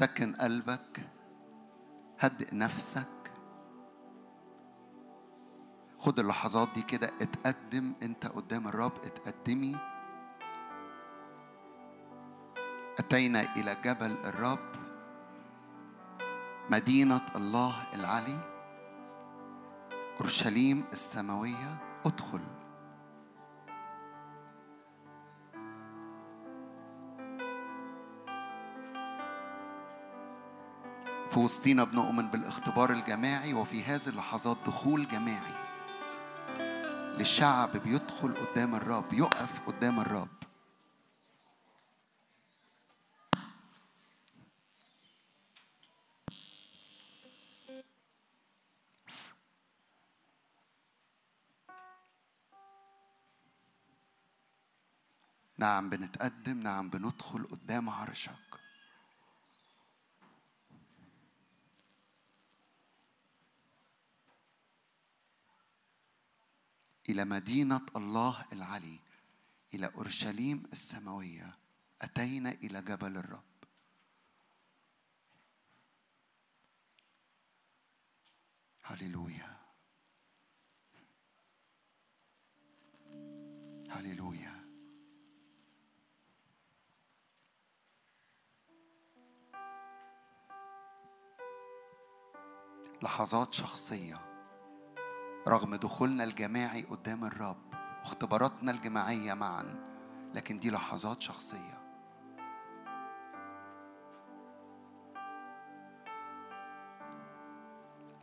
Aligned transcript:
سكن 0.00 0.34
قلبك 0.34 1.00
هدئ 2.20 2.56
نفسك. 2.56 3.32
خد 5.98 6.18
اللحظات 6.18 6.68
دي 6.74 6.82
كده 6.82 7.10
اتقدم 7.20 7.92
انت 8.02 8.26
قدام 8.26 8.68
الرب 8.68 8.92
اتقدمي. 9.04 9.76
أتينا 12.98 13.56
إلى 13.56 13.76
جبل 13.84 14.12
الرب 14.24 14.72
مدينة 16.70 17.26
الله 17.36 17.94
العلي 17.94 18.38
أورشليم 20.20 20.84
السماوية. 20.92 21.78
ادخل. 22.06 22.59
في 31.30 31.38
وسطينا 31.38 31.84
بنؤمن 31.84 32.28
بالاختبار 32.28 32.90
الجماعي 32.90 33.54
وفي 33.54 33.84
هذه 33.84 34.08
اللحظات 34.08 34.56
دخول 34.66 35.08
جماعي 35.08 35.54
للشعب 37.18 37.76
بيدخل 37.76 38.34
قدام 38.34 38.74
الرب 38.74 39.12
يقف 39.12 39.60
قدام 39.66 40.00
الرب. 40.00 40.28
نعم 55.58 55.90
بنتقدم 55.90 56.58
نعم 56.62 56.90
بندخل 56.90 57.44
قدام 57.44 57.90
عرشك. 57.90 58.59
إلى 67.10 67.24
مدينة 67.24 67.86
الله 67.96 68.46
العلي 68.52 68.98
إلى 69.74 69.86
أورشليم 69.86 70.62
السماوية 70.72 71.54
أتينا 72.02 72.50
إلى 72.50 72.82
جبل 72.82 73.16
الرب. 73.16 73.42
هللويا. 78.82 79.56
هللويا. 83.90 84.60
لحظات 93.02 93.54
شخصية. 93.54 94.29
رغم 95.48 95.74
دخولنا 95.74 96.24
الجماعي 96.24 96.82
قدام 96.82 97.24
الرب 97.24 97.56
واختباراتنا 98.04 98.72
الجماعية 98.72 99.34
معا 99.34 99.90
لكن 100.34 100.58
دي 100.58 100.70
لحظات 100.70 101.22
شخصية. 101.22 101.80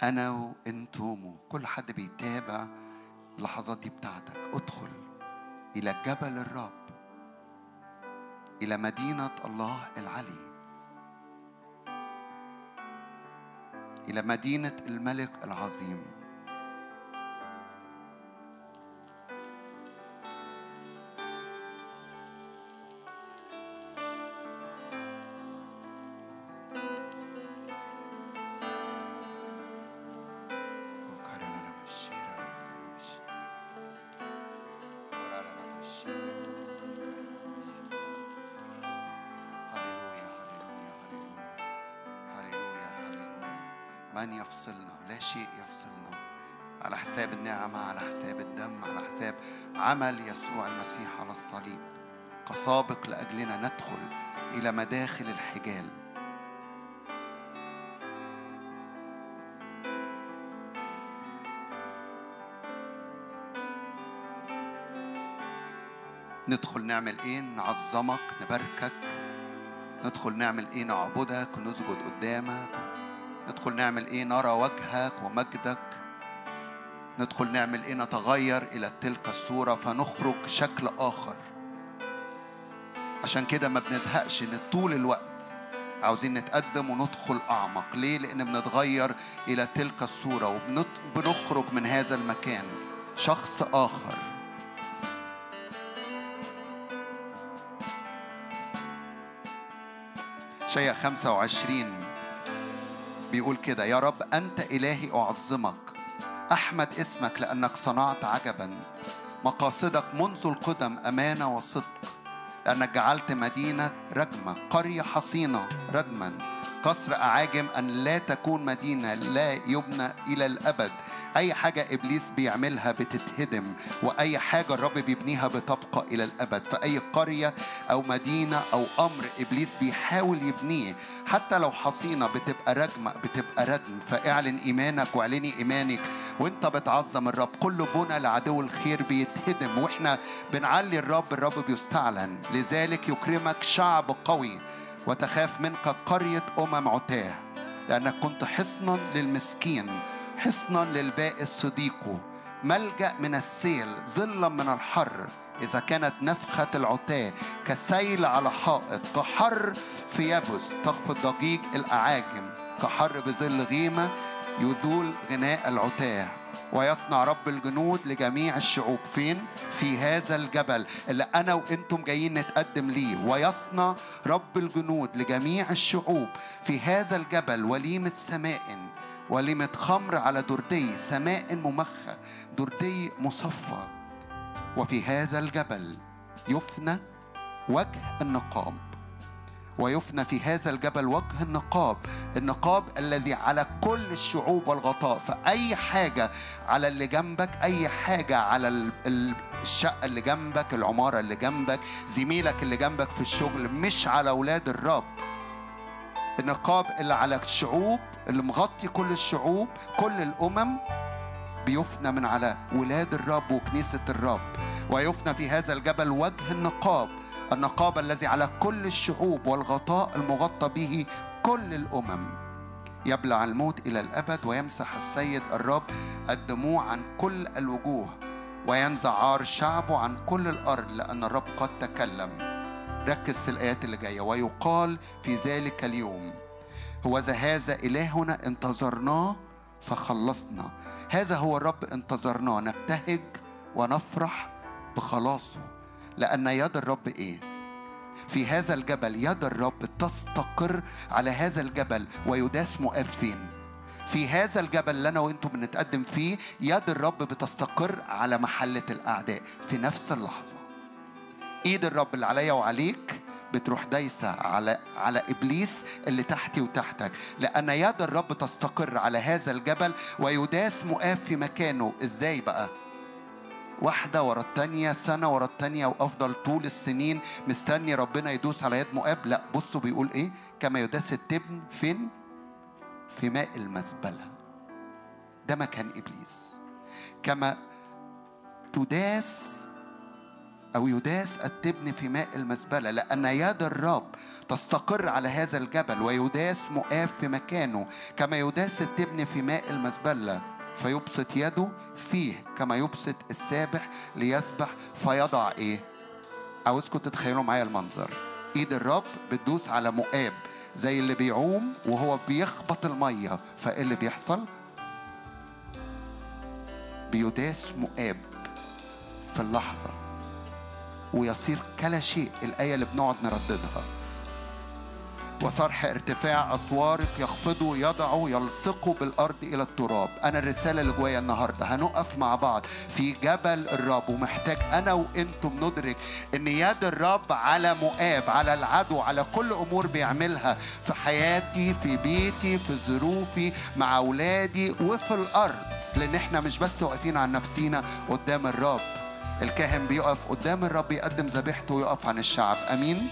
أنا 0.03 0.29
وأنتم 0.29 1.35
كل 1.49 1.67
حد 1.67 1.91
بيتابع 1.91 2.67
اللحظات 3.38 3.77
دي 3.77 3.89
بتاعتك 3.89 4.38
ادخل 4.38 4.89
إلى 5.75 5.95
جبل 6.05 6.38
الرب 6.38 6.88
إلى 8.61 8.77
مدينة 8.77 9.35
الله 9.45 9.88
العلي 9.97 10.47
إلى 14.09 14.22
مدينة 14.22 14.75
الملك 14.88 15.44
العظيم. 15.44 16.16
الصليب 51.47 51.80
كسابق 52.50 53.08
لأجلنا 53.09 53.58
ندخل 53.58 53.97
إلى 54.53 54.72
مداخل 54.72 55.25
الحجال. 55.25 55.90
ندخل 66.47 66.86
نعمل 66.86 67.19
إيه؟ 67.19 67.40
نعظمك 67.40 68.19
نباركك. 68.41 68.91
ندخل 70.06 70.38
نعمل 70.38 70.68
إيه؟ 70.72 70.84
نعبدك 70.84 71.57
ونسجد 71.57 72.03
قدامك. 72.03 72.69
ندخل 73.50 73.75
نعمل 73.75 74.07
إيه؟ 74.07 74.24
نرى 74.24 74.50
وجهك 74.50 75.24
ومجدك. 75.24 76.06
ندخل 77.19 77.51
نعمل 77.51 77.83
إيه؟ 77.83 77.94
نتغير 77.94 78.63
إلى 78.63 78.91
تلك 79.01 79.28
الصورة 79.29 79.75
فنخرج 79.75 80.35
شكل 80.47 80.89
آخر. 81.00 81.35
عشان 83.23 83.45
كده 83.45 83.69
ما 83.69 83.79
بنزهقش 83.89 84.44
إن 84.44 84.59
طول 84.72 84.94
الوقت 84.94 85.31
عاوزين 86.03 86.33
نتقدم 86.33 86.89
وندخل 86.89 87.39
أعمق. 87.50 87.95
ليه؟ 87.95 88.17
لأن 88.17 88.44
بنتغير 88.44 89.11
إلى 89.47 89.67
تلك 89.75 90.03
الصورة 90.03 90.61
وبنخرج 91.16 91.63
من 91.73 91.85
هذا 91.85 92.16
المكان. 92.16 92.66
شخص 93.16 93.61
آخر. 93.61 94.17
شيء 100.67 100.94
25 100.94 101.94
بيقول 103.31 103.56
كده 103.56 103.85
يا 103.85 104.00
رب 104.00 104.22
أنت 104.33 104.59
إلهي 104.59 105.11
أعظمك. 105.13 105.87
أحمد 106.52 106.88
اسمك 107.00 107.41
لأنك 107.41 107.75
صنعت 107.75 108.25
عجبا. 108.25 108.69
مقاصدك 109.46 110.03
منذ 110.13 110.41
القدم 110.46 110.97
أمانة 111.06 111.58
وصدق 111.58 111.84
لأنك 112.66 112.90
جعلت 112.94 113.31
مدينة 113.31 113.91
رجمة 114.16 114.56
قرية 114.69 115.02
حصينة 115.02 115.68
ردما 115.94 116.31
قصر 116.84 117.13
أعاجم 117.13 117.68
أن 117.78 117.88
لا 117.88 118.18
تكون 118.18 118.66
مدينة 118.66 119.13
لا 119.13 119.53
يبنى 119.53 120.13
إلى 120.28 120.46
الأبد. 120.46 120.91
أي 121.38 121.53
حاجة 121.53 121.88
إبليس 121.91 122.24
بيعملها 122.36 122.91
بتتهدم 122.91 123.74
وأي 124.03 124.40
حاجة 124.40 124.74
الرب 124.74 124.94
بيبنيها 124.94 125.47
بتبقى 125.47 126.06
إلى 126.12 126.24
الأبد. 126.24 126.62
فأي 126.72 126.97
قرية 126.97 127.53
أو 127.91 128.02
مدينة 128.02 128.62
أو 128.74 128.86
أمر 129.00 129.25
إبليس 129.40 129.69
بيحاول 129.80 130.44
يبنيه 130.44 130.96
حتى 131.25 131.57
لو 131.57 131.72
حصينة 131.72 132.28
بتبقى 132.28 132.74
رجمة 132.74 133.13
بتبقى 133.24 133.66
ردم 133.66 134.00
فاعلن 134.07 134.57
إيمانك 134.57 135.16
واعلني 135.16 135.57
إيمانك. 135.57 136.00
وانت 136.39 136.66
بتعظم 136.66 137.28
الرب. 137.28 137.50
كل 137.60 137.86
بنى 137.95 138.19
لعدو 138.19 138.62
الخير 138.62 139.04
بيتهدم 139.04 139.78
وإحنا 139.78 140.18
بنعلي 140.54 141.00
الرب 141.00 141.34
الرب 141.34 141.66
بيستعلن. 141.68 142.38
لذلك 142.54 143.10
يكرمك 143.10 143.63
شعب 143.63 144.16
قوي 144.25 144.60
وتخاف 145.07 145.62
منك 145.62 145.95
قرية 146.06 146.44
أمم 146.60 146.88
عتاه 146.88 147.34
لأنك 147.89 148.19
كنت 148.19 148.44
حصنا 148.44 149.00
للمسكين 149.16 150.00
حصنا 150.38 150.86
للبائس 150.86 151.48
صديقه 151.50 152.19
ملجأ 152.63 153.13
من 153.19 153.36
السيل 153.36 153.88
ظلا 154.07 154.50
من 154.50 154.69
الحر. 154.69 155.28
إذا 155.62 155.80
كانت 155.80 156.13
نفخة 156.22 156.68
العتاة 156.75 157.33
كسيل 157.66 158.25
على 158.25 158.51
حائط 158.51 159.01
كحر 159.16 159.74
في 160.18 160.38
يبس 160.38 160.75
تخفض 160.83 161.18
ضجيج 161.28 161.60
الأعاجم 161.75 162.50
كحر 162.81 163.19
بظل 163.19 163.62
غيمة 163.62 164.10
يذول 164.59 165.13
غناء 165.31 165.69
العتاه 165.69 166.27
ويصنع 166.74 167.24
رب 167.24 167.48
الجنود 167.48 168.00
لجميع 168.06 168.57
الشعوب. 168.57 169.00
فين؟ 169.15 169.45
في 169.71 169.98
هذا 169.98 170.36
الجبل 170.36 170.86
اللي 171.09 171.24
أنا 171.36 171.54
وأنتم 171.54 172.04
جايين 172.04 172.33
نتقدم 172.33 172.92
ليه. 172.92 173.25
ويصنع 173.25 173.95
رب 174.27 174.57
الجنود 174.57 175.18
لجميع 175.18 175.69
الشعوب. 175.69 176.27
في 176.63 176.80
هذا 176.80 177.15
الجبل 177.15 177.65
وليمة 177.65 178.12
سماء. 178.15 178.89
وليمة 179.30 179.69
خمر 179.75 180.15
على 180.15 180.42
دردي 180.42 180.98
سماء 180.98 181.56
ممخة. 181.56 182.18
دردي 182.57 183.12
مصفى. 183.19 183.83
وفي 184.77 185.04
هذا 185.04 185.39
الجبل 185.39 185.98
يفنى 186.50 186.98
وجه 187.69 188.18
النقام. 188.21 188.87
ويفنى 189.79 190.25
في 190.25 190.39
هذا 190.39 190.69
الجبل 190.69 191.06
وجه 191.06 191.41
النقاب 191.41 191.97
النقاب 192.38 192.83
الذي 192.97 193.33
على 193.33 193.65
كل 193.81 194.06
الشعوب 194.12 194.68
والغطاء 194.68 195.19
فأي 195.27 195.75
حاجة 195.75 196.29
على 196.68 196.88
اللي 196.88 197.07
جنبك 197.07 197.50
أي 197.63 197.89
حاجة 197.89 198.38
على 198.38 198.91
الشقة 199.62 200.06
اللي 200.06 200.21
جنبك 200.21 200.74
العمارة 200.74 201.19
اللي 201.19 201.35
جنبك 201.35 201.79
زميلك 202.07 202.63
اللي 202.63 202.77
جنبك 202.77 203.09
في 203.09 203.21
الشغل 203.21 203.69
مش 203.71 204.07
على 204.07 204.29
أولاد 204.29 204.69
الرب. 204.69 205.03
النقاب 206.39 206.85
اللي 207.00 207.13
على 207.13 207.35
الشعوب 207.35 208.00
اللي 208.30 208.44
مغطي 208.44 208.88
كل 208.88 209.12
الشعوب 209.12 209.68
كل 210.00 210.12
الأمم 210.21 210.77
بيفنى 211.65 212.12
من 212.12 212.25
على 212.25 212.57
ولاد 212.75 213.13
الرب 213.13 213.51
وكنيسة 213.51 214.00
الرب. 214.09 214.41
ويفنى 214.89 215.33
في 215.33 215.50
هذا 215.50 215.73
الجبل 215.73 216.12
وجه 216.12 216.51
النقاب. 216.51 217.09
النقاب 217.53 217.99
الذي 217.99 218.27
على 218.27 218.49
كل 218.59 218.85
الشعوب 218.85 219.47
والغطاء 219.47 220.15
المغطى 220.15 220.69
به 220.69 221.05
كل 221.44 221.73
الأمم. 221.73 222.29
يبلع 223.05 223.44
الموت 223.44 223.88
إلى 223.88 223.99
الأبد 223.99 224.45
ويمسح 224.45 224.95
السيد 224.95 225.44
الرب 225.53 225.83
الدموع 226.29 226.83
عن 226.83 227.17
كل 227.17 227.47
الوجوه 227.47 228.09
وينزع 228.67 229.13
عار 229.13 229.44
شعبه 229.44 229.97
عن 229.97 230.17
كل 230.25 230.47
الأرض 230.47 230.91
لأن 230.91 231.23
الرب 231.23 231.44
قد 231.57 231.79
تكلم. 231.79 232.29
ركز 233.09 233.38
في 233.38 233.51
الآيات 233.51 233.85
اللي 233.85 233.97
جاية. 233.97 234.21
ويقال 234.21 234.97
في 235.23 235.35
ذلك 235.35 235.85
اليوم 235.85 236.33
هو 237.05 237.17
هذا 237.17 237.75
إلهنا 237.75 238.47
انتظرناه 238.47 239.35
فخلصنا. 239.81 240.71
هذا 241.09 241.38
هو 241.38 241.57
الرب 241.57 241.83
انتظرناه 241.83 242.59
نبتهج 242.59 243.21
ونفرح 243.75 244.49
بخلاصه. 244.97 245.76
لأن 246.18 246.48
يد 246.48 246.78
الرب 246.78 247.08
إيه؟ 247.08 247.40
في 248.28 248.46
هذا 248.46 248.74
الجبل 248.74 249.16
يد 249.25 249.44
الرب 249.44 249.86
تستقر 250.00 250.81
على 251.12 251.30
هذا 251.31 251.62
الجبل 251.62 252.08
ويداس 252.28 252.81
مؤاب 252.81 253.06
فين؟ 253.22 253.50
في 254.08 254.28
هذا 254.28 254.60
الجبل 254.60 254.90
اللي 254.90 255.10
أنا 255.10 255.19
وأنتم 255.19 255.50
بنتقدم 255.50 256.04
فيه 256.04 256.38
يد 256.62 256.90
الرب 256.90 257.18
بتستقر 257.18 257.96
على 258.10 258.38
محلة 258.38 258.84
الأعداء 258.90 259.42
في 259.69 259.78
نفس 259.78 260.12
اللحظة 260.12 260.54
إيد 261.66 261.86
الرب 261.86 262.08
اللي 262.14 262.25
عليا 262.25 262.54
وعليك 262.54 263.22
بتروح 263.54 263.86
دايسة 263.86 264.28
على 264.30 264.78
على 264.98 265.24
إبليس 265.30 265.84
اللي 266.08 266.24
تحتي 266.24 266.62
وتحتك 266.62 267.12
لأن 267.40 267.69
يد 267.69 268.02
الرب 268.02 268.38
تستقر 268.38 268.98
على 268.98 269.18
هذا 269.18 269.52
الجبل 269.52 269.94
ويداس 270.19 270.86
مؤاب 270.86 271.18
في 271.28 271.36
مكانه 271.36 271.94
إزاي 272.04 272.42
بقى؟ 272.42 272.69
واحدة 273.81 274.24
ورا 274.24 274.41
التانية 274.41 274.91
سنة 274.94 275.33
ورا 275.35 275.45
التانية 275.45 275.85
وأفضل 275.85 276.33
طول 276.33 276.65
السنين. 276.65 277.19
مستني 277.47 277.95
ربنا 277.95 278.31
يدوس 278.31 278.63
على 278.63 278.79
يد 278.79 278.88
مؤاب. 278.94 279.18
لا 279.25 279.41
بصوا 279.56 279.81
بيقول 279.81 280.09
إيه؟ 280.15 280.31
كما 280.59 280.79
يداس 280.79 281.13
التبن 281.13 281.62
فين؟ 281.81 282.09
في 283.21 283.29
ماء 283.29 283.50
المزبلة 283.56 284.31
ده 285.47 285.56
مكان 285.56 285.89
إبليس. 285.89 286.53
كما 287.24 287.57
تداس 288.74 289.63
أو 290.75 290.88
يداس 290.88 291.38
التبن 291.38 291.91
في 291.91 292.09
ماء 292.09 292.27
المزبلة 292.35 292.91
لأن 292.91 293.25
يد 293.25 293.63
الرب 293.63 294.15
تستقر 294.50 295.09
على 295.09 295.30
هذا 295.30 295.57
الجبل 295.57 296.01
ويداس 296.01 296.71
مؤاب 296.71 297.09
في 297.19 297.27
مكانه. 297.27 297.88
كما 298.18 298.38
يداس 298.38 298.81
التبن 298.81 299.25
في 299.25 299.41
ماء 299.41 299.69
المزبلة 299.69 300.41
فيبسط 300.83 301.25
يده 301.35 301.68
فيه 302.12 302.33
كما 302.57 302.75
يبسط 302.75 303.15
السابح 303.31 303.89
ليسبح 304.15 304.69
فيضع 305.03 305.51
إيه؟ 305.57 305.79
عاوزكم 306.65 307.00
تتخيلوا 307.00 307.44
معايا 307.44 307.63
المنظر. 307.63 308.13
إيد 308.56 308.74
الرب 308.74 309.03
بتدوس 309.31 309.69
على 309.69 309.91
مؤاب 309.91 310.33
زي 310.75 311.00
اللي 311.00 311.15
بيعوم 311.15 311.74
وهو 311.85 312.19
بيخبط 312.27 312.85
المية. 312.85 313.39
فايه 313.63 313.81
اللي 313.81 313.95
بيحصل؟ 313.95 314.39
بيداس 317.12 317.73
مؤاب 317.77 318.18
في 319.35 319.39
اللحظة 319.39 319.89
ويصير 321.13 321.59
كلا 321.80 322.00
شيء 322.00 322.31
الآية 322.44 322.75
اللي 322.75 322.85
بنقعد 322.94 323.15
نرددها. 323.23 323.96
وصرح 325.42 325.86
ارتفاع 325.86 326.56
أسوارك 326.56 327.07
يخفضوا 327.19 327.78
يضعوا 327.78 328.30
يلصقوا 328.30 328.94
بالأرض 329.00 329.36
إلى 329.44 329.63
التراب. 329.63 330.10
أنا 330.24 330.39
الرسالة 330.39 330.81
اللي 330.81 330.94
جوايا 330.94 331.19
النهاردة 331.19 331.66
هنقف 331.66 332.18
مع 332.18 332.36
بعض 332.36 332.66
في 332.95 333.12
جبل 333.12 333.69
الرب 333.69 334.10
ومحتاج 334.10 334.57
أنا 334.74 334.94
وأنتم 334.94 335.51
ندرك 335.62 335.98
أن 336.36 336.48
يد 336.48 336.84
الرب 336.84 337.31
على 337.31 337.75
مؤاب 337.81 338.24
على 338.28 338.54
العدو 338.54 339.00
على 339.00 339.25
كل 339.36 339.54
أمور 339.54 339.88
بيعملها 339.88 340.57
في 340.86 340.94
حياتي 340.94 341.75
في 341.83 341.98
بيتي 341.98 342.57
في 342.57 342.78
ظروفي 342.88 343.54
مع 343.78 343.98
أولادي 343.98 344.75
وفي 344.81 345.13
الأرض. 345.13 345.56
لأن 345.95 346.16
إحنا 346.16 346.42
مش 346.42 346.60
بس 346.60 346.83
واقفين 346.83 347.18
عن 347.18 347.31
نفسينا 347.31 347.83
قدام 348.10 348.48
الرب. 348.48 348.81
الكاهن 349.42 349.88
بيقف 349.88 350.18
قدام 350.30 350.66
الرب 350.66 350.92
يقدم 350.92 351.28
ذبيحته 351.28 351.75
ويقف 351.75 352.07
عن 352.07 352.18
الشعب. 352.18 352.57
أمين؟ 352.74 353.07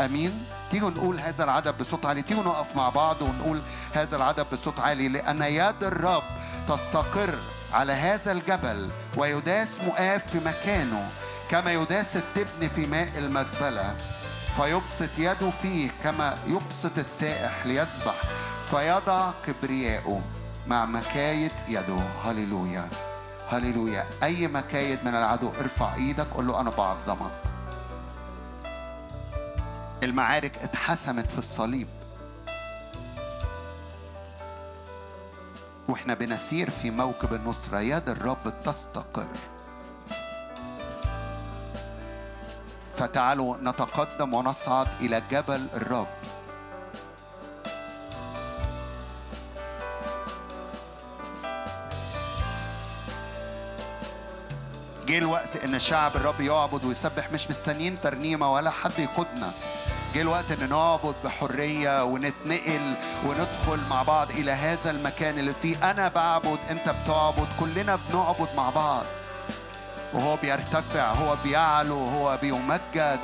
أمين؟ 0.00 0.44
تيجوا 0.70 0.90
نقول 0.90 1.20
هذا 1.20 1.44
العدد 1.44 1.78
بصوت 1.78 2.06
عالي. 2.06 2.22
تيجوا 2.22 2.42
نقف 2.42 2.76
مع 2.76 2.88
بعض 2.88 3.22
ونقول 3.22 3.60
هذا 3.92 4.16
العدد 4.16 4.46
بصوت 4.52 4.80
عالي 4.80 5.08
لأن 5.08 5.42
يد 5.42 5.84
الرب 5.84 6.22
تستقر 6.68 7.34
على 7.72 7.92
هذا 7.92 8.32
الجبل 8.32 8.90
ويداس 9.16 9.80
مؤاب 9.80 10.20
في 10.28 10.38
مكانه 10.46 11.10
كما 11.50 11.72
يداس 11.72 12.16
التبن 12.16 12.68
في 12.74 12.86
ماء 12.86 13.18
المزبلة 13.18 13.96
فيبسط 14.56 15.18
يده 15.18 15.50
فيه 15.62 15.90
كما 16.04 16.38
يبسط 16.46 16.98
السائح 16.98 17.66
ليسبح 17.66 18.14
فيضع 18.70 19.30
كبرياءه 19.46 20.20
مع 20.66 20.84
مكايد 20.84 21.52
يده. 21.68 21.98
هللويا 22.24 22.88
هللويا. 23.48 24.06
أي 24.22 24.48
مكايد 24.48 24.98
من 25.04 25.14
العدو 25.14 25.50
ارفع 25.60 25.94
إيدك 25.94 26.26
قول 26.34 26.46
له 26.46 26.60
أنا 26.60 26.70
بعظمك. 26.70 27.45
المعارك 30.02 30.58
اتحسمت 30.58 31.26
في 31.26 31.38
الصليب. 31.38 31.88
وإحنا 35.88 36.14
بنسير 36.14 36.70
في 36.70 36.90
موكب 36.90 37.34
النصرة 37.34 37.80
يد 37.80 38.08
الرب 38.08 38.62
تستقر. 38.64 39.28
فتعالوا 42.96 43.56
نتقدم 43.56 44.34
ونصعد 44.34 44.86
إلى 45.00 45.22
جبل 45.30 45.66
الرب. 45.74 46.06
جه 55.06 55.18
الوقت 55.18 55.56
إن 55.56 55.78
شعب 55.78 56.16
الرب 56.16 56.40
يعبد 56.40 56.84
ويسبح 56.84 57.32
مش 57.32 57.50
مستنيين 57.50 58.00
ترنيمة 58.00 58.52
ولا 58.52 58.70
حد 58.70 58.98
يقودنا. 58.98 59.52
جه 60.16 60.20
الوقت 60.20 60.52
إن 60.52 60.68
نعبد 60.68 61.14
بحرية 61.24 62.04
ونتنقل 62.04 62.94
وندخل 63.24 63.80
مع 63.90 64.02
بعض 64.02 64.30
إلى 64.30 64.52
هذا 64.52 64.90
المكان 64.90 65.38
اللي 65.38 65.52
فيه. 65.52 65.90
أنا 65.90 66.08
بعبد 66.08 66.58
أنت 66.70 66.88
بتعبد 66.88 67.48
كلنا 67.60 67.98
بنعبد 68.10 68.48
مع 68.56 68.70
بعض. 68.70 69.04
وهو 70.14 70.36
بيرتفع 70.36 71.12
هو 71.12 71.36
بيعلو 71.44 72.04
هو 72.04 72.38
بيمجد. 72.42 73.20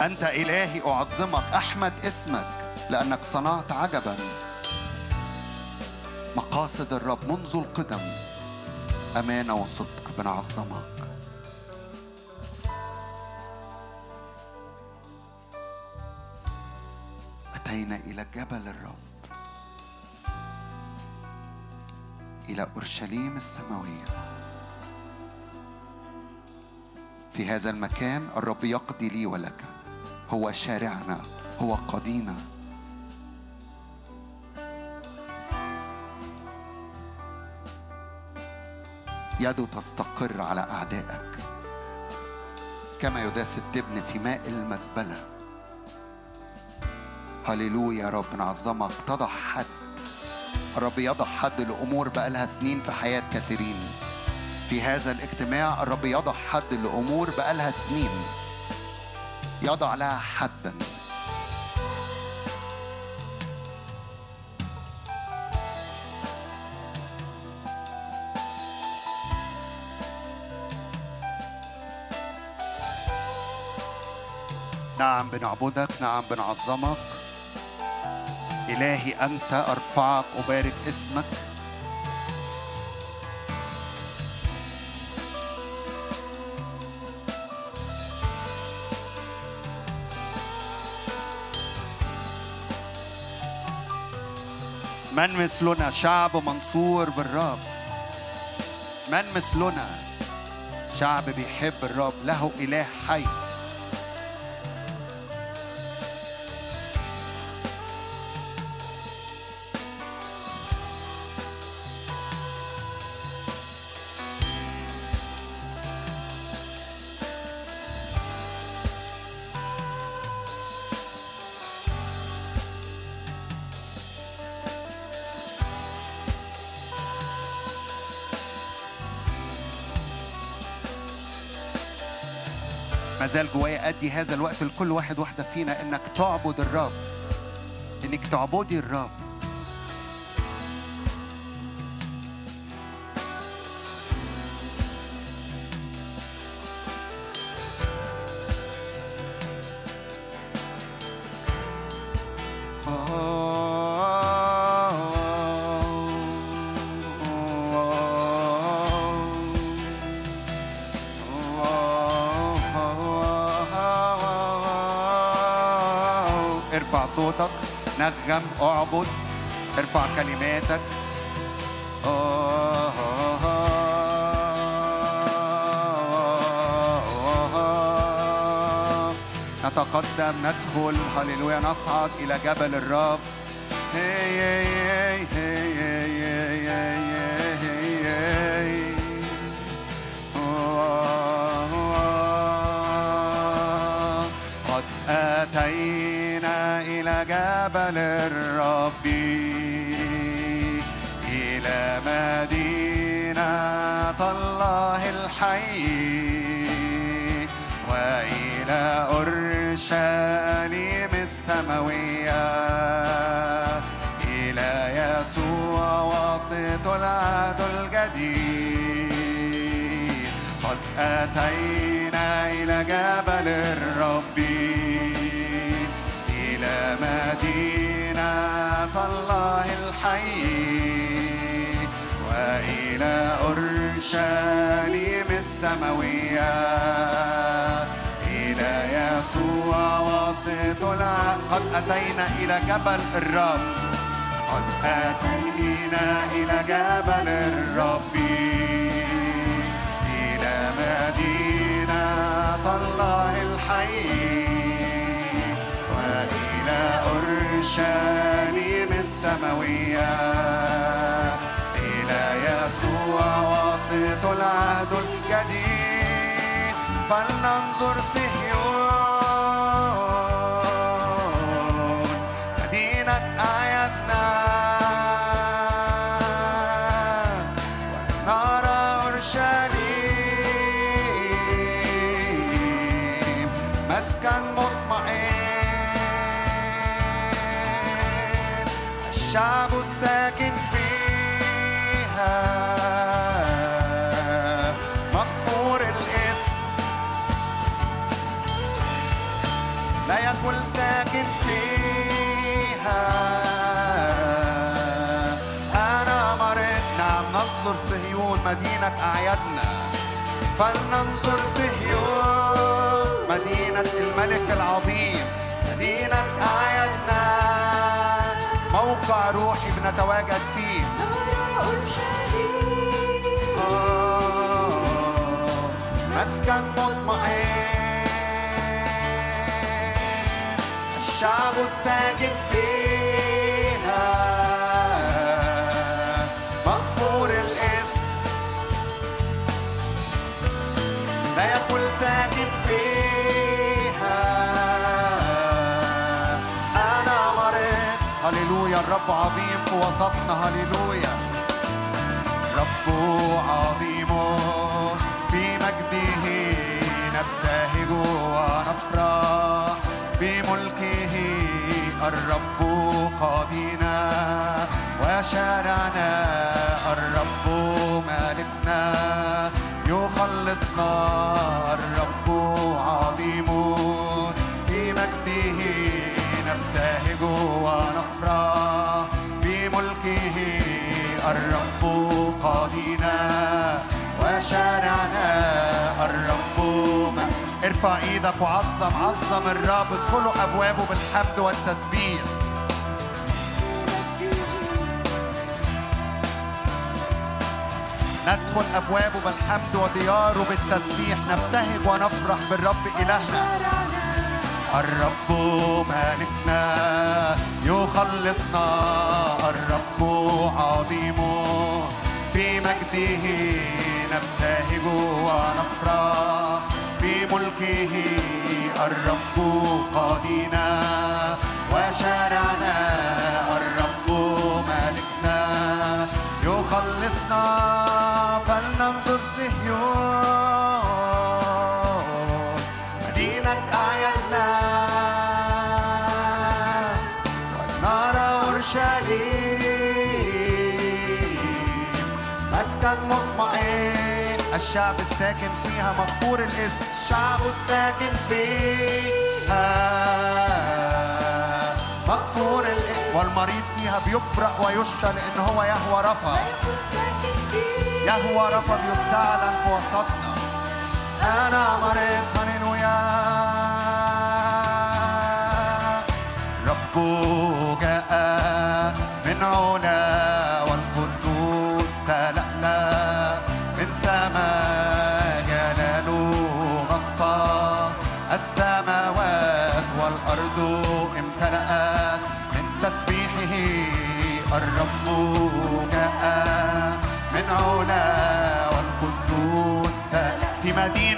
أنت 0.00 0.22
إلهي 0.24 0.82
أعظمك 0.86 1.44
أحمد 1.54 1.92
اسمك 2.04 2.46
لأنك 2.90 3.18
صنعت 3.32 3.72
عجبا. 3.72 4.16
مقاصد 6.36 6.92
الرب 6.92 7.28
منذ 7.28 7.56
القدم 7.56 8.00
أمانة 9.16 9.54
وصدق 9.54 10.10
بنعظمك. 10.18 10.99
أتينا 17.60 17.96
إلى 17.96 18.26
جبل 18.34 18.68
الرب 18.68 18.94
إلى 22.48 22.66
أورشليم 22.74 23.36
السماوية. 23.36 24.04
في 27.34 27.46
هذا 27.46 27.70
المكان 27.70 28.28
الرب 28.36 28.64
يقضي 28.64 29.08
لي 29.08 29.26
ولك. 29.26 29.64
هو 30.30 30.52
شارعنا 30.52 31.22
هو 31.60 31.74
قضينا 31.74 32.34
يده 39.40 39.66
تستقر 39.66 40.40
على 40.40 40.60
أعدائك. 40.60 41.38
كما 43.00 43.22
يداس 43.24 43.58
التبن 43.58 44.02
في 44.12 44.18
ماء 44.18 44.48
المزبلة. 44.48 45.39
هللويا 47.46 48.04
يا 48.04 48.10
رب 48.10 48.36
نعظمك. 48.38 48.90
تضع 49.06 49.26
حد. 49.26 49.66
الرب 50.76 50.98
يضع 50.98 51.24
حد 51.24 51.60
لأمور 51.60 52.08
بقى 52.08 52.30
لها 52.30 52.46
سنين 52.46 52.82
في 52.82 52.92
حياة 52.92 53.22
كثيرين. 53.32 53.80
في 54.70 54.82
هذا 54.82 55.10
الاجتماع 55.10 55.82
الرب 55.82 56.04
يضع 56.04 56.32
حد 56.32 56.74
لأمور 56.84 57.30
بقى 57.36 57.54
لها 57.54 57.70
سنين. 57.70 58.10
يضع 59.62 59.94
لها 59.94 60.18
حدا. 60.18 60.74
نعم 74.98 75.30
بنعبدك 75.30 75.88
نعم 76.00 76.24
بنعظمك. 76.30 76.96
إلهي 78.70 79.12
أنت 79.12 79.52
أرفعك 79.52 80.24
أبارك 80.38 80.74
اسمك. 80.88 81.24
من 95.12 95.36
مثلنا؟ 95.36 95.90
شعب 95.90 96.36
منصور 96.36 97.10
بالرب. 97.10 97.58
من 99.12 99.24
مثلنا؟ 99.36 99.88
شعب 101.00 101.30
بيحب 101.30 101.74
الرب 101.82 102.14
له 102.24 102.50
إله 102.60 102.86
حي. 103.08 103.49
ما 133.20 133.26
زال 133.26 133.48
جوايا 133.54 133.88
أدي 133.88 134.10
هذا 134.10 134.34
الوقت 134.34 134.62
لكل 134.62 134.92
واحد 134.92 135.18
واحدة 135.18 135.42
فينا 135.42 135.82
إنك 135.82 136.02
تعبد 136.14 136.60
الرب. 136.60 136.92
إنك 138.04 138.26
تعبدي 138.26 138.78
الرب. 138.78 139.10
ارفع 152.86 154.29
صوتك. 167.16 167.50
نغم 168.00 168.42
اعبد. 168.62 169.06
ارفع 169.78 170.06
كلماتك. 170.16 170.80
نتقدم 179.64 180.34
ندخل. 180.44 180.96
هللويا 181.16 181.60
نصعد 181.60 182.10
إلى 182.20 182.38
جبل 182.44 182.74
الرب. 182.74 183.18
هي 183.94 184.30
هي 184.30 185.26
هي 185.34 185.74
هي. 185.78 185.99
جبل 197.40 197.98
الرب 197.98 199.06
إلى 201.28 201.80
مدينة 202.06 203.40
الله 204.32 205.00
الحي 205.10 205.84
وإلى 207.88 208.82
أورشليم 209.12 210.32
السماوية 211.28 212.46
إلى 214.24 214.72
يسوع 215.00 215.86
واسط 216.12 216.86
العهد 216.86 217.60
الجديد. 217.74 219.00
قد 220.64 220.78
أتينا 220.98 222.50
إلى 222.50 222.84
جبل 222.84 223.39
الله 228.96 229.66
الحي 229.82 230.42
وإلى 232.28 233.16
أورشليم 233.44 235.28
السماوية 235.30 236.54
إلى 238.26 238.72
يسوع 238.98 239.98
واسط 239.98 240.82
العهد 240.84 241.40
قد 241.50 241.62
أتينا 241.74 242.26
إلى 242.38 242.60
جبل 242.68 243.00
الرب. 243.16 243.66
قد 244.50 244.66
أتينا 244.84 246.06
إلى 246.34 246.56
جبل 246.68 247.26
الرب. 247.28 248.14
إلى 250.22 250.56
مدينة 250.78 252.06
الله 252.76 253.34
الحي. 253.42 254.00
وإلى 255.94 256.80
أورشليم 257.06 257.49
السماوية 258.92 260.10
إلى 261.74 262.22
يسوع 262.44 263.38
واسط 263.40 264.26
العهد 264.26 264.92
الجديد. 264.92 266.74
فلننظر 267.10 267.96
صهيون 268.14 269.09
فلننظر 310.60 311.40
صهيون 311.56 313.08
مدينة 313.30 313.90
الملك 314.00 314.50
العظيم 314.50 315.24
مدينة 315.70 316.24
أعيادنا. 316.42 317.22
موقع 318.72 319.30
روحي 319.30 319.70
بنتواجد 319.70 320.42
فيه. 320.56 320.84
آه، 323.58 324.70
مسكن 326.16 326.62
مطمئن. 326.76 327.60
الشعب 330.98 331.54
الساكن 331.64 332.34
فيها 332.50 332.79
الرب 348.90 349.10
عظيم 349.10 349.64
في 349.66 349.74
وسطنا 349.74 350.32
هللويا. 350.32 351.14
رب 352.58 352.94
عظيم 353.48 354.08
في 355.30 355.56
مجده 355.56 356.26
نبتهج 357.08 357.90
ونفرح. 357.90 359.76
بملكه 360.20 361.14
الرب 362.02 362.60
قاضينا. 363.20 364.10
وشارعنا 365.02 366.10
الرب 366.92 367.46
مالكنا. 368.06 369.49
يخلصنا 369.90 370.92
الرب 371.74 372.28
عظيم 372.78 373.46
في 374.66 374.92
مجده 374.92 375.60
نبتهج 376.46 377.22
ونفرح 377.64 379.06
بملكه 379.42 380.36
الرب 381.30 381.82
قاضينا 382.42 383.18
وشارعنا 384.20 385.28
الرب 386.04 387.18
ارفع 387.64 387.98
إيدك 387.98 388.34
وعظم 388.40 388.92
عظم 389.02 389.46
الرب 389.46 389.86
ادخلوا 389.92 390.32
أبوابه 390.44 390.84
بالحمد 390.88 391.38
والتسبيح. 391.38 392.20
ندخل 398.30 398.64
أبوابه 398.74 399.20
بالحمد 399.24 399.74
ودياره 399.76 400.46
بالتسبيح 400.48 401.18
نبتهج 401.30 401.86
ونفرح 401.86 402.38
بالرب 402.50 402.86
إلهنا. 403.00 403.58
الرب 404.74 405.30
مالكنا 405.88 406.64
يخلصنا. 407.64 408.66
الرب 409.50 410.00
عظيم 410.56 411.16
في 412.32 412.60
مجده 412.60 413.24
نبتهج 414.14 414.86
ونفرح. 415.26 416.62
بملكه 417.00 417.92
الرب 418.86 419.36
قاضينا 419.94 420.66
وشارعنا 421.72 422.76
الرب 423.56 424.08
مالكنا 424.68 425.40
يخلصنا. 426.42 427.69
الشعب 444.60 445.00
الساكن 445.00 445.50
فيها 445.64 445.92
مغفور 445.98 446.38
الاسم. 446.38 446.84
الشعب 447.02 447.40
الساكن 447.46 448.12
فيها 448.28 449.66
مغفور 452.08 452.64
الاسم. 452.64 453.16
والمريض 453.16 453.62
فيها 453.76 453.98
بيبرأ 454.06 454.52
ويشفى 454.64 455.06
لأن 455.06 455.38
هو 455.38 455.62
يهوى 455.62 456.00
رفع 456.00 456.36
يهوى 458.06 458.48
رفض 458.48 458.78
يستعلن 458.92 459.54
في 459.64 459.68
وسطنا 459.72 460.32
أنا 461.22 461.76
مريض 461.76 462.24
هللويا 462.36 462.98
رب 466.66 466.94
جاء 467.80 468.10
من 469.26 469.44
علا. 469.44 470.09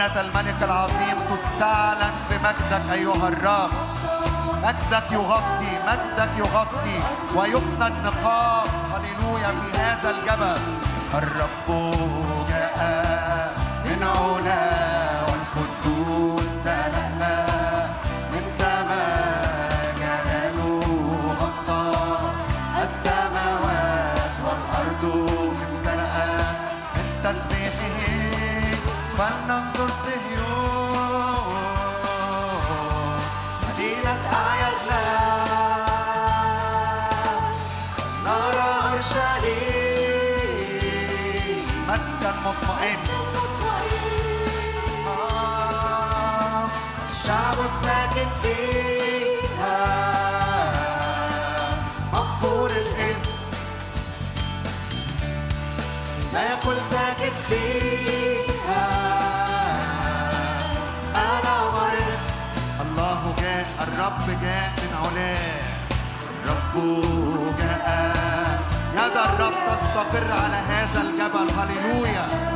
مدينة 0.02 0.20
الملك 0.20 0.62
العظيم 0.62 1.16
تستعلن 1.30 2.14
بمجدك 2.30 2.92
أيها 2.92 3.28
الرب. 3.28 3.70
مجدك 4.62 5.12
يغطي 5.12 5.72
مجدك 5.86 6.28
يغطي 6.38 6.98
ويفنى 7.36 7.86
النقاب. 7.86 8.66
هللويا 8.92 9.48
في 9.48 9.78
هذا 9.78 10.10
الجبل. 10.10 10.60
الرب 11.14 11.68
جاء 12.48 12.78
من 13.84 14.02
علا 14.02 14.70
والقدوس 15.28 16.50
تلألأ 16.64 17.01
مطمئن 42.82 42.98
آه، 45.06 46.66
الشعب 47.04 47.54
الساكن 47.64 48.28
فيها. 48.42 49.78
مغفور 52.12 52.70
الإثم 52.70 53.32
يقول 56.34 56.76
ساكت 56.90 57.32
فيها. 57.48 58.88
أنا 61.14 61.56
مريض. 61.74 62.20
الله 62.80 63.34
جاء 63.40 63.66
الرب 63.80 64.40
جاء 64.42 64.72
من 64.78 64.96
علاه. 65.02 65.62
الرب 66.44 66.74
جاء. 67.58 68.62
يد 68.94 69.16
الرب 69.16 69.54
تستقر 69.66 70.32
على 70.42 70.56
هذا 70.56 71.00
الجبل. 71.00 71.48
هللويا. 71.58 72.51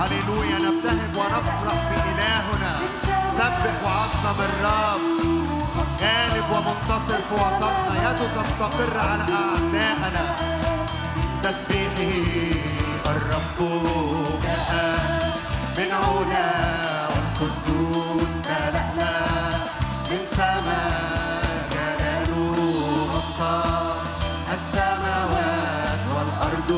هللويا 0.00 0.58
نبتهج 0.58 1.16
ونفرح 1.16 1.74
بإلهنا 1.90 2.72
سبح 3.38 3.74
وعظم 3.84 4.40
الرب 4.40 5.00
غالب 6.00 6.44
ومنتصر 6.50 7.18
في 7.28 7.34
وسطنا 7.34 8.10
يده 8.10 8.42
تستقر 8.42 8.98
على 9.00 9.22
أعدائنا 9.22 10.36
تسبيحه 11.42 13.10
الرب 13.10 13.58
جاء 14.42 15.27
من 15.78 15.92
علا 15.92 16.50
والقدوس 17.08 18.32
تلألأ 18.44 19.18
من 20.10 20.22
سماء 20.36 21.68
جلاله 21.72 22.56
غطى 23.12 23.62
السماوات 24.54 26.00
والأرض 26.14 26.70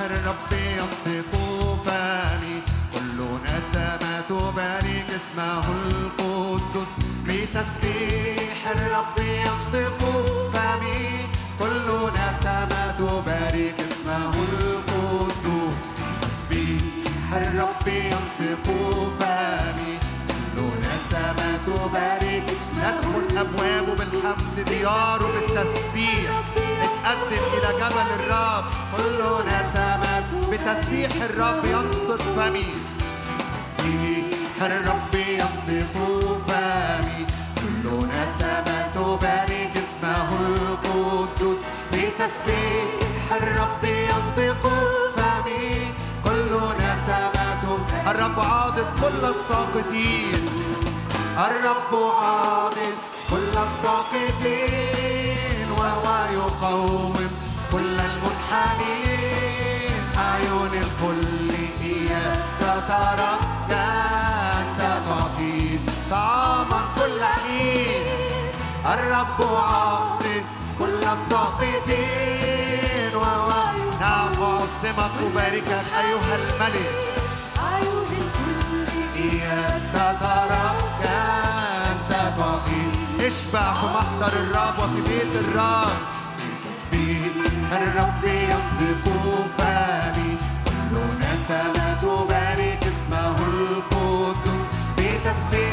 الرب 0.00 0.52
ينطق 0.52 1.32
فمي 1.84 2.62
كل 2.92 3.18
نسمة 3.44 4.20
تبارك 4.28 5.08
اسمه 5.20 5.64
القدس. 5.72 6.90
بتسبيح 7.26 8.58
الرب 8.76 9.18
ينطق 9.18 9.83
اسمه 21.96 22.74
ندخل 22.78 23.38
أبوابه 23.38 23.94
بالحمد 23.94 24.56
دياره 24.68 25.26
بالتسبيح. 25.34 26.30
نتقدم 26.80 27.44
إلى 27.54 27.70
جبل 27.80 28.08
الرب. 28.18 28.64
كل 28.96 29.20
نسمات 29.48 30.24
بتسبيح 30.50 31.10
الرب 31.22 31.64
ينطق 31.64 32.22
فمي. 32.36 32.66
تسبيح 33.76 34.62
الرب 34.62 35.14
ينطق 35.14 35.94
فمي. 36.48 37.26
كل 37.56 38.06
نسمة 38.06 38.90
تبارك 38.94 39.72
اسمه 39.76 40.28
القدوس 40.46 41.58
بتسبيح 41.92 42.88
الرب 43.32 43.84
ينطق 43.84 44.68
فمي. 45.16 45.92
كل 46.24 46.52
نسمة 46.78 47.78
الرب 48.06 48.40
عاضد 48.40 48.86
كل 49.00 49.22
الساقطين. 49.34 50.63
الرب 51.38 51.92
عاضد 52.18 52.94
كل 53.30 53.54
الساقطين 53.66 55.68
وهو 55.78 56.06
يقوم 56.32 57.16
كل 57.72 57.96
المنحنين. 58.00 60.02
أعين 60.16 60.72
الكل 60.82 61.50
إياك 61.82 62.60
ترى 62.88 63.32
أنت 63.70 64.80
تعطي 65.06 65.78
طعاما 66.10 66.80
كل 66.96 67.20
حين. 67.24 68.04
الرب 68.86 69.38
عاطي 69.56 70.36
كل 70.78 71.02
الساقطين 71.16 73.12
وهو 73.14 73.50
نعم 74.00 74.32
أعظمك 74.42 75.14
أباركك 75.26 75.84
أيها 76.00 76.34
الملك. 76.36 76.92
أعين 77.58 78.08
الكل 78.20 78.86
إياك 79.16 79.94
ترى 80.20 80.64
أنت 80.70 80.83
اشبع 83.26 83.74
في 83.74 83.86
محضر 83.86 84.32
الرب 84.32 84.78
وفي 84.78 85.00
بيت 85.08 85.34
الرب 85.34 85.96
الرب 87.72 88.24
ينطق 88.24 89.04
فمي 89.58 90.36
كل 90.66 90.94
نسمة 91.20 91.94
تبارك 92.02 92.78
اسمه 92.86 93.36
القدوس 93.48 94.68
بتسبيح 94.98 95.63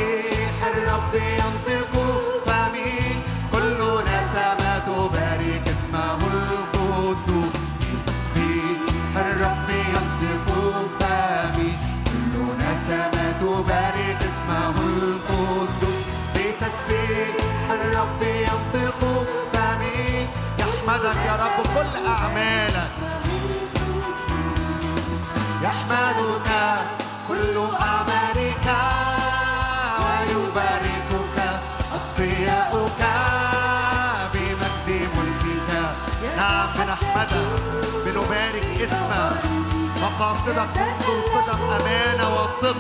اسمك 38.84 39.42
مقاصدك 40.02 40.76
القدم 41.08 41.62
أمانة 41.78 42.26
وصدق. 42.36 42.76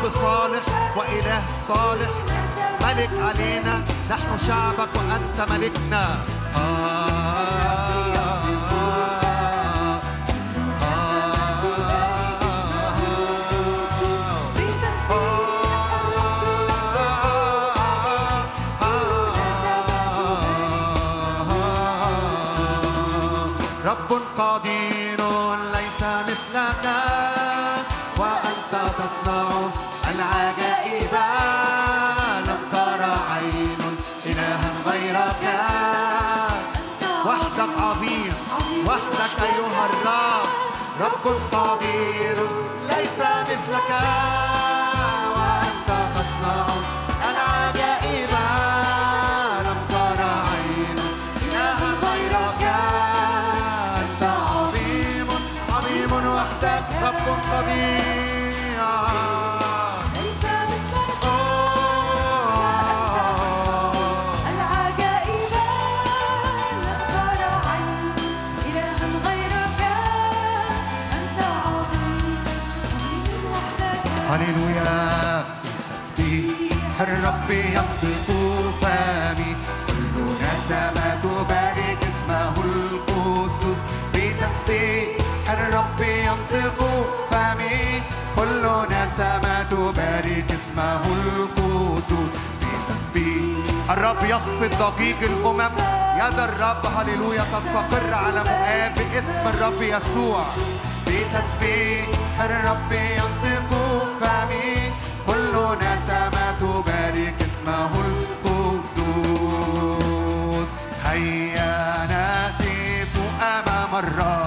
أب 0.00 0.08
صالح 0.08 0.62
وإله 0.96 1.42
صالح. 1.68 2.10
ملك 2.82 3.10
علينا 3.18 3.84
نحن 4.10 4.38
شعبك 4.46 4.88
وأنت 4.94 5.50
ملكنا. 5.50 6.04
رب 6.56 7.89
قدير 42.00 42.36
ليس 42.88 43.18
مثلك. 43.18 44.59
الرب 93.90 94.24
يخفض 94.24 94.72
ضجيج 94.82 95.24
الأمم 95.24 95.74
يد 96.16 96.38
الرب 96.38 96.86
هللويا 96.86 97.42
تستقر 97.42 98.14
على 98.14 98.44
مؤاب 98.44 98.94
باسم 98.94 99.48
الرب 99.54 99.82
يسوع. 99.82 100.44
بتسبيح 101.06 102.06
الرب 102.40 102.92
ينطق 102.92 103.70
فمي. 104.20 104.92
كل 105.26 105.54
نسمة 105.76 106.52
تبارك 106.60 107.34
اسمه 107.40 107.92
القدوس. 108.06 109.48
هيا 111.04 112.06
نهتف 112.10 113.12
أمام 113.42 113.92
الرب. 114.04 114.39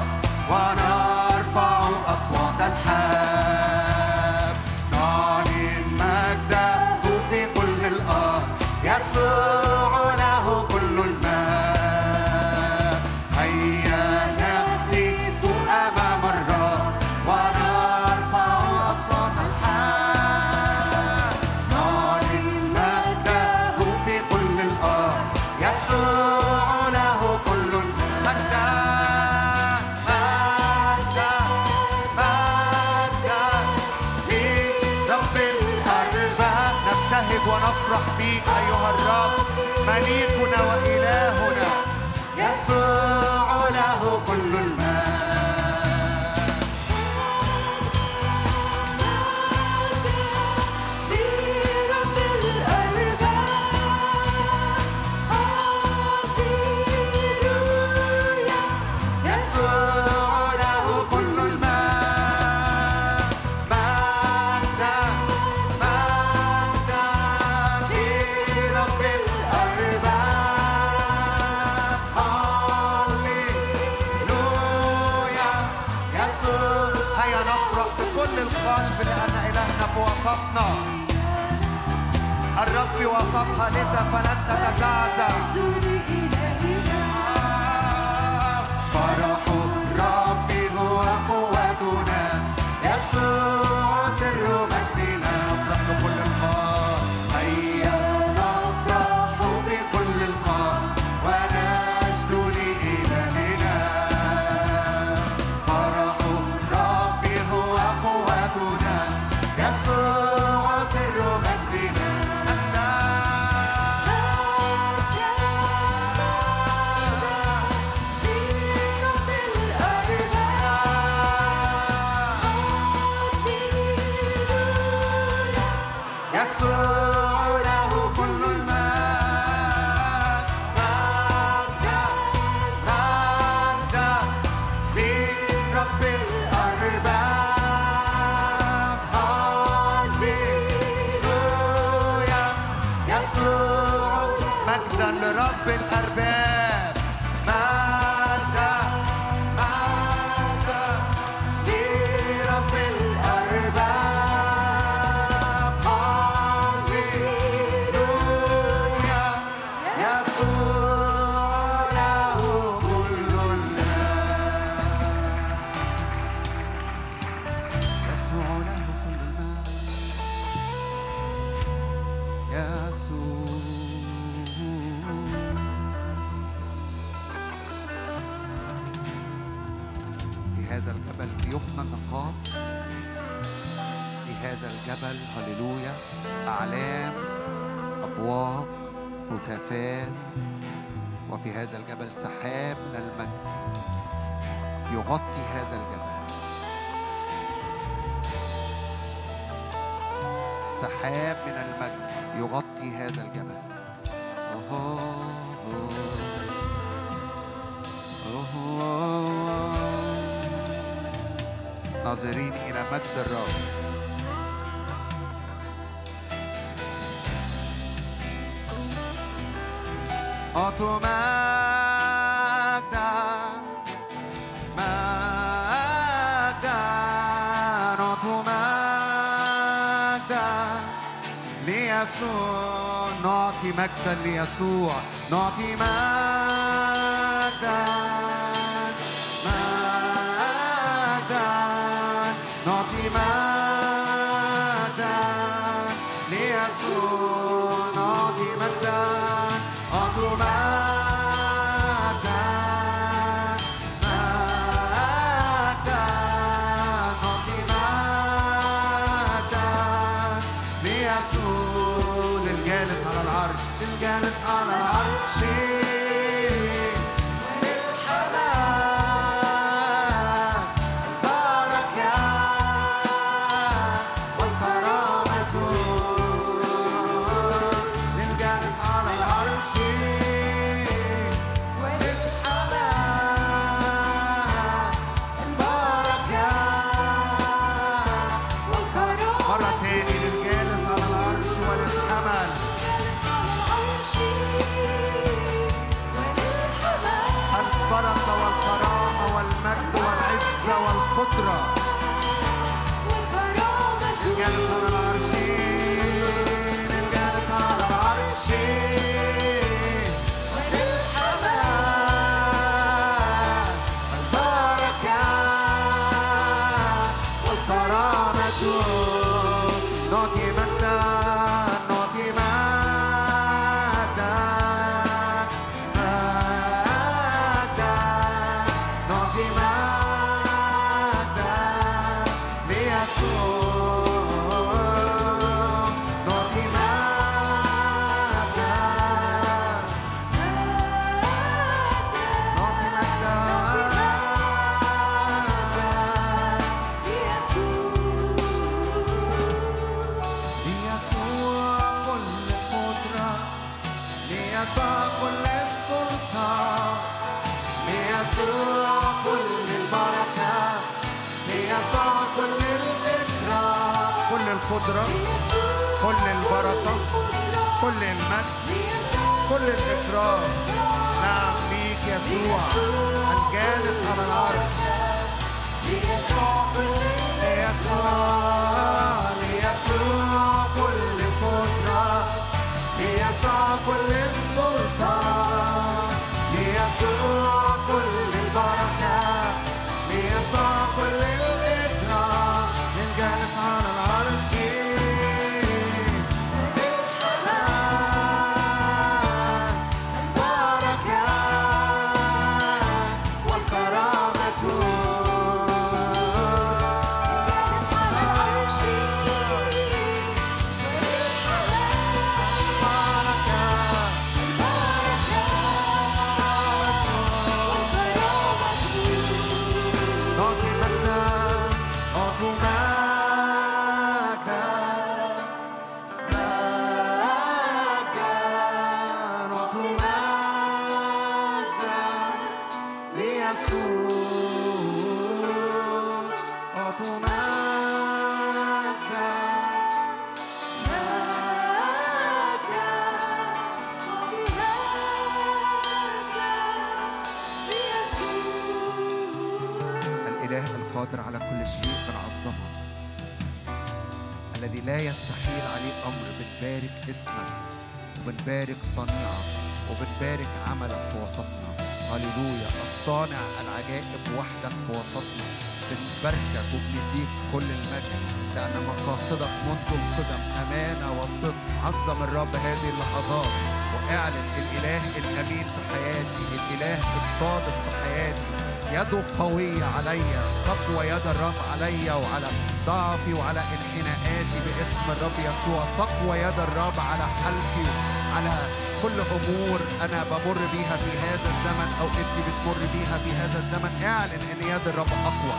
هذا 491.32 491.50
الزمن 491.54 491.90
أو 492.02 492.08
أنت 492.22 492.36
بتمر 492.48 492.80
بيها 492.94 493.18
في 493.24 493.32
هذا 493.42 493.58
الزمن 493.64 494.04
اعلن 494.06 494.42
إن 494.52 494.60
يد 494.72 494.88
الرب 494.88 495.14
أقوى. 495.32 495.58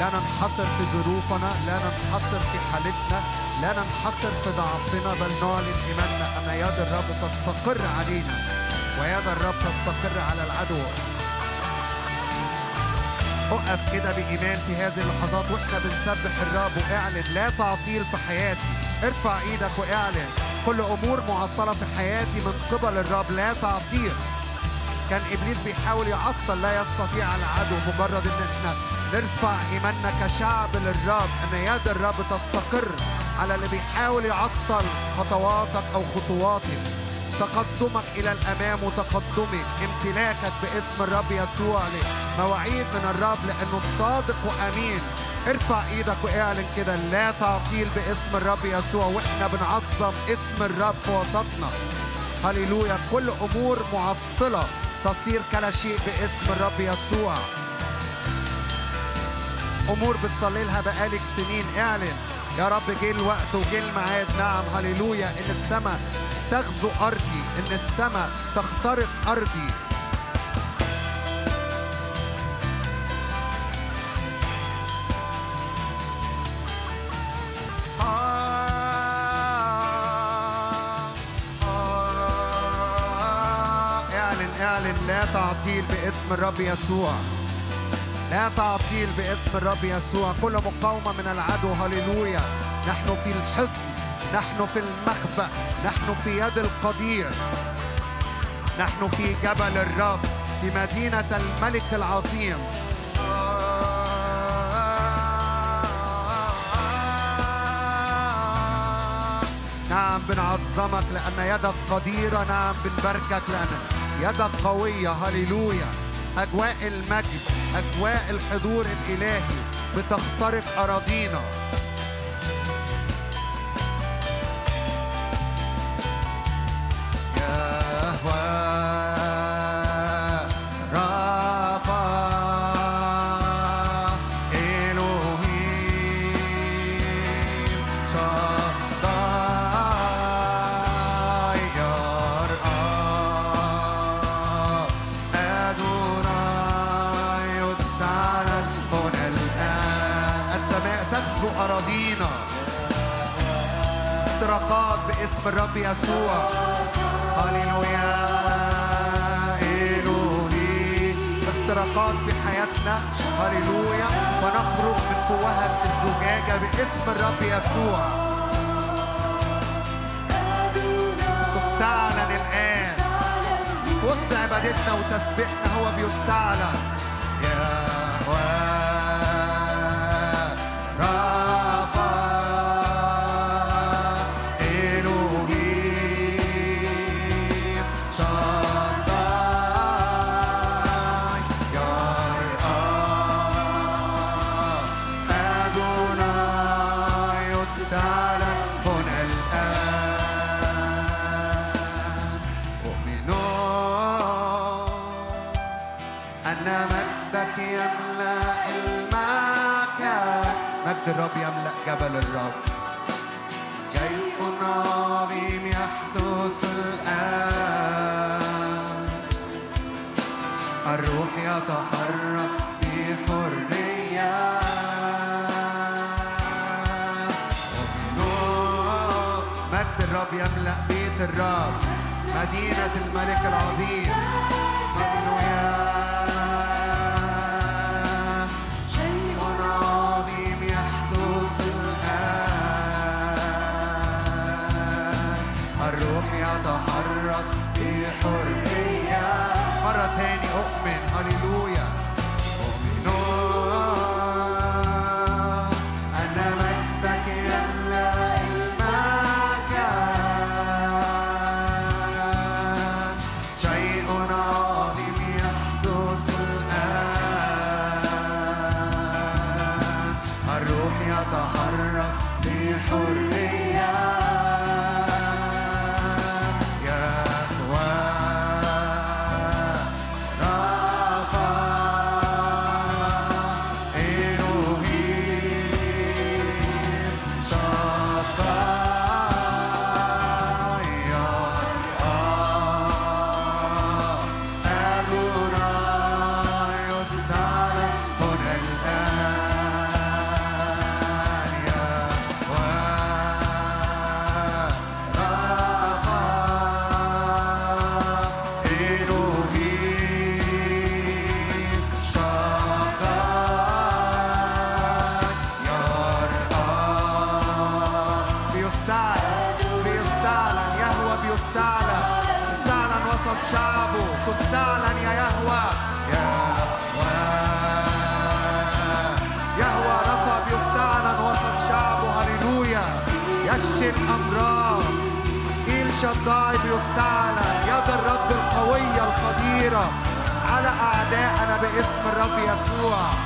لا 0.00 0.08
ننحصر 0.08 0.66
في 0.76 0.84
ظروفنا 0.94 1.50
لا 1.66 1.76
ننحصر 1.84 2.40
في 2.40 2.58
حالتنا 2.72 3.20
لا 3.62 3.72
ننحصر 3.72 4.30
في 4.44 4.50
ضعفنا 4.50 5.10
بل 5.20 5.32
نعلن 5.42 5.76
إيماننا 5.88 6.26
أن 6.38 6.46
يد 6.62 6.78
الرب 6.86 7.08
تستقر 7.22 7.86
علينا 7.98 8.34
ويد 9.00 9.28
الرب 9.28 9.54
تستقر 9.58 10.20
على 10.30 10.44
العدو. 10.44 10.82
أقف 13.50 13.92
كده 13.92 14.12
بإيمان 14.12 14.58
في 14.66 14.76
هذه 14.76 15.00
اللحظات 15.00 15.50
وإحنا 15.50 15.78
بنسبح 15.78 16.40
الرب 16.42 16.72
واعلن 16.76 17.24
لا 17.34 17.50
تعطيل 17.50 18.04
في 18.04 18.16
حياتي. 18.28 18.60
ارفع 19.04 19.40
إيدك 19.40 19.78
واعلن. 19.78 20.28
كل 20.66 20.80
أمور 20.80 21.22
معطلة 21.28 21.72
في 21.72 21.84
حياتي 21.96 22.40
من 22.46 22.54
قبل 22.72 22.98
الرب 22.98 23.30
لا 23.30 23.52
تعطيل. 23.52 24.12
كان 25.10 25.22
إبليس 25.32 25.58
بيحاول 25.64 26.08
يعطل 26.08 26.62
لا 26.62 26.82
يستطيع 26.82 27.34
العدو 27.34 27.76
مجرد 27.88 28.26
إن 28.26 28.46
إحنا 28.48 28.74
نرفع 29.12 29.54
إيماننا 29.72 30.12
كشعب 30.22 30.76
للرب 30.76 31.28
إن 31.52 31.58
يد 31.58 31.88
الرب 31.88 32.14
تستقر 32.30 32.88
على 33.38 33.54
اللي 33.54 33.68
بيحاول 33.68 34.24
يعطل 34.24 34.84
خطواتك 35.18 35.84
أو 35.94 36.02
خطواتك 36.16 36.78
تقدمك 37.40 38.04
إلى 38.16 38.32
الأمام 38.32 38.84
وتقدمك. 38.84 39.66
امتلاكك 39.84 40.52
باسم 40.62 41.02
الرب 41.02 41.30
يسوع 41.30 41.82
مواعيد 42.38 42.86
من 42.94 43.10
الرب 43.10 43.38
لأنه 43.46 43.80
صادق 43.98 44.36
وأمين. 44.46 45.00
ارفع 45.48 45.82
إيدك 45.88 46.16
واعلن 46.24 46.64
كده 46.76 46.96
لا 46.96 47.30
تعطيل 47.30 47.88
باسم 47.96 48.36
الرب 48.36 48.64
يسوع 48.64 49.04
وإحنا 49.04 49.46
بنعظم 49.46 50.12
اسم 50.28 50.62
الرب 50.62 50.94
في 51.02 51.10
وسطنا. 51.10 51.70
هللويا. 52.44 52.98
كل 53.12 53.30
أمور 53.30 53.78
معطلة. 53.92 54.64
تصير 55.06 55.42
كلا 55.52 55.70
شيء 55.70 55.98
باسم 56.06 56.52
الرب 56.52 56.80
يسوع. 56.80 57.34
أمور 59.88 60.16
بتصلي 60.16 60.64
لها 60.64 60.80
بقالك 60.80 61.20
سنين. 61.36 61.64
اعلن. 61.78 62.16
يا 62.58 62.68
رب 62.68 62.90
جه 63.02 63.10
الوقت 63.10 63.54
وجه 63.54 63.78
الميعاد. 63.78 64.26
نعم 64.38 64.64
هللويا. 64.76 65.28
إن 65.28 65.50
السماء 65.50 66.00
تغزو 66.50 66.88
أرضي. 67.00 67.42
إن 67.58 67.72
السماء 67.72 68.30
تخترق 68.56 69.08
أرضي. 69.28 69.70
باسم 85.90 86.32
الرب 86.32 86.60
يسوع. 86.60 87.12
لا 88.30 88.48
تعطيل 88.56 89.08
باسم 89.16 89.50
الرب 89.54 89.84
يسوع. 89.84 90.34
كل 90.42 90.52
مقاومة 90.52 91.12
من 91.12 91.26
العدو 91.32 91.72
هللويا. 91.72 92.40
نحن 92.88 93.16
في 93.24 93.32
الحصن 93.32 93.80
نحن 94.34 94.66
في 94.66 94.78
المخبأ 94.78 95.48
نحن 95.84 96.14
في 96.24 96.40
يد 96.40 96.58
القدير. 96.58 97.30
نحن 98.78 99.08
في 99.08 99.36
جبل 99.42 99.76
الرب 99.76 100.20
في 100.60 100.70
مدينة 100.70 101.30
الملك 101.36 101.94
العظيم. 101.94 102.58
نعم 109.90 110.20
بنعظمك 110.28 111.04
لأن 111.12 111.54
يدك 111.54 111.74
قديرة 111.90 112.44
نعم 112.44 112.74
بنباركك 112.84 113.50
لأن 113.50 113.68
يدك 114.22 114.50
قوية 114.64 115.10
هللويا. 115.10 115.86
أجواء 116.38 116.76
المجد 116.82 117.40
أجواء 117.74 118.24
الحضور 118.30 118.86
الإلهي 118.86 119.42
بتخترق 119.96 120.78
أراضينا. 120.78 121.40
يسوع. 155.90 156.48
هللويا. 157.36 158.26
إلهي. 159.62 161.14
اختراقات 161.48 162.14
في 162.26 162.32
حياتنا. 162.46 163.00
هللويا. 163.40 164.06
فنخرج 164.42 164.98
من 165.08 165.18
فوهة 165.28 165.82
الزجاجة 165.84 166.58
باسم 166.58 167.06
الرب 167.08 167.42
يسوع. 167.42 168.00
تستعلن 171.54 172.30
الآن. 172.30 172.96
في 174.00 174.06
وسط 174.06 174.38
عبادتنا 174.42 174.92
وتسبيحنا 174.92 175.68
هو 175.78 175.96
بيستعلن. 175.96 176.95
جبل 211.86 212.16
الرب. 212.16 212.52
شيء 213.92 214.38
عظيم 214.62 215.66
يحدث 215.66 216.64
الآن. 216.64 218.42
الروح 220.86 221.32
يتحرك 221.38 222.54
بحرية. 222.82 224.34
مجد 229.72 229.98
الرب 230.00 230.32
يملأ 230.32 230.76
بيت 230.88 231.18
الرب 231.20 231.74
مدينة 232.36 232.94
الملك 233.04 233.42
العظيم. 233.46 234.65
القديرة 339.66 339.90
على 340.48 340.68
أعدائنا 340.68 341.56
باسم 341.62 342.08
الرب 342.12 342.38
يسوع. 342.38 343.25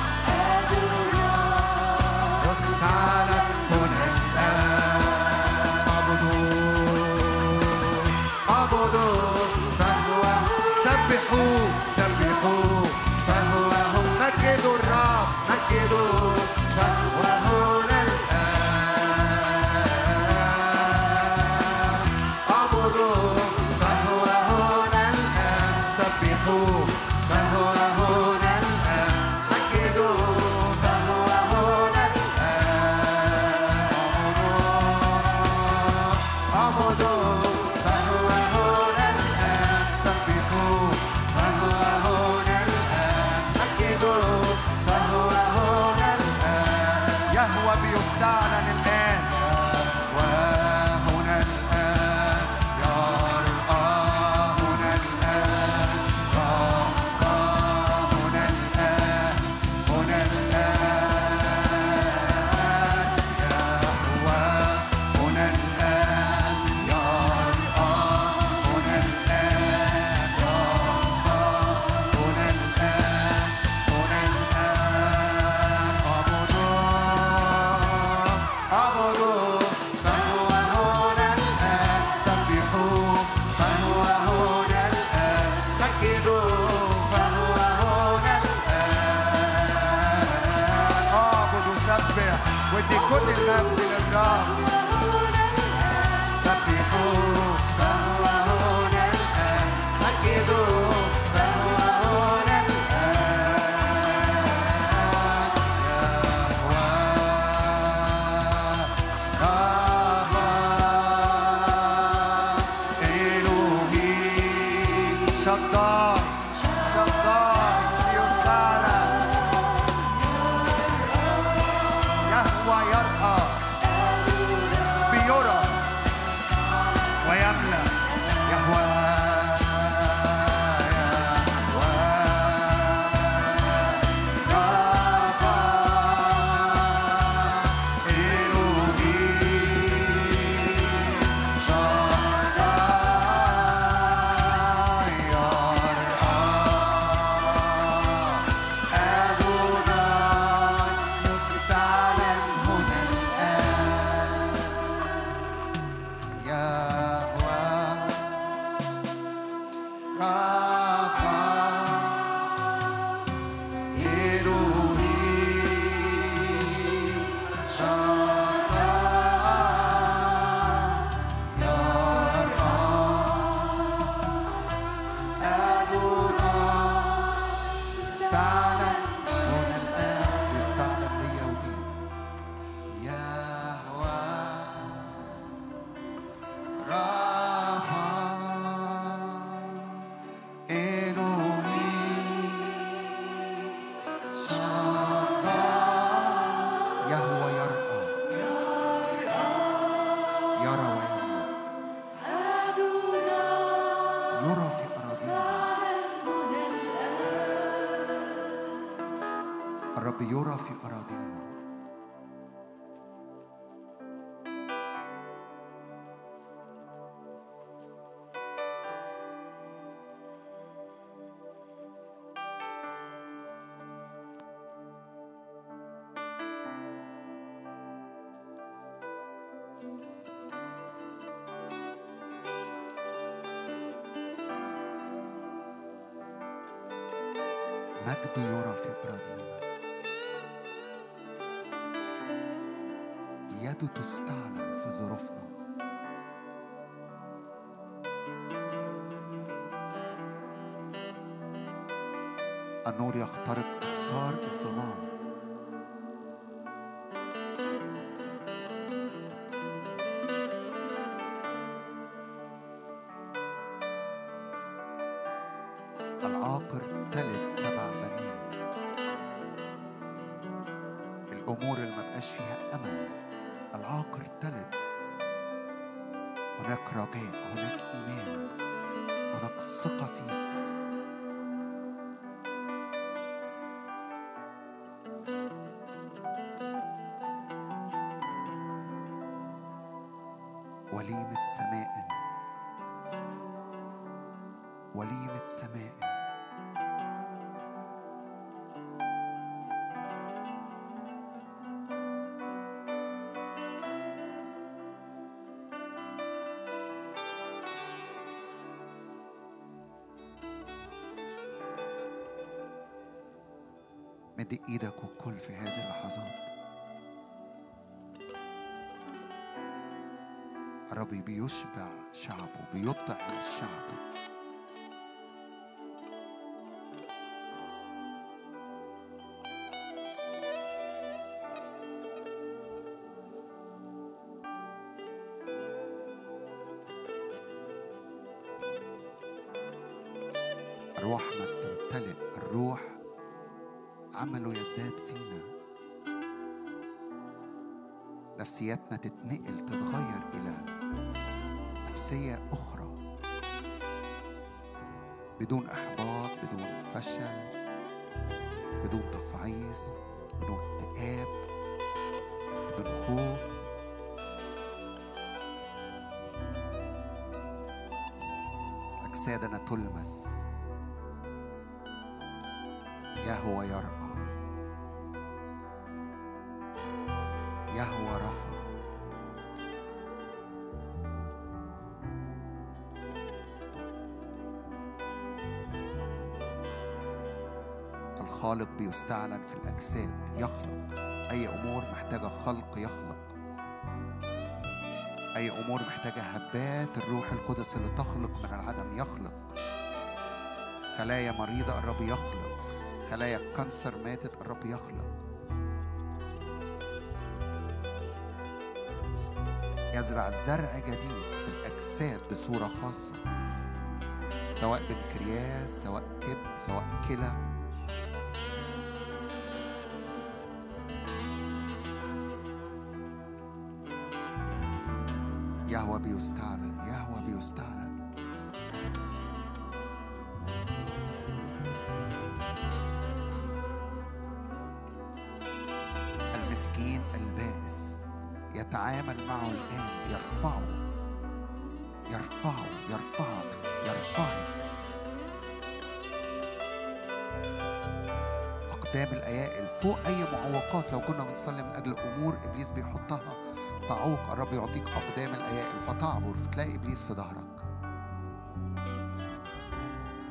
وليمة 291.21 291.45
سماء. 291.45 292.07
وليمة 294.95 295.43
سماء. 295.43 296.11
مد 314.39 314.59
إيدك 314.69 315.03
وكل 315.03 315.39
في 315.39 315.53
هذه 315.55 315.83
اللحظات. 315.83 316.50
الرب 321.01 321.25
بيشبع 321.25 321.87
شعبه 322.13 322.65
بيطعم 322.73 323.41
شعبه 323.59 324.30
بيستعلن 389.01 389.41
في 389.47 389.53
الأجساد 389.53 390.13
يخلق. 390.37 390.99
أي 391.31 391.47
أمور 391.47 391.83
محتاجة 391.91 392.27
خلق 392.45 392.77
يخلق. 392.77 393.17
أي 395.35 395.49
أمور 395.65 395.81
محتاجة 395.81 396.21
هبات 396.21 396.97
الروح 396.97 397.31
القدس 397.31 397.75
اللي 397.75 397.89
تخلق 397.89 398.29
من 398.29 398.45
العدم 398.45 398.97
يخلق. 398.97 399.33
خلايا 400.97 401.31
مريضة 401.31 401.79
الرب 401.79 402.01
يخلق. 402.01 402.57
خلايا 403.11 403.37
الكانسر 403.37 403.95
ماتت 404.03 404.41
الرب 404.41 404.65
يخلق. 404.65 405.07
يزرع 409.93 410.29
زرع 410.29 410.79
جديد 410.79 411.21
في 411.45 411.47
الأجساد 411.47 412.19
بصورة 412.31 412.71
خاصة. 412.81 413.13
سواء 414.53 414.81
بنكرياس 414.89 415.69
سواء 415.69 416.03
كبد 416.21 416.57
سواء 416.57 416.85
كلى. 417.07 417.50
بيستعلن 426.21 426.77
يهوى 426.79 427.21
بيستعلن 427.25 428.01
المسكين 436.35 437.01
البائس 437.15 438.05
يتعامل 438.55 439.27
معه 439.27 439.51
الآن 439.51 440.11
يرفعه. 440.11 440.63
يرفعه 442.11 442.65
يرفعك 442.89 443.53
يرفعك. 443.85 444.47
أقدام 448.71 449.07
الأيائل 449.13 449.67
فوق 449.67 449.99
أي 450.05 450.23
معوقات 450.23 450.93
لو 450.93 451.01
كنا 451.01 451.23
بنصلي 451.23 451.63
من 451.63 451.69
أجل 451.69 451.99
أمور 451.99 452.37
إبليس 452.43 452.69
بيحطها 452.69 453.40
تعوق 453.91 454.31
الرب 454.31 454.53
يعطيك 454.53 454.83
أقدام 454.87 455.33
الأيائل 455.33 455.79
فتعبر 455.87 456.33
فتلاقي 456.33 456.75
إبليس 456.75 457.03
في 457.03 457.13
ظهرك. 457.13 457.63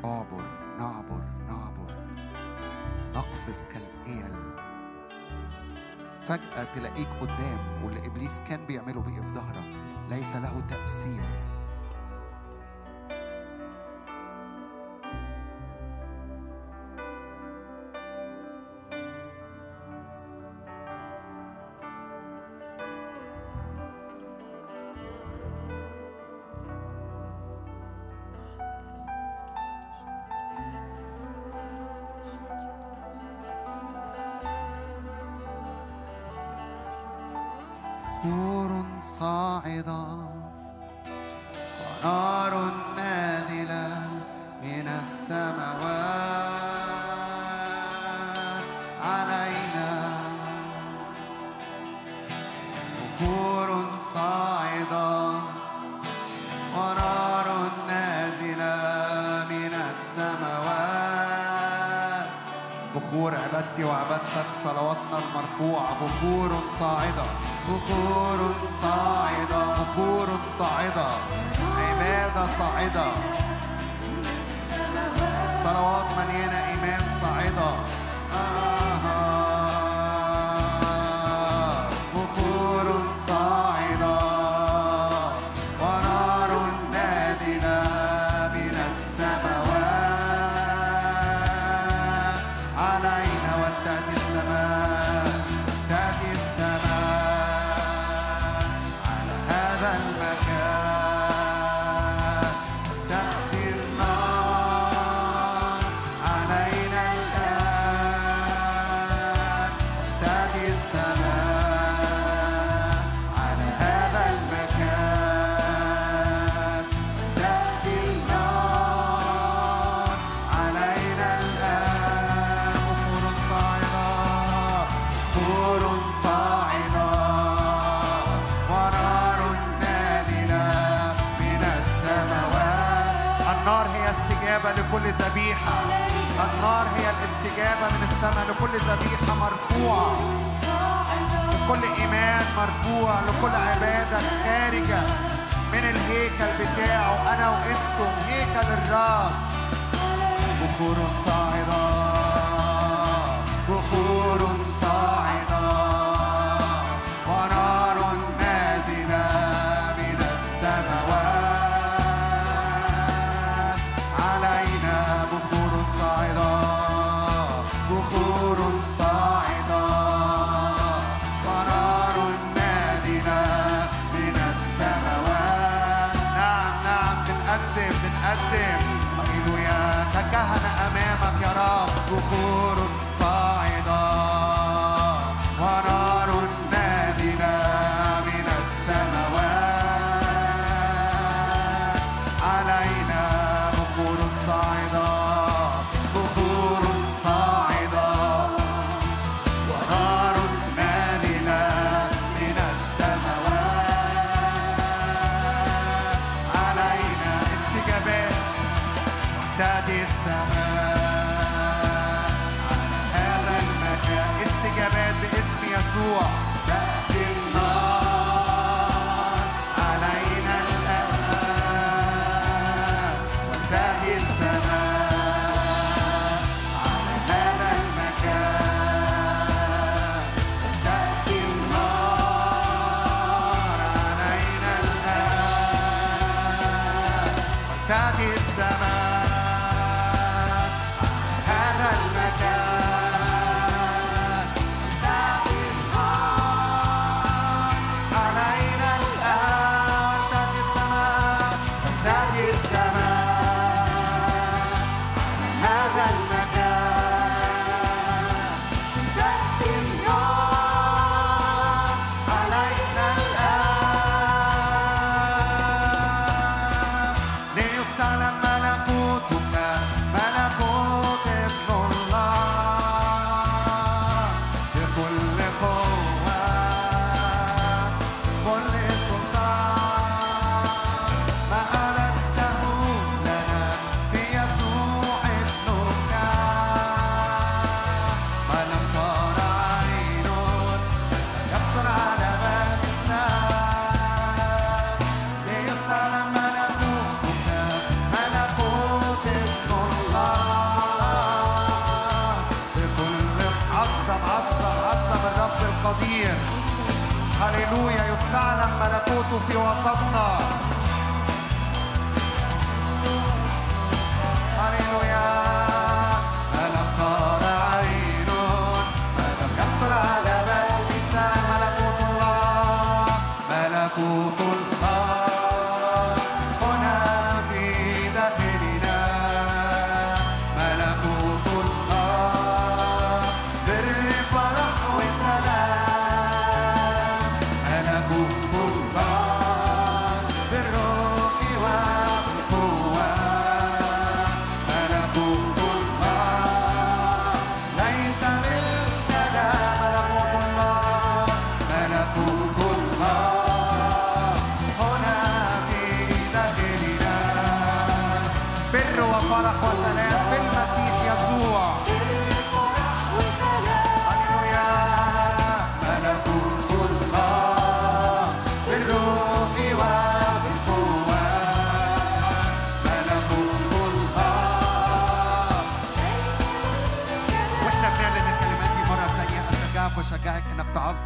اعبر 0.04 0.44
نعبر 0.78 1.22
نعبر. 1.48 1.94
نقفز 3.14 3.64
كالإيل 3.64 4.36
فجأة 6.20 6.64
تلاقيك 6.64 7.08
قدام 7.20 7.58
واللي 7.84 8.06
إبليس 8.06 8.40
كان 8.48 8.66
بيعمله 8.66 9.00
بقي 9.00 9.22
في 9.22 9.34
ظهرك. 9.34 9.64
ليس 10.08 10.36
له 10.36 10.60
تأثير. 10.60 11.39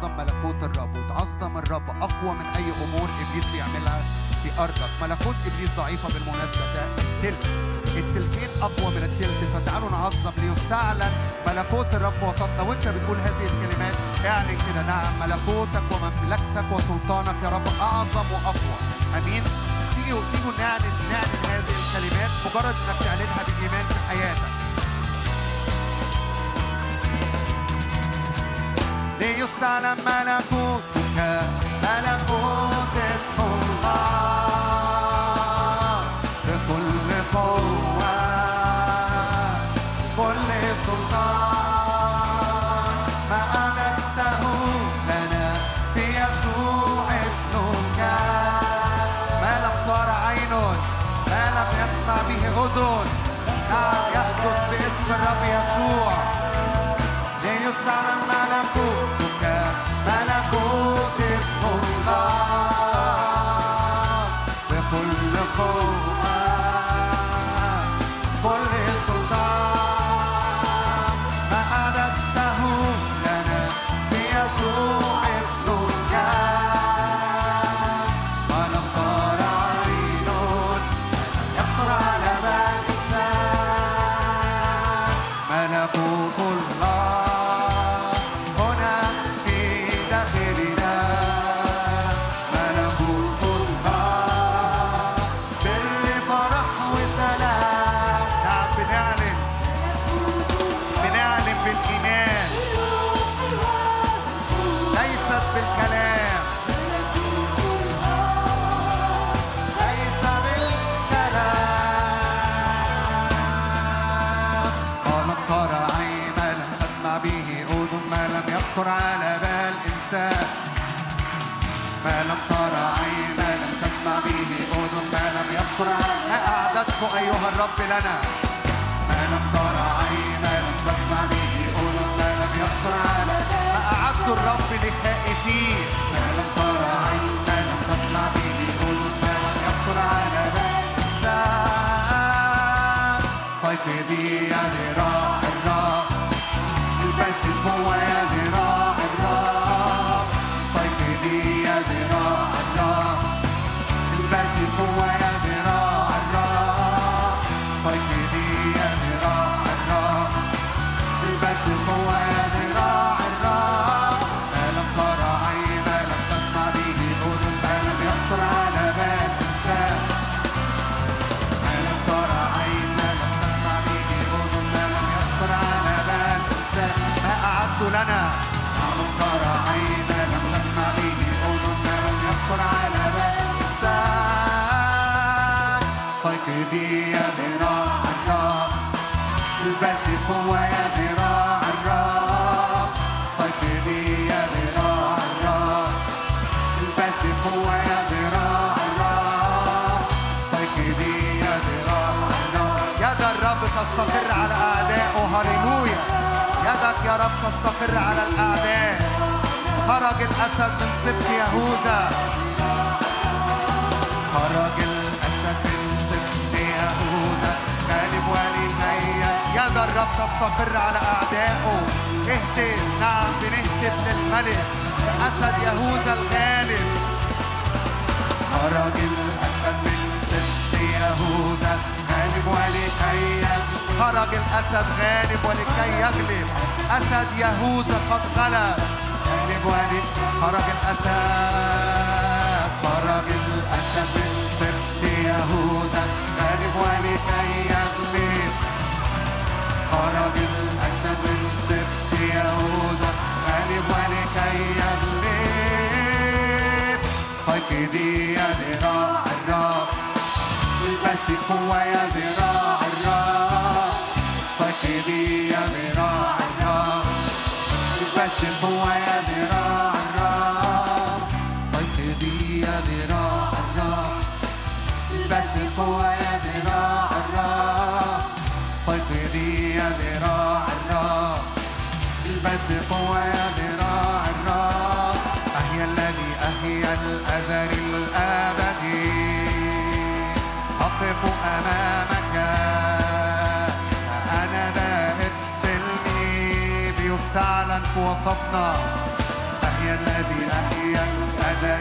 تعظم 0.05 0.17
ملكوت 0.17 0.63
الرب 0.63 0.95
وتعظم 0.95 1.57
الرب 1.57 1.89
أقوى 1.89 2.33
من 2.33 2.45
أي 2.45 2.63
أمور 2.83 3.09
إبليس 3.21 3.45
بيعملها 3.51 4.01
في 4.43 4.49
أرضك. 4.59 4.89
ملكوت 5.01 5.35
إبليس 5.45 5.69
ضعيفة 5.77 6.07
بالمناسبة 6.13 6.73
ده 6.73 6.85
تلت 7.21 7.45
التلتين 7.97 8.49
أقوى 8.61 8.91
من 8.95 9.03
التلت. 9.03 9.49
فتعالوا 9.53 9.89
نعظم 9.89 10.31
ليستعلن 10.37 11.11
ملكوت 11.47 11.95
الرب 11.95 12.13
في 12.19 12.25
وسطنا. 12.25 12.61
وانت 12.61 12.87
بتقول 12.87 13.17
هذه 13.19 13.43
الكلمات 13.43 13.93
اعلن 14.25 14.57
كده. 14.57 14.81
نعم 14.81 15.13
ملكوتك 15.19 15.83
ومملكتك 15.91 16.65
وسلطانك 16.71 17.43
يا 17.43 17.49
رب 17.49 17.67
أعظم 17.81 18.25
وأقوى. 18.33 18.77
آمين. 19.17 19.43
تيجوا 19.95 20.21
تيجوا 20.31 20.51
نعلن 20.59 20.93
نعلن 21.11 21.39
هذه 21.49 21.75
الكلمات 21.81 22.29
مجرد 22.45 22.75
إنك 22.81 22.99
تعلنها 23.05 23.43
بالإيمان 23.47 23.85
في 23.85 23.99
حياتك. 24.09 24.64
ليستعلن 29.65 29.97
ملكوتك 30.05 31.17
ملكوت 31.83 32.95
الله. 33.39 34.14
أيها 127.17 127.49
الرب 127.49 127.79
لنا. 127.85 128.44
يدك 206.75 207.05
يا 207.05 207.15
رب 207.15 207.35
تستقر 207.43 207.97
على 207.97 208.23
الأعداء 208.27 208.95
خرج 209.87 210.19
الأسد 210.21 210.71
من 210.81 210.91
سبط 211.05 211.29
يهوذا. 211.41 211.99
خرج 214.33 214.77
الأسد 214.89 215.63
من 215.65 215.97
سبط 216.09 216.53
يهوذا. 216.59 217.53
غالب 217.89 218.25
ولكي 218.33 219.07
يد 219.55 219.77
الرب 219.77 220.11
تستقر 220.19 220.77
على 220.77 220.99
أعدائه 221.15 221.65
اهتف 222.27 222.83
نعم 222.99 223.31
بنهتف 223.41 223.95
للملك. 224.07 224.65
أسد 225.27 225.55
يهوذا 225.63 226.13
الغالب. 226.13 226.87
خرج 228.53 228.95
الأسد 229.11 229.77
من 229.85 230.01
سبط 230.29 230.81
يهوذا. 230.81 231.94
ولكي 232.47 233.19
يغلب. 233.41 233.83
خرج 233.99 234.31
الأسد 234.41 234.87
غالب 234.99 235.41
ولكي 235.45 235.91
يغلب. 236.01 236.47
أسد 236.91 237.27
يهوذا 237.39 237.97
قد 238.11 238.23
غلب. 238.37 238.77
غالب 239.27 239.65
ولي 239.65 240.01
خرج 240.41 240.67
الأسد. 240.75 241.09
خرج 242.83 243.27
الأسد 243.41 244.09
من 244.15 244.31
سبط 244.59 245.01
يهوذا 245.25 246.03
غالب 246.39 246.73
ولكي 246.75 247.49
يغلب. 247.69 248.53
خرج 249.91 250.35
الأسد 250.37 251.19
من 251.25 251.41
سبط 251.69 252.19
يهوذا 252.21 253.11
غالب 253.47 253.85
ولكي 253.89 254.57
يغلب. 254.79 255.15
ذراع 257.95 259.23
الرب 259.23 259.34
البسي 260.95 261.35
قوة 261.49 261.83
يا 261.83 262.09
ذراع 262.15 262.79
الرب 262.91 263.93
استيقظي 264.61 265.47
يا 265.49 265.59
ذراع 265.75 266.37
الرب 266.37 267.05
البسي 268.01 268.47
قوة 268.61 268.95
يا 268.95 269.17
ذراع 269.29 269.93
الرب 270.05 271.21
استيقظي 271.75 272.61
يا 272.61 272.81
ذراع 272.87 273.51
الرب 273.51 274.23
البسي 275.11 275.63
قوة 275.77 276.13
يا 276.13 276.39
ذراع 276.45 277.09
الرب 277.21 278.23
استيقظي 278.87 279.75
يا 279.75 279.89
ذراع 279.99 280.65
البسي 282.25 282.79
قوة 282.89 283.19
يا 283.25 283.45
ذراع 283.57 284.25
الذي 285.75 286.31
أحيا 286.43 286.93
الأثر 286.93 287.69
الأبدي 287.73 288.15
أقف 288.15 288.64
أمامك. 291.27 292.35
أنا 294.41 294.63
سلمي 295.63 296.91
بيستعلن 296.97 297.83
في 297.93 297.99
وسطنا. 297.99 298.75
أحيا 299.63 299.93
الذي 299.93 300.41
أحيا 300.51 301.03
أنا 301.49 301.73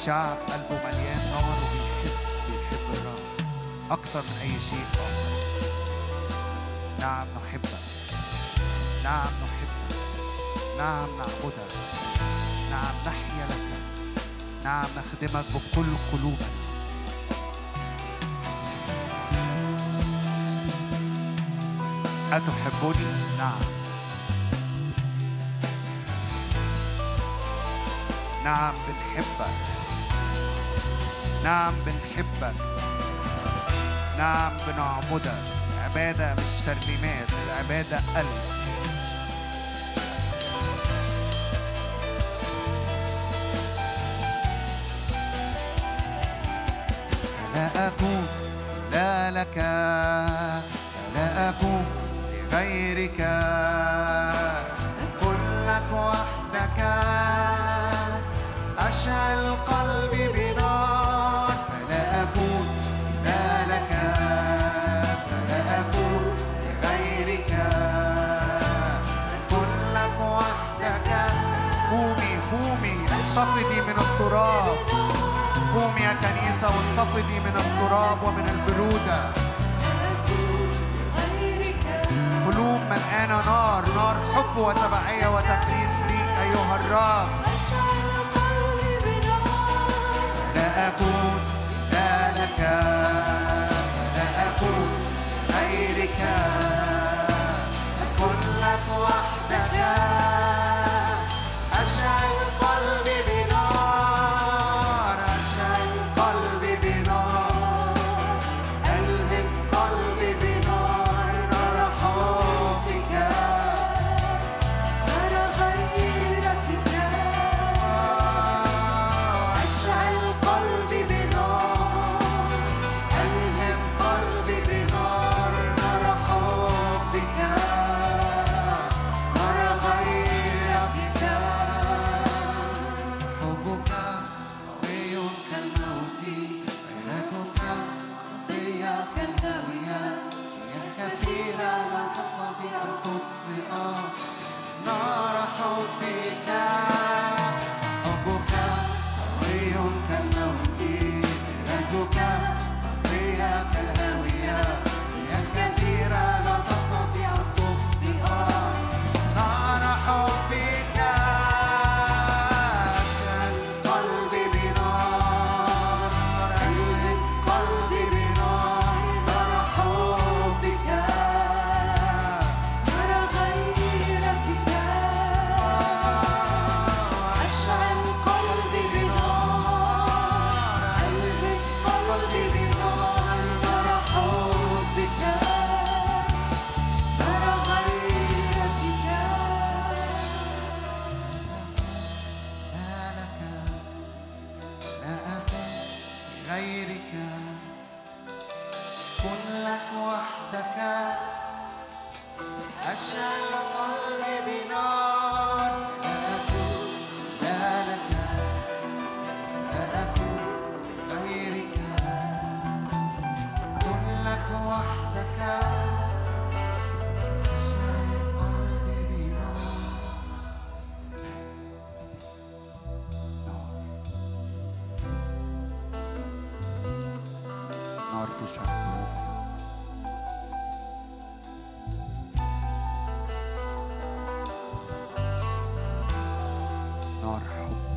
الشعب 0.00 0.38
قلبه 0.48 0.84
مليان 0.84 1.30
نار 1.30 1.58
وبيحب 1.64 2.16
بيحب 2.48 2.94
الرب. 2.94 3.20
أكثر 3.90 4.22
من 4.22 4.38
أي 4.42 4.60
شيء 4.60 4.86
آخر. 4.94 5.30
نعم 7.00 7.26
نحبك. 7.36 7.68
نعم 9.04 9.28
نحبك. 9.44 9.96
نعم 10.78 11.08
نعبدك. 11.18 11.72
نعم 12.70 12.94
نحيا 13.06 13.46
لك. 13.46 13.68
نعم 14.64 14.86
نخدمك 14.96 15.44
بكل 15.54 15.86
قلوبنا. 16.12 16.48
أتحبني؟ 22.32 23.12
نعم. 23.38 23.60
نعم 28.44 28.74
بنحبك. 28.74 29.79
نعم 31.50 31.74
بنحبك. 31.86 32.54
نعم 34.18 34.52
بنعبدك 34.66 35.42
عبادة 35.84 36.34
مش 36.34 36.60
ترنيمات. 36.66 37.28
عبادة 37.58 38.00
قلب. 38.16 38.39
تنتفضي 77.00 77.40
من 77.40 77.56
التراب 77.56 78.22
ومن 78.22 78.48
البرودة 78.48 79.32
قلوب 82.46 82.80
ملقانة 82.90 83.36
نار 83.46 83.84
نار 83.94 84.16
حب 84.34 84.56
وتبعية 84.56 85.26
وتكريس 85.28 85.96
ليك 86.08 86.30
أيها 86.40 86.76
الرب. 86.76 87.28
لا 90.54 90.88
أكون 90.88 91.40
لا 91.92 92.30
لك 92.30 92.60
لا 94.16 94.48
أكون 94.48 94.88
غيرك. 95.50 96.69
Senhor, 237.30 237.89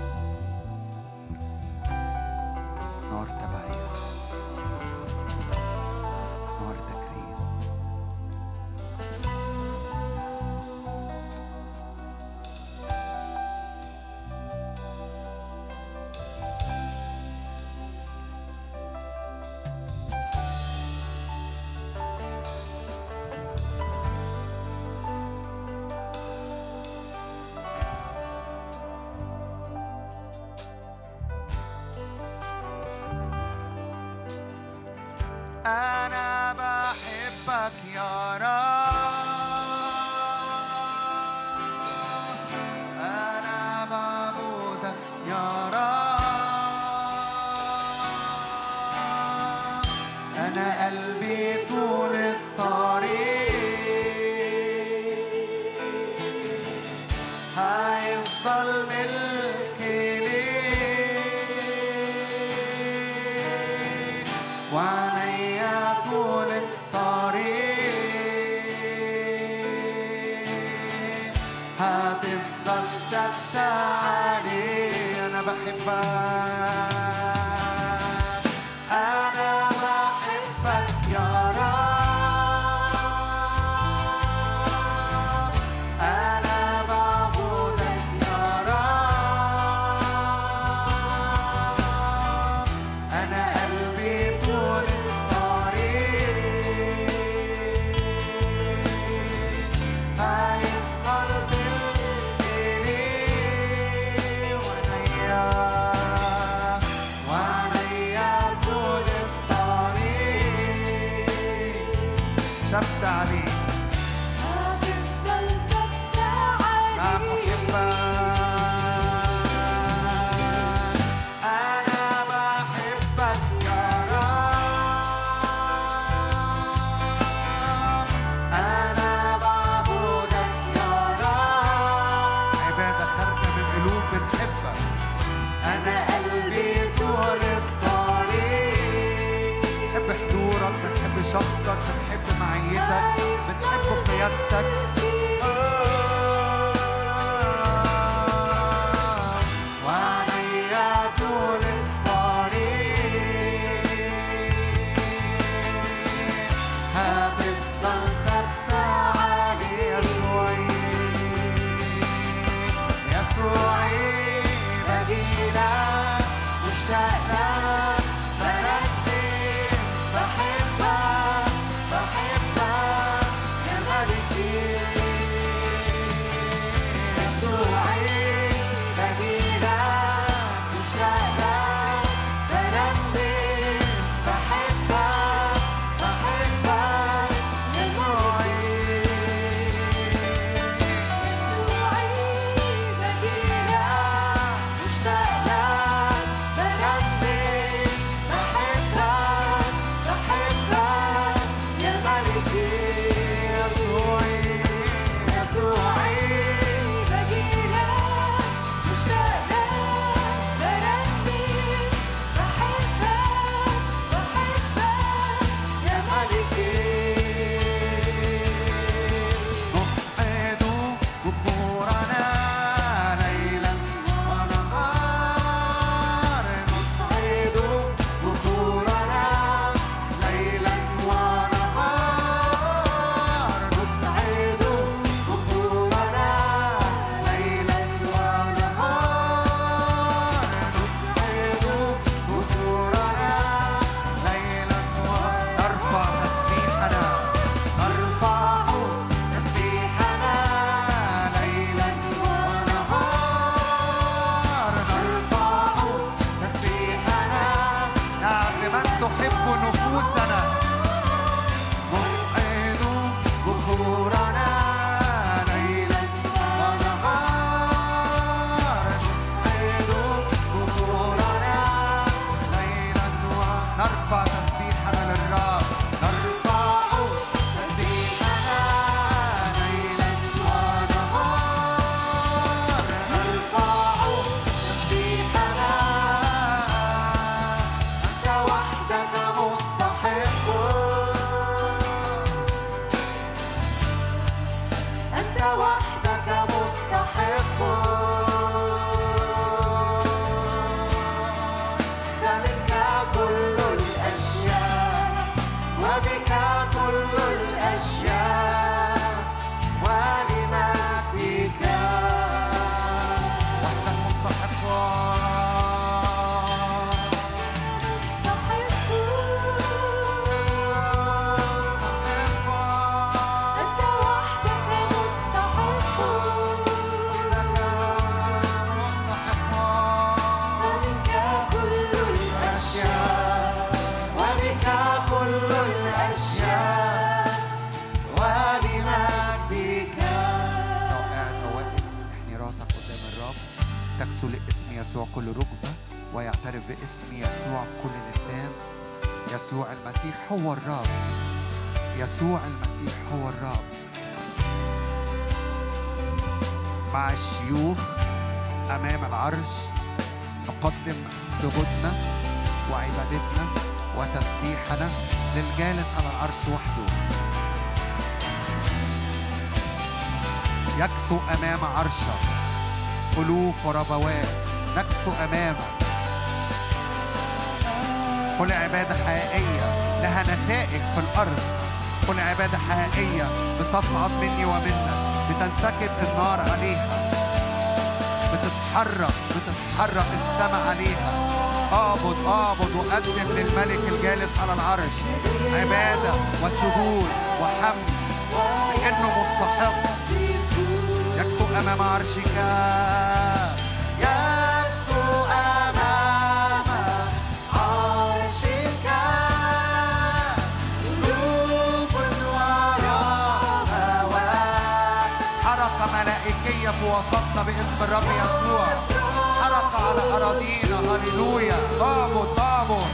نحفر 373.64 373.84
بواب 373.84 374.26
نكفو 374.77 375.11
أمامك 375.23 375.57
كل 378.40 378.52
عبادة 378.52 378.95
حقيقية 378.95 379.99
لها 380.02 380.23
نتائج 380.23 380.69
في 380.69 380.99
الأرض. 380.99 381.40
كل 382.07 382.19
عبادة 382.19 382.57
حقيقية 382.57 383.27
بتصعد 383.60 384.11
مني 384.11 384.45
ومنك. 384.45 384.90
بتنسكب 385.30 385.91
النار 386.02 386.40
عليها. 386.52 386.88
بتتحرك 388.34 389.14
بتتحرك 389.30 390.06
السماء 390.14 390.68
عليها. 390.69 391.11
اعبد 391.73 392.26
اعبد 392.27 392.76
وقدم 392.76 393.31
للملك 393.31 393.90
الجالس 393.90 394.40
على 394.40 394.53
العرش. 394.53 394.95
عبادة 395.53 396.14
وسجود 396.44 397.10
وحمد. 397.41 397.90
لأنه 398.77 399.11
مستحق. 399.19 399.94
يكفو 401.18 401.60
أمام 401.60 401.81
عرشك. 401.81 403.32
وسطنا 416.94 417.44
باسم 417.44 417.80
الرب 417.82 418.03
يسوع. 418.03 418.65
حرق 419.41 419.72
على 419.82 420.02
أراضينا. 420.15 420.78
هللويا. 420.80 421.57
طابوا 421.80 422.26
طابوا 422.38 422.86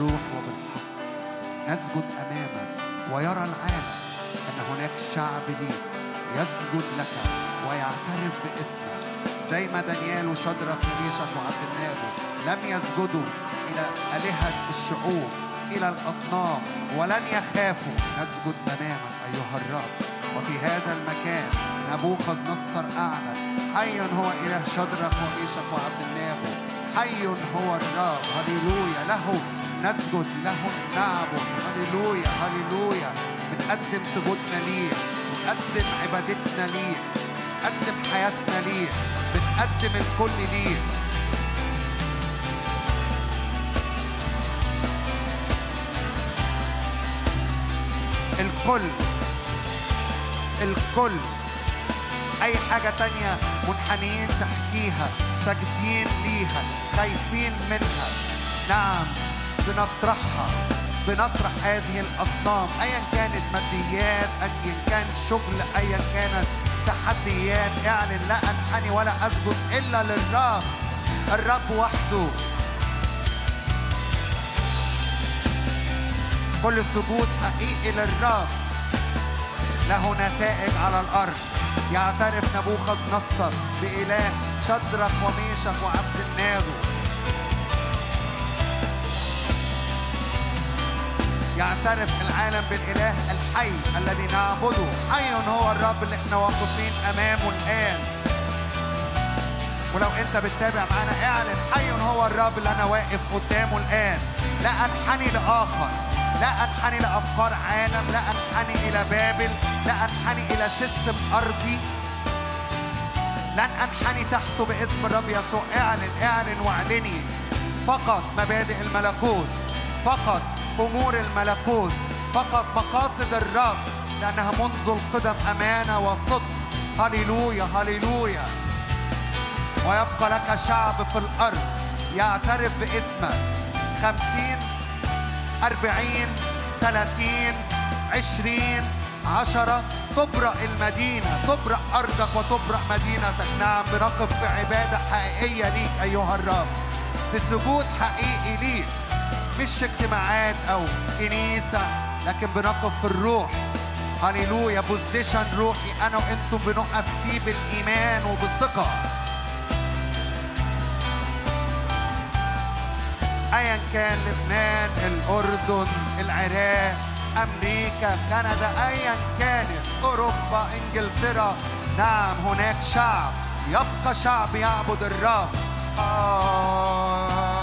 بالروح 0.00 0.20
وبالحق. 0.36 0.86
نسجد 1.68 2.04
أمامك 2.20 2.68
ويرى 3.12 3.44
العالم 3.44 3.86
أن 4.48 4.64
هناك 4.70 4.90
شعب 5.14 5.42
ليك. 5.48 5.82
يسجد 6.36 6.84
لك 6.98 7.12
ويعترف 7.68 8.34
باسمك. 8.44 9.00
زي 9.50 9.68
ما 9.68 9.80
دانيال 9.80 10.28
وشدرخ 10.28 10.78
وميشك 10.84 11.32
وعبد 11.36 11.62
لم 12.46 12.58
يسجدوا 12.64 13.26
إلى 13.68 13.84
آلهة 14.16 14.70
الشعوب 14.70 15.30
إلى 15.70 15.88
الأصنام 15.88 16.62
ولن 16.96 17.22
يخافوا. 17.26 17.96
نسجد 18.18 18.54
أمامك 18.68 19.14
أيها 19.28 19.56
الرب. 19.56 19.90
وفي 20.36 20.58
هذا 20.58 20.92
المكان 20.92 21.50
نبوخذ 21.92 22.36
نصر 22.42 22.98
أعلن 22.98 23.36
حي 23.76 24.00
هو 24.00 24.30
إله 24.46 24.62
شدرخ 24.76 25.14
وميشك 25.22 25.68
وعبد 25.72 26.00
حي 26.96 27.26
هو 27.26 27.76
الرب. 27.76 28.22
هللويا. 28.36 29.04
له 29.08 29.59
نسجد 29.82 30.26
له 30.44 30.56
نعبد 30.96 31.40
هللويا 31.66 32.28
هللويا. 32.28 33.12
بنقدم 33.50 34.02
سجودنا 34.14 34.58
ليه 34.66 34.90
بنقدم 35.30 35.86
عبادتنا 36.02 36.66
ليه 36.66 36.96
بنقدم 37.62 38.10
حياتنا 38.12 38.60
ليه 38.66 38.88
بنقدم 39.34 39.96
الكل 39.96 40.36
ليه 40.52 40.76
الكل 48.40 48.88
الكل. 50.62 51.16
أي 52.42 52.56
حاجة 52.70 52.90
تانية 52.98 53.36
منحنيين 53.68 54.28
تحتيها 54.28 55.08
ساجدين 55.44 56.06
ليها 56.24 56.62
خايفين 56.96 57.52
منها. 57.70 58.08
نعم. 58.68 59.29
بنطرحها 59.68 60.46
بنطرح 61.08 61.50
هذه 61.64 62.00
الأصنام 62.00 62.68
أيا 62.82 63.02
كانت 63.12 63.42
ماديات 63.52 64.28
أيا 64.42 64.74
كان 64.86 65.06
شغل 65.28 65.58
أيا 65.76 65.98
كانت 66.14 66.46
تحديات. 66.86 67.70
اعلن 67.86 68.20
لا 68.28 68.38
أنحني 68.50 68.90
ولا 68.90 69.12
أسجد 69.26 69.56
إلا 69.72 70.02
للرب 70.02 70.62
الرب 71.32 71.70
وحده. 71.76 72.26
كل 76.62 76.84
سجود 76.94 77.28
حقيقي 77.42 77.92
للرب. 77.92 78.48
له 79.88 80.14
نتائج 80.14 80.72
على 80.84 81.00
الأرض. 81.00 81.38
يعترف 81.92 82.56
نبوخذ 82.56 82.98
نصر 83.12 83.50
بإله 83.82 84.30
شدرك 84.68 85.12
وميشك 85.24 85.82
وعبد 85.84 86.16
الناغو 86.28 86.74
يعترف 91.60 92.10
العالم 92.22 92.64
بالإله 92.70 93.14
الحي 93.30 93.72
الذي 93.98 94.26
نعبده. 94.32 94.86
حي 95.12 95.34
هو 95.48 95.72
الرب 95.72 96.02
اللي 96.02 96.16
إحنا 96.16 96.36
واقفين 96.36 96.92
أمامه 97.10 97.48
الآن؟ 97.48 97.98
ولو 99.94 100.08
أنت 100.08 100.36
بتتابع 100.44 100.84
معانا 100.90 101.24
اعلن 101.24 101.56
حي 101.72 101.90
هو 101.90 102.26
الرب 102.26 102.58
اللي 102.58 102.70
أنا 102.70 102.84
واقف 102.84 103.20
قدامه 103.34 103.78
الآن؟ 103.78 104.18
لا 104.62 104.70
انحني 104.70 105.30
لآخر 105.30 105.90
لا 106.40 106.64
انحني 106.64 106.98
لأفكار 106.98 107.52
عالم 107.68 108.04
لا 108.12 108.18
انحني 108.18 108.88
إلى 108.88 109.04
بابل 109.10 109.50
لا 109.86 109.92
انحني 110.04 110.54
إلى 110.54 110.68
سيستم 110.78 111.16
أرضي. 111.34 111.78
لن 113.56 113.70
أنحني 113.84 114.24
تحته 114.30 114.64
باسم 114.64 115.06
الرب 115.06 115.28
يسوع. 115.28 115.62
اعلن 115.76 116.10
اعلن 116.22 116.60
واعلني. 116.60 117.20
فقط 117.86 118.22
مبادئ 118.38 118.80
الملكوت 118.80 119.46
فقط 120.04 120.42
امور 120.80 121.14
الملكوت 121.20 121.92
فقط 122.34 122.66
مقاصد 122.76 123.34
الرب 123.34 123.76
لأنها 124.20 124.50
منذ 124.58 124.98
القدم 124.98 125.34
أمانة 125.50 125.98
وصدق. 125.98 126.42
هللويا 126.98 127.64
هللويا. 127.64 128.44
ويبقى 129.86 130.30
لك 130.30 130.58
شعب 130.68 131.06
في 131.12 131.18
الأرض 131.18 131.58
يعترف 132.16 132.72
باسمك 132.80 133.38
خمسين 134.02 134.58
أربعين 135.62 136.28
ثلاثين 136.80 137.54
عشرين 138.12 138.84
عشرة. 139.26 139.84
تبرأ 140.16 140.54
المدينة 140.64 141.40
تبرأ 141.46 141.78
أرضك 141.94 142.28
وتبرأ 142.36 142.80
مدينتك. 142.90 143.46
نعم 143.60 143.84
بنقف 143.92 144.40
في 144.40 144.46
عبادة 144.46 144.98
حقيقية 145.10 145.68
ليك 145.68 145.90
أيها 146.02 146.34
الرب. 146.34 146.66
في 147.32 147.38
سجود 147.50 147.86
حقيقي 148.00 148.56
ليك. 148.56 148.86
مش 149.60 149.84
اجتماعات 149.84 150.54
أو 150.70 150.84
كنيسة 151.18 151.80
لكن 152.26 152.46
بنقف 152.46 152.92
في 153.00 153.04
الروح. 153.04 153.50
هللويا 154.22 154.80
بوزيشن 154.80 155.44
روحي 155.58 156.06
أنا 156.06 156.16
وأنتم 156.16 156.72
بنقف 156.72 157.04
فيه 157.22 157.40
بالإيمان 157.40 158.24
وبالثقة. 158.24 158.86
ايا 163.54 163.78
كان 163.92 164.18
لبنان 164.18 164.90
الأردن 165.06 165.86
العراق 166.20 166.96
أمريكا 167.42 168.18
كندا 168.30 168.88
ايا 168.88 169.14
كانت 169.38 169.86
أوروبا 170.04 170.68
إنجلترا. 170.74 171.56
نعم 171.98 172.36
هناك 172.46 172.82
شعب. 172.82 173.32
يبقى 173.68 174.14
شعب 174.14 174.54
يعبد 174.54 175.02
الرب. 175.02 175.48
آه. 175.98 177.59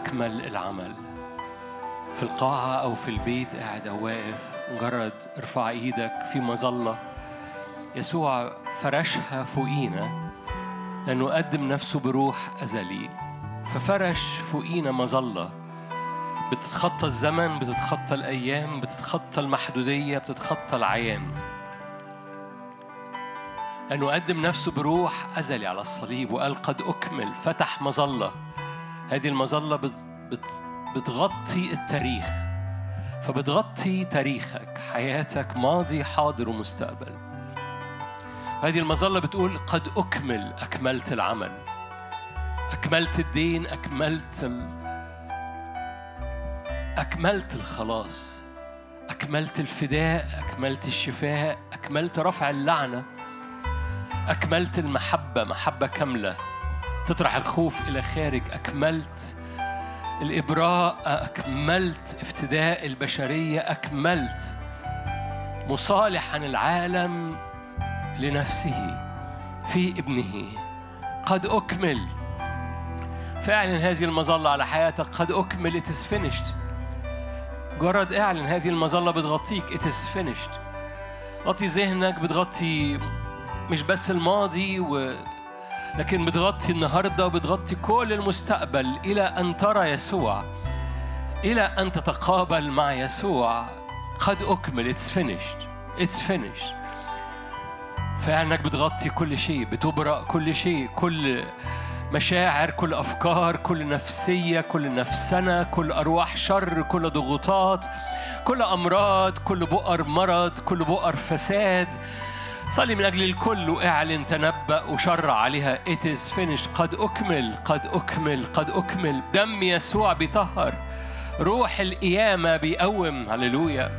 أكمل 0.00 0.46
العمل. 0.46 0.94
في 2.16 2.22
القاعة 2.22 2.74
أو 2.74 2.94
في 2.94 3.08
البيت 3.08 3.56
قاعد 3.56 3.88
أو 3.88 4.04
واقف 4.04 4.56
مجرد 4.70 5.12
ارفع 5.38 5.68
إيدك 5.68 6.12
في 6.32 6.40
مظلة. 6.40 6.98
يسوع 7.94 8.52
فرشها 8.80 9.44
فوقينا 9.44 10.30
لأنه 11.06 11.28
قدم 11.28 11.68
نفسه 11.68 12.00
بروح 12.00 12.62
أزلي. 12.62 13.10
ففرش 13.74 14.34
فوقينا 14.34 14.92
مظلة. 14.92 15.50
بتتخطى 16.52 17.06
الزمن 17.06 17.58
بتتخطى 17.58 18.14
الأيام 18.14 18.80
بتتخطى 18.80 19.40
المحدودية 19.40 20.18
بتتخطى 20.18 20.76
العيان. 20.76 21.34
لأنه 23.90 24.10
قدم 24.10 24.42
نفسه 24.42 24.72
بروح 24.72 25.38
أزلي 25.38 25.66
على 25.66 25.80
الصليب 25.80 26.32
وقال 26.32 26.54
قد 26.54 26.82
أكمل 26.82 27.34
فتح 27.34 27.82
مظلة. 27.82 28.30
هذه 29.10 29.28
المظلة 29.28 29.76
بت 29.76 29.92
بت 30.30 30.46
بتغطي 30.96 31.72
التاريخ 31.72 32.26
فبتغطي 33.22 34.04
تاريخك 34.04 34.78
حياتك 34.92 35.56
ماضي 35.56 36.04
حاضر 36.04 36.48
ومستقبل. 36.48 37.16
هذه 38.62 38.78
المظلة 38.78 39.20
بتقول 39.20 39.58
قد 39.58 39.82
أكمل 39.96 40.52
أكملت 40.58 41.12
العمل. 41.12 41.50
أكملت 42.72 43.20
الدين 43.20 43.66
أكملت 43.66 44.42
ال... 44.44 44.68
أكملت 46.98 47.54
الخلاص. 47.54 48.32
أكملت 49.10 49.60
الفداء 49.60 50.26
أكملت 50.38 50.86
الشفاء 50.86 51.58
أكملت 51.72 52.18
رفع 52.18 52.50
اللعنة. 52.50 53.04
أكملت 54.28 54.78
المحبة 54.78 55.44
محبة 55.44 55.86
كاملة. 55.86 56.36
تطرح 57.10 57.36
الخوف 57.36 57.88
إلى 57.88 58.02
خارج. 58.02 58.42
أكملت 58.52 59.36
الإبراء 60.22 60.96
أكملت 61.04 62.16
افتداء 62.20 62.86
البشرية 62.86 63.60
أكملت 63.60 64.42
مصالحا 65.68 66.36
العالم 66.36 67.36
لنفسه 68.18 69.00
في 69.66 69.90
ابنه. 69.98 70.46
قد 71.26 71.46
أكمل. 71.46 71.98
فاعلن 73.42 73.76
هذه 73.76 74.04
المظلة 74.04 74.50
على 74.50 74.66
حياتك. 74.66 75.06
قد 75.06 75.32
أكمل. 75.32 75.82
It 75.82 75.86
is 75.86 76.06
finished. 76.14 76.46
جرد 77.80 78.12
اعلن 78.12 78.46
هذه 78.46 78.68
المظلة 78.68 79.10
بتغطيك. 79.10 79.64
It 79.66 79.82
is 79.82 80.16
finished. 80.18 80.52
غطي 81.46 81.66
ذهنك 81.66 82.18
بتغطي 82.18 83.00
مش 83.70 83.82
بس 83.82 84.10
الماضي 84.10 84.80
و... 84.80 85.16
لكن 85.98 86.24
بتغطي 86.24 86.72
النهارده 86.72 87.26
وبتغطي 87.26 87.74
كل 87.74 88.12
المستقبل 88.12 88.86
إلى 89.04 89.22
أن 89.22 89.56
ترى 89.56 89.90
يسوع. 89.90 90.44
إلى 91.44 91.62
أن 91.62 91.92
تتقابل 91.92 92.70
مع 92.70 92.92
يسوع. 92.92 93.64
قد 94.20 94.36
أكمل. 94.42 94.88
It's 94.88 95.18
finished. 95.18 95.66
It's 95.98 96.22
finished. 96.22 96.72
فعلنك 98.18 98.60
بتغطي 98.60 99.10
كل 99.10 99.38
شيء. 99.38 99.64
بتبرأ 99.64 100.22
كل 100.22 100.54
شيء. 100.54 100.88
كل 100.96 101.44
مشاعر 102.12 102.70
كل 102.70 102.94
أفكار 102.94 103.56
كل 103.56 103.88
نفسية 103.88 104.60
كل 104.60 104.94
نفسنة 104.94 105.62
كل 105.62 105.92
أرواح 105.92 106.36
شر 106.36 106.82
كل 106.82 107.10
ضغوطات 107.10 107.86
كل 108.44 108.62
أمراض 108.62 109.38
كل 109.38 109.66
بؤر 109.66 110.04
مرض 110.04 110.58
كل 110.58 110.84
بؤر 110.84 111.16
فساد. 111.16 111.88
صلي 112.70 112.94
من 112.94 113.04
أجل 113.04 113.22
الكل 113.22 113.70
واعلن 113.70 114.26
تنبأ 114.26 114.82
وشرع 114.82 115.34
عليها. 115.34 115.78
It 115.86 116.04
is 116.04 116.32
finished. 116.32 116.68
قد 116.74 116.94
أكمل 116.94 117.54
قد 117.64 117.86
أكمل 117.86 118.46
قد 118.54 118.70
أكمل. 118.70 119.22
دم 119.34 119.62
يسوع 119.62 120.12
بيطهر 120.12 120.74
روح 121.40 121.80
القيامة 121.80 122.56
بيقوم. 122.56 123.28
هللويا 123.28 123.90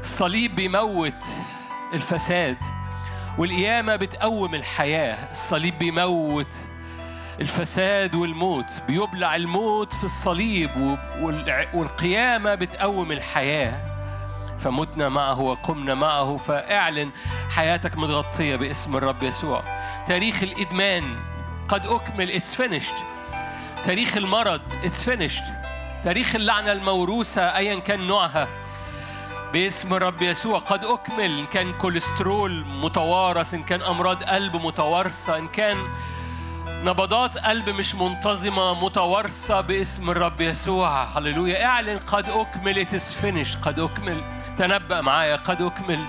الصليب 0.00 0.56
بيموت 0.56 1.24
الفساد 1.94 2.56
والقيامة 3.38 3.96
بتقوم 3.96 4.54
الحياة. 4.54 5.30
الصليب 5.30 5.78
بيموت 5.78 6.54
الفساد 7.40 8.14
والموت. 8.14 8.82
بيبلع 8.88 9.36
الموت 9.36 9.92
في 9.92 10.04
الصليب 10.04 10.98
والقيامة 11.74 12.54
بتقوم 12.54 13.12
الحياة. 13.12 13.99
فمتنا 14.60 15.08
معه 15.08 15.40
وقمنا 15.40 15.94
معه 15.94 16.36
فاعلن 16.36 17.10
حياتك 17.50 17.96
متغطية 17.96 18.56
باسم 18.56 18.96
الرب 18.96 19.22
يسوع. 19.22 19.62
تاريخ 20.06 20.42
الإدمان 20.42 21.16
قد 21.68 21.86
أكمل 21.86 22.40
it's 22.40 22.54
finished. 22.54 23.02
تاريخ 23.84 24.16
المرض 24.16 24.60
it's 24.84 25.08
finished. 25.10 25.44
تاريخ 26.04 26.34
اللعنة 26.34 26.72
الموروثة 26.72 27.56
أيا 27.56 27.80
كان 27.80 28.06
نوعها 28.06 28.48
باسم 29.52 29.94
الرب 29.94 30.22
يسوع 30.22 30.58
قد 30.58 30.84
أكمل. 30.84 31.38
إن 31.38 31.46
كان 31.46 31.72
كوليسترول 31.72 32.64
متوارث 32.66 33.54
إن 33.54 33.62
كان 33.62 33.82
أمراض 33.82 34.22
قلب 34.22 34.56
متوارثة 34.56 35.36
إن 35.38 35.48
كان 35.48 35.76
نبضات 36.82 37.38
قلب 37.38 37.68
مش 37.68 37.94
منتظمة 37.94 38.84
متوارثة 38.84 39.60
باسم 39.60 40.10
الرب 40.10 40.40
يسوع. 40.40 41.04
هللويا. 41.04 41.64
اعلن 41.64 41.98
قد 41.98 42.28
أكمل. 42.28 42.86
Finished. 43.22 43.56
قد 43.62 43.80
أكمل. 43.80 44.22
تنبأ 44.58 45.00
معايا. 45.00 45.36
قد 45.36 45.62
أكمل. 45.62 46.04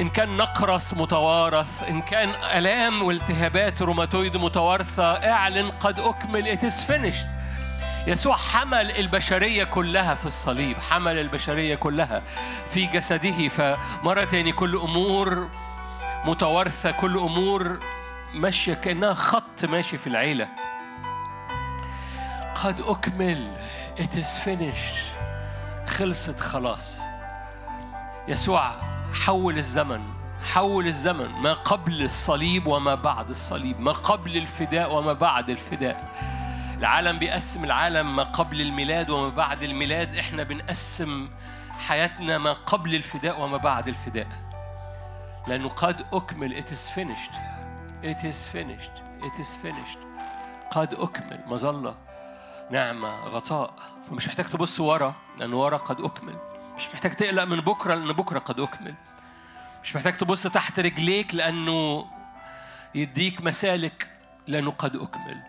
إن 0.00 0.08
كان 0.08 0.36
نقرس 0.36 0.94
متوارث 0.94 1.82
إن 1.82 2.02
كان 2.02 2.28
آلام 2.28 3.02
والتهابات 3.02 3.82
روماتويد 3.82 4.36
متوارثة 4.36 5.12
اعلن 5.12 5.70
قد 5.70 6.00
أكمل. 6.00 6.58
Finished. 6.88 7.26
يسوع 8.06 8.36
حمل 8.36 8.90
البشرية 8.90 9.64
كلها 9.64 10.14
في 10.14 10.26
الصليب. 10.26 10.76
حمل 10.90 11.18
البشرية 11.18 11.74
كلها 11.74 12.22
في 12.66 12.86
جسده. 12.86 13.48
فمرة 13.48 14.24
تاني 14.24 14.52
كل 14.52 14.76
أمور 14.76 15.48
متوارثة 16.24 16.90
كل 16.90 17.18
أمور 17.18 17.78
ماشية 18.34 18.74
كأنها 18.74 19.14
خط 19.14 19.64
ماشي 19.64 19.98
في 19.98 20.06
العيلة. 20.06 20.48
قد 22.54 22.80
أكمل. 22.80 23.56
It 23.98 24.14
is 24.14 24.38
finished. 24.44 25.18
خلصت 25.86 26.40
خلاص. 26.40 27.00
يسوع 28.28 28.70
حول 29.24 29.58
الزمن. 29.58 30.00
حول 30.52 30.86
الزمن. 30.86 31.28
ما 31.28 31.52
قبل 31.52 32.02
الصليب 32.02 32.66
وما 32.66 32.94
بعد 32.94 33.28
الصليب. 33.30 33.80
ما 33.80 33.92
قبل 33.92 34.36
الفداء 34.36 34.94
وما 34.94 35.12
بعد 35.12 35.50
الفداء. 35.50 36.12
العالم 36.78 37.18
بيقسم 37.18 37.64
العالم. 37.64 38.16
ما 38.16 38.22
قبل 38.22 38.60
الميلاد 38.60 39.10
وما 39.10 39.28
بعد 39.28 39.62
الميلاد. 39.62 40.14
إحنا 40.14 40.42
بنقسم 40.42 41.28
حياتنا 41.78 42.38
ما 42.38 42.52
قبل 42.52 42.94
الفداء 42.94 43.40
وما 43.40 43.56
بعد 43.56 43.88
الفداء. 43.88 44.28
لأنه 45.46 45.68
قد 45.68 46.06
أكمل. 46.12 46.64
It 46.64 46.68
is 46.68 46.90
finished. 46.98 47.57
It 48.02 48.20
is 48.24 48.46
finished. 48.56 48.94
It 49.20 49.34
is 49.40 49.54
finished. 49.66 49.98
قد 50.70 50.94
أكمل. 50.94 51.44
مظلة 51.46 51.96
نعمة 52.70 53.08
غطاء. 53.08 53.74
فمش 54.10 54.28
محتاج 54.28 54.46
تبص 54.46 54.80
ورا 54.80 55.14
لأن 55.38 55.52
ورا 55.52 55.76
قد 55.76 56.00
أكمل. 56.00 56.36
مش 56.76 56.88
محتاج 56.88 57.14
تقلق 57.14 57.44
من 57.44 57.60
بكرة 57.60 57.94
لأن 57.94 58.12
بكرة 58.12 58.38
قد 58.38 58.60
أكمل. 58.60 58.94
مش 59.82 59.96
محتاج 59.96 60.16
تبص 60.16 60.42
تحت 60.42 60.80
رجليك 60.80 61.34
لأنه 61.34 62.06
يديك 62.94 63.40
مسالك 63.40 64.08
لأنه 64.46 64.70
قد 64.70 64.96
أكمل. 64.96 65.42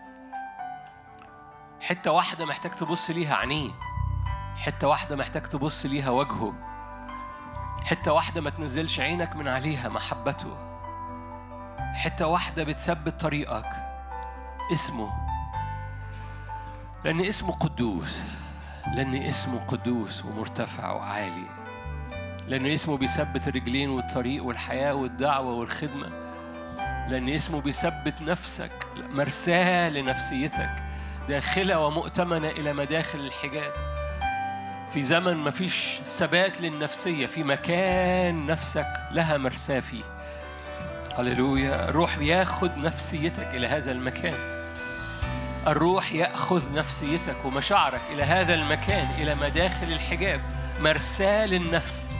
حتة 1.80 2.10
واحدة 2.10 2.44
محتاج 2.46 2.70
تبص 2.70 3.10
ليها 3.10 3.34
عينيه. 3.34 3.70
حتة 4.56 4.88
واحدة 4.88 5.16
محتاج 5.16 5.42
تبص 5.42 5.86
ليها 5.86 6.10
وجهه. 6.10 6.54
حتة 7.84 8.12
واحدة 8.12 8.40
ما 8.40 8.50
تنزلش 8.50 9.00
عينك 9.00 9.36
من 9.36 9.48
عليها 9.48 9.88
محبته. 9.88 10.69
حتة 11.94 12.26
واحدة 12.26 12.64
بتثبت 12.64 13.20
طريقك. 13.20 13.66
اسمه. 14.72 15.10
لأن 17.04 17.20
اسمه 17.20 17.52
قدوس. 17.52 18.22
لأن 18.94 19.14
اسمه 19.14 19.60
قدوس 19.68 20.24
ومرتفع 20.24 20.92
وعالي. 20.92 21.46
لأن 22.46 22.66
اسمه 22.66 22.96
بيثبت 22.96 23.48
الرجلين 23.48 23.90
والطريق 23.90 24.44
والحياة 24.44 24.94
والدعوة 24.94 25.52
والخدمة. 25.52 26.08
لأن 27.08 27.28
اسمه 27.28 27.60
بيثبت 27.60 28.22
نفسك 28.22 28.86
مرساة 28.96 29.88
لنفسيتك 29.88 30.70
داخلة 31.28 31.86
ومؤتمنة 31.86 32.48
إلى 32.48 32.72
مداخل 32.72 33.18
الحجاب. 33.18 33.72
في 34.92 35.02
زمن 35.02 35.36
مفيش 35.36 36.00
ثبات 36.06 36.60
للنفسية 36.60 37.26
في 37.26 37.44
مكان 37.44 38.46
نفسك 38.46 38.92
لها 39.10 39.36
مرساة 39.36 39.80
فيه. 39.80 40.19
هللويا. 41.20 41.88
الروح 41.88 42.18
ياخد 42.18 42.78
نفسيتك 42.78 43.46
إلى 43.54 43.66
هذا 43.66 43.92
المكان. 43.92 44.34
الروح 45.66 46.12
يأخذ 46.12 46.74
نفسيتك 46.74 47.36
ومشاعرك 47.44 48.00
إلى 48.12 48.22
هذا 48.22 48.54
المكان 48.54 49.10
إلى 49.18 49.34
مداخل 49.34 49.92
الحجاب. 49.92 50.40
مرساة 50.80 51.46
للنفس 51.46 52.12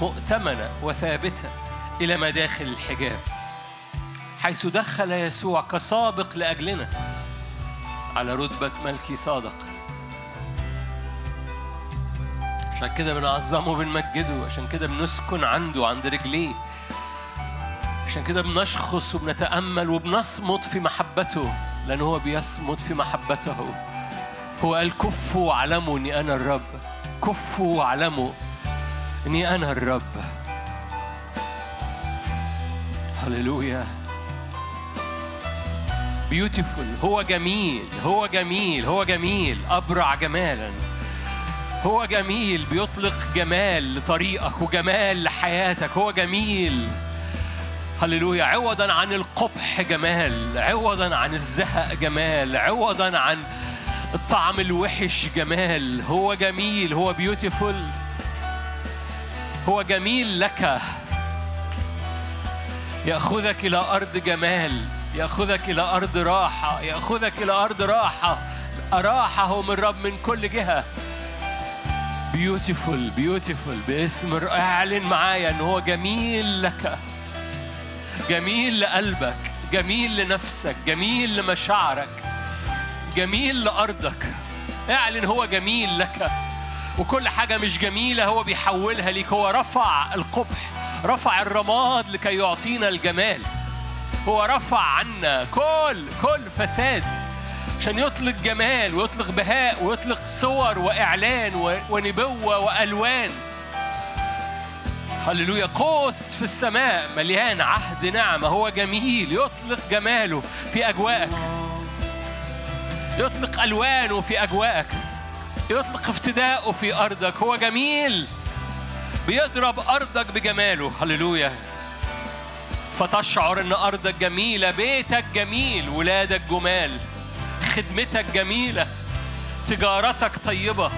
مؤتمنة 0.00 0.70
وثابتة 0.82 1.48
إلى 2.00 2.16
مداخل 2.16 2.64
الحجاب. 2.64 3.18
حيث 4.42 4.66
دخل 4.66 5.12
يسوع 5.12 5.62
كسابق 5.62 6.36
لأجلنا 6.36 6.88
على 8.16 8.34
رتبة 8.34 8.70
ملكي 8.84 9.16
صادق. 9.16 9.54
عشان 12.72 12.94
كده 12.94 13.14
بنعظمه 13.14 13.68
وبنمجده 13.68 14.46
عشان 14.46 14.68
كده 14.72 14.86
بنسكن 14.86 15.44
عنده 15.44 15.86
عند 15.86 16.06
رجليه. 16.06 16.54
عشان 18.14 18.24
كده 18.24 18.42
بنشخص 18.42 19.14
وبنتأمل 19.14 19.90
وبنصمت 19.90 20.64
في 20.64 20.80
محبته 20.80 21.54
لأن 21.86 22.00
هو 22.00 22.18
بيصمت 22.18 22.80
في 22.80 22.94
محبته. 22.94 23.56
هو 24.64 24.74
قال 24.74 24.98
كفوا 24.98 25.48
واعلموا 25.48 25.98
إني 25.98 26.20
أنا 26.20 26.34
الرب 26.34 26.62
كفوا 27.24 27.78
واعلموا 27.78 28.30
إني 29.26 29.54
أنا 29.54 29.72
الرب. 29.72 30.02
هللويا. 33.26 33.86
بيوتيفول 36.30 36.86
هو 37.04 37.22
جميل 37.22 37.84
هو 38.04 38.26
جميل 38.26 38.84
هو 38.84 39.04
جميل. 39.04 39.58
أبرع 39.70 40.14
جمالا. 40.14 40.70
هو 41.82 42.04
جميل. 42.04 42.66
بيطلق 42.70 43.14
جمال 43.34 43.94
لطريقك 43.94 44.62
وجمال 44.62 45.24
لحياتك. 45.24 45.90
هو 45.90 46.10
جميل. 46.10 46.88
هللويا. 48.04 48.44
عوضا 48.44 48.92
عن 48.92 49.12
القبح 49.12 49.80
جمال 49.80 50.58
عوضا 50.58 51.16
عن 51.16 51.34
الزهق 51.34 51.94
جمال 51.94 52.56
عوضا 52.56 53.18
عن 53.18 53.38
الطعم 54.14 54.60
الوحش 54.60 55.26
جمال. 55.36 56.02
هو 56.02 56.34
جميل 56.34 56.92
هو 56.92 57.12
beautiful 57.12 57.74
هو 59.68 59.82
جميل 59.82 60.40
لك. 60.40 60.80
يأخذك 63.06 63.64
إلى 63.64 63.76
أرض 63.76 64.16
جمال 64.16 64.84
يأخذك 65.14 65.70
إلى 65.70 65.82
أرض 65.82 66.16
راحة 66.16 66.80
يأخذك 66.80 67.42
إلى 67.42 67.52
أرض 67.52 67.82
راحة. 67.82 68.38
راحه 68.92 69.62
من 69.62 69.74
رب 69.74 70.06
من 70.06 70.12
كل 70.26 70.48
جهة. 70.48 70.84
beautiful 72.32 73.10
beautiful 73.10 73.76
باسم 73.88 74.46
اعلن 74.46 75.06
معايا 75.06 75.50
ان 75.50 75.60
هو 75.60 75.80
جميل 75.80 76.62
لك. 76.62 76.98
جميل 78.28 78.80
لقلبك 78.80 79.36
جميل 79.72 80.16
لنفسك 80.16 80.76
جميل 80.86 81.36
لمشاعرك 81.36 82.08
جميل 83.16 83.64
لأرضك. 83.64 84.26
اعلن 84.90 85.24
هو 85.24 85.44
جميل 85.44 85.98
لك. 85.98 86.30
وكل 86.98 87.28
حاجة 87.28 87.58
مش 87.58 87.78
جميلة 87.78 88.24
هو 88.24 88.42
بيحولها 88.42 89.10
ليك. 89.10 89.26
هو 89.26 89.50
رفع 89.50 90.14
القبح 90.14 90.70
رفع 91.04 91.42
الرماد 91.42 92.10
لكي 92.10 92.36
يعطينا 92.36 92.88
الجمال. 92.88 93.40
هو 94.28 94.44
رفع 94.44 94.80
عنا 94.80 95.44
كل 95.44 96.08
كل 96.22 96.50
فساد 96.50 97.04
عشان 97.80 97.98
يطلق 97.98 98.34
جمال 98.42 98.94
ويطلق 98.94 99.30
بهاء 99.30 99.82
ويطلق 99.82 100.20
صور 100.28 100.78
وإعلان 100.78 101.80
ونبوة 101.90 102.58
وألوان. 102.58 103.30
هللويا. 105.26 105.66
قوس 105.66 106.34
في 106.34 106.42
السماء 106.42 107.10
مليان 107.16 107.60
عهد 107.60 108.06
نعمة 108.06 108.48
هو 108.48 108.68
جميل 108.68 109.32
يطلق 109.32 109.78
جماله 109.90 110.42
في 110.72 110.88
أجواءك. 110.88 111.30
يطلق 113.18 113.62
ألوانه 113.62 114.20
في 114.20 114.42
أجواءك. 114.42 114.86
يطلق 115.70 116.08
افتداءه 116.08 116.72
في 116.72 116.94
أرضك 116.94 117.36
هو 117.36 117.56
جميل. 117.56 118.26
بيضرب 119.26 119.80
أرضك 119.80 120.32
بجماله. 120.32 120.92
هللويا. 121.02 121.54
فتشعر 122.98 123.60
إن 123.60 123.72
أرضك 123.72 124.14
جميلة 124.14 124.70
بيتك 124.70 125.24
جميل 125.34 125.88
ولادك 125.88 126.40
جمال. 126.50 126.98
خدمتك 127.74 128.24
جميلة 128.34 128.86
تجارتك 129.68 130.32
طيبة. 130.44 130.90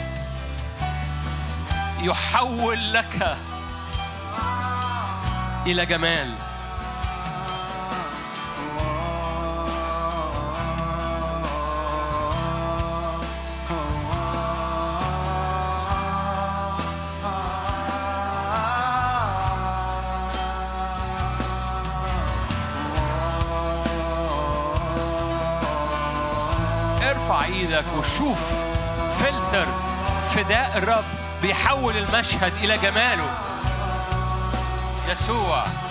يحول 2.01 2.93
لك 2.93 3.37
إلى 5.67 5.87
جمال. 5.87 6.35
ارفع 27.03 27.45
إيدك 27.45 27.85
وشوف 27.99 28.39
فلتر 29.19 29.67
فداء 30.31 30.79
الرب 30.79 31.05
بيحول 31.43 31.97
المشهد 31.97 32.53
إلى 32.63 32.79
جماله. 32.79 33.46
يسوع. 35.09 35.86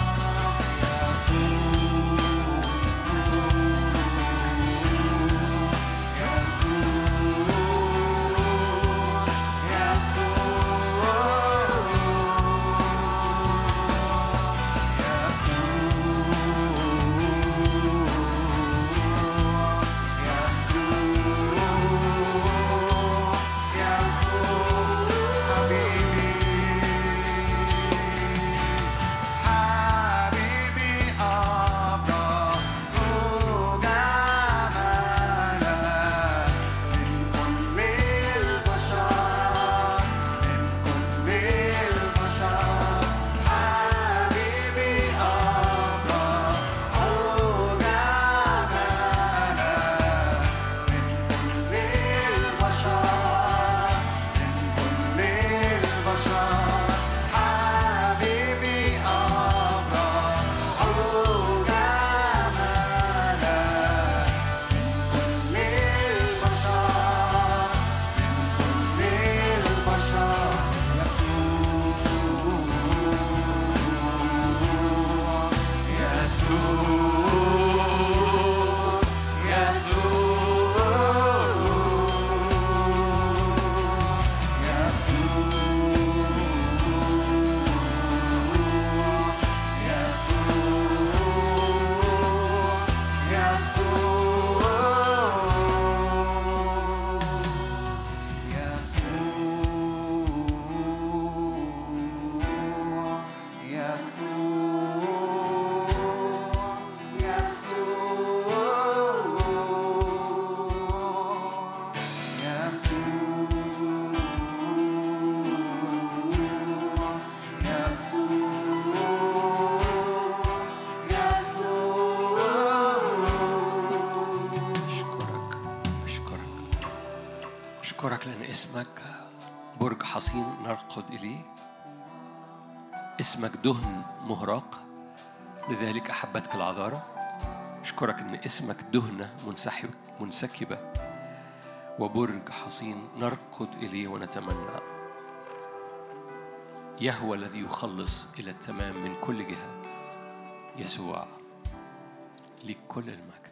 نرقد 130.65 131.03
إليه. 131.09 131.39
اسمك 133.19 133.51
دهن 133.63 134.01
مهراق 134.27 134.79
لذلك 135.69 136.09
أحبتك 136.09 136.55
العذارى. 136.55 137.01
أشكرك 137.81 138.19
أن 138.19 138.35
اسمك 138.35 138.81
دهنة 138.81 139.35
منسحب 139.47 139.89
منسكبة. 140.19 140.77
وبرج 141.99 142.49
حصين 142.49 143.07
نرقد 143.17 143.73
إليه 143.73 144.07
ونتمنى. 144.07 144.79
يهوى 147.01 147.37
الذي 147.37 147.59
يخلص 147.59 148.27
إلى 148.39 148.51
التمام 148.51 149.03
من 149.03 149.15
كل 149.21 149.43
جهة. 149.43 149.83
يسوع 150.77 151.27
لكل 152.63 153.09
المجد. 153.09 153.44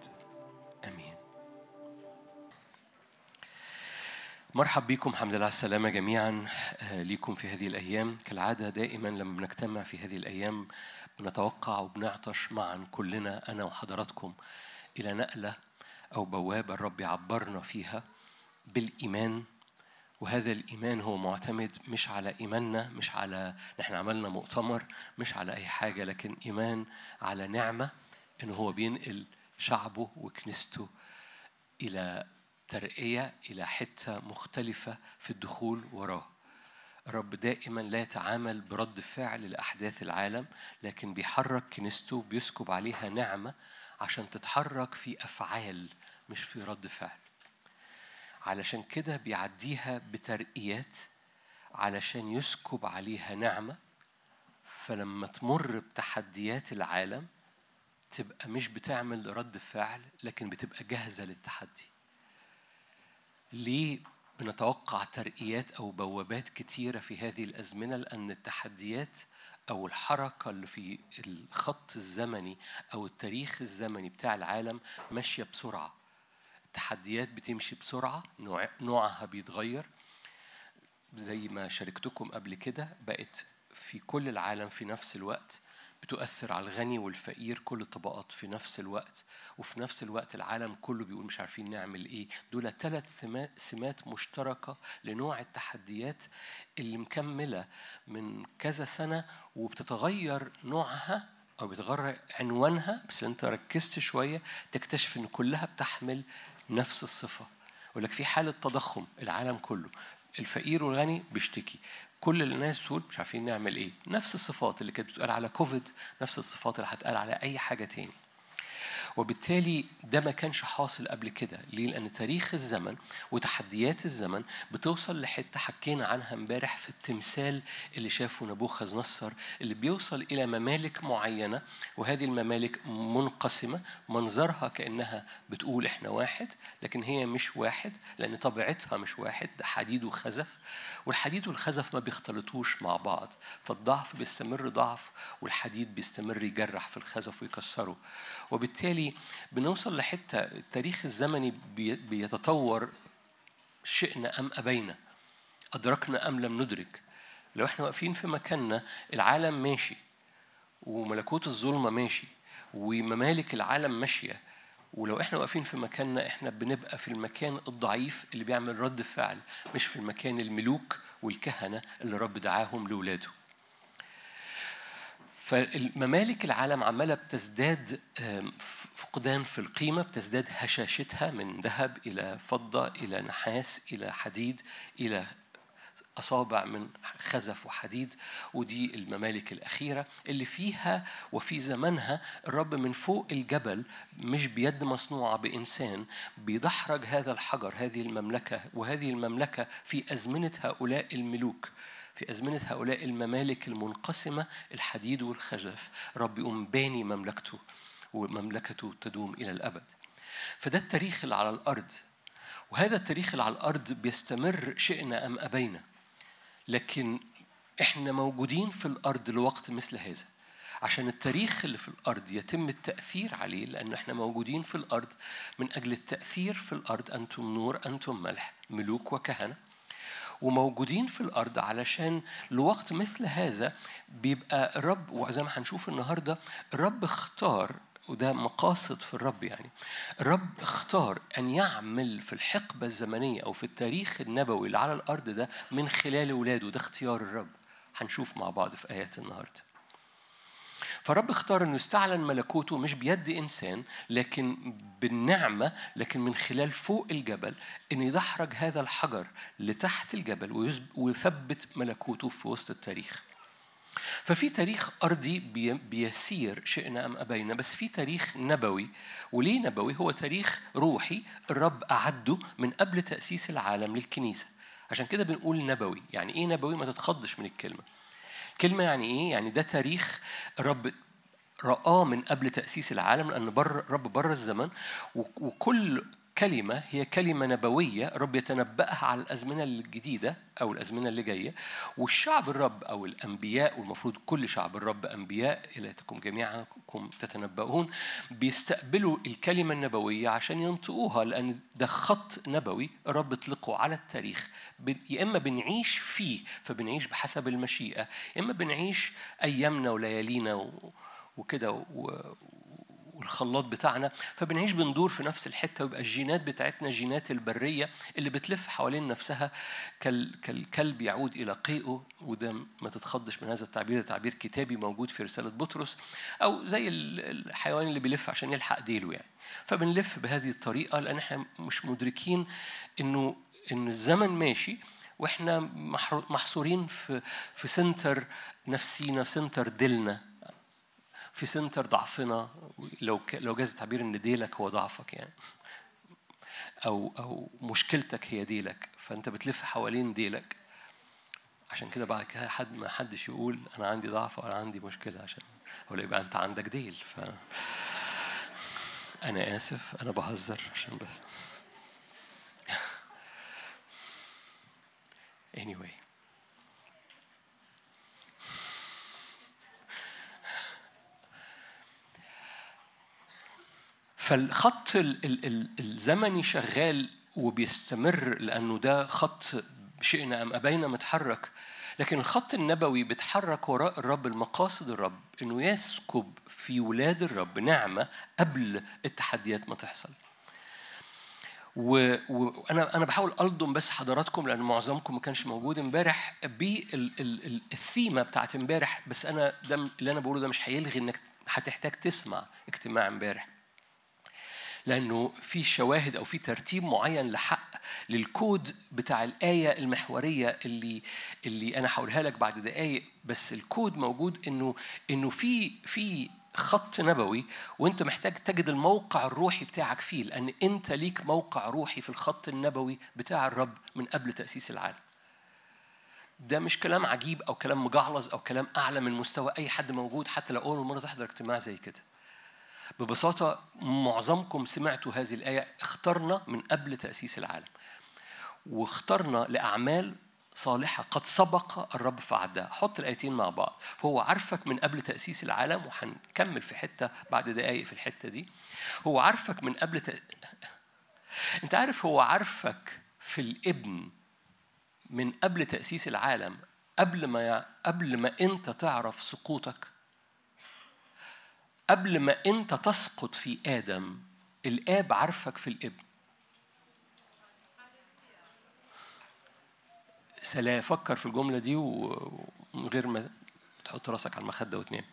مرحب 4.55 4.87
بكم 4.87 5.09
الحمد 5.09 5.33
لله 5.33 5.45
على 5.45 5.47
السلامة 5.51 5.89
جميعا 5.89 6.47
آه، 6.81 7.03
ليكم 7.03 7.35
في 7.35 7.47
هذه 7.47 7.67
الأيام. 7.67 8.17
كالعادة 8.25 8.69
دائما 8.69 9.07
لما 9.07 9.37
بنجتمع 9.37 9.83
في 9.83 9.97
هذه 9.97 10.17
الأيام 10.17 10.67
بنتوقع 11.19 11.79
وبنعطش 11.79 12.51
معا 12.51 12.87
كلنا 12.91 13.51
أنا 13.51 13.63
وحضراتكم 13.63 14.33
إلى 14.99 15.13
نقلة 15.13 15.55
أو 16.15 16.25
بوابة 16.25 16.73
الرب 16.73 16.99
يعبرنا 16.99 17.59
فيها 17.59 18.03
بالإيمان. 18.67 19.43
وهذا 20.21 20.51
الإيمان 20.51 21.01
هو 21.01 21.17
معتمد 21.17 21.71
مش 21.87 22.09
على 22.09 22.35
إيماننا 22.41 22.89
مش 22.89 23.15
على 23.15 23.55
نحن 23.79 23.93
عملنا 23.93 24.29
مؤتمر 24.29 24.85
مش 25.17 25.37
على 25.37 25.53
أي 25.53 25.65
حاجة 25.65 26.03
لكن 26.03 26.37
إيمان 26.45 26.85
على 27.21 27.47
نعمة 27.47 27.89
إن 28.43 28.49
هو 28.49 28.71
بينقل 28.71 29.25
شعبه 29.57 30.09
وكنيسته 30.15 30.89
إلى 31.81 32.25
ترقية 32.67 33.33
إلى 33.49 33.67
حتة 33.67 34.19
مختلفة 34.19 34.97
في 35.19 35.29
الدخول 35.29 35.89
وراه. 35.91 36.27
الرب 37.07 37.29
دائما 37.35 37.81
لا 37.81 38.01
يتعامل 38.01 38.61
برد 38.61 38.99
فعل 38.99 39.51
لأحداث 39.51 40.03
العالم 40.03 40.45
لكن 40.83 41.13
بيحرك 41.13 41.63
كنيسته 41.73 42.21
بيسكب 42.21 42.71
عليها 42.71 43.09
نعمة 43.09 43.53
عشان 44.01 44.29
تتحرك 44.29 44.93
في 44.93 45.23
أفعال 45.23 45.89
مش 46.29 46.43
في 46.43 46.63
رد 46.63 46.87
فعل. 46.87 47.17
علشان 48.41 48.83
كده 48.83 49.17
بيعديها 49.17 49.97
بترقيات 49.97 50.97
علشان 51.73 52.31
يسكب 52.31 52.85
عليها 52.85 53.35
نعمة. 53.35 53.75
فلما 54.63 55.27
تمر 55.27 55.79
بتحديات 55.79 56.71
العالم 56.71 57.27
تبقى 58.11 58.49
مش 58.49 58.67
بتعمل 58.67 59.37
رد 59.37 59.57
فعل 59.57 60.01
لكن 60.23 60.49
بتبقى 60.49 60.83
جاهزة 60.83 61.25
للتحدي. 61.25 61.92
ليه 63.53 63.99
بنتوقع 64.39 65.03
ترقيات 65.03 65.71
أو 65.71 65.91
بوابات 65.91 66.49
كتيرة 66.49 66.99
في 66.99 67.17
هذه 67.17 67.43
الأزمنة؟ 67.43 67.95
لأن 67.95 68.31
التحديات 68.31 69.19
أو 69.69 69.87
الحركة 69.87 70.49
اللي 70.49 70.67
في 70.67 70.99
الخط 71.27 71.95
الزمني 71.95 72.57
أو 72.93 73.05
التاريخ 73.05 73.61
الزمني 73.61 74.09
بتاع 74.09 74.35
العالم 74.35 74.79
ماشية 75.11 75.43
بسرعة. 75.53 75.93
التحديات 76.65 77.29
بتمشي 77.29 77.75
بسرعة 77.75 78.23
نوع- 78.39 78.69
نوعها 78.81 79.25
بيتغير. 79.25 79.85
زي 81.15 81.47
ما 81.47 81.67
شاركتكم 81.67 82.29
قبل 82.31 82.55
كده 82.55 82.97
بقت 83.07 83.45
في 83.73 83.99
كل 83.99 84.29
العالم 84.29 84.69
في 84.69 84.85
نفس 84.85 85.15
الوقت 85.15 85.61
بتؤثر 86.03 86.53
على 86.53 86.65
الغني 86.67 86.99
والفقير 86.99 87.59
كل 87.59 87.81
الطبقات 87.81 88.31
في 88.31 88.47
نفس 88.47 88.79
الوقت 88.79 89.23
وفي 89.57 89.79
نفس 89.79 90.03
الوقت 90.03 90.35
العالم 90.35 90.75
كله 90.81 91.05
بيقول 91.05 91.25
مش 91.25 91.39
عارفين 91.39 91.69
نعمل 91.69 92.05
إيه. 92.05 92.27
دول 92.51 92.71
ثلاث 92.79 93.19
سما- 93.19 93.49
سمات 93.57 94.07
مشتركة 94.07 94.77
لنوع 95.03 95.39
التحديات 95.39 96.23
اللي 96.79 96.97
مكملة 96.97 97.65
من 98.07 98.45
كذا 98.59 98.85
سنة 98.85 99.25
وبتتغير 99.55 100.51
نوعها 100.63 101.29
أو 101.61 101.67
بيتغير 101.67 102.19
عنوانها. 102.39 103.03
بس 103.09 103.23
أنت 103.23 103.45
ركزت 103.45 103.99
شوية 103.99 104.41
تكتشف 104.71 105.17
إن 105.17 105.27
كلها 105.27 105.65
بتحمل 105.65 106.23
نفس 106.69 107.03
الصفة. 107.03 107.45
يقول 107.91 108.03
لك 108.03 108.11
في 108.11 108.25
حالة 108.25 108.51
تضخم 108.51 109.05
العالم 109.21 109.57
كله. 109.57 109.89
الفقير 110.39 110.83
والغني 110.83 111.23
بيشتكي. 111.31 111.79
كل 112.23 112.41
الناس 112.41 112.79
بتقول 112.79 113.03
مش 113.09 113.17
عارفين 113.19 113.45
نعمل 113.45 113.75
إيه. 113.75 113.91
نفس 114.07 114.35
الصفات 114.35 114.81
اللي 114.81 114.91
كانت 114.91 115.09
بتقال 115.09 115.31
على 115.31 115.49
كوفيد 115.49 115.89
نفس 116.21 116.37
الصفات 116.39 116.79
اللي 116.79 116.87
هتقال 116.91 117.17
على 117.17 117.33
أي 117.33 117.59
حاجة 117.59 117.85
تاني. 117.85 118.11
وبالتالي 119.17 119.85
ده 120.03 120.21
ما 120.21 120.31
كانش 120.31 120.61
حاصل 120.61 121.07
قبل 121.07 121.29
كده. 121.29 121.59
ليه؟ 121.73 121.87
لأن 121.87 122.11
تاريخ 122.11 122.53
الزمن 122.53 122.95
وتحديات 123.31 124.05
الزمن 124.05 124.43
بتوصل 124.71 125.21
لحتة 125.21 125.59
حكينا 125.59 126.07
عنها 126.07 126.33
امبارح 126.33 126.77
في 126.77 126.89
التمثال 126.89 127.61
اللي 127.97 128.09
شافه 128.09 128.45
نبوخذ 128.45 128.97
نصر 128.97 129.31
اللي 129.61 129.73
بيوصل 129.73 130.21
إلى 130.31 130.45
ممالك 130.45 131.03
معينة 131.03 131.61
وهذه 131.97 132.25
الممالك 132.25 132.87
منقسمة 132.87 133.81
منظرها 134.09 134.67
كأنها 134.67 135.25
بتقول 135.49 135.85
إحنا 135.85 136.09
واحد 136.09 136.47
لكن 136.83 137.03
هي 137.03 137.25
مش 137.25 137.57
واحد 137.57 137.93
لأن 138.17 138.35
طبيعتها 138.35 138.97
مش 138.97 139.19
واحد 139.19 139.49
ده 139.59 139.65
حديد 139.65 140.03
وخزف 140.03 140.47
والحديد 141.05 141.47
والخزف 141.47 141.93
ما 141.93 141.99
بيختلطوش 141.99 142.81
مع 142.81 142.95
بعض. 142.95 143.33
فالضعف 143.63 144.15
بيستمر 144.15 144.69
ضعف 144.69 145.11
والحديد 145.41 145.95
بيستمر 145.95 146.43
يجرح 146.43 146.87
في 146.87 146.97
الخزف 146.97 147.41
ويكسره. 147.41 147.97
وبالتالي 148.51 149.02
بنوصل 149.51 149.97
لحتة 149.97 150.37
التاريخ 150.39 151.05
الزمني 151.05 151.53
بي- 151.75 151.95
بيتطور 151.95 152.89
شئنا 153.83 154.39
أم 154.39 154.49
أبينا. 154.53 154.95
أدركنا 155.73 156.27
أم 156.27 156.39
لم 156.39 156.61
ندرك. 156.61 157.01
لو 157.55 157.65
إحنا 157.65 157.85
واقفين 157.85 158.13
في 158.13 158.27
مكاننا 158.27 158.83
العالم 159.13 159.63
ماشي. 159.63 159.95
وملكوت 160.83 161.47
الظلمة 161.47 161.89
ماشي. 161.89 162.27
وممالك 162.73 163.53
العالم 163.53 163.99
ماشية. 163.99 164.39
ولو 164.93 165.19
إحنا 165.21 165.37
واقفين 165.39 165.63
في 165.63 165.77
مكاننا 165.77 166.27
إحنا 166.27 166.49
بنبقى 166.49 166.97
في 166.97 167.07
المكان 167.07 167.59
الضعيف 167.67 168.25
اللي 168.33 168.43
بيعمل 168.43 168.79
رد 168.79 169.01
فعل 169.01 169.37
مش 169.75 169.85
في 169.85 169.95
المكان 169.95 170.39
الملوك 170.39 170.99
والكهنة 171.21 171.81
اللي 172.01 172.17
رب 172.17 172.33
دعاهم 172.37 172.87
لاولاده 172.87 173.27
فالممالك 175.43 176.45
العالم 176.45 176.83
عمالة 176.83 177.13
بتزداد 177.13 177.99
فقدان 178.95 179.43
في 179.43 179.59
القيمة 179.59 180.01
بتزداد 180.01 180.47
هشاشتها 180.49 181.31
من 181.31 181.61
ذهب 181.61 181.97
إلى 182.07 182.39
فضة 182.39 182.87
إلى 182.87 183.21
نحاس 183.21 183.81
إلى 183.91 184.13
حديد 184.13 184.61
إلى 184.99 185.25
أصابع 186.17 186.65
من 186.65 186.89
خزف 187.19 187.65
وحديد 187.65 188.15
ودي 188.53 188.95
الممالك 188.95 189.51
الأخيرة 189.51 190.05
اللي 190.29 190.45
فيها 190.45 191.05
وفي 191.31 191.59
زمنها 191.59 192.21
الرب 192.47 192.75
من 192.75 192.91
فوق 192.91 193.27
الجبل 193.31 193.83
مش 194.17 194.47
بيد 194.47 194.83
مصنوعة 194.83 195.37
بإنسان 195.37 196.05
بيدحرج 196.37 197.05
هذا 197.05 197.31
الحجر 197.31 197.73
هذه 197.77 198.01
المملكة 198.01 198.61
وهذه 198.73 199.09
المملكة 199.09 199.67
في 199.85 200.13
أزمنة 200.13 200.51
هؤلاء 200.61 201.15
الملوك. 201.15 201.69
في 202.15 202.31
أزمنة 202.31 202.61
هؤلاء 202.65 203.03
الممالك 203.03 203.67
المنقسمة 203.67 204.47
الحديد 204.73 205.21
والخزف 205.21 205.89
رب 206.17 206.39
يقوم 206.39 206.65
باني 206.65 207.03
مملكته 207.03 207.59
ومملكته 208.13 208.93
تدوم 209.01 209.33
إلى 209.33 209.51
الأبد. 209.51 209.83
فده 210.59 210.79
التاريخ 210.79 211.23
اللي 211.23 211.35
على 211.35 211.49
الأرض. 211.49 211.91
وهذا 212.71 212.95
التاريخ 212.95 213.29
اللي 213.31 213.43
على 213.43 213.55
الأرض 213.55 213.93
بيستمر 213.93 214.73
شئنا 214.77 215.25
أم 215.25 215.39
أبينا. 215.39 215.83
لكن 216.67 217.19
إحنا 217.81 218.11
موجودين 218.11 218.69
في 218.69 218.85
الأرض 218.85 219.29
لوقت 219.29 219.69
مثل 219.69 219.97
هذا. 219.97 220.25
عشان 220.81 221.07
التاريخ 221.07 221.65
اللي 221.65 221.77
في 221.77 221.87
الأرض 221.87 222.31
يتم 222.31 222.69
التأثير 222.69 223.35
عليه 223.35 223.65
لأن 223.65 223.93
إحنا 223.93 224.13
موجودين 224.13 224.63
في 224.63 224.75
الأرض 224.75 225.13
من 225.59 225.73
أجل 225.73 225.91
التأثير 225.91 226.53
في 226.53 226.73
الأرض 226.73 227.11
أنتم 227.11 227.43
نور 227.53 227.79
أنتم 227.85 228.23
ملح 228.23 228.53
ملوك 228.69 229.13
وكهنة. 229.13 229.55
وموجودين 230.43 231.05
في 231.07 231.21
الأرض 231.21 231.59
علشان 231.59 232.21
لوقت 232.51 232.93
مثل 232.93 233.25
هذا 233.25 233.73
بيبقى 234.09 234.79
الرب 234.79 235.11
وزي 235.11 235.43
ما 235.43 235.49
هنشوف 235.53 235.89
النهارده 235.89 236.37
الرب 236.73 237.03
اختار 237.03 237.75
وده 238.07 238.33
مقاصد 238.33 239.01
في 239.01 239.13
الرب 239.13 239.43
يعني 239.43 239.69
الرب 240.21 240.49
اختار 240.61 241.21
أن 241.37 241.49
يعمل 241.49 242.21
في 242.21 242.33
الحقبة 242.33 242.85
الزمنية 242.87 243.41
أو 243.43 243.53
في 243.53 243.63
التاريخ 243.63 244.21
النبوي 244.21 244.67
اللي 244.67 244.77
على 244.77 244.93
الأرض 244.93 245.29
ده 245.29 245.49
من 245.71 245.89
خلال 245.89 246.31
اولاده 246.31 246.69
ده 246.69 246.79
اختيار 246.79 247.15
الرب. 247.21 247.47
هنشوف 247.97 248.37
مع 248.37 248.49
بعض 248.49 248.75
في 248.75 248.89
آيات 248.89 249.17
النهارده. 249.17 249.61
فالرب 251.03 251.29
اختار 251.29 251.63
إنه 251.63 251.75
يستعلن 251.75 252.21
ملكوته 252.21 252.77
مش 252.77 252.93
بيد 252.93 253.29
إنسان 253.29 253.83
لكن 254.09 254.73
بالنعمة 255.01 255.73
لكن 255.95 256.19
من 256.19 256.35
خلال 256.35 256.71
فوق 256.71 257.07
الجبل 257.11 257.55
إنه 257.91 258.05
يدحرج 258.05 258.53
هذا 258.55 258.81
الحجر 258.81 259.27
لتحت 259.59 260.13
الجبل 260.13 260.51
ويثب- 260.51 260.97
ويثبت 260.97 261.77
ملكوته 261.77 262.29
في 262.29 262.47
وسط 262.47 262.69
التاريخ. 262.71 263.23
ففي 264.23 264.49
تاريخ 264.49 264.89
أرضي 265.03 265.39
بي- 265.39 265.73
بيسير 265.73 266.61
شئنا 266.65 267.05
أم 267.05 267.17
أبينا 267.17 267.53
بس 267.53 267.75
في 267.75 267.87
تاريخ 267.87 268.37
نبوي. 268.37 268.89
وليه 269.31 269.59
نبوي؟ 269.59 269.95
هو 269.95 270.11
تاريخ 270.11 270.61
روحي 270.75 271.23
الرب 271.51 271.83
أعده 271.83 272.39
من 272.57 272.69
قبل 272.71 273.01
تأسيس 273.01 273.49
العالم 273.49 273.95
للكنيسة. 273.95 274.45
عشان 274.91 275.05
كده 275.05 275.23
بنقول 275.23 275.65
نبوي. 275.65 276.03
يعني 276.13 276.35
إيه 276.35 276.45
نبوي؟ 276.45 276.75
ما 276.75 276.85
تتخضش 276.85 277.39
من 277.39 277.45
الكلمة. 277.45 277.79
كلمة 278.61 278.83
يعني 278.83 279.05
إيه؟ 279.05 279.31
يعني 279.31 279.49
ده 279.49 279.61
تاريخ 279.61 280.21
الرب 280.59 280.91
رآه 281.63 282.03
من 282.05 282.21
قبل 282.21 282.49
تأسيس 282.49 282.91
العالم 282.91 283.31
لأن 283.31 283.49
بر 283.49 283.79
الرب 283.79 284.13
بره 284.13 284.31
الزمن 284.31 284.69
وكل 285.15 286.03
كلمة 286.37 286.83
هي 286.89 287.05
كلمة 287.05 287.45
نبوية 287.45 288.07
الرب 288.07 288.35
يتنبأها 288.35 289.05
على 289.05 289.21
الأزمنة 289.21 289.63
الجديدة 289.63 290.35
أو 290.61 290.71
الأزمنة 290.71 291.09
اللي 291.09 291.23
جاية. 291.23 291.53
والشعب 291.97 292.49
الرب 292.49 292.83
أو 292.83 293.05
الأنبياء 293.05 293.79
والمفروض 293.79 294.17
كل 294.25 294.49
شعب 294.49 294.77
الرب 294.77 295.05
أنبياء 295.05 295.61
إلهكم 295.77 296.19
جميعكم 296.19 297.09
تتنبؤون 297.19 297.89
بيستقبلوا 298.31 299.17
الكلمة 299.27 299.73
النبوية 299.73 300.29
عشان 300.29 300.61
ينطقوها 300.61 301.23
لأن 301.23 301.59
ده 301.75 301.85
خط 301.85 302.47
نبوي 302.47 302.89
الرب 303.07 303.33
اطلقه 303.33 303.77
على 303.77 303.95
التاريخ. 303.95 304.49
يا 305.09 305.23
إما 305.23 305.39
بنعيش 305.39 305.97
فيه 305.97 306.39
فبنعيش 306.63 307.07
بحسب 307.07 307.47
المشيئة 307.47 308.07
يا 308.35 308.41
إما 308.41 308.53
بنعيش 308.53 309.13
أيامنا 309.43 309.91
وليالينا 309.91 310.71
وكده 311.37 311.85
والخلاط 313.23 313.65
بتاعنا 313.65 314.11
فبنعيش 314.35 314.71
بندور 314.71 315.09
في 315.09 315.23
نفس 315.23 315.47
الحتة 315.47 315.83
ويبقى 315.83 315.99
الجينات 315.99 316.41
بتاعتنا 316.43 316.89
جينات 316.89 317.31
البرية 317.31 317.89
اللي 318.17 318.29
بتلف 318.29 318.67
حوالين 318.67 319.07
نفسها 319.07 319.51
كال 319.99 320.39
كالكلب 320.41 321.01
يعود 321.01 321.35
إلى 321.35 321.51
قيئه 321.51 322.05
وده 322.21 322.51
ما 322.81 322.89
تتخضش 322.89 323.43
من 323.43 323.49
هذا 323.49 323.63
التعبير 323.63 324.01
ده 324.01 324.07
تعبير 324.07 324.33
كتابي 324.33 324.75
موجود 324.75 325.09
في 325.09 325.23
رسالة 325.23 325.49
بطرس 325.49 325.97
أو 326.41 326.65
زي 326.65 326.87
ال- 326.87 327.47
الحيوان 327.47 327.87
اللي 327.87 327.99
بيلف 327.99 328.29
عشان 328.29 328.53
يلحق 328.53 328.79
ديله 328.79 329.13
يعني. 329.13 329.25
فبنلف 329.65 330.19
بهذه 330.19 330.49
الطريقة 330.49 330.99
لأن 330.99 331.17
إحنا 331.17 331.45
مش 331.59 331.85
مدركين 331.85 332.45
إنه 332.99 333.35
إن 333.71 333.87
الزمن 333.87 334.29
ماشي 334.29 334.77
وإحنا 335.19 335.59
محصورين 336.29 336.87
في 336.87 337.21
في 337.55 337.67
center 337.67 338.23
نفسينا 338.67 339.23
في 339.23 339.29
center 339.31 339.67
ديلنا 339.67 340.21
في 341.33 341.45
center 341.45 341.85
ضعفنا 341.85 342.49
لو. 343.01 343.21
لو 343.33 343.55
جاز 343.55 343.71
التعبير 343.71 344.01
إن 344.01 344.21
ديلك 344.21 344.55
هو 344.55 344.69
ضعفك 344.69 345.13
يعني 345.13 345.33
أو 346.85 347.13
أو 347.19 347.49
مشكلتك 347.61 348.25
هي 348.33 348.45
ديلك 348.45 348.89
فأنت 348.97 349.29
بتلف 349.29 349.63
حوالين 349.63 350.13
ديلك 350.13 350.55
عشان 351.71 351.89
كده 351.89 352.05
بعد 352.05 352.25
كده 352.25 352.49
حد 352.49 352.73
ما 352.73 352.89
حدش 352.89 353.29
يقول 353.29 353.59
أنا 353.77 353.87
عندي 353.87 354.07
ضعف 354.07 354.39
أو 354.39 354.47
أنا 354.47 354.55
عندي 354.55 354.79
مشكلة 354.79 355.21
عشان 355.21 355.43
ولا 355.89 356.03
يبقى 356.03 356.21
أنت 356.21 356.35
عندك 356.35 356.67
ديل 356.67 356.93
ف 356.93 357.19
أنا 359.23 359.55
آسف 359.55 359.95
أنا 360.01 360.11
بهزر 360.11 360.61
عشان 360.73 360.97
بس 360.97 361.21
anyway 365.63 366.02
فالخط 374.23 374.95
ال- 374.95 375.25
ال- 375.25 375.45
ال- 375.45 375.69
الزمني 375.79 376.43
شغال 376.43 377.09
وبيستمر 377.35 378.37
لأنه 378.39 378.77
ده 378.79 379.07
خط 379.07 379.43
شئنا 380.01 380.41
أم 380.41 380.53
أبينا 380.53 380.87
متحرك 380.87 381.49
لكن 381.99 382.19
الخط 382.19 382.53
النبوي 382.53 383.03
بيتحرك 383.03 383.69
وراء 383.69 383.99
الرب 383.99 384.27
المقاصد 384.27 384.89
الرب 384.89 385.19
إنه 385.41 385.63
يسكب 385.63 386.33
في 386.47 386.79
ولاد 386.79 387.23
الرب 387.23 387.59
نعمة 387.59 388.07
قبل 388.39 388.83
التحديات 389.05 389.69
ما 389.69 389.75
تحصل. 389.75 390.09
وأنا 391.75 392.95
أنا 392.95 393.05
بحاول 393.05 393.33
ألضم 393.41 393.73
بس 393.73 393.89
حضراتكم 393.89 394.47
لأن 394.47 394.59
معظمكم 394.59 395.13
ما 395.13 395.19
كانش 395.19 395.45
موجود 395.45 395.79
امبارح 395.79 396.35
بالثيمه 396.43 398.21
بتاعت 398.21 398.55
امبارح 398.55 399.01
بس 399.07 399.25
أنا 399.25 399.53
ده 399.69 399.75
اللي 399.75 400.11
أنا 400.11 400.19
بقوله 400.19 400.39
ده 400.39 400.47
مش 400.47 400.69
هيلغي 400.69 400.99
إنك 400.99 401.19
هتحتاج 401.49 401.91
تسمع 401.91 402.45
اجتماع 402.67 403.07
امبارح. 403.07 403.52
لأنه 404.85 405.31
في 405.41 405.63
شواهد 405.63 406.15
أو 406.15 406.23
في 406.23 406.37
ترتيب 406.37 406.83
معين 406.83 407.31
لحق 407.31 407.69
للكود 408.09 408.75
بتاع 408.91 409.23
الآية 409.23 409.77
المحورية 409.79 410.59
اللي 410.65 411.01
اللي 411.45 411.77
أنا 411.77 411.87
هقولها 411.91 412.21
لك 412.21 412.37
بعد 412.37 412.59
دقائق 412.59 413.03
بس 413.25 413.53
الكود 413.53 413.97
موجود 413.97 414.47
إنه 414.47 414.75
إنه 415.09 415.29
في 415.29 415.71
في 415.85 416.29
خط 416.55 416.99
نبوي 416.99 417.45
وأنت 417.79 418.03
محتاج 418.03 418.33
تجد 418.33 418.69
الموقع 418.69 419.25
الروحي 419.25 419.65
بتاعك 419.65 420.01
فيه 420.01 420.23
لأن 420.23 420.53
أنت 420.63 420.91
ليك 420.91 421.25
موقع 421.25 421.69
روحي 421.69 422.01
في 422.01 422.09
الخط 422.09 422.47
النبوي 422.47 422.99
بتاع 423.15 423.47
الرب 423.47 423.77
من 423.95 424.05
قبل 424.05 424.33
تأسيس 424.33 424.71
العالم. 424.71 424.97
ده 426.39 426.59
مش 426.59 426.79
كلام 426.79 427.05
عجيب 427.05 427.41
أو 427.41 427.55
كلام 427.55 427.85
مجعلظ 427.85 428.29
أو 428.29 428.39
كلام 428.39 428.67
أعلى 428.77 428.99
من 428.99 429.11
مستوى 429.11 429.51
أي 429.57 429.69
حد 429.69 429.91
موجود 429.91 430.27
حتى 430.27 430.53
لو 430.53 430.61
أول 430.61 430.85
مرة 430.85 430.99
تحضر 430.99 431.23
اجتماع 431.23 431.59
زي 431.59 431.77
كده. 431.77 431.99
ببساطة 432.99 433.63
معظمكم 433.81 434.65
سمعتوا 434.65 435.11
هذه 435.11 435.33
الآية 435.33 435.67
اخترنا 435.81 436.41
من 436.47 436.61
قبل 436.61 436.97
تأسيس 436.97 437.37
العالم. 437.37 437.67
واخترنا 438.65 439.45
لأعمال 439.49 440.15
صالحة 440.55 441.03
قد 441.11 441.25
سبق 441.25 441.95
الرب 441.95 442.19
فعدها 442.19 442.69
حط 442.71 442.99
الآيتين 442.99 443.33
مع 443.33 443.49
بعض. 443.49 443.79
فهو 443.97 444.19
عارفك 444.19 444.67
من 444.67 444.77
قبل 444.77 445.01
تأسيس 445.01 445.43
العالم 445.43 445.85
وهنكمل 445.85 446.61
في 446.61 446.75
حتة 446.75 447.09
بعد 447.31 447.49
دقايق 447.49 447.85
في 447.85 447.93
الحتة 447.93 448.29
دي. 448.29 448.49
هو 449.07 449.19
عارفك 449.19 449.63
من 449.63 449.73
قبل 449.73 450.01
ت... 450.01 450.23
أنت 451.63 451.75
عارف 451.75 452.05
هو 452.05 452.19
عارفك 452.19 452.99
في 453.19 453.41
الابن 453.41 454.09
من 455.09 455.31
قبل 455.31 455.65
تأسيس 455.65 456.07
العالم 456.07 456.57
قبل 456.99 457.25
ما 457.25 457.65
قبل 457.85 458.17
ما 458.17 458.31
أنت 458.41 458.69
تعرف 458.69 459.21
سقوطك؟ 459.21 459.87
قبل 461.89 462.19
ما 462.19 462.35
انت 462.45 462.73
تسقط 462.73 463.35
في 463.35 463.59
آدم 463.65 464.19
الآب 464.65 465.13
عارفك 465.13 465.57
في 465.57 465.67
الابن. 465.69 466.03
سلام 470.41 470.81
فكر 470.81 471.15
في 471.15 471.25
الجملة 471.25 471.57
دي 471.59 471.75
ومن 471.75 472.87
غير 472.93 473.07
ما 473.07 473.29
تحط 473.85 474.09
راسك 474.09 474.35
على 474.35 474.41
المخدة 474.41 474.77
وتنام 474.79 475.05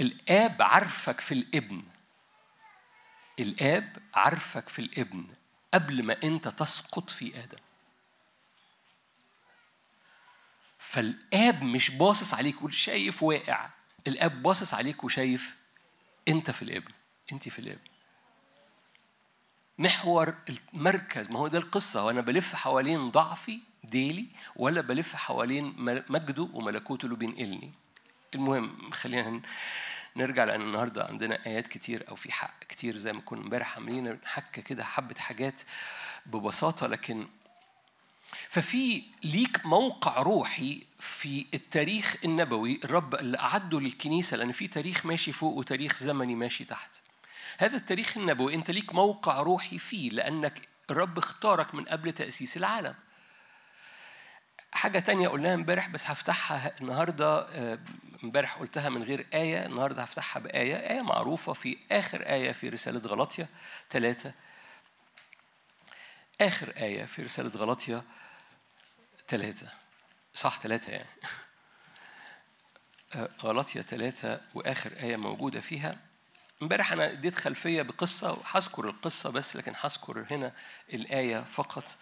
الآب 0.00 0.62
عارفك 0.62 1.20
في 1.20 1.34
الابن. 1.34 1.82
الآب 3.40 3.96
عارفك 4.14 4.68
في 4.68 4.78
الابن 4.78 5.26
قبل 5.74 6.02
ما 6.02 6.22
انت 6.22 6.48
تسقط 6.48 7.10
في 7.10 7.44
آدم. 7.44 7.58
فالآب 10.78 11.62
مش 11.62 11.90
باصص 11.90 12.34
عليك 12.34 12.54
يقول 12.54 12.74
شايف 12.74 13.22
واقع. 13.22 13.68
الاب 14.06 14.42
باصص 14.42 14.74
عليك 14.74 15.04
وشايف 15.04 15.56
انت 16.28 16.50
في 16.50 16.62
الابن 16.62 16.92
انت 17.32 17.48
في 17.48 17.58
الابن. 17.58 17.80
محور 19.78 20.34
المركز 20.74 21.30
ما 21.30 21.38
هو 21.38 21.48
ده 21.48 21.58
القصة 21.58 22.04
وأنا 22.04 22.20
بلف 22.20 22.54
حوالين 22.54 23.10
ضعفي 23.10 23.60
ديلي 23.84 24.26
ولا 24.56 24.80
بلف 24.80 25.14
حوالين 25.14 25.74
مجده 26.08 26.48
وملكوته 26.52 27.06
اللي 27.06 27.16
بينقلني. 27.16 27.72
المهم 28.34 28.90
خلينا 28.90 29.40
نرجع 30.16 30.44
لأن 30.44 30.60
النهارده 30.60 31.04
عندنا 31.04 31.46
آيات 31.46 31.66
كتير 31.66 32.08
أو 32.08 32.14
في 32.14 32.32
حق 32.32 32.64
كتير 32.68 32.96
زي 32.96 33.12
ما 33.12 33.20
كنا 33.20 33.40
امبارح 33.40 33.76
عاملين 33.76 34.18
حكة 34.24 34.62
كده 34.62 34.84
حبة 34.84 35.14
حاجات 35.18 35.62
ببساطة 36.26 36.86
لكن 36.86 37.26
ففي 38.48 39.02
ليك 39.24 39.66
موقع 39.66 40.22
روحي 40.22 40.82
في 41.00 41.46
التاريخ 41.54 42.16
النبوي 42.24 42.80
الرب 42.84 43.14
اللي 43.14 43.38
أعده 43.38 43.80
للكنيسة 43.80 44.36
لأن 44.36 44.52
في 44.52 44.68
تاريخ 44.68 45.06
ماشي 45.06 45.32
فوق 45.32 45.54
وتاريخ 45.56 45.96
زمني 45.96 46.34
ماشي 46.34 46.64
تحت. 46.64 46.90
هذا 47.58 47.76
التاريخ 47.76 48.18
النبوي 48.18 48.54
أنت 48.54 48.70
ليك 48.70 48.94
موقع 48.94 49.40
روحي 49.40 49.78
فيه 49.78 50.10
لأنك 50.10 50.68
الرب 50.90 51.18
اختارك 51.18 51.74
من 51.74 51.84
قبل 51.84 52.12
تأسيس 52.12 52.56
العالم. 52.56 52.94
حاجة 54.72 54.98
تانية 54.98 55.28
قلناها 55.28 55.54
امبارح 55.54 55.88
بس 55.88 56.10
هفتحها 56.10 56.80
النهاردة 56.80 57.48
آه، 57.50 57.78
امبارح 58.24 58.54
قلتها 58.54 58.88
من 58.88 59.02
غير 59.02 59.26
آية 59.34 59.66
النهاردة 59.66 60.02
هفتحها 60.02 60.40
بآية. 60.40 60.76
آية 60.76 61.02
معروفة 61.02 61.52
في 61.52 61.76
آخر 61.92 62.22
آية 62.22 62.52
في 62.52 62.68
رسالة 62.68 63.00
غلطية 63.00 63.48
ثلاثة. 63.90 64.32
آخر 66.40 66.72
آية 66.76 67.04
في 67.04 67.22
رسالة 67.22 67.50
غلطية 67.50 68.02
ثلاثة 69.28 69.68
صح 70.34 70.60
ثلاثة 70.60 70.92
يعني. 70.92 71.08
آه، 73.14 73.30
غلطية 73.40 73.82
ثلاثة 73.82 74.40
وآخر 74.54 74.92
آية 74.92 75.16
موجودة 75.16 75.60
فيها. 75.60 75.98
امبارح 76.62 76.92
أنا 76.92 77.12
اديت 77.12 77.34
خلفية 77.34 77.82
بقصة 77.82 78.32
وهذكر 78.32 78.88
القصة 78.88 79.30
بس 79.30 79.56
لكن 79.56 79.72
هذكر 79.80 80.26
هنا 80.30 80.52
الآية 80.92 81.40
فقط. 81.44 81.96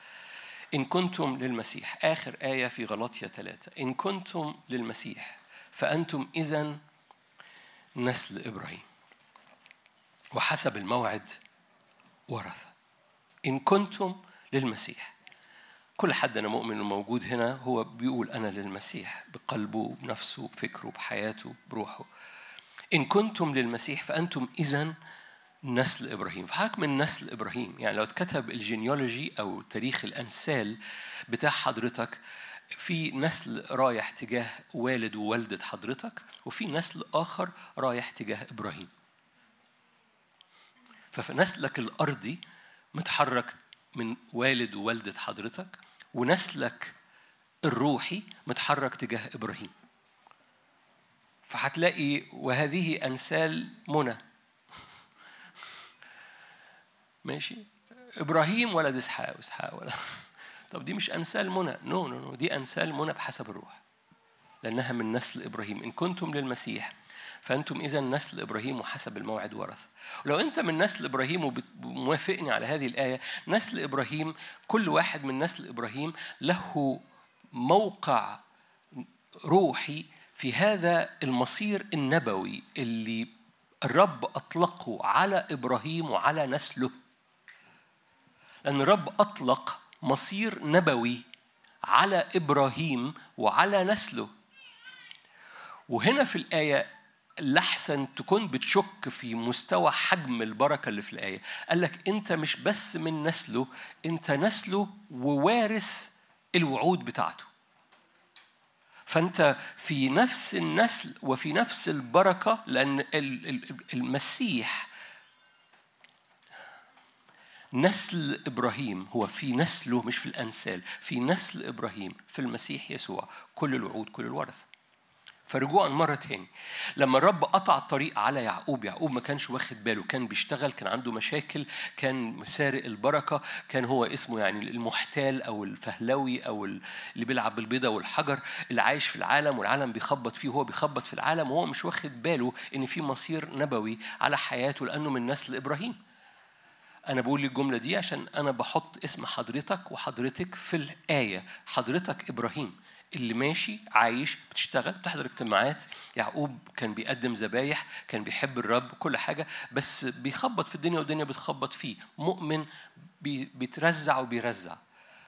إن 0.75 0.85
كنتم 0.85 1.37
للمسيح. 1.37 2.05
آخر 2.05 2.37
آية 2.43 2.69
في 2.69 2.85
غلطية 2.85 3.27
ثلاثة 3.27 3.73
إن 3.79 3.95
كنتم 3.95 4.55
للمسيح 4.69 5.39
فأنتم 5.71 6.29
إذا 6.37 6.79
نسل 7.97 8.47
إبراهيم. 8.47 8.83
وحسب 10.35 10.77
الموعد 10.77 11.31
ورثة. 12.29 12.72
إن 13.47 13.59
كنتم 13.59 14.23
للمسيح. 14.53 15.15
كل 15.97 16.13
حد 16.13 16.39
أنا 16.39 16.49
مؤمن 16.49 16.81
موجود 16.81 17.25
هنا 17.25 17.53
هو 17.53 17.85
بيقول 17.85 18.31
أنا 18.31 18.47
للمسيح 18.49 19.25
بقلبه 19.35 19.97
بنفسه 20.03 20.49
بفكره 20.49 20.89
بحياته 20.89 21.55
بروحه. 21.71 22.05
إن 22.95 23.05
كنتم 23.05 23.55
للمسيح 23.55 24.03
فأنتم 24.03 24.49
إذا 24.59 24.95
نسل 25.65 26.13
إبراهيم. 26.13 26.47
فحضرتك 26.47 26.79
من 26.79 26.99
نسل 26.99 27.31
إبراهيم 27.31 27.77
يعني 27.79 27.97
لو 27.97 28.03
اتكتب 28.03 28.51
الجينيولوجي 28.51 29.33
أو 29.39 29.63
تاريخ 29.63 30.05
الأنسال 30.05 30.79
بتاع 31.29 31.51
حضرتك 31.51 32.21
في 32.69 33.11
نسل 33.11 33.65
رايح 33.71 34.11
تجاه 34.11 34.51
والد 34.75 35.17
ووالدة 35.17 35.65
حضرتك 35.65 36.23
وفي 36.45 36.67
نسل 36.67 37.05
آخر 37.15 37.51
رايح 37.79 38.11
تجاه 38.11 38.47
إبراهيم. 38.51 38.89
ففي 41.13 41.33
نسلك 41.33 41.79
الأرضي 41.79 42.39
متحرك 42.95 43.55
من 43.97 44.17
والد 44.33 44.75
ووالدة 44.75 45.19
حضرتك 45.19 45.79
ونسلك 46.15 46.95
الروحي 47.65 48.23
متحرك 48.47 48.95
تجاه 48.95 49.31
إبراهيم. 49.35 49.71
فهتلاقي 51.43 52.23
وهذه 52.33 53.07
أنسال 53.07 53.69
منى. 53.89 54.17
ماشي؟ 57.25 57.57
إبراهيم 58.17 58.75
ولد 58.75 58.97
إسحاق 58.97 59.37
وإسحاق 59.37 59.81
ولد. 59.81 59.93
طب 60.71 60.85
دي 60.85 60.95
مش 60.95 61.11
أنسال 61.11 61.51
منى. 61.51 61.77
no 61.85 62.09
no 62.09 62.19
no 62.19 62.35
دي 62.35 62.57
أنسال 62.57 62.95
منى 62.95 63.13
بحسب 63.13 63.51
الروح. 63.51 63.81
لأنها 64.63 64.93
من 64.93 65.13
نسل 65.13 65.43
إبراهيم. 65.43 65.83
إن 65.83 65.93
كنتم 65.93 66.35
للمسيح 66.35 66.93
فأنتم 67.43 67.81
إذا 67.81 68.01
نسل 68.01 68.41
إبراهيم 68.41 68.81
وحسب 68.81 69.17
الموعد 69.17 69.55
ورث. 69.55 69.87
ولو 70.27 70.41
أنت 70.41 70.61
من 70.61 70.79
نسل 70.79 71.05
إبراهيم 71.05 71.63
وموافقني 71.83 72.51
على 72.51 72.67
هذه 72.67 72.87
الآية 72.87 73.21
نسل 73.49 73.83
إبراهيم 73.83 74.35
كل 74.67 74.89
واحد 74.89 75.25
من 75.25 75.39
نسل 75.39 75.69
إبراهيم 75.69 76.13
له 76.41 77.01
موقع 77.53 78.39
روحي 79.45 80.05
في 80.35 80.53
هذا 80.53 81.11
المصير 81.23 81.87
النبوي 81.95 82.63
اللي 82.79 83.29
الرب 83.85 84.25
أطلقه 84.25 84.99
على 85.07 85.47
إبراهيم 85.51 86.11
وعلى 86.11 86.47
نسله. 86.47 86.91
لأن 88.65 88.81
الرب 88.81 89.21
أطلق 89.21 89.81
مصير 90.03 90.67
نبوي 90.67 91.23
على 91.85 92.29
إبراهيم 92.37 93.15
وعلى 93.37 93.85
نسله. 93.85 94.29
وهنا 95.89 96.25
في 96.25 96.37
الآية 96.37 97.02
لحسن 97.41 98.15
تكون 98.15 98.49
بتشك 98.49 99.09
في 99.09 99.35
مستوى 99.35 99.91
حجم 99.91 100.43
البركة 100.43 100.89
اللي 100.89 101.03
في 101.03 101.13
الآية. 101.13 101.41
قال 101.69 101.81
لك 101.81 102.09
أنت 102.09 102.33
مش 102.33 102.57
بس 102.57 102.97
من 102.97 103.23
نسله 103.25 103.67
أنت 104.07 104.31
نسله 104.31 104.89
ووارث 105.11 106.11
الوعود 106.55 107.05
بتاعته. 107.05 107.45
فأنت 109.05 109.57
في 109.77 110.09
نفس 110.09 110.55
النسل 110.55 111.15
وفي 111.23 111.53
نفس 111.53 111.89
البركة 111.89 112.63
لأن 112.67 113.01
ال- 113.01 113.49
ال- 113.49 113.77
المسيح 113.95 114.89
نسل 117.73 118.43
إبراهيم 118.47 119.07
هو 119.11 119.27
في 119.27 119.53
نسله 119.57 120.03
مش 120.03 120.17
في 120.17 120.27
الأنسال 120.27 120.83
في 121.01 121.21
نسل 121.21 121.67
إبراهيم 121.67 122.15
في 122.29 122.39
المسيح 122.39 122.91
يسوع. 122.91 123.29
كل 123.55 123.75
الوعود 123.75 124.09
كل 124.09 124.25
الورث 124.25 124.63
فرجوعا 125.53 125.89
مرة 125.89 126.15
تاني. 126.15 126.47
لما 126.97 127.19
الرب 127.19 127.45
قطع 127.45 127.79
الطريق 127.79 128.19
على 128.19 128.45
يعقوب 128.45 128.85
يعقوب 128.85 129.11
ما 129.13 129.21
كانش 129.21 129.51
واخد 129.51 129.85
باله 129.85 130.03
كان 130.03 130.27
بيشتغل 130.27 130.73
كان 130.73 130.89
عنده 130.89 131.13
مشاكل 131.13 131.67
كان 131.97 132.45
سارق 132.47 132.85
البركة 132.85 133.43
كان 133.69 133.85
هو 133.85 134.05
اسمه 134.05 134.41
يعني 134.41 134.71
المحتال 134.71 135.43
أو 135.43 135.65
الفهلوي 135.65 136.47
أو 136.47 136.65
اللي 136.65 137.25
بيلعب 137.25 137.55
بالبيضة 137.57 137.89
والحجر 137.89 138.39
اللي 138.71 138.83
عايش 138.83 139.07
في 139.07 139.17
العالم 139.17 139.59
والعالم 139.59 139.93
بيخبط 139.93 140.37
فيه 140.37 140.49
وهو 140.49 140.65
بيخبط 140.65 141.07
في 141.07 141.15
العالم 141.15 141.51
وهو 141.51 141.67
مش 141.67 141.85
واخد 141.85 142.23
باله 142.23 142.53
إن 142.75 142.87
في 142.87 143.03
مصير 143.03 143.59
نبوي 143.59 143.99
على 144.21 144.37
حياته 144.39 144.87
لأنه 144.87 145.11
من 145.11 145.27
نسل 145.27 145.57
إبراهيم. 145.57 145.95
أنا 147.09 147.21
بقول 147.21 147.45
الجملة 147.45 147.79
دي 147.79 147.97
عشان 147.97 148.27
أنا 148.37 148.51
بحط 148.51 149.05
اسم 149.05 149.27
حضرتك 149.27 149.93
وحضرتك 149.93 150.55
في 150.55 150.77
الآية. 150.77 151.45
حضرتك 151.67 152.31
إبراهيم. 152.31 152.73
اللي 153.15 153.35
ماشي 153.35 153.79
عايش 153.93 154.39
بتشتغل 154.51 154.93
بتحضر 154.93 155.27
اجتماعات. 155.27 155.85
يعقوب 156.17 156.59
كان 156.77 156.95
بيقدم 156.95 157.33
ذبايح 157.33 157.87
كان 158.09 158.25
بيحب 158.25 158.59
الرب 158.59 158.89
كل 158.99 159.17
حاجة 159.17 159.47
بس 159.73 160.05
بيخبط 160.05 160.69
في 160.69 160.75
الدنيا 160.75 160.99
والدنيا 160.99 161.25
بتخبط 161.25 161.73
فيه. 161.73 161.97
مؤمن 162.19 162.67
بي- 163.21 163.51
بيترزع 163.55 164.19
وبيرزع. 164.19 164.77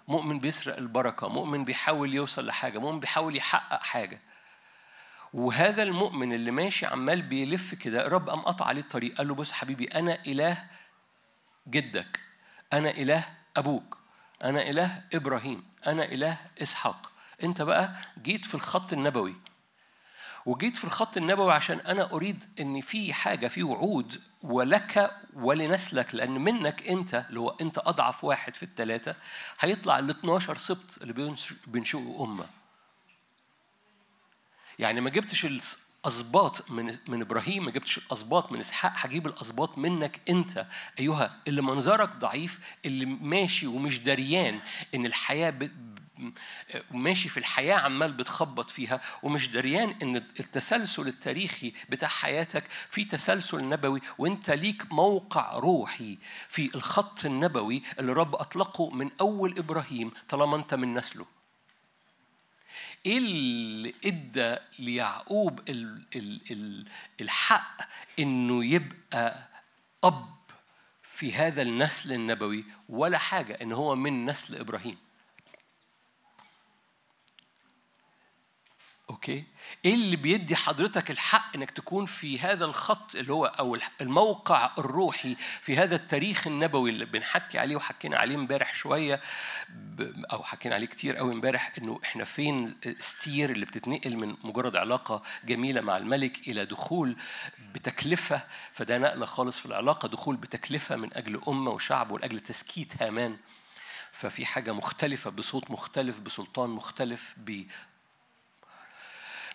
مؤمن 0.08 0.38
بيسرق 0.38 0.76
البركة 0.76 1.28
مؤمن 1.28 1.64
بيحاول 1.64 2.14
يوصل 2.14 2.46
لحاجة 2.46 2.78
مؤمن 2.78 3.00
بيحاول 3.00 3.36
يحقق 3.36 3.82
حاجة. 3.82 4.20
وهذا 5.34 5.82
المؤمن 5.82 6.32
اللي 6.32 6.50
ماشي 6.50 6.86
عمال 6.86 7.22
بيلف 7.22 7.74
كده 7.74 8.06
الرب 8.06 8.30
قام 8.30 8.40
قطع 8.40 8.66
عليه 8.66 8.80
الطريق 8.80 9.16
قال 9.18 9.28
له 9.28 9.34
بص 9.34 9.52
حبيبي 9.52 9.84
أنا 9.84 10.18
إله 10.26 10.64
جدك 11.68 12.20
أنا 12.72 12.90
إله 12.90 13.24
أبوك 13.56 13.98
أنا 14.44 14.70
إله 14.70 15.02
إبراهيم 15.14 15.64
أنا 15.86 16.04
إله 16.04 16.38
إسحاق. 16.62 17.10
أنت 17.42 17.62
بقى 17.62 17.94
جيت 18.22 18.46
في 18.46 18.54
الخط 18.54 18.92
النبوي. 18.92 19.34
وجيت 20.46 20.76
في 20.76 20.84
الخط 20.84 21.16
النبوي 21.16 21.52
عشان 21.52 21.78
أنا 21.80 22.12
أريد 22.12 22.44
إن 22.60 22.80
في 22.80 23.12
حاجة 23.12 23.48
في 23.48 23.62
وعود 23.62 24.20
ولك 24.42 25.16
ولنسلك 25.34 26.14
لأن 26.14 26.30
منك 26.30 26.82
أنت 26.88 27.26
اللي 27.28 27.40
هو 27.40 27.48
أنت 27.60 27.78
أضعف 27.78 28.24
واحد 28.24 28.56
في 28.56 28.62
الثلاثة 28.62 29.14
هيطلع 29.60 29.98
ال 29.98 30.10
12 30.10 30.58
سبط 30.58 30.98
اللي 31.02 31.12
بينش- 31.12 31.54
بينشئوا 31.66 32.24
أمة. 32.26 32.46
يعني 34.78 35.00
ما 35.00 35.10
جبتش 35.10 35.44
الاسباط 36.04 36.70
من 36.70 36.96
من 37.08 37.20
إبراهيم 37.20 37.64
ما 37.64 37.70
جبتش 37.70 37.98
الاسباط 37.98 38.52
من 38.52 38.60
إسحاق 38.60 38.92
هجيب 38.96 39.26
الاسباط 39.26 39.78
منك 39.78 40.20
أنت. 40.28 40.66
أيها 40.98 41.36
اللي 41.48 41.62
منظرك 41.62 42.16
ضعيف 42.16 42.60
اللي 42.84 43.06
ماشي 43.06 43.66
ومش 43.66 43.98
دريان 44.00 44.60
إن 44.94 45.06
الحياة 45.06 45.50
ب... 46.18 46.28
ب- 46.74 46.96
ماشي 46.96 47.28
في 47.28 47.36
الحياة 47.36 47.74
عمال 47.76 48.12
بتخبط 48.12 48.70
فيها 48.70 49.00
ومش 49.22 49.48
دريان 49.48 49.90
إن 50.02 50.16
التسلسل 50.16 51.08
التاريخي 51.08 51.72
بتاع 51.88 52.08
حياتك 52.08 52.64
في 52.90 53.04
تسلسل 53.04 53.68
نبوي 53.68 54.00
وإنت 54.18 54.50
ليك 54.50 54.92
موقع 54.92 55.58
روحي 55.58 56.18
في 56.48 56.74
الخط 56.74 57.24
النبوي 57.24 57.82
اللي 57.98 58.12
رب 58.12 58.34
أطلقه 58.34 58.90
من 58.90 59.10
أول 59.20 59.58
إبراهيم 59.58 60.12
طالما 60.28 60.56
إنت 60.56 60.74
من 60.74 60.94
نسله. 60.94 61.26
إيه 63.06 63.18
اللي 63.18 63.94
إدى 64.04 64.56
ليعقوب 64.78 65.60
ال 65.68 66.02
ال 66.16 66.40
ال 66.50 66.86
الحق 67.20 67.76
إنه 68.18 68.64
يبقى 68.64 69.48
أب 70.04 70.34
في 71.02 71.32
هذا 71.32 71.62
النسل 71.62 72.12
النبوي؟ 72.12 72.64
ولا 72.88 73.18
حاجة 73.18 73.52
إن 73.62 73.72
هو 73.72 73.94
من 73.96 74.26
نسل 74.26 74.56
إبراهيم. 74.56 74.96
okay. 79.10 79.44
إيه 79.84 79.94
اللي 79.94 80.16
بيدي 80.16 80.56
حضرتك 80.56 81.10
الحق 81.10 81.56
إنك 81.56 81.70
تكون 81.70 82.06
في 82.06 82.38
هذا 82.38 82.64
الخط 82.64 83.16
اللي 83.16 83.32
هو 83.32 83.46
أو 83.46 83.78
الموقع 84.00 84.70
الروحي 84.78 85.36
في 85.60 85.76
هذا 85.76 85.96
التاريخ 85.96 86.46
النبوي 86.46 86.90
اللي 86.90 87.04
بنحكي 87.04 87.58
عليه 87.58 87.76
وحكينا 87.76 88.16
عليه 88.18 88.34
امبارح 88.34 88.74
شوية 88.74 89.20
أو 90.32 90.42
حكينا 90.42 90.74
عليه 90.74 90.86
كتير 90.86 91.16
قوي 91.16 91.32
امبارح 91.34 91.72
إنه 91.78 92.00
إحنا 92.04 92.24
في 92.24 92.74
أستير 92.98 93.50
اللي 93.50 93.66
بتتنقل 93.66 94.16
من 94.16 94.36
مجرد 94.44 94.76
علاقة 94.76 95.22
جميلة 95.44 95.80
مع 95.80 95.96
الملك 95.96 96.48
إلى 96.48 96.64
دخول 96.64 97.16
بتكلفة 97.74 98.42
فده 98.72 98.98
نقلة 98.98 99.26
خالص 99.26 99.58
في 99.60 99.66
العلاقة 99.66 100.08
دخول 100.08 100.36
بتكلفة 100.36 100.96
من 100.96 101.14
أجل 101.14 101.40
أمة 101.48 101.70
وشعب 101.70 102.10
ولاجل 102.10 102.40
تسكيت 102.40 103.02
هامان. 103.02 103.36
ففي 104.12 104.46
حاجة 104.46 104.72
مختلفة 104.72 105.30
بصوت 105.30 105.70
مختلف 105.70 106.20
بسلطان 106.20 106.70
مختلف 106.70 107.34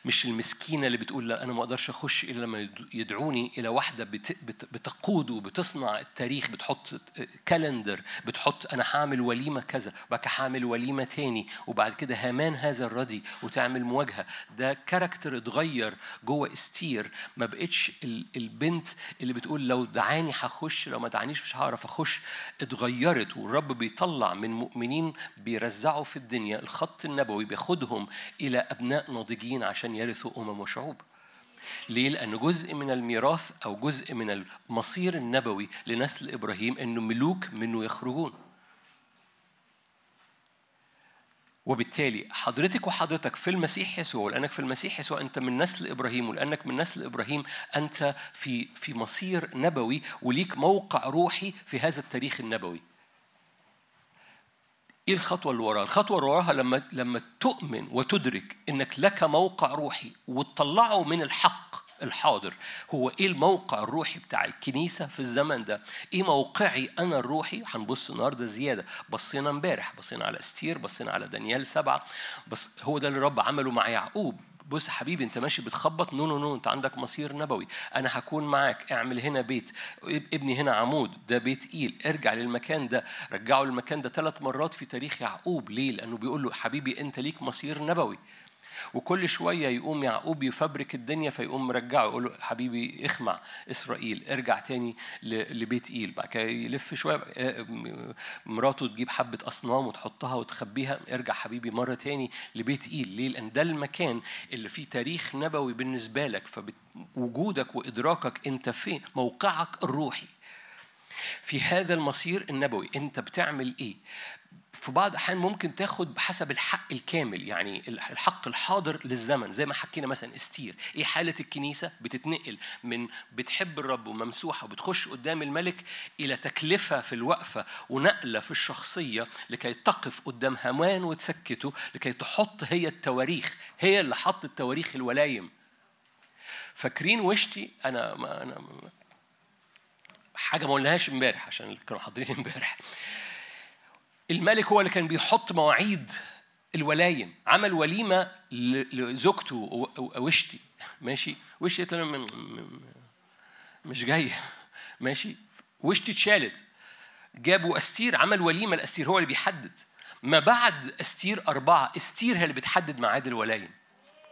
مش 0.06 0.26
المسكينة 0.26 0.88
اللي 0.88 0.98
بتقول 0.98 1.30
لا 1.30 1.44
أنا 1.44 1.54
ما 1.54 1.60
أقدرش 1.60 1.90
أخش 1.90 2.24
إلا 2.24 2.42
لما 2.42 2.60
يد- 2.60 2.90
يدعوني 2.94 3.52
بت 4.00 4.38
بت 4.44 4.66
بتقود 4.74 5.30
وبتصنع 5.30 6.00
التاريخ 6.00 6.50
بتحط 6.52 7.02
كالندر 7.46 8.02
بتحط 8.26 8.74
أنا 8.74 8.84
هعمل 8.94 9.22
وليمة 9.22 9.62
كذا 9.62 9.94
وبعد 10.08 10.20
كده 10.20 10.32
هعمل 10.38 10.66
وليمة 10.66 11.04
تاني 11.04 11.48
وبعد 11.68 11.94
كده 11.94 12.16
هامان 12.16 12.56
هذا 12.56 12.86
الردي 12.86 13.24
وتعمل 13.44 13.84
مواجهة. 13.84 14.26
ده 14.58 14.74
كاركتر 14.74 15.38
اتغير 15.38 15.94
جوه 16.24 16.54
استير. 16.54 17.12
ما 17.38 17.46
بقتش 17.46 17.92
ال- 18.04 18.26
البنت 18.36 18.88
اللي 19.22 19.34
بتقول 19.34 19.68
لو 19.68 19.86
دعاني 19.86 20.32
هخش 20.32 20.90
لو 20.90 21.00
ما 21.00 21.08
دعانيش 21.08 21.42
مش 21.42 21.56
هعرف 21.56 21.86
أخش. 21.86 22.22
اتغيرت 22.62 23.38
والرب 23.38 23.78
بيطلع 23.78 24.34
من 24.34 24.50
مؤمنين 24.52 25.14
بيرزعوا 25.38 26.04
في 26.04 26.18
الدنيا. 26.18 26.60
الخط 26.60 27.06
النبوي 27.06 27.46
بياخدهم 27.46 28.08
إلى 28.42 28.58
أبناء 28.60 29.12
ناضجين 29.12 29.64
عشان 29.64 29.89
يرثوا 29.96 30.32
أمم 30.38 30.60
وشعوب 30.60 31.02
ليه؟ 31.90 32.10
لأن 32.10 32.38
جزء 32.38 32.74
من 32.74 32.92
الميراث 32.92 33.52
أو 33.66 33.76
جزء 33.76 34.14
من 34.14 34.44
المصير 34.70 35.16
النبوي 35.16 35.70
لنسل 35.88 36.32
إبراهيم 36.32 36.78
إنه 36.78 37.02
ملوك 37.02 37.54
منه 37.54 37.84
يخرجون. 37.84 38.34
وبالتالي 41.66 42.26
حضرتك 42.30 42.88
وحضرتك 42.88 43.36
في 43.36 43.50
المسيح 43.50 44.00
يسوع 44.00 44.24
ولأنك 44.24 44.52
في 44.52 44.60
المسيح 44.60 45.00
يسوع 45.00 45.22
أنت 45.22 45.40
من 45.40 45.58
نسل 45.58 45.88
إبراهيم 45.88 46.30
ولأنك 46.30 46.68
من 46.68 46.78
نسل 46.78 47.04
إبراهيم 47.04 47.44
أنت 47.76 48.16
في 48.34 48.68
في 48.76 48.94
مصير 48.94 49.50
نبوي 49.58 50.02
وليك 50.22 50.58
موقع 50.58 51.04
روحي 51.10 51.54
في 51.66 51.80
هذا 51.80 52.00
التاريخ 52.00 52.40
النبوي. 52.40 52.89
إيه 55.10 55.16
الخطوة 55.16 55.52
اللي 55.52 55.64
وراها؟ 55.64 55.84
الخطوة 55.84 56.18
اللي 56.20 56.30
وراها 56.30 56.54
لما 56.54 56.84
لما 56.92 57.22
تؤمن 57.40 57.88
وتدرك 57.92 58.58
إنك 58.70 59.00
لك 59.00 59.24
موقع 59.24 59.68
روحي 59.74 60.12
وتطلعه 60.28 61.04
من 61.04 61.22
الحق 61.22 61.76
الحاضر 62.04 62.54
هو 62.96 63.10
إيه 63.10 63.28
الموقع 63.28 63.84
الروحي 63.84 64.20
بتاع 64.20 64.46
الكنيسة 64.46 65.08
في 65.08 65.20
الزمن 65.20 65.64
ده؟ 65.66 65.82
إيه 66.14 66.24
موقعي 66.24 66.90
أنا 67.00 67.20
الروحي؟ 67.20 67.64
هنبص 67.66 68.12
النهارده 68.12 68.46
زيادة، 68.46 68.86
بصينا 69.10 69.50
امبارح، 69.50 69.94
بصينا 69.98 70.26
على 70.26 70.40
أستير، 70.40 70.78
بصينا 70.78 71.12
على 71.12 71.28
دانيال 71.28 71.68
سبعة، 71.68 72.06
بس 72.48 72.70
هو 72.82 72.98
ده 72.98 73.08
اللي 73.08 73.18
الرب 73.20 73.40
عمله 73.40 73.72
مع 73.72 73.88
يعقوب، 73.90 74.40
بص 74.70 74.90
حبيبي 74.90 75.24
انت 75.24 75.38
ماشي 75.38 75.62
بتخبط. 75.62 76.14
no 76.14 76.26
no 76.28 76.38
no 76.38 76.56
انت 76.56 76.68
عندك 76.68 76.98
مصير 76.98 77.36
نبوي. 77.36 77.68
أنا 77.96 78.10
هكون 78.12 78.44
معاك. 78.44 78.92
اعمل 78.92 79.20
هنا 79.20 79.42
بيت. 79.42 79.72
ابني 80.34 80.56
هنا 80.56 80.72
عمود. 80.76 81.12
ده 81.28 81.38
بيت 81.38 81.74
إيل. 81.74 82.02
ارجع 82.06 82.34
للمكان 82.34 82.88
ده. 82.88 83.04
رجعه 83.32 83.64
للمكان 83.64 84.02
ده 84.02 84.10
ثلاث 84.10 84.42
مرات 84.42 84.74
في 84.74 84.86
تاريخ 84.86 85.22
يعقوب. 85.22 85.70
ليه؟ 85.70 85.92
لأنه 85.92 86.18
بيقول 86.18 86.44
له 86.44 86.52
حبيبي 86.52 87.02
انت 87.02 87.20
ليك 87.20 87.42
مصير 87.42 87.84
نبوي. 87.84 88.18
وكل 88.94 89.30
شوية 89.30 89.68
يقوم 89.68 90.04
يعقوب 90.04 90.44
يفبرك 90.44 90.96
الدنيا 90.96 91.30
فيقوم 91.30 91.68
مرجعه 91.68 92.04
يقول 92.04 92.24
له 92.24 92.32
حبيبي 92.40 93.06
اجمع 93.06 93.40
إسرائيل 93.72 94.24
ارجع 94.30 94.60
تاني 94.60 94.96
لبيت 95.24 95.92
إيل. 95.92 96.12
بعد 96.12 96.28
كده 96.28 96.44
يلف 96.44 96.94
شوية 96.94 97.16
آه، 97.38 97.66
مراته 98.46 98.88
تجيب 98.88 99.10
حبة 99.10 99.38
أصنام 99.44 99.88
وتحطها 99.88 100.36
وتخبيها 100.36 101.00
ارجع 101.12 101.34
حبيبي 101.34 101.72
مرة 101.72 101.94
تاني 101.94 102.32
لبيت 102.56 102.88
إيل. 102.88 103.08
ليه؟ 103.08 103.28
لأن 103.30 103.52
ده 103.52 103.62
المكان 103.62 104.22
اللي 104.54 104.70
فيه 104.70 104.86
تاريخ 104.86 105.36
نبوي 105.36 105.74
بالنسبة 105.74 106.28
لك 106.28 106.48
فوجودك 106.48 107.76
وإدراكك 107.76 108.48
أنت 108.48 108.70
فين 108.70 109.02
موقعك 109.16 109.84
الروحي. 109.84 110.28
في 111.42 111.62
هذا 111.62 111.94
المصير 111.94 112.46
النبوي 112.50 112.90
أنت 112.96 113.20
بتعمل 113.20 113.76
إيه؟ 113.82 113.96
في 114.74 114.92
بعض 114.92 115.12
الأحيان 115.12 115.38
ممكن 115.38 115.76
تاخد 115.76 116.14
بحسب 116.14 116.52
الحق 116.52 116.94
الكامل 116.94 117.48
يعني 117.48 117.84
الحق 117.88 118.48
الحاضر 118.48 119.00
للزمن 119.06 119.52
زي 119.52 119.66
ما 119.66 119.74
حكينا 119.74 120.08
مثلا 120.08 120.36
إستير. 120.36 120.76
إيه 120.96 121.04
حالة 121.04 121.34
الكنيسة؟ 121.40 121.92
بتتنقل 122.02 122.58
من 122.84 123.08
بتحب 123.34 123.80
الرب 123.80 124.08
وممسوحة 124.08 124.66
وبتخش 124.66 125.08
قدام 125.08 125.42
الملك 125.42 125.84
إلى 126.20 126.38
تكلفة 126.38 127.02
في 127.02 127.16
الوقفة 127.16 127.66
ونقلة 127.90 128.40
في 128.40 128.52
الشخصية 128.52 129.28
لكي 129.50 129.74
تقف 129.74 130.22
قدام 130.26 130.58
هامان 130.62 131.04
وتسكته 131.04 131.74
لكي 131.96 132.14
تحط 132.14 132.64
هي 132.64 132.88
التواريخ 132.88 133.58
هي 133.80 134.00
اللي 134.00 134.16
حطت 134.16 134.58
تواريخ 134.58 134.96
الولايم. 134.96 135.50
فاكرين 136.74 137.20
وشتي؟ 137.20 137.72
أنا 137.86 138.16
ما 138.16 138.44
أنا 138.44 138.62
حاجة 140.36 140.66
ما 140.66 140.74
قلناهاش 140.74 141.10
امبارح 141.10 141.48
عشان 141.48 141.78
كانوا 141.88 142.02
حاضرين 142.02 142.32
امبارح. 142.38 142.78
الملك 144.32 144.66
هو 144.66 144.80
اللي 144.80 144.92
كان 144.92 145.08
بيحط 145.08 145.52
مواعيد 145.52 146.12
الولايم. 146.76 147.36
عمل 147.48 147.74
وليمة 147.74 148.32
لزوجته 148.92 149.90
وشتي 149.98 150.60
ماشي؟ 151.02 151.36
وشتي 151.60 152.18
مش 153.86 154.06
جاية 154.06 154.32
ماشي؟ 155.00 155.36
وشتي 155.80 156.12
اتشالت. 156.12 156.64
جابوا 157.36 157.78
أستير 157.78 158.16
عمل 158.16 158.42
وليمة 158.42 158.76
لأستير 158.76 159.08
هو 159.08 159.18
اللي 159.18 159.28
بيحدد. 159.28 159.72
ما 160.24 160.40
بعد 160.40 160.94
أستير 161.02 161.48
أربعة 161.48 161.92
أستير 161.96 162.38
هي 162.38 162.44
اللي 162.44 162.54
بتحدد 162.54 163.00
ميعاد 163.00 163.28
الولايم. 163.28 163.70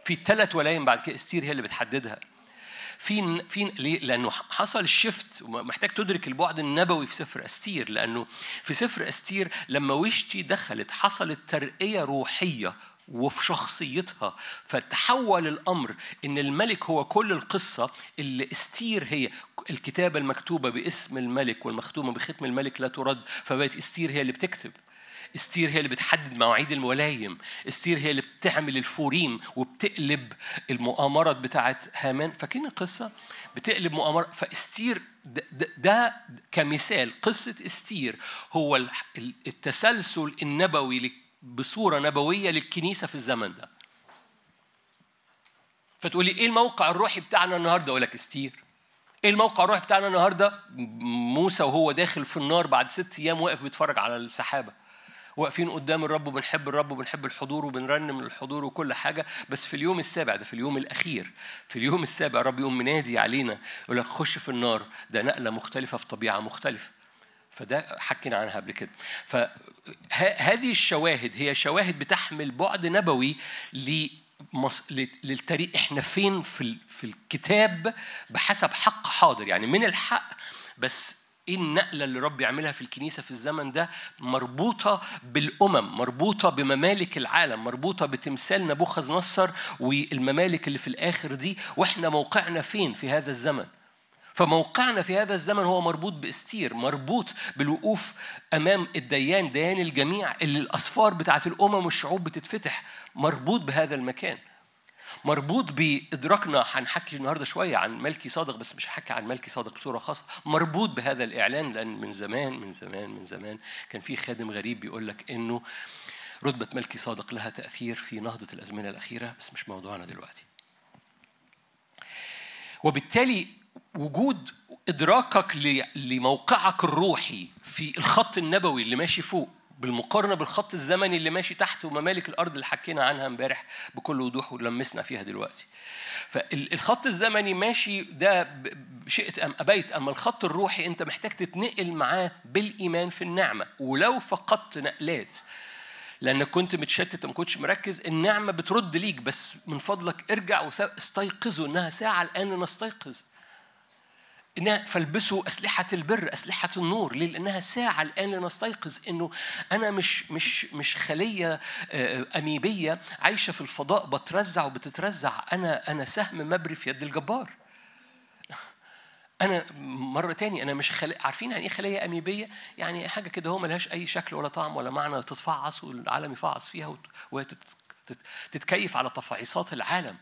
في 0.04 0.14
ثلاث 0.14 0.56
ولايم 0.56 0.84
بعد 0.84 0.98
كده 0.98 1.14
أستير 1.14 1.44
هي 1.44 1.50
اللي 1.50 1.62
بتحددها. 1.62 2.20
في 2.98 3.42
في 3.48 3.64
ليه؟ 3.64 3.98
لأنه 3.98 4.30
حصل 4.30 4.80
الشفت 4.80 5.42
ومحتاج 5.42 5.90
تدرك 5.90 6.28
البعد 6.28 6.58
النبوي 6.58 7.06
في 7.06 7.14
سفر 7.14 7.44
أستير 7.44 7.90
لأنه 7.90 8.26
في 8.62 8.74
سفر 8.74 9.08
أستير 9.08 9.48
لما 9.68 9.94
وشتي 9.94 10.42
دخلت 10.42 10.90
حصلت 10.90 11.38
ترقية 11.48 12.04
روحية 12.04 12.74
وفي 13.08 13.44
شخصيتها 13.44 14.36
فتحول 14.64 15.46
الأمر 15.46 15.94
إن 16.24 16.38
الملك 16.38 16.84
هو 16.84 17.04
كل 17.04 17.32
القصة 17.32 17.90
اللي 18.18 18.48
أستير 18.52 19.04
هي 19.08 19.30
الكتابة 19.70 20.18
المكتوبة 20.18 20.70
باسم 20.70 21.18
الملك 21.18 21.66
والمختومة 21.66 22.12
بختم 22.12 22.44
الملك 22.44 22.80
لا 22.80 22.88
ترد 22.88 23.20
فبقت 23.44 23.76
أستير 23.76 24.10
هي 24.10 24.20
اللي 24.20 24.32
بتكتب 24.32 24.72
استير 25.36 25.68
هي 25.68 25.78
اللي 25.78 25.88
بتحدد 25.88 26.38
مواعيد 26.38 26.72
الولايم 26.72 27.38
استير 27.68 27.98
هي 27.98 28.10
اللي 28.10 28.22
بتعمل 28.22 28.76
الفوريم 28.76 29.40
وبتقلب 29.56 30.32
المؤامرات 30.70 31.36
بتاعت 31.36 31.84
هامان. 31.96 32.30
فاكرين 32.32 32.66
القصة؟ 32.66 33.12
بتقلب 33.56 33.92
مؤامرة. 33.92 34.30
فاستير 34.32 35.02
ده, 35.24 35.42
ده, 35.52 35.68
ده 35.78 36.14
كمثال 36.52 37.20
قصة 37.20 37.54
استير 37.66 38.16
هو 38.52 38.76
التسلسل 39.46 40.34
النبوي 40.42 41.12
بصورة 41.42 41.98
نبوية 41.98 42.50
للكنيسة 42.50 43.06
في 43.06 43.14
الزمن 43.14 43.54
ده. 43.54 43.68
فتقولي 46.00 46.30
إيه 46.30 46.46
الموقع 46.46 46.90
الروحي 46.90 47.20
بتاعنا 47.20 47.56
النهارده؟ 47.56 47.90
أقول 47.90 48.02
لك 48.02 48.14
استير 48.14 48.52
إيه 49.24 49.30
الموقع 49.30 49.64
الروحي 49.64 49.80
بتاعنا 49.80 50.06
النهارده؟ 50.06 50.60
موسى 51.34 51.62
وهو 51.62 51.92
داخل 51.92 52.24
في 52.24 52.36
النار 52.36 52.66
بعد 52.66 52.90
ست 52.90 53.18
أيام 53.18 53.40
واقف 53.40 53.62
بيتفرج 53.62 53.98
على 53.98 54.16
السحابة. 54.16 54.72
واقفين 55.38 55.70
قدام 55.70 56.04
الرب 56.04 56.26
وبنحب 56.26 56.68
الرب 56.68 56.90
وبنحب 56.90 57.24
الحضور 57.26 57.64
وبنرنم 57.66 58.20
الحضور 58.20 58.64
وكل 58.64 58.94
حاجة. 58.94 59.26
بس 59.48 59.66
في 59.66 59.74
اليوم 59.74 59.98
السابع 59.98 60.36
ده 60.36 60.44
في 60.44 60.54
اليوم 60.54 60.76
الأخير 60.76 61.30
في 61.68 61.78
اليوم 61.78 62.02
السابع 62.02 62.40
الرب 62.40 62.60
يقوم 62.60 62.78
منادي 62.78 63.18
علينا 63.18 63.58
يقول 63.84 63.96
لك 63.96 64.04
خش 64.04 64.38
في 64.38 64.48
النار. 64.48 64.82
ده 65.10 65.22
نقلة 65.22 65.50
مختلفة 65.50 65.98
في 65.98 66.06
طبيعة 66.06 66.40
مختلفة. 66.40 66.90
فده 67.50 67.96
حكينا 67.98 68.36
عنها 68.36 68.56
قبل 68.56 68.72
كده. 68.72 68.90
فهذه 69.26 70.70
الشواهد 70.70 71.32
هي 71.34 71.54
شواهد 71.54 71.98
بتحمل 71.98 72.50
بعد 72.50 72.86
نبوي. 72.86 73.36
ل- 73.72 74.08
للتاريخ. 75.24 75.70
إحنا 75.76 76.00
فين؟ 76.00 76.42
في. 76.42 76.76
في 76.88 77.04
الكتاب 77.04 77.94
بحسب 78.30 78.70
حق 78.72 79.06
حاضر. 79.06 79.48
يعني 79.48 79.66
من 79.66 79.84
الحق 79.84 80.28
بس 80.78 81.17
إيه 81.48 81.56
النقلة 81.56 82.04
اللي 82.04 82.18
رب 82.20 82.40
يعملها 82.40 82.72
في 82.72 82.82
الكنيسة 82.82 83.22
في 83.22 83.30
الزمن 83.30 83.72
ده؟ 83.72 83.90
مربوطة 84.20 85.00
بالأمم 85.22 85.96
مربوطة 85.98 86.48
بممالك 86.48 87.18
العالم 87.18 87.64
مربوطة 87.64 88.06
بتمثال 88.06 88.66
نبوخذ 88.66 89.12
نصر 89.12 89.50
والممالك 89.80 90.68
اللي 90.68 90.78
في 90.78 90.88
الآخر 90.88 91.34
دي. 91.34 91.58
وإحنا 91.76 92.08
موقعنا 92.08 92.60
فين 92.60 92.92
في 92.92 93.10
هذا 93.10 93.30
الزمن؟ 93.30 93.64
فموقعنا 94.34 95.02
في 95.02 95.18
هذا 95.18 95.34
الزمن 95.34 95.64
هو 95.64 95.80
مربوط 95.80 96.12
بإستير 96.12 96.74
مربوط 96.74 97.34
بالوقوف 97.56 98.12
أمام 98.54 98.88
الديان 98.96 99.52
ديان 99.52 99.80
الجميع 99.80 100.34
اللي 100.42 100.58
الاسفار 100.58 101.14
بتاعت 101.14 101.46
الأمم 101.46 101.84
والشعوب 101.84 102.24
بتتفتح 102.24 102.82
مربوط 103.14 103.60
بهذا 103.60 103.94
المكان. 103.94 104.38
مربوط 105.24 105.72
بإدراكنا 105.72 106.64
هنحكي 106.66 107.16
النهارده 107.16 107.44
شوية 107.44 107.76
عن 107.76 107.98
ملكي 107.98 108.28
صادق 108.28 108.56
بس 108.56 108.74
مش 108.76 108.88
هحكي 108.88 109.12
عن 109.12 109.24
ملكي 109.28 109.50
صادق 109.50 109.74
بصورة 109.74 109.98
خاصة. 109.98 110.24
مربوط 110.46 110.90
بهذا 110.90 111.24
الإعلان 111.24 111.72
لأن 111.72 112.00
من 112.00 112.12
زمان 112.12 112.52
من 112.60 112.72
زمان 112.72 113.10
من 113.10 113.24
زمان 113.24 113.58
كان 113.90 114.00
في 114.00 114.16
خادم 114.16 114.50
غريب 114.50 114.80
بيقول 114.80 115.08
لك 115.08 115.30
إنه 115.30 115.62
رتبة 116.44 116.68
ملكي 116.74 116.98
صادق 116.98 117.34
لها 117.34 117.50
تأثير 117.50 117.96
في 117.96 118.20
نهضة 118.20 118.46
الأزمنة 118.52 118.88
الأخيرة 118.90 119.34
بس 119.40 119.52
مش 119.52 119.68
موضوعنا 119.68 120.04
دلوقتي. 120.04 120.42
وبالتالي 122.84 123.46
وجود 123.94 124.50
إدراكك 124.88 125.56
ل- 125.56 125.84
لموقعك 125.96 126.84
الروحي 126.84 127.48
في 127.62 127.98
الخط 127.98 128.38
النبوي 128.38 128.82
اللي 128.82 128.96
ماشي 128.96 129.22
فوق 129.22 129.48
بالمقارنة 129.78 130.34
بالخط 130.34 130.74
الزمني 130.74 131.16
اللي 131.16 131.30
ماشي 131.30 131.54
تحت 131.54 131.84
وممالك 131.84 132.28
الأرض 132.28 132.52
اللي 132.52 132.66
حكينا 132.66 133.04
عنها 133.04 133.26
امبارح 133.26 133.64
بكل 133.94 134.20
وضوح 134.20 134.52
ولمسنا 134.52 135.02
فيها 135.02 135.22
دلوقتي. 135.22 135.66
فالخط 136.28 137.06
الزمني 137.06 137.54
ماشي 137.54 138.02
ده 138.02 138.42
بشئت 139.06 139.38
أم 139.38 139.54
أبيت 139.58 139.92
أما 139.92 140.10
الخط 140.10 140.44
الروحي 140.44 140.86
أنت 140.86 141.02
محتاج 141.02 141.30
تتنقل 141.30 141.92
معاه 141.92 142.30
بالإيمان 142.44 143.10
في 143.10 143.22
النعمة. 143.22 143.66
ولو 143.80 144.18
فقدت 144.18 144.78
نقلات 144.78 145.36
لأنك 146.20 146.50
كنت 146.50 146.76
متشتت 146.76 147.26
ما 147.26 147.32
كنتش 147.32 147.58
مركز 147.58 148.00
النعمة 148.00 148.52
بترد 148.52 148.96
ليك 148.96 149.20
بس 149.20 149.56
من 149.66 149.78
فضلك 149.78 150.30
ارجع 150.30 150.60
واستيقظوا 150.60 151.66
إنها 151.66 151.90
ساعة 151.90 152.22
الآن 152.22 152.60
نستيقظ. 152.60 153.20
إنها 154.58 154.78
فالبسوا 154.78 155.46
أسلحة 155.46 155.86
البر 155.92 156.32
أسلحة 156.32 156.68
النور. 156.76 157.16
ليه؟ 157.16 157.26
لأنها 157.26 157.60
ساعة 157.60 158.02
الآن 158.02 158.30
لنستيقظ 158.30 158.98
إنه 159.08 159.30
أنا 159.72 159.90
مش 159.90 160.30
مش 160.30 160.74
مش 160.74 160.96
خلية 160.96 161.60
آه، 161.90 162.26
أميبية 162.36 163.00
عايشة 163.20 163.50
في 163.52 163.60
الفضاء 163.60 164.06
بترزع 164.06 164.64
وبتترزع. 164.64 165.32
أنا 165.52 165.90
أنا 165.90 166.04
سهم 166.04 166.38
مبري 166.38 166.74
في 166.74 166.90
يد 166.90 167.02
الجبار. 167.02 167.52
أنا 169.42 169.64
مرة 169.78 170.32
تاني 170.32 170.62
أنا 170.62 170.74
مش 170.74 170.92
خلي... 170.92 171.16
عارفين 171.20 171.50
يعني 171.50 171.62
إيه 171.62 171.68
خلية 171.68 172.04
أميبية؟ 172.04 172.48
يعني 172.78 173.08
حاجة 173.08 173.28
كده 173.28 173.50
هو 173.50 173.58
ملهاش 173.58 173.92
أي 173.92 174.06
شكل 174.06 174.36
ولا 174.36 174.48
طعم 174.48 174.76
ولا 174.76 174.90
معنى 174.90 175.22
تتفعص 175.22 175.84
والعالم 175.84 176.32
يفعص 176.32 176.68
فيها 176.68 176.86
وت... 176.86 177.00
وهي 177.32 177.44
تت... 177.44 177.64
تت... 178.06 178.18
تتكيف 178.52 178.96
على 178.96 179.10
تفعيصات 179.10 179.72
العالم. 179.72 180.16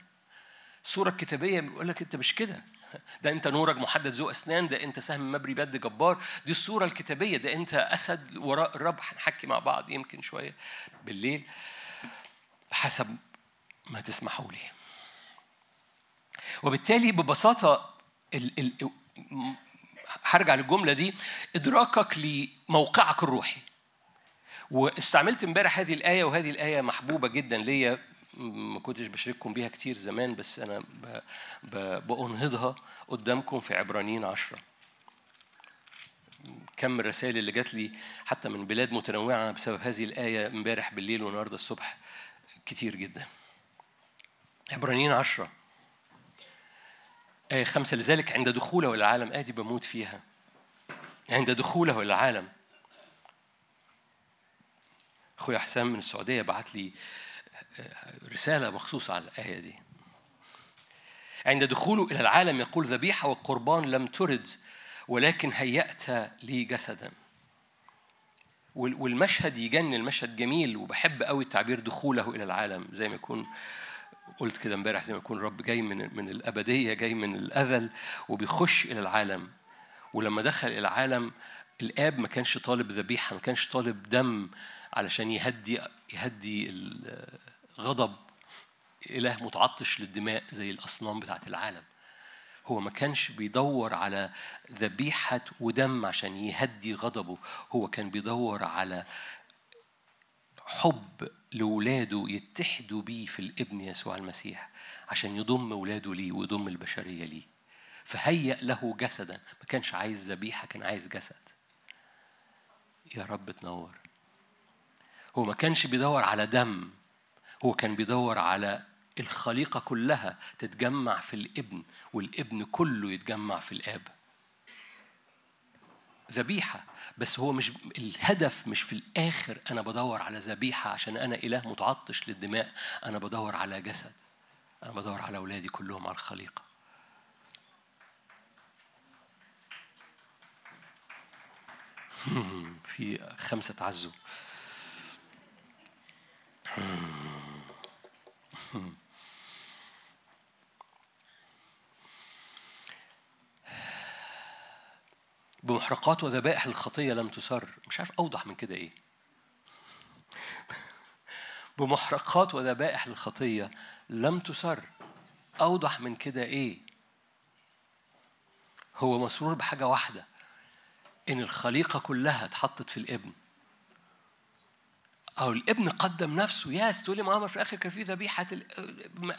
الصورة 0.85 1.09
الكتابية 1.09 1.61
بيقول 1.61 1.89
لك 1.89 2.03
أنت 2.03 2.17
مش 2.17 2.35
كده. 2.35 2.63
ده 3.23 3.31
انت 3.31 3.49
نورك 3.49 3.77
محدد 3.77 4.07
ذو 4.07 4.31
اسنان 4.31 4.69
ده 4.69 4.83
انت 4.83 4.99
سهم 4.99 5.33
مبري 5.33 5.55
بيد 5.55 5.77
جبار. 5.77 6.23
دي 6.47 6.51
الصورة 6.51 6.85
الكتابية 6.85 7.37
ده 7.37 7.53
انت 7.53 7.75
أسد 7.75 8.37
وراء 8.37 8.77
الرب 8.77 8.99
هنحكي 9.01 9.47
مع 9.47 9.59
بعض 9.59 9.91
يمكن 9.91 10.23
شوية 10.23 10.55
بالليل 11.05 11.45
حسب 12.71 13.17
ما 13.91 14.01
تسمحوا 14.01 14.53
لي. 14.53 14.59
وبالتالي 16.63 17.13
ببساطة 17.13 17.95
ال 18.35 18.59
ال 18.59 18.91
هرجع 20.25 20.55
للجملة 20.55 20.93
دي 20.93 21.15
إدراكك 21.57 22.19
لموقعك 22.19 23.23
الروحي. 23.23 23.61
واستعملت 24.71 25.45
امبارح 25.45 25.79
هذه 25.79 25.95
الآية 25.95 26.25
وهذه 26.25 26.51
الآية 26.51 26.81
محبوبة 26.81 27.29
جدا 27.29 27.57
ليا 27.57 27.99
ما 28.37 28.81
كنتش 28.81 29.07
بشارككم 29.07 29.53
بيها 29.53 29.69
كتير 29.69 29.97
زمان 29.97 30.35
بس 30.35 30.59
أنا 30.59 30.85
بأنهضها 32.01 32.77
قدامكم 33.09 33.61
في 33.61 33.75
عبرانيين 33.75 34.25
عشرة. 34.25 34.59
كم 36.77 37.01
الرسائل 37.01 37.39
اللي 37.39 37.53
جات 37.53 37.75
لي 37.75 37.91
حتى 38.25 38.49
من 38.49 38.67
بلاد 38.67 38.93
متنوعة 38.93 39.53
بسبب 39.53 39.81
هذه 39.81 40.05
الآية 40.05 40.47
امبارح 40.47 40.95
بالليل 40.95 41.23
والنهاردة 41.23 41.55
الصبح 41.55 41.97
كتير 42.67 42.97
جدا. 42.97 43.27
عبرانيين 44.73 45.13
عشرة. 45.13 45.53
آية 47.53 47.65
خمسة 47.65 47.97
لذلك 47.97 48.33
عند 48.33 48.49
دخوله 48.49 48.95
العالم 48.95 49.33
آدي 49.33 49.53
بموت 49.53 49.85
فيها. 49.85 50.23
عند 51.31 51.51
دخوله 51.51 52.03
العالم. 52.03 52.49
أخويا 55.39 55.59
حسام 55.59 55.87
من 55.87 55.99
السعودية 55.99 56.43
بعت 56.43 56.75
لي 56.75 56.93
رسالة 58.33 58.71
مخصوصة 58.71 59.15
على 59.15 59.25
الآية 59.25 59.61
دي. 59.61 59.75
عند 61.47 61.65
دخوله 61.65 62.05
إلى 62.05 62.21
العالم 62.21 62.61
يقول 62.61 62.85
ذبيحة 62.87 63.29
والقربان 63.29 63.85
لم 63.91 64.07
ترد 64.07 64.49
ولكن 65.09 65.53
هيأت 65.53 66.11
لي 66.43 66.65
جسدا. 66.65 67.11
وال- 68.75 68.95
والمشهد 68.95 69.59
يجنن 69.59 69.95
المشهد 69.95 70.37
جميل 70.37 70.77
وبحب 70.77 71.23
قوي 71.23 71.45
تعبير 71.45 71.81
دخوله 71.81 72.31
إلى 72.31 72.45
العالم 72.45 72.89
زي 72.93 73.09
ما 73.09 73.15
يكون 73.15 73.47
قلت 74.39 74.57
كده 74.57 74.75
امبارح 74.75 75.05
زي 75.05 75.13
ما 75.13 75.19
يكون 75.19 75.37
الرب 75.39 75.63
جاي 75.63 75.83
من 75.83 76.17
من 76.17 76.29
الأبدية 76.29 76.95
جاي 76.95 77.15
من 77.15 77.35
الازل 77.35 77.91
وبيخش 78.29 78.85
إلى 78.85 79.01
العالم. 79.01 79.49
ولما 80.15 80.43
دخل 80.43 80.69
إلى 80.69 80.79
العالم 80.79 81.33
الآب 81.83 82.19
ما 82.19 82.29
كانش 82.29 82.59
طالب 82.59 82.91
ذبيحة 82.93 83.35
ما 83.35 83.41
كانش 83.41 83.69
طالب 83.69 84.09
دم 84.09 84.51
علشان 84.93 85.31
يهدي 85.31 85.81
يهدي 86.13 86.69
الغضب 87.79 88.17
إله 89.11 89.45
متعطش 89.45 90.01
للدماء 90.01 90.45
زي 90.51 90.71
الأصنام 90.71 91.21
بتاعت 91.21 91.49
العالم. 91.49 91.83
هو 92.67 92.81
ما 92.81 92.91
كانش 92.91 93.31
بيدور 93.31 93.95
على 93.95 94.31
ذبيحة 94.73 95.41
ودم 95.61 96.07
عشان 96.07 96.37
يهدي 96.37 96.95
غضبه 96.95 97.39
هو 97.71 97.89
كان 97.89 98.11
بيدور 98.11 98.65
على 98.65 99.07
حب 100.67 101.29
لولاده 101.53 102.25
يتحدوا 102.29 103.03
بيه 103.03 103.27
في 103.27 103.39
الابن 103.39 103.81
يسوع 103.81 104.17
المسيح 104.17 104.71
عشان 105.09 105.37
يضم 105.37 105.73
ولاده 105.73 106.15
ليه 106.15 106.33
ويضم 106.33 106.69
البشرية 106.69 107.25
ليه. 107.25 107.43
فهيأ 108.05 108.55
له 108.63 108.97
جسدا. 109.01 109.35
ما 109.35 109.67
كانش 109.69 109.95
عايز 109.95 110.31
ذبيحة 110.31 110.67
كان 110.67 110.83
عايز 110.83 111.09
جسد. 111.09 111.49
يا 113.17 113.25
رب 113.25 113.51
تنور. 113.51 113.95
هو 115.37 115.45
ما 115.45 115.55
كانش 115.55 115.87
بيدور 115.87 116.25
على 116.25 116.47
دم. 116.47 116.91
هو 117.65 117.75
كان 117.75 117.97
بيدور 117.97 118.39
على 118.39 118.83
الخليقة 119.21 119.81
كلها 119.81 120.39
تتجمع 120.59 121.21
في 121.21 121.35
الابن 121.35 121.83
والابن 122.13 122.65
كله 122.65 123.13
يتجمع 123.13 123.61
في 123.61 123.73
الآب. 123.73 124.03
ذبيحة 126.33 126.85
بس 127.19 127.41
هو 127.41 127.53
مش 127.53 127.73
الهدف 127.99 128.69
مش 128.69 128.83
في 128.83 128.93
الآخر 128.93 129.59
أنا 129.71 129.81
بدور 129.81 130.23
على 130.23 130.39
ذبيحة 130.39 130.91
عشان 130.91 131.17
أنا 131.17 131.35
إله 131.35 131.69
متعطش 131.69 132.29
للدماء 132.29 132.73
أنا 133.05 133.19
بدور 133.19 133.57
على 133.57 133.83
جسد 133.83 134.13
أنا 134.83 134.93
بدور 134.93 135.21
على 135.21 135.37
أولادي 135.37 135.69
كلهم 135.69 136.07
على 136.07 136.15
الخليقة. 136.15 136.63
في 142.85 143.35
خمسة 143.39 143.85
عزو 143.85 144.11
بمحرقات 155.63 156.25
وذبائح 156.25 156.67
الخطية 156.67 157.13
لم 157.13 157.29
تسر. 157.29 157.69
مش 157.89 158.01
عارف 158.01 158.13
أوضح 158.19 158.47
من 158.47 158.55
كده 158.55 158.75
إيه. 158.75 158.91
بمحرقات 161.79 162.55
وذبائح 162.55 163.07
الخطية 163.07 163.71
لم 164.11 164.39
تسر. 164.39 164.85
أوضح 165.61 166.01
من 166.01 166.17
كده 166.17 166.43
إيه. 166.43 166.79
هو 168.97 169.19
مسرور 169.19 169.55
بحاجة 169.55 169.87
واحدة 169.87 170.27
إن 171.29 171.41
الخليقة 171.41 171.99
كلها 171.99 172.45
اتحطت 172.45 172.91
في 172.91 172.97
الابن. 172.97 173.33
أو 175.39 175.53
الابن 175.53 175.89
قدم 175.89 176.37
نفسه 176.37 176.73
ياس 176.73 177.03
ما 177.41 177.47
في 177.47 177.57
الآخر 177.57 177.77
كان 177.77 177.93
في 177.93 178.03
ذبيحة. 178.03 178.47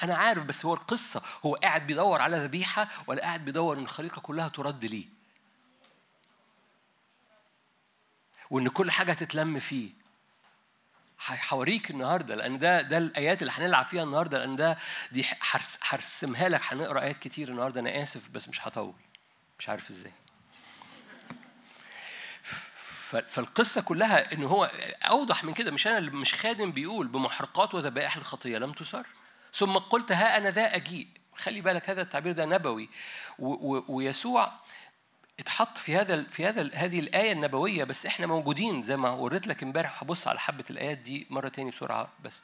أنا 0.03 0.15
عارف 0.15 0.43
بس 0.43 0.65
هو 0.65 0.73
القصة 0.73 1.23
هو 1.45 1.55
قاعد 1.55 1.87
بيدور 1.87 2.21
على 2.21 2.37
ذبيحة 2.37 2.87
ولا 3.07 3.21
قاعد 3.21 3.45
بيدور 3.45 3.77
إن 3.77 3.83
الخليقة 3.83 4.19
كلها 4.19 4.47
ترد 4.47 4.85
ليه؟ 4.85 5.05
وإن 8.49 8.67
كل 8.69 8.91
حاجة 8.91 9.13
تتلم 9.13 9.59
فيه. 9.59 9.89
هوريك 11.49 11.91
النهارده 11.91 12.35
لأن 12.35 12.59
ده 12.59 12.81
ده 12.81 12.97
الآيات 12.97 13.41
اللي 13.41 13.51
هنلعب 13.55 13.85
فيها 13.85 14.03
النهارده 14.03 14.37
لأن 14.39 14.55
ده 14.55 14.77
دي 15.11 15.25
هرس- 15.51 15.79
هرسمها 15.83 16.49
لك 16.49 16.61
هنقرأ 16.63 17.01
آيات 17.01 17.17
كتير 17.17 17.49
النهارده 17.49 17.79
أنا 17.81 18.03
آسف 18.03 18.29
بس 18.29 18.49
مش 18.49 18.67
هطول. 18.67 18.93
مش 19.59 19.69
عارف 19.69 19.89
إزاي. 19.89 20.11
ف- 23.07 23.15
فالقصة 23.15 23.81
كلها 23.81 24.33
إن 24.33 24.43
هو 24.43 24.71
أوضح 25.01 25.43
من 25.43 25.53
كده. 25.53 25.71
مش 25.71 25.87
أنا 25.87 25.97
اللي 25.97 26.11
مش 26.11 26.33
خادم 26.35 26.71
بيقول 26.71 27.07
بمحرقات 27.07 27.73
وذبائح 27.75 28.15
الخطية 28.17 28.57
لم 28.57 28.71
تسر. 28.71 29.05
ثم 29.53 29.77
قلت 29.77 30.11
ها 30.11 30.37
أنا 30.37 30.49
ذا 30.49 30.75
أجيء. 30.75 31.07
خلي 31.35 31.61
بالك 31.61 31.89
هذا 31.89 32.01
التعبير 32.01 32.31
ده 32.33 32.45
نبوي. 32.45 32.89
ويسوع 33.87 34.51
اتحط 35.39 35.77
في 35.77 35.95
هذا 35.95 36.23
في 36.23 36.45
هذا 36.45 36.69
هذه 36.73 36.99
الآية 36.99 37.31
النبوية 37.31 37.83
بس 37.83 38.05
إحنا 38.05 38.27
موجودين 38.27 38.83
زي 38.83 38.97
ما 38.97 39.09
وريت 39.09 39.47
لك 39.47 39.63
إمبارح. 39.63 40.03
هبص 40.03 40.27
على 40.27 40.39
حبة 40.39 40.65
الآيات 40.69 40.97
دي 40.97 41.27
مرة 41.29 41.49
تاني 41.49 41.71
بسرعة 41.71 42.09
بس. 42.23 42.43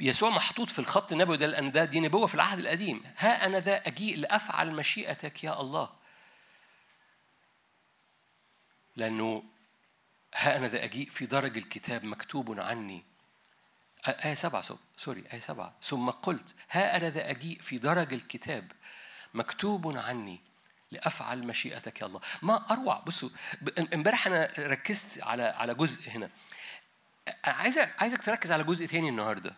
يسوع 0.00 0.30
محطوط 0.30 0.68
في 0.70 0.78
الخط 0.78 1.12
النبوي 1.12 1.36
ده 1.36 1.46
لأن 1.46 1.72
ده 1.72 1.84
دي 1.84 2.00
نبوة 2.00 2.26
في 2.26 2.34
العهد 2.34 2.58
القديم. 2.58 3.02
ها 3.18 3.46
أنا 3.46 3.58
ذا 3.60 3.76
أجيء 3.86 4.16
لأفعل 4.16 4.70
مشيئتك 4.74 5.44
يا 5.44 5.60
الله. 5.60 5.99
لأنه 8.96 9.42
ها 10.34 10.56
أنا 10.56 10.66
ذا 10.66 10.84
أجيء 10.84 11.08
في 11.08 11.26
درج 11.26 11.56
الكتاب 11.56 12.04
مكتوب 12.04 12.60
عني. 12.60 13.04
آية 14.06 14.34
سبعة 14.34 14.62
so- 14.62 14.76
sorry 14.96 15.24
آية 15.32 15.40
سبعة. 15.40 15.74
ثم 15.82 16.10
قلت 16.10 16.54
ها 16.70 16.96
أنا 16.96 17.10
ذا 17.10 17.30
أجيء 17.30 17.60
في 17.60 17.78
درج 17.78 18.12
الكتاب 18.12 18.72
مكتوب 19.34 19.96
عني 19.96 20.40
لأفعل 20.90 21.46
مشيئتك 21.46 22.00
يا 22.00 22.06
الله. 22.06 22.20
ما 22.42 22.70
أروع 22.72 23.00
بصوا 23.00 23.28
إمبارح 23.94 24.26
أنا 24.26 24.52
ركزت 24.58 25.22
على 25.22 25.42
على 25.42 25.74
جزء 25.74 26.10
هنا. 26.10 26.30
عايزك 27.44 27.94
عايزك 28.02 28.22
تركز 28.22 28.52
على 28.52 28.64
جزء 28.64 28.86
تاني 28.86 29.08
النهارده. 29.08 29.54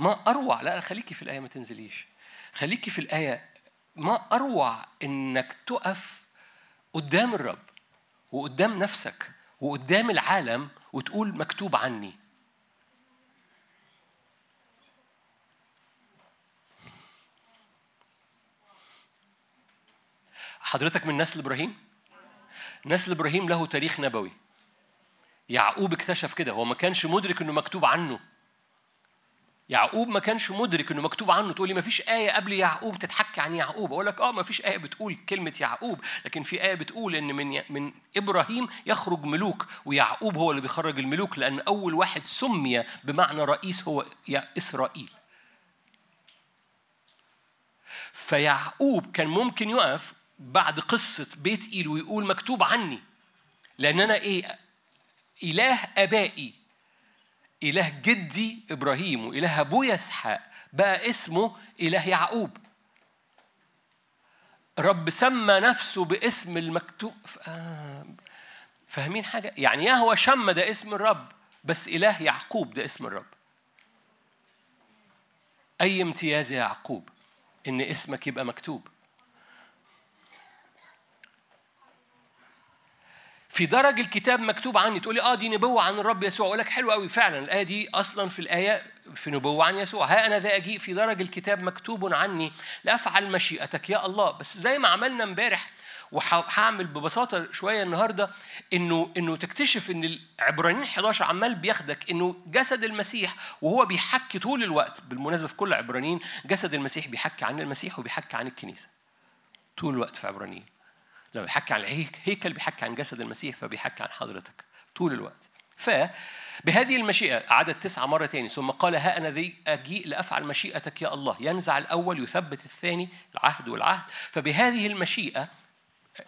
ما 0.00 0.30
أروع 0.30 0.60
لا 0.62 0.80
خليكي 0.80 1.14
في 1.14 1.22
الآية 1.22 1.40
ما 1.40 1.48
تنزليش. 1.48 2.06
خليكي 2.54 2.90
في 2.90 2.98
الآية. 2.98 3.48
ما 3.96 4.14
أروع 4.32 4.84
إنك 5.02 5.56
تقف 5.66 6.22
قدام 6.92 7.34
الرب. 7.34 7.58
وقدام 8.32 8.78
نفسك 8.78 9.30
وقدام 9.60 10.10
العالم 10.10 10.68
وتقول 10.92 11.36
مكتوب 11.36 11.76
عني. 11.76 12.14
حضرتك 20.60 21.06
من 21.06 21.16
نسل 21.16 21.40
إبراهيم؟ 21.40 21.76
نسل 22.86 23.12
إبراهيم 23.12 23.48
له 23.48 23.66
تاريخ 23.66 24.00
نبوي. 24.00 24.32
يعقوب 25.48 25.92
اكتشف 25.92 26.34
كده 26.34 26.52
هو 26.52 26.64
ما 26.64 26.74
كانش 26.74 27.06
مدرك 27.06 27.42
إنه 27.42 27.52
مكتوب 27.52 27.84
عنه. 27.84 28.20
يعقوب 29.68 30.08
ما 30.08 30.20
كانش 30.20 30.50
مدرك 30.50 30.92
إنه 30.92 31.02
مكتوب 31.02 31.30
عنه. 31.30 31.52
تقول 31.52 31.68
لي 31.68 31.74
ما 31.74 31.80
فيش 31.80 32.08
آية 32.08 32.30
قبل 32.30 32.52
يعقوب 32.52 32.98
تتحكي 32.98 33.40
عن 33.40 33.54
يعقوب؟ 33.54 33.92
أقول 33.92 34.06
لك 34.06 34.20
آه 34.20 34.32
ما 34.32 34.42
فيش 34.42 34.64
آية 34.64 34.76
بتقول 34.76 35.14
كلمة 35.28 35.54
يعقوب 35.60 36.00
لكن 36.24 36.42
في 36.42 36.62
آية 36.62 36.74
بتقول 36.74 37.16
إن 37.16 37.24
من 37.24 37.62
من 37.70 37.92
إبراهيم 38.16 38.68
يخرج 38.86 39.24
ملوك 39.24 39.66
ويعقوب 39.84 40.36
هو 40.36 40.50
اللي 40.50 40.62
بيخرج 40.62 40.98
الملوك 40.98 41.38
لأن 41.38 41.60
أول 41.60 41.94
واحد 41.94 42.26
سمي 42.26 42.84
بمعنى 43.04 43.44
رئيس 43.44 43.88
هو 43.88 44.06
إسرائيل. 44.58 45.10
فيعقوب 48.12 49.12
كان 49.12 49.26
ممكن 49.26 49.70
يقف 49.70 50.12
بعد 50.38 50.80
قصة 50.80 51.26
بيت 51.36 51.72
ايل 51.72 51.88
ويقول 51.88 52.26
مكتوب 52.26 52.62
عني 52.62 53.00
لأن 53.78 54.00
أنا 54.00 54.14
إيه 54.14 54.58
إله 55.42 55.74
آبائي. 55.96 56.54
إله 57.62 57.88
جدي 57.88 58.64
إبراهيم 58.70 59.26
وإله 59.26 59.60
أبويا 59.60 59.94
إسحاق 59.94 60.42
بقى 60.72 61.10
اسمه 61.10 61.56
إله 61.80 62.08
يعقوب. 62.08 62.56
رب 64.78 65.10
سمى 65.10 65.60
نفسه 65.60 66.04
باسم 66.04 66.56
المكتوب 66.56 67.14
آه، 67.48 68.06
فاهمين 68.88 69.24
حاجة؟ 69.24 69.54
يعني 69.56 69.84
يهوى 69.84 70.16
شم 70.16 70.50
ده 70.50 70.70
اسم 70.70 70.94
الرب 70.94 71.26
بس 71.64 71.88
إله 71.88 72.22
يعقوب 72.22 72.74
ده 72.74 72.84
اسم 72.84 73.06
الرب. 73.06 73.26
أي 75.80 76.02
امتياز 76.02 76.52
يا 76.52 76.58
يعقوب 76.58 77.08
إن 77.68 77.80
اسمك 77.80 78.26
يبقى 78.26 78.44
مكتوب؟ 78.46 78.88
في 83.48 83.66
درج 83.66 84.00
الكتاب 84.00 84.40
مكتوب 84.40 84.78
عني. 84.78 85.00
تقولي 85.00 85.22
آه 85.22 85.34
دي 85.34 85.48
نبوة 85.48 85.82
عن 85.82 85.98
الرب 85.98 86.22
يسوع. 86.24 86.46
أقول 86.46 86.58
لك 86.58 86.68
حلو 86.68 86.90
قوي 86.90 87.08
فعلا 87.08 87.38
الآية 87.38 87.62
دي 87.62 87.88
أصلا 87.94 88.28
في 88.28 88.38
الآية 88.38 88.82
في 89.14 89.30
نبوة 89.30 89.64
عن 89.64 89.76
يسوع. 89.76 90.06
ها 90.06 90.26
أنا 90.26 90.38
ذا 90.38 90.56
أجيء 90.56 90.78
في 90.78 90.92
درج 90.92 91.20
الكتاب 91.20 91.62
مكتوب 91.62 92.14
عني 92.14 92.52
لأفعل 92.84 93.30
مشيئتك 93.30 93.90
يا 93.90 94.06
الله. 94.06 94.30
بس 94.30 94.58
زي 94.58 94.78
ما 94.78 94.88
عملنا 94.88 95.24
امبارح 95.24 95.70
وهعمل 96.12 96.86
ببساطة 96.86 97.52
شوية 97.52 97.82
النهارده 97.82 98.30
إنه 98.72 99.12
إنه 99.16 99.36
تكتشف 99.36 99.90
إن 99.90 100.18
عبرانيين 100.38 100.82
11 100.82 101.24
عمال 101.24 101.54
بياخدك 101.54 102.10
إنه 102.10 102.36
جسد 102.46 102.84
المسيح 102.84 103.34
وهو 103.62 103.84
بيحكي 103.84 104.38
طول 104.38 104.62
الوقت. 104.62 105.00
بالمناسبة 105.00 105.46
في 105.46 105.54
كل 105.54 105.72
عبرانيين 105.72 106.20
جسد 106.46 106.74
المسيح 106.74 107.08
بيحكي 107.08 107.44
عن 107.44 107.60
المسيح 107.60 107.98
وبيحكي 107.98 108.36
عن 108.36 108.46
الكنيسة. 108.46 108.88
طول 109.76 109.94
الوقت 109.94 110.16
في 110.16 110.26
عبرانيين. 110.26 110.77
لما 111.34 111.44
بيحكي 111.44 111.74
عن 111.74 111.80
الهيكل 111.80 112.52
بيحكي 112.52 112.84
عن 112.84 112.94
جسد 112.94 113.20
المسيح 113.20 113.56
فبيحكي 113.56 114.02
عن 114.02 114.08
حضرتك 114.08 114.64
طول 114.94 115.12
الوقت. 115.12 115.48
فبهذه 115.76 116.96
المشيئة 116.96 117.52
عدد 117.52 117.74
تسعة 117.74 118.06
مرة 118.06 118.26
تاني. 118.26 118.48
ثم 118.48 118.70
قال 118.70 118.96
ها 118.96 119.16
أنا 119.16 119.30
ذي 119.30 119.62
أجيء 119.66 120.06
لأفعل 120.06 120.44
مشيئتك 120.44 121.02
يا 121.02 121.14
الله. 121.14 121.36
ينزع 121.40 121.78
الأول 121.78 122.22
يثبت 122.22 122.64
الثاني 122.64 123.08
العهد 123.34 123.68
والعهد. 123.68 124.02
فبهذه 124.30 124.86
المشيئة 124.86 125.48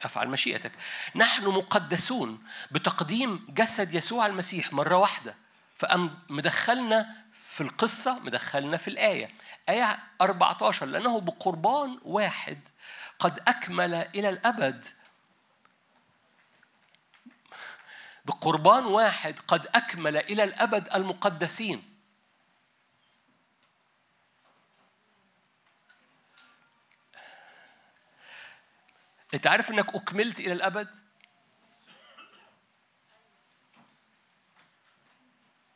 أفعل 0.02 0.28
مشيئتك. 0.28 0.72
نحن 1.14 1.44
مقدسون 1.44 2.43
بتقديم 2.70 3.47
جسد 3.48 3.94
يسوع 3.94 4.27
المسيح 4.27 4.72
مرة 4.72 4.97
واحدة. 4.97 5.35
فأم 5.77 6.18
مدخلنا 6.28 7.09
في 7.44 7.60
القصة 7.60 8.18
مدخلنا 8.18 8.77
في 8.77 8.89
الآية. 8.89 9.28
آية 9.71 9.99
14 10.21 10.87
لأنه 10.87 11.21
بقربان 11.21 12.01
واحد 12.05 12.69
قد 13.19 13.41
أكمل 13.49 13.95
إلى 13.95 14.29
الأبد 14.29 14.87
بقربان 18.25 18.85
واحد 18.85 19.39
قد 19.49 19.67
أكمل 19.67 20.17
إلى 20.17 20.45
الأبد 20.45 20.89
المقدسين 20.95 21.91
أنت 29.35 29.47
عارف 29.47 29.71
إنك 29.71 29.95
أكملت 29.95 30.41
إلى 30.41 30.53
الأبد؟ 30.53 30.89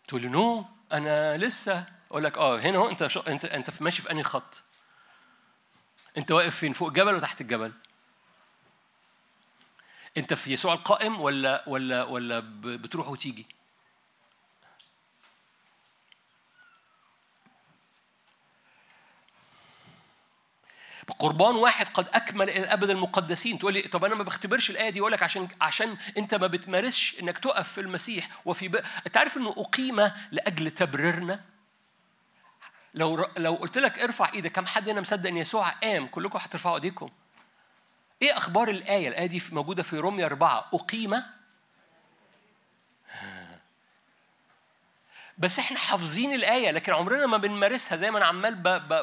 تقول 0.09 0.29
نو 0.31 0.65
أنا 0.93 1.37
لسه 1.37 1.94
أقول 2.11 2.25
لك 2.25 2.39
أه 2.39 2.59
هنا 2.59 2.79
هو 2.79 2.89
أنت 2.91 3.07
شو 3.07 3.21
أنت 3.21 3.71
في- 3.71 3.85
ماشي 3.85 4.03
في 4.03 4.11
أنهي 4.11 4.23
خط؟ 4.25 4.63
أنت 6.19 6.31
واقف 6.33 6.57
فين؟ 6.57 6.73
فوق 6.73 6.89
الجبل 6.89 7.09
ولا 7.13 7.21
تحت 7.21 7.41
الجبل؟ 7.41 7.73
أنت 10.17 10.35
في 10.35 10.53
يسوع 10.53 10.73
القائم 10.75 11.21
ولا 11.21 11.65
ولا 11.69 12.05
ولا 12.05 12.41
بتروح 12.65 13.09
وتيجي؟ 13.09 13.47
بقربان 21.09 21.55
واحد 21.57 21.87
قد 21.95 22.09
أكمل 22.13 22.51
إلى 22.51 22.59
الابد 22.59 22.91
المقدسين 22.91 23.59
تقول 23.59 23.75
لي 23.75 23.83
طب 23.83 24.05
أنا 24.05 24.15
ما 24.15 24.23
بختبرش 24.25 24.71
الآية 24.71 24.91
دي 24.91 25.01
أقول 25.01 25.13
لك 25.13 25.23
عشان 25.23 25.49
عشان 25.61 25.97
أنت 26.19 26.35
ما 26.35 26.47
بتمارسش 26.47 27.21
إنك 27.21 27.39
تقف 27.39 27.73
في 27.73 27.81
المسيح 27.81 28.29
وفي. 28.45 28.83
أنت 29.07 29.17
عارف 29.17 29.37
إنه 29.37 29.55
اقيم 29.59 30.11
لأجل 30.33 30.71
تبريرنا 30.71 31.41
لو. 32.95 33.27
لو 33.37 33.55
قلت 33.55 33.79
لك 33.79 33.99
ارفع 33.99 34.33
إيدك 34.33 34.53
كم 34.53 34.67
حد 34.67 34.89
هنا 34.89 35.01
مصدق 35.01 35.29
إن 35.29 35.37
يسوع 35.37 35.69
قام؟ 35.69 36.07
كلكم 36.07 36.39
هترفعوا 36.39 36.75
ايديكم. 36.77 37.11
إيه 38.23 38.37
أخبار 38.37 38.69
الآية؟ 38.69 39.09
الآية 39.09 39.27
دي 39.27 39.43
موجودة 39.53 39.83
في 39.83 39.99
روميا 39.99 40.27
أربعة. 40.27 40.69
أقيم. 40.75 41.23
بس 45.39 45.59
إحنا 45.59 45.79
حافظين 45.79 46.35
الآية 46.35 46.71
لكن 46.71 46.93
عمرنا 46.93 47.27
ما 47.27 47.37
بنمارسها 47.37 47.97
زي 47.97 48.11
ما 48.11 48.19
أنا 48.19 48.27
عمال 48.27 48.55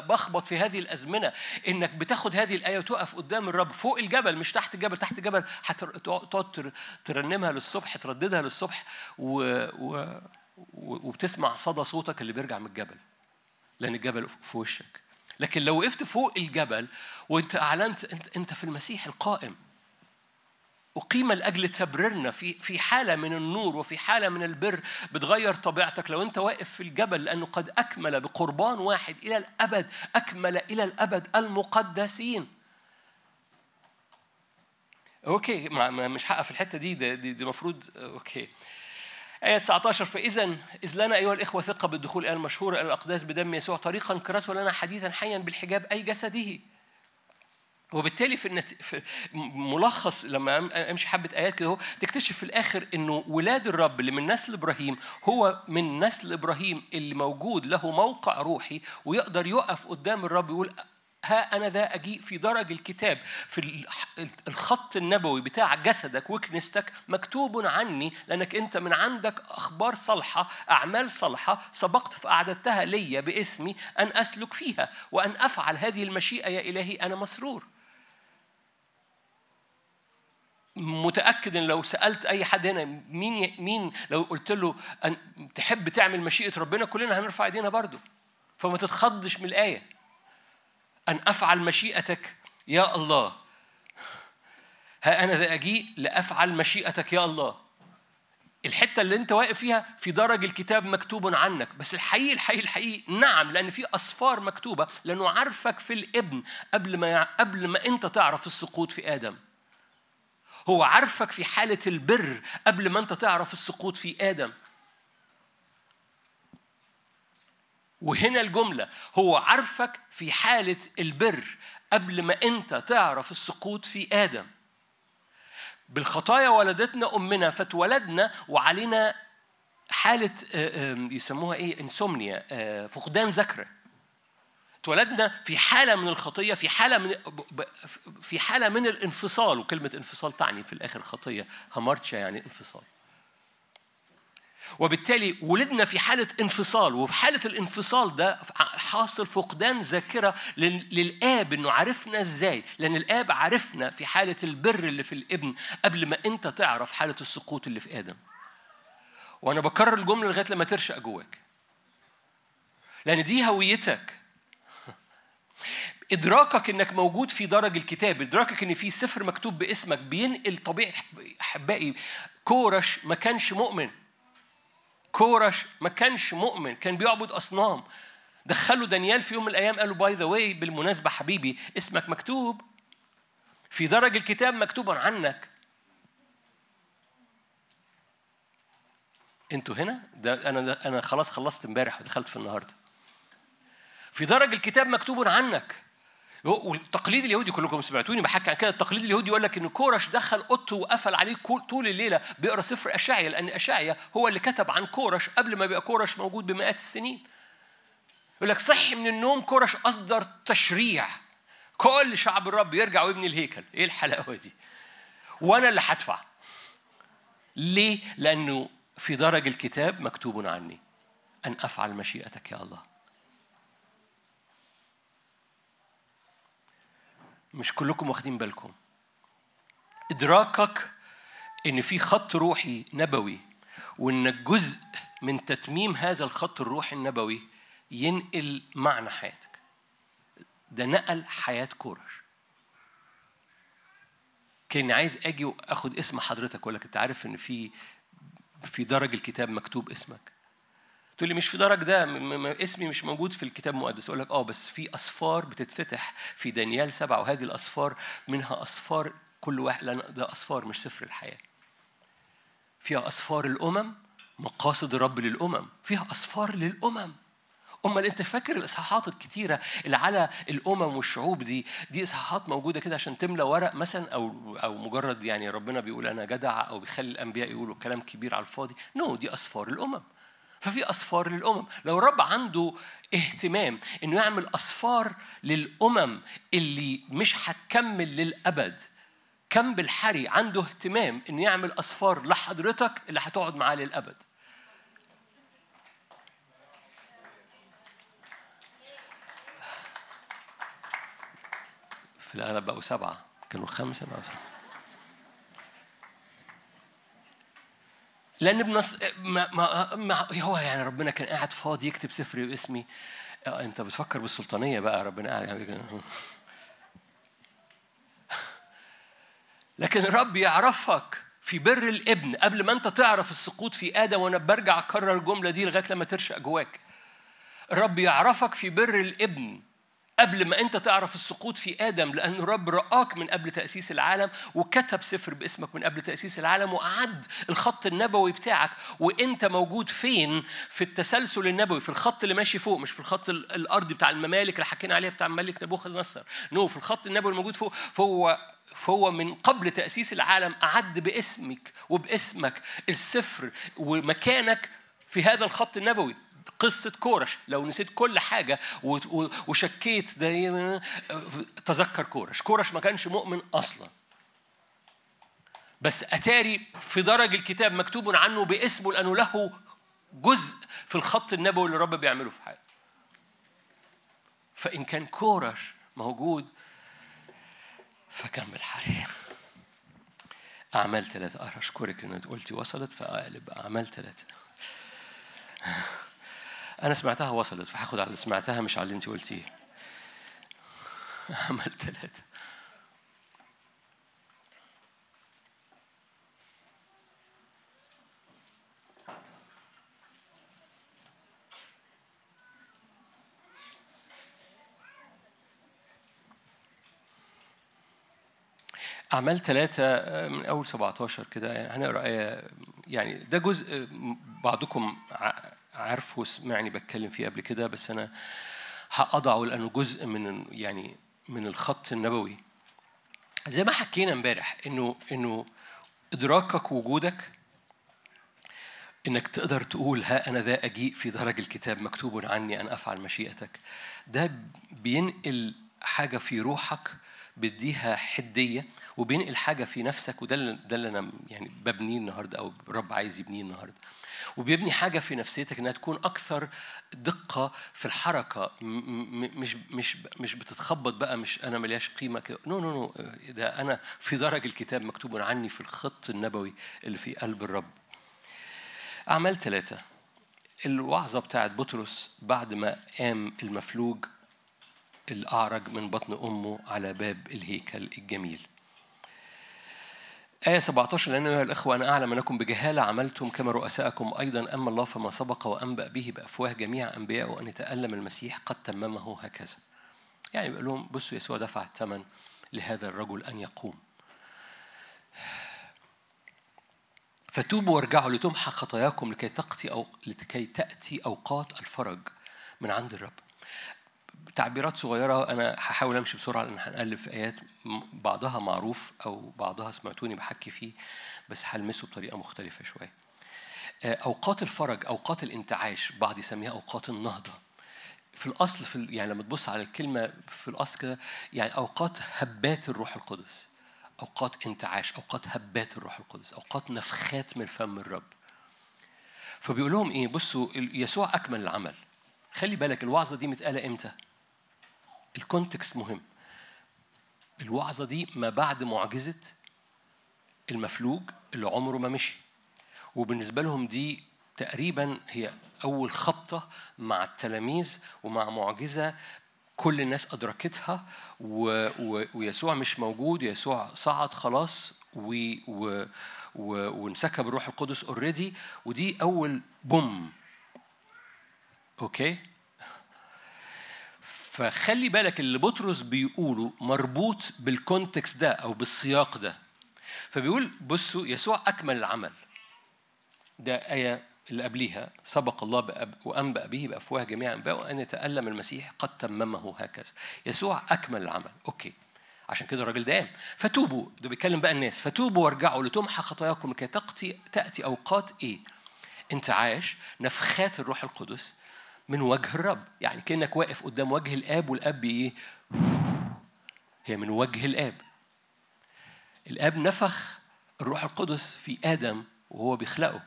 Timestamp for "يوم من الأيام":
179.34-179.80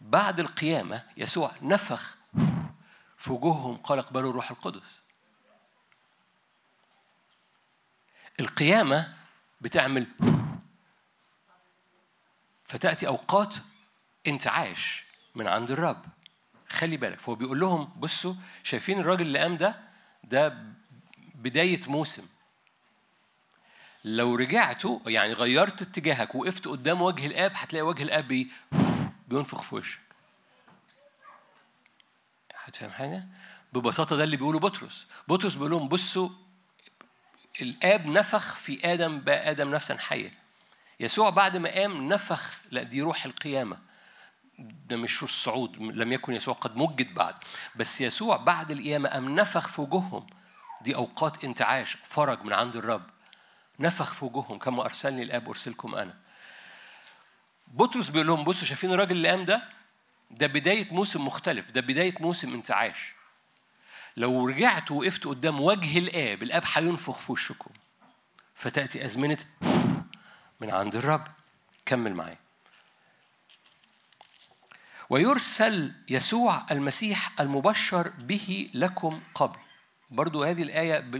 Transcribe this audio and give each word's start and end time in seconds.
بعد 0.00 0.40
القيامة 0.40 1.02
يسوع 1.16 1.52
نفخ 1.62 2.16
في 3.18 3.32
وجوههم 3.32 3.76
قال 3.76 3.98
اقبلوا 3.98 4.30
الروح 4.30 4.50
القدس. 4.50 5.02
القيامة 8.40 9.14
بتعمل 9.60 10.06
فتأتي 12.64 13.06
أوقات 13.06 13.54
انتعاش 14.26 15.04
من 15.34 15.46
عند 15.46 15.70
الرب. 15.70 16.04
خلي 16.70 16.96
بالك. 16.96 17.20
فهو 17.20 17.34
بيقول 17.34 17.60
لهم 17.60 17.84
بصوا 17.96 18.34
شايفين 18.62 19.00
الراجل 19.00 19.26
اللي 19.26 19.38
قام 19.38 19.56
ده؟ 19.56 19.80
ده 20.24 20.54
بداية 21.34 21.80
موسم. 21.86 22.26
لو 24.04 24.34
رجعتوا 24.34 24.98
يعني 25.06 25.32
غيرت 25.32 25.82
اتجاهك 25.82 26.34
وقفت 26.34 26.68
قدام 26.68 27.02
وجه 27.02 27.26
الآب 27.26 27.52
هتلاقي 27.54 27.82
وجه 27.82 28.02
الآب 28.02 28.28
بي- 28.28 28.50
بينفخ 29.28 29.62
في 29.62 29.74
وشك. 29.74 29.98
هتفهم 32.64 32.90
حاجة؟ 32.90 33.24
ببساطة 33.72 34.16
ده 34.16 34.24
اللي 34.24 34.36
بيقوله 34.36 34.58
بطرس. 34.58 35.06
بطرس 35.28 35.54
بيقول 35.54 35.70
لهم 35.70 35.88
بصوا 35.88 36.28
الآب 37.62 38.06
نفخ 38.06 38.56
في 38.56 38.92
آدم 38.92 39.20
بقى 39.20 39.50
آدم 39.50 39.70
نفسا 39.70 39.96
حيا 39.98 40.30
يسوع 41.00 41.30
بعد 41.30 41.56
ما 41.56 41.70
قام 41.74 42.08
نفخ 42.08 42.60
لا 42.70 42.82
دي 42.82 43.02
روح 43.02 43.24
القيامة. 43.24 43.78
ده 44.60 44.96
مش 44.96 45.22
الصعود 45.22 45.76
لم 45.76 46.12
يكن 46.12 46.34
يسوع 46.34 46.54
قد 46.54 46.76
مجد 46.76 47.14
بعد 47.14 47.34
بس 47.76 48.00
يسوع 48.00 48.36
بعد 48.36 48.70
القيامة 48.70 49.08
قام 49.08 49.34
نفخ 49.34 49.68
في 49.68 49.80
وجوههم 49.80 50.26
دي 50.80 50.94
أوقات 50.94 51.44
انتعاش 51.44 51.96
فرج 52.04 52.42
من 52.42 52.52
عند 52.52 52.76
الرب. 52.76 53.02
نفخ 53.80 54.14
في 54.14 54.24
وجوههم 54.24 54.58
كما 54.58 54.84
أرسلني 54.84 55.22
الآب 55.22 55.48
أرسلكم 55.48 55.94
أنا. 55.94 56.14
بطرس 57.68 58.08
بيقول 58.10 58.26
لهم 58.26 58.44
بصوا 58.44 58.66
شايفين 58.66 58.92
الراجل 58.92 59.16
اللي 59.16 59.28
قام 59.28 59.44
ده؟ 59.44 59.62
ده 60.30 60.46
بداية 60.46 60.94
موسم 60.94 61.26
مختلف 61.26 61.70
ده 61.70 61.80
بداية 61.80 62.14
موسم 62.20 62.54
انتعاش. 62.54 63.12
لو 64.16 64.46
رجعت 64.48 64.90
وقفت 64.90 65.24
قدام 65.24 65.60
وجه 65.60 65.98
الآب 65.98 66.42
الآب 66.42 66.62
هينفخ 66.74 67.18
في 67.18 67.32
وشكم. 67.32 67.70
فتأتي 68.54 69.04
أزمنة 69.04 69.38
من 70.60 70.70
عند 70.70 70.96
الرب. 70.96 71.26
كمل 71.86 72.14
معايا. 72.14 72.38
ويرسل 75.10 75.92
يسوع 76.08 76.66
المسيح 76.70 77.40
المبشر 77.40 78.08
به 78.08 78.70
لكم 78.74 79.20
قبل. 79.34 79.58
برضو 80.10 80.44
هذه 80.44 80.62
الآية 80.62 81.10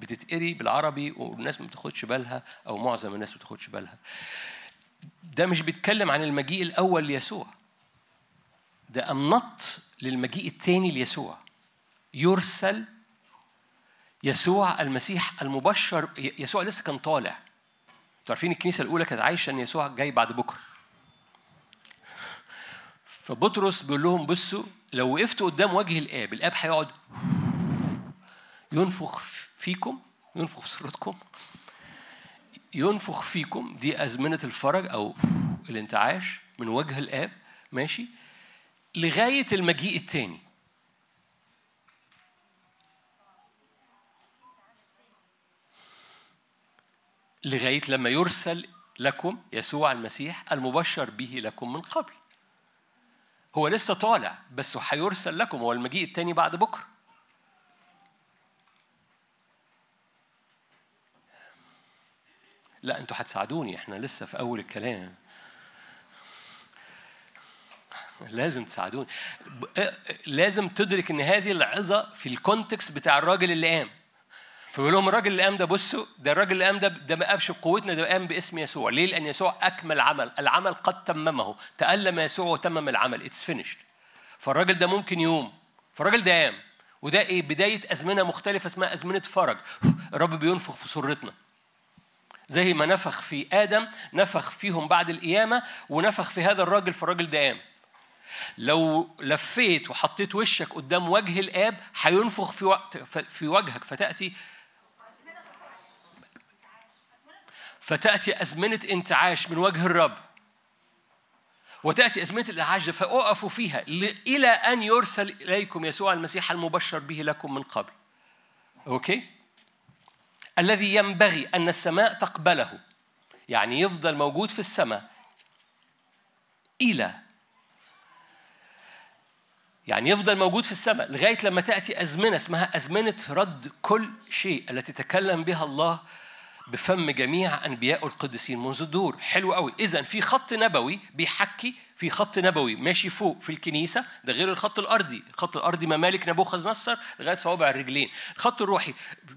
بتتقري 0.00 0.54
بالعربي 0.54 1.10
والناس 1.10 1.60
ما 1.60 1.66
بتاخدش 1.66 2.04
بالها 2.04 2.42
أو 2.66 2.78
معظم 2.78 3.14
الناس 3.14 3.30
ما 3.32 3.36
بتاخدش 3.36 3.66
بالها. 3.66 3.98
ده 5.22 5.46
مش 5.46 5.62
بيتكلم 5.62 6.10
عن 6.10 6.22
المجيء 6.22 6.62
الأول 6.62 7.04
ليسوع. 7.04 7.46
ده 8.90 9.12
النط 9.12 9.78
للمجيء 10.02 10.46
الثاني 10.46 10.90
ليسوع. 10.90 11.38
يرسل 12.14 12.84
يسوع 14.22 14.82
المسيح 14.82 15.42
المبشر 15.42 16.08
يسوع 16.18 16.62
لسه 16.62 16.84
كان 16.84 16.98
طالع. 16.98 17.30
أنتوا 18.20 18.34
عارفين 18.34 18.52
الكنيسة 18.52 18.82
الأولى 18.82 19.04
كانت 19.04 19.20
عايشة 19.20 19.50
إن 19.50 19.58
يسوع 19.58 19.88
جاي 19.88 20.10
بعد 20.10 20.32
بكرة. 20.32 20.58
فبطرس 23.28 23.82
بيقول 23.82 24.02
لهم 24.02 24.26
بصوا 24.26 24.64
لو 24.92 25.14
وقفتوا 25.14 25.50
قدام 25.50 25.74
وجه 25.74 25.98
الآب 25.98 26.32
الآب 26.32 26.52
هيقعد 26.54 26.88
ينفخ 28.72 29.18
فيكم 29.58 30.00
ينفخ 30.36 30.60
في 30.60 30.68
سرتكم 30.68 31.14
ينفخ 32.74 33.22
فيكم 33.22 33.76
دي 33.80 34.04
أزمنة 34.04 34.38
الفرج 34.44 34.88
أو 34.88 35.14
الانتعاش 35.68 36.40
من 36.58 36.68
وجه 36.68 36.98
الآب 36.98 37.32
ماشي؟ 37.72 38.06
لغاية 38.94 39.46
المجيء 39.52 39.96
التاني. 39.96 40.38
لغاية 47.44 47.80
لما 47.88 48.08
يرسل 48.10 48.66
لكم 48.98 49.38
يسوع 49.52 49.92
المسيح 49.92 50.52
المبشر 50.52 51.10
به 51.10 51.40
لكم 51.42 51.72
من 51.72 51.80
قبل. 51.80 52.17
هو 53.54 53.68
لسه 53.68 53.94
طالع 53.94 54.38
بس 54.54 54.76
هيرسل 54.90 55.38
لكم 55.38 55.58
هو 55.58 55.72
المجيء 55.72 56.04
التاني 56.04 56.32
بعد 56.32 56.56
بكرة. 56.56 56.86
لا 62.82 63.00
أنتوا 63.00 63.16
هتساعدوني 63.20 63.76
إحنا 63.76 63.94
لسه 63.94 64.26
في 64.26 64.38
أول 64.38 64.58
الكلام. 64.60 65.14
لازم 68.30 68.64
تساعدوني. 68.64 69.06
اه- 69.78 69.96
لازم 70.26 70.68
تدرك 70.68 71.10
إن 71.10 71.20
هذه 71.20 71.52
العظة 71.52 72.10
في 72.14 72.28
ال 72.28 72.36
context 72.36 72.92
بتاع 72.96 73.18
الراجل 73.18 73.50
اللي 73.52 73.76
قام. 73.78 73.90
فبيقول 74.78 74.94
لهم 74.94 75.08
الراجل 75.08 75.30
اللي 75.30 75.42
قام 75.42 75.56
ده 75.56 75.64
بصوا 75.64 76.06
ده 76.18 76.32
الراجل 76.32 76.52
اللي 76.52 76.64
قام 76.64 76.78
ده 76.78 76.88
ده 76.88 77.16
ما 77.16 77.28
قامش 77.28 77.50
بقوتنا 77.50 77.94
ده 77.94 78.08
قام 78.12 78.26
باسم 78.26 78.58
يسوع. 78.58 78.90
ليه؟ 78.90 79.06
لأن 79.06 79.26
يسوع 79.26 79.56
أكمل 79.62 80.00
عمل. 80.00 80.32
العمل 80.38 80.74
قد 80.74 81.04
تممه. 81.04 81.54
تألم 81.78 82.18
يسوع 82.18 82.46
وتمم 82.46 82.88
العمل. 82.88 83.22
it's 83.22 83.44
finished 83.44 83.78
فالراجل 84.38 84.74
ده 84.74 84.86
ممكن 84.86 85.20
يقوم 85.20 85.52
فالراجل 85.94 86.24
ده 86.24 86.44
قام. 86.44 86.54
وده 87.02 87.20
إيه؟ 87.20 87.42
بداية 87.42 87.80
أزمنة 87.92 88.22
مختلفة 88.22 88.66
اسمها 88.66 88.94
أزمنة 88.94 89.18
فرج. 89.18 89.56
الرب 90.14 90.38
بينفخ 90.38 90.74
في 90.74 90.88
سرتنا 90.88 91.32
زي 92.48 92.74
ما 92.74 92.86
نفخ 92.86 93.20
في 93.20 93.46
آدم 93.52 93.86
نفخ 94.12 94.50
فيهم 94.50 94.88
بعد 94.88 95.10
القيامة 95.10 95.62
ونفخ 95.88 96.30
في 96.30 96.42
هذا 96.42 96.62
الراجل 96.62 96.92
فالراجل 96.92 97.30
ده 97.30 97.38
قام. 97.38 97.58
لو 98.58 99.08
لفيت 99.20 99.90
وحطيت 99.90 100.34
وشك 100.34 100.72
قدام 100.72 101.08
وجه 101.08 101.40
الآب 101.40 101.76
هينفخ 102.02 102.52
في 102.52 102.64
وقت 102.64 102.96
في 103.28 103.48
وجهك 103.48 103.84
فتأتي 103.84 104.32
فتأتي 107.88 108.42
أزمنة 108.42 108.80
انتعاش 108.90 109.50
من 109.50 109.58
وجه 109.58 109.86
الرب 109.86 110.16
وتأتي 111.84 112.22
أزمنة 112.22 112.44
الإعاش 112.48 112.90
فأقفوا 112.90 113.48
فيها 113.48 113.80
إلى 114.26 114.48
أن 114.48 114.82
يرسل 114.82 115.28
إليكم 115.28 115.84
يسوع 115.84 116.12
المسيح 116.12 116.50
المبشر 116.50 116.98
به 116.98 117.22
لكم 117.22 117.54
من 117.54 117.62
قبل 117.62 117.92
أوكي؟ 118.86 119.22
الذي 120.58 120.94
ينبغي 120.94 121.48
أن 121.54 121.68
السماء 121.68 122.12
تقبله 122.12 122.78
يعني 123.48 123.80
يفضل 123.80 124.14
موجود 124.14 124.50
في 124.50 124.58
السماء 124.58 125.10
إلى 126.80 127.14
يعني 129.86 130.10
يفضل 130.10 130.36
موجود 130.36 130.64
في 130.64 130.72
السماء 130.72 131.12
لغاية 131.12 131.38
لما 131.44 131.60
تأتي 131.60 132.02
أزمنة 132.02 132.36
اسمها 132.36 132.76
أزمنة 132.76 133.16
رد 133.30 133.72
كل 133.82 134.10
شيء 134.30 134.70
التي 134.70 134.92
تكلم 134.92 135.44
بها 135.44 135.64
الله 135.64 136.00
بفم 136.72 137.10
جميع 137.10 137.66
أنبياء 137.66 138.06
القديسين 138.06 138.58
منذ 138.58 138.82
الدور. 138.82 139.16
حلو 139.20 139.52
قوي. 139.54 139.74
إذا 139.80 140.02
في 140.02 140.20
خط 140.20 140.52
نبوي 140.52 141.00
بيحكي 141.14 141.74
في 141.96 142.10
خط 142.10 142.38
نبوي 142.38 142.76
ماشي 142.76 143.10
فوق 143.10 143.40
في 143.40 143.50
الكنيسة 143.50 144.04
ده 144.24 144.32
غير 144.32 144.50
الخط 144.50 144.78
الأرضي. 144.78 145.22
الخط 145.34 145.56
الأرضي 145.56 145.86
ممالك 145.86 146.28
نبوخذ 146.28 146.68
نصر 146.70 146.96
لغاية 147.20 147.36
صوابع 147.36 147.70
الرجلين. 147.70 148.08
الخط 148.36 148.62
الروحي 148.62 148.94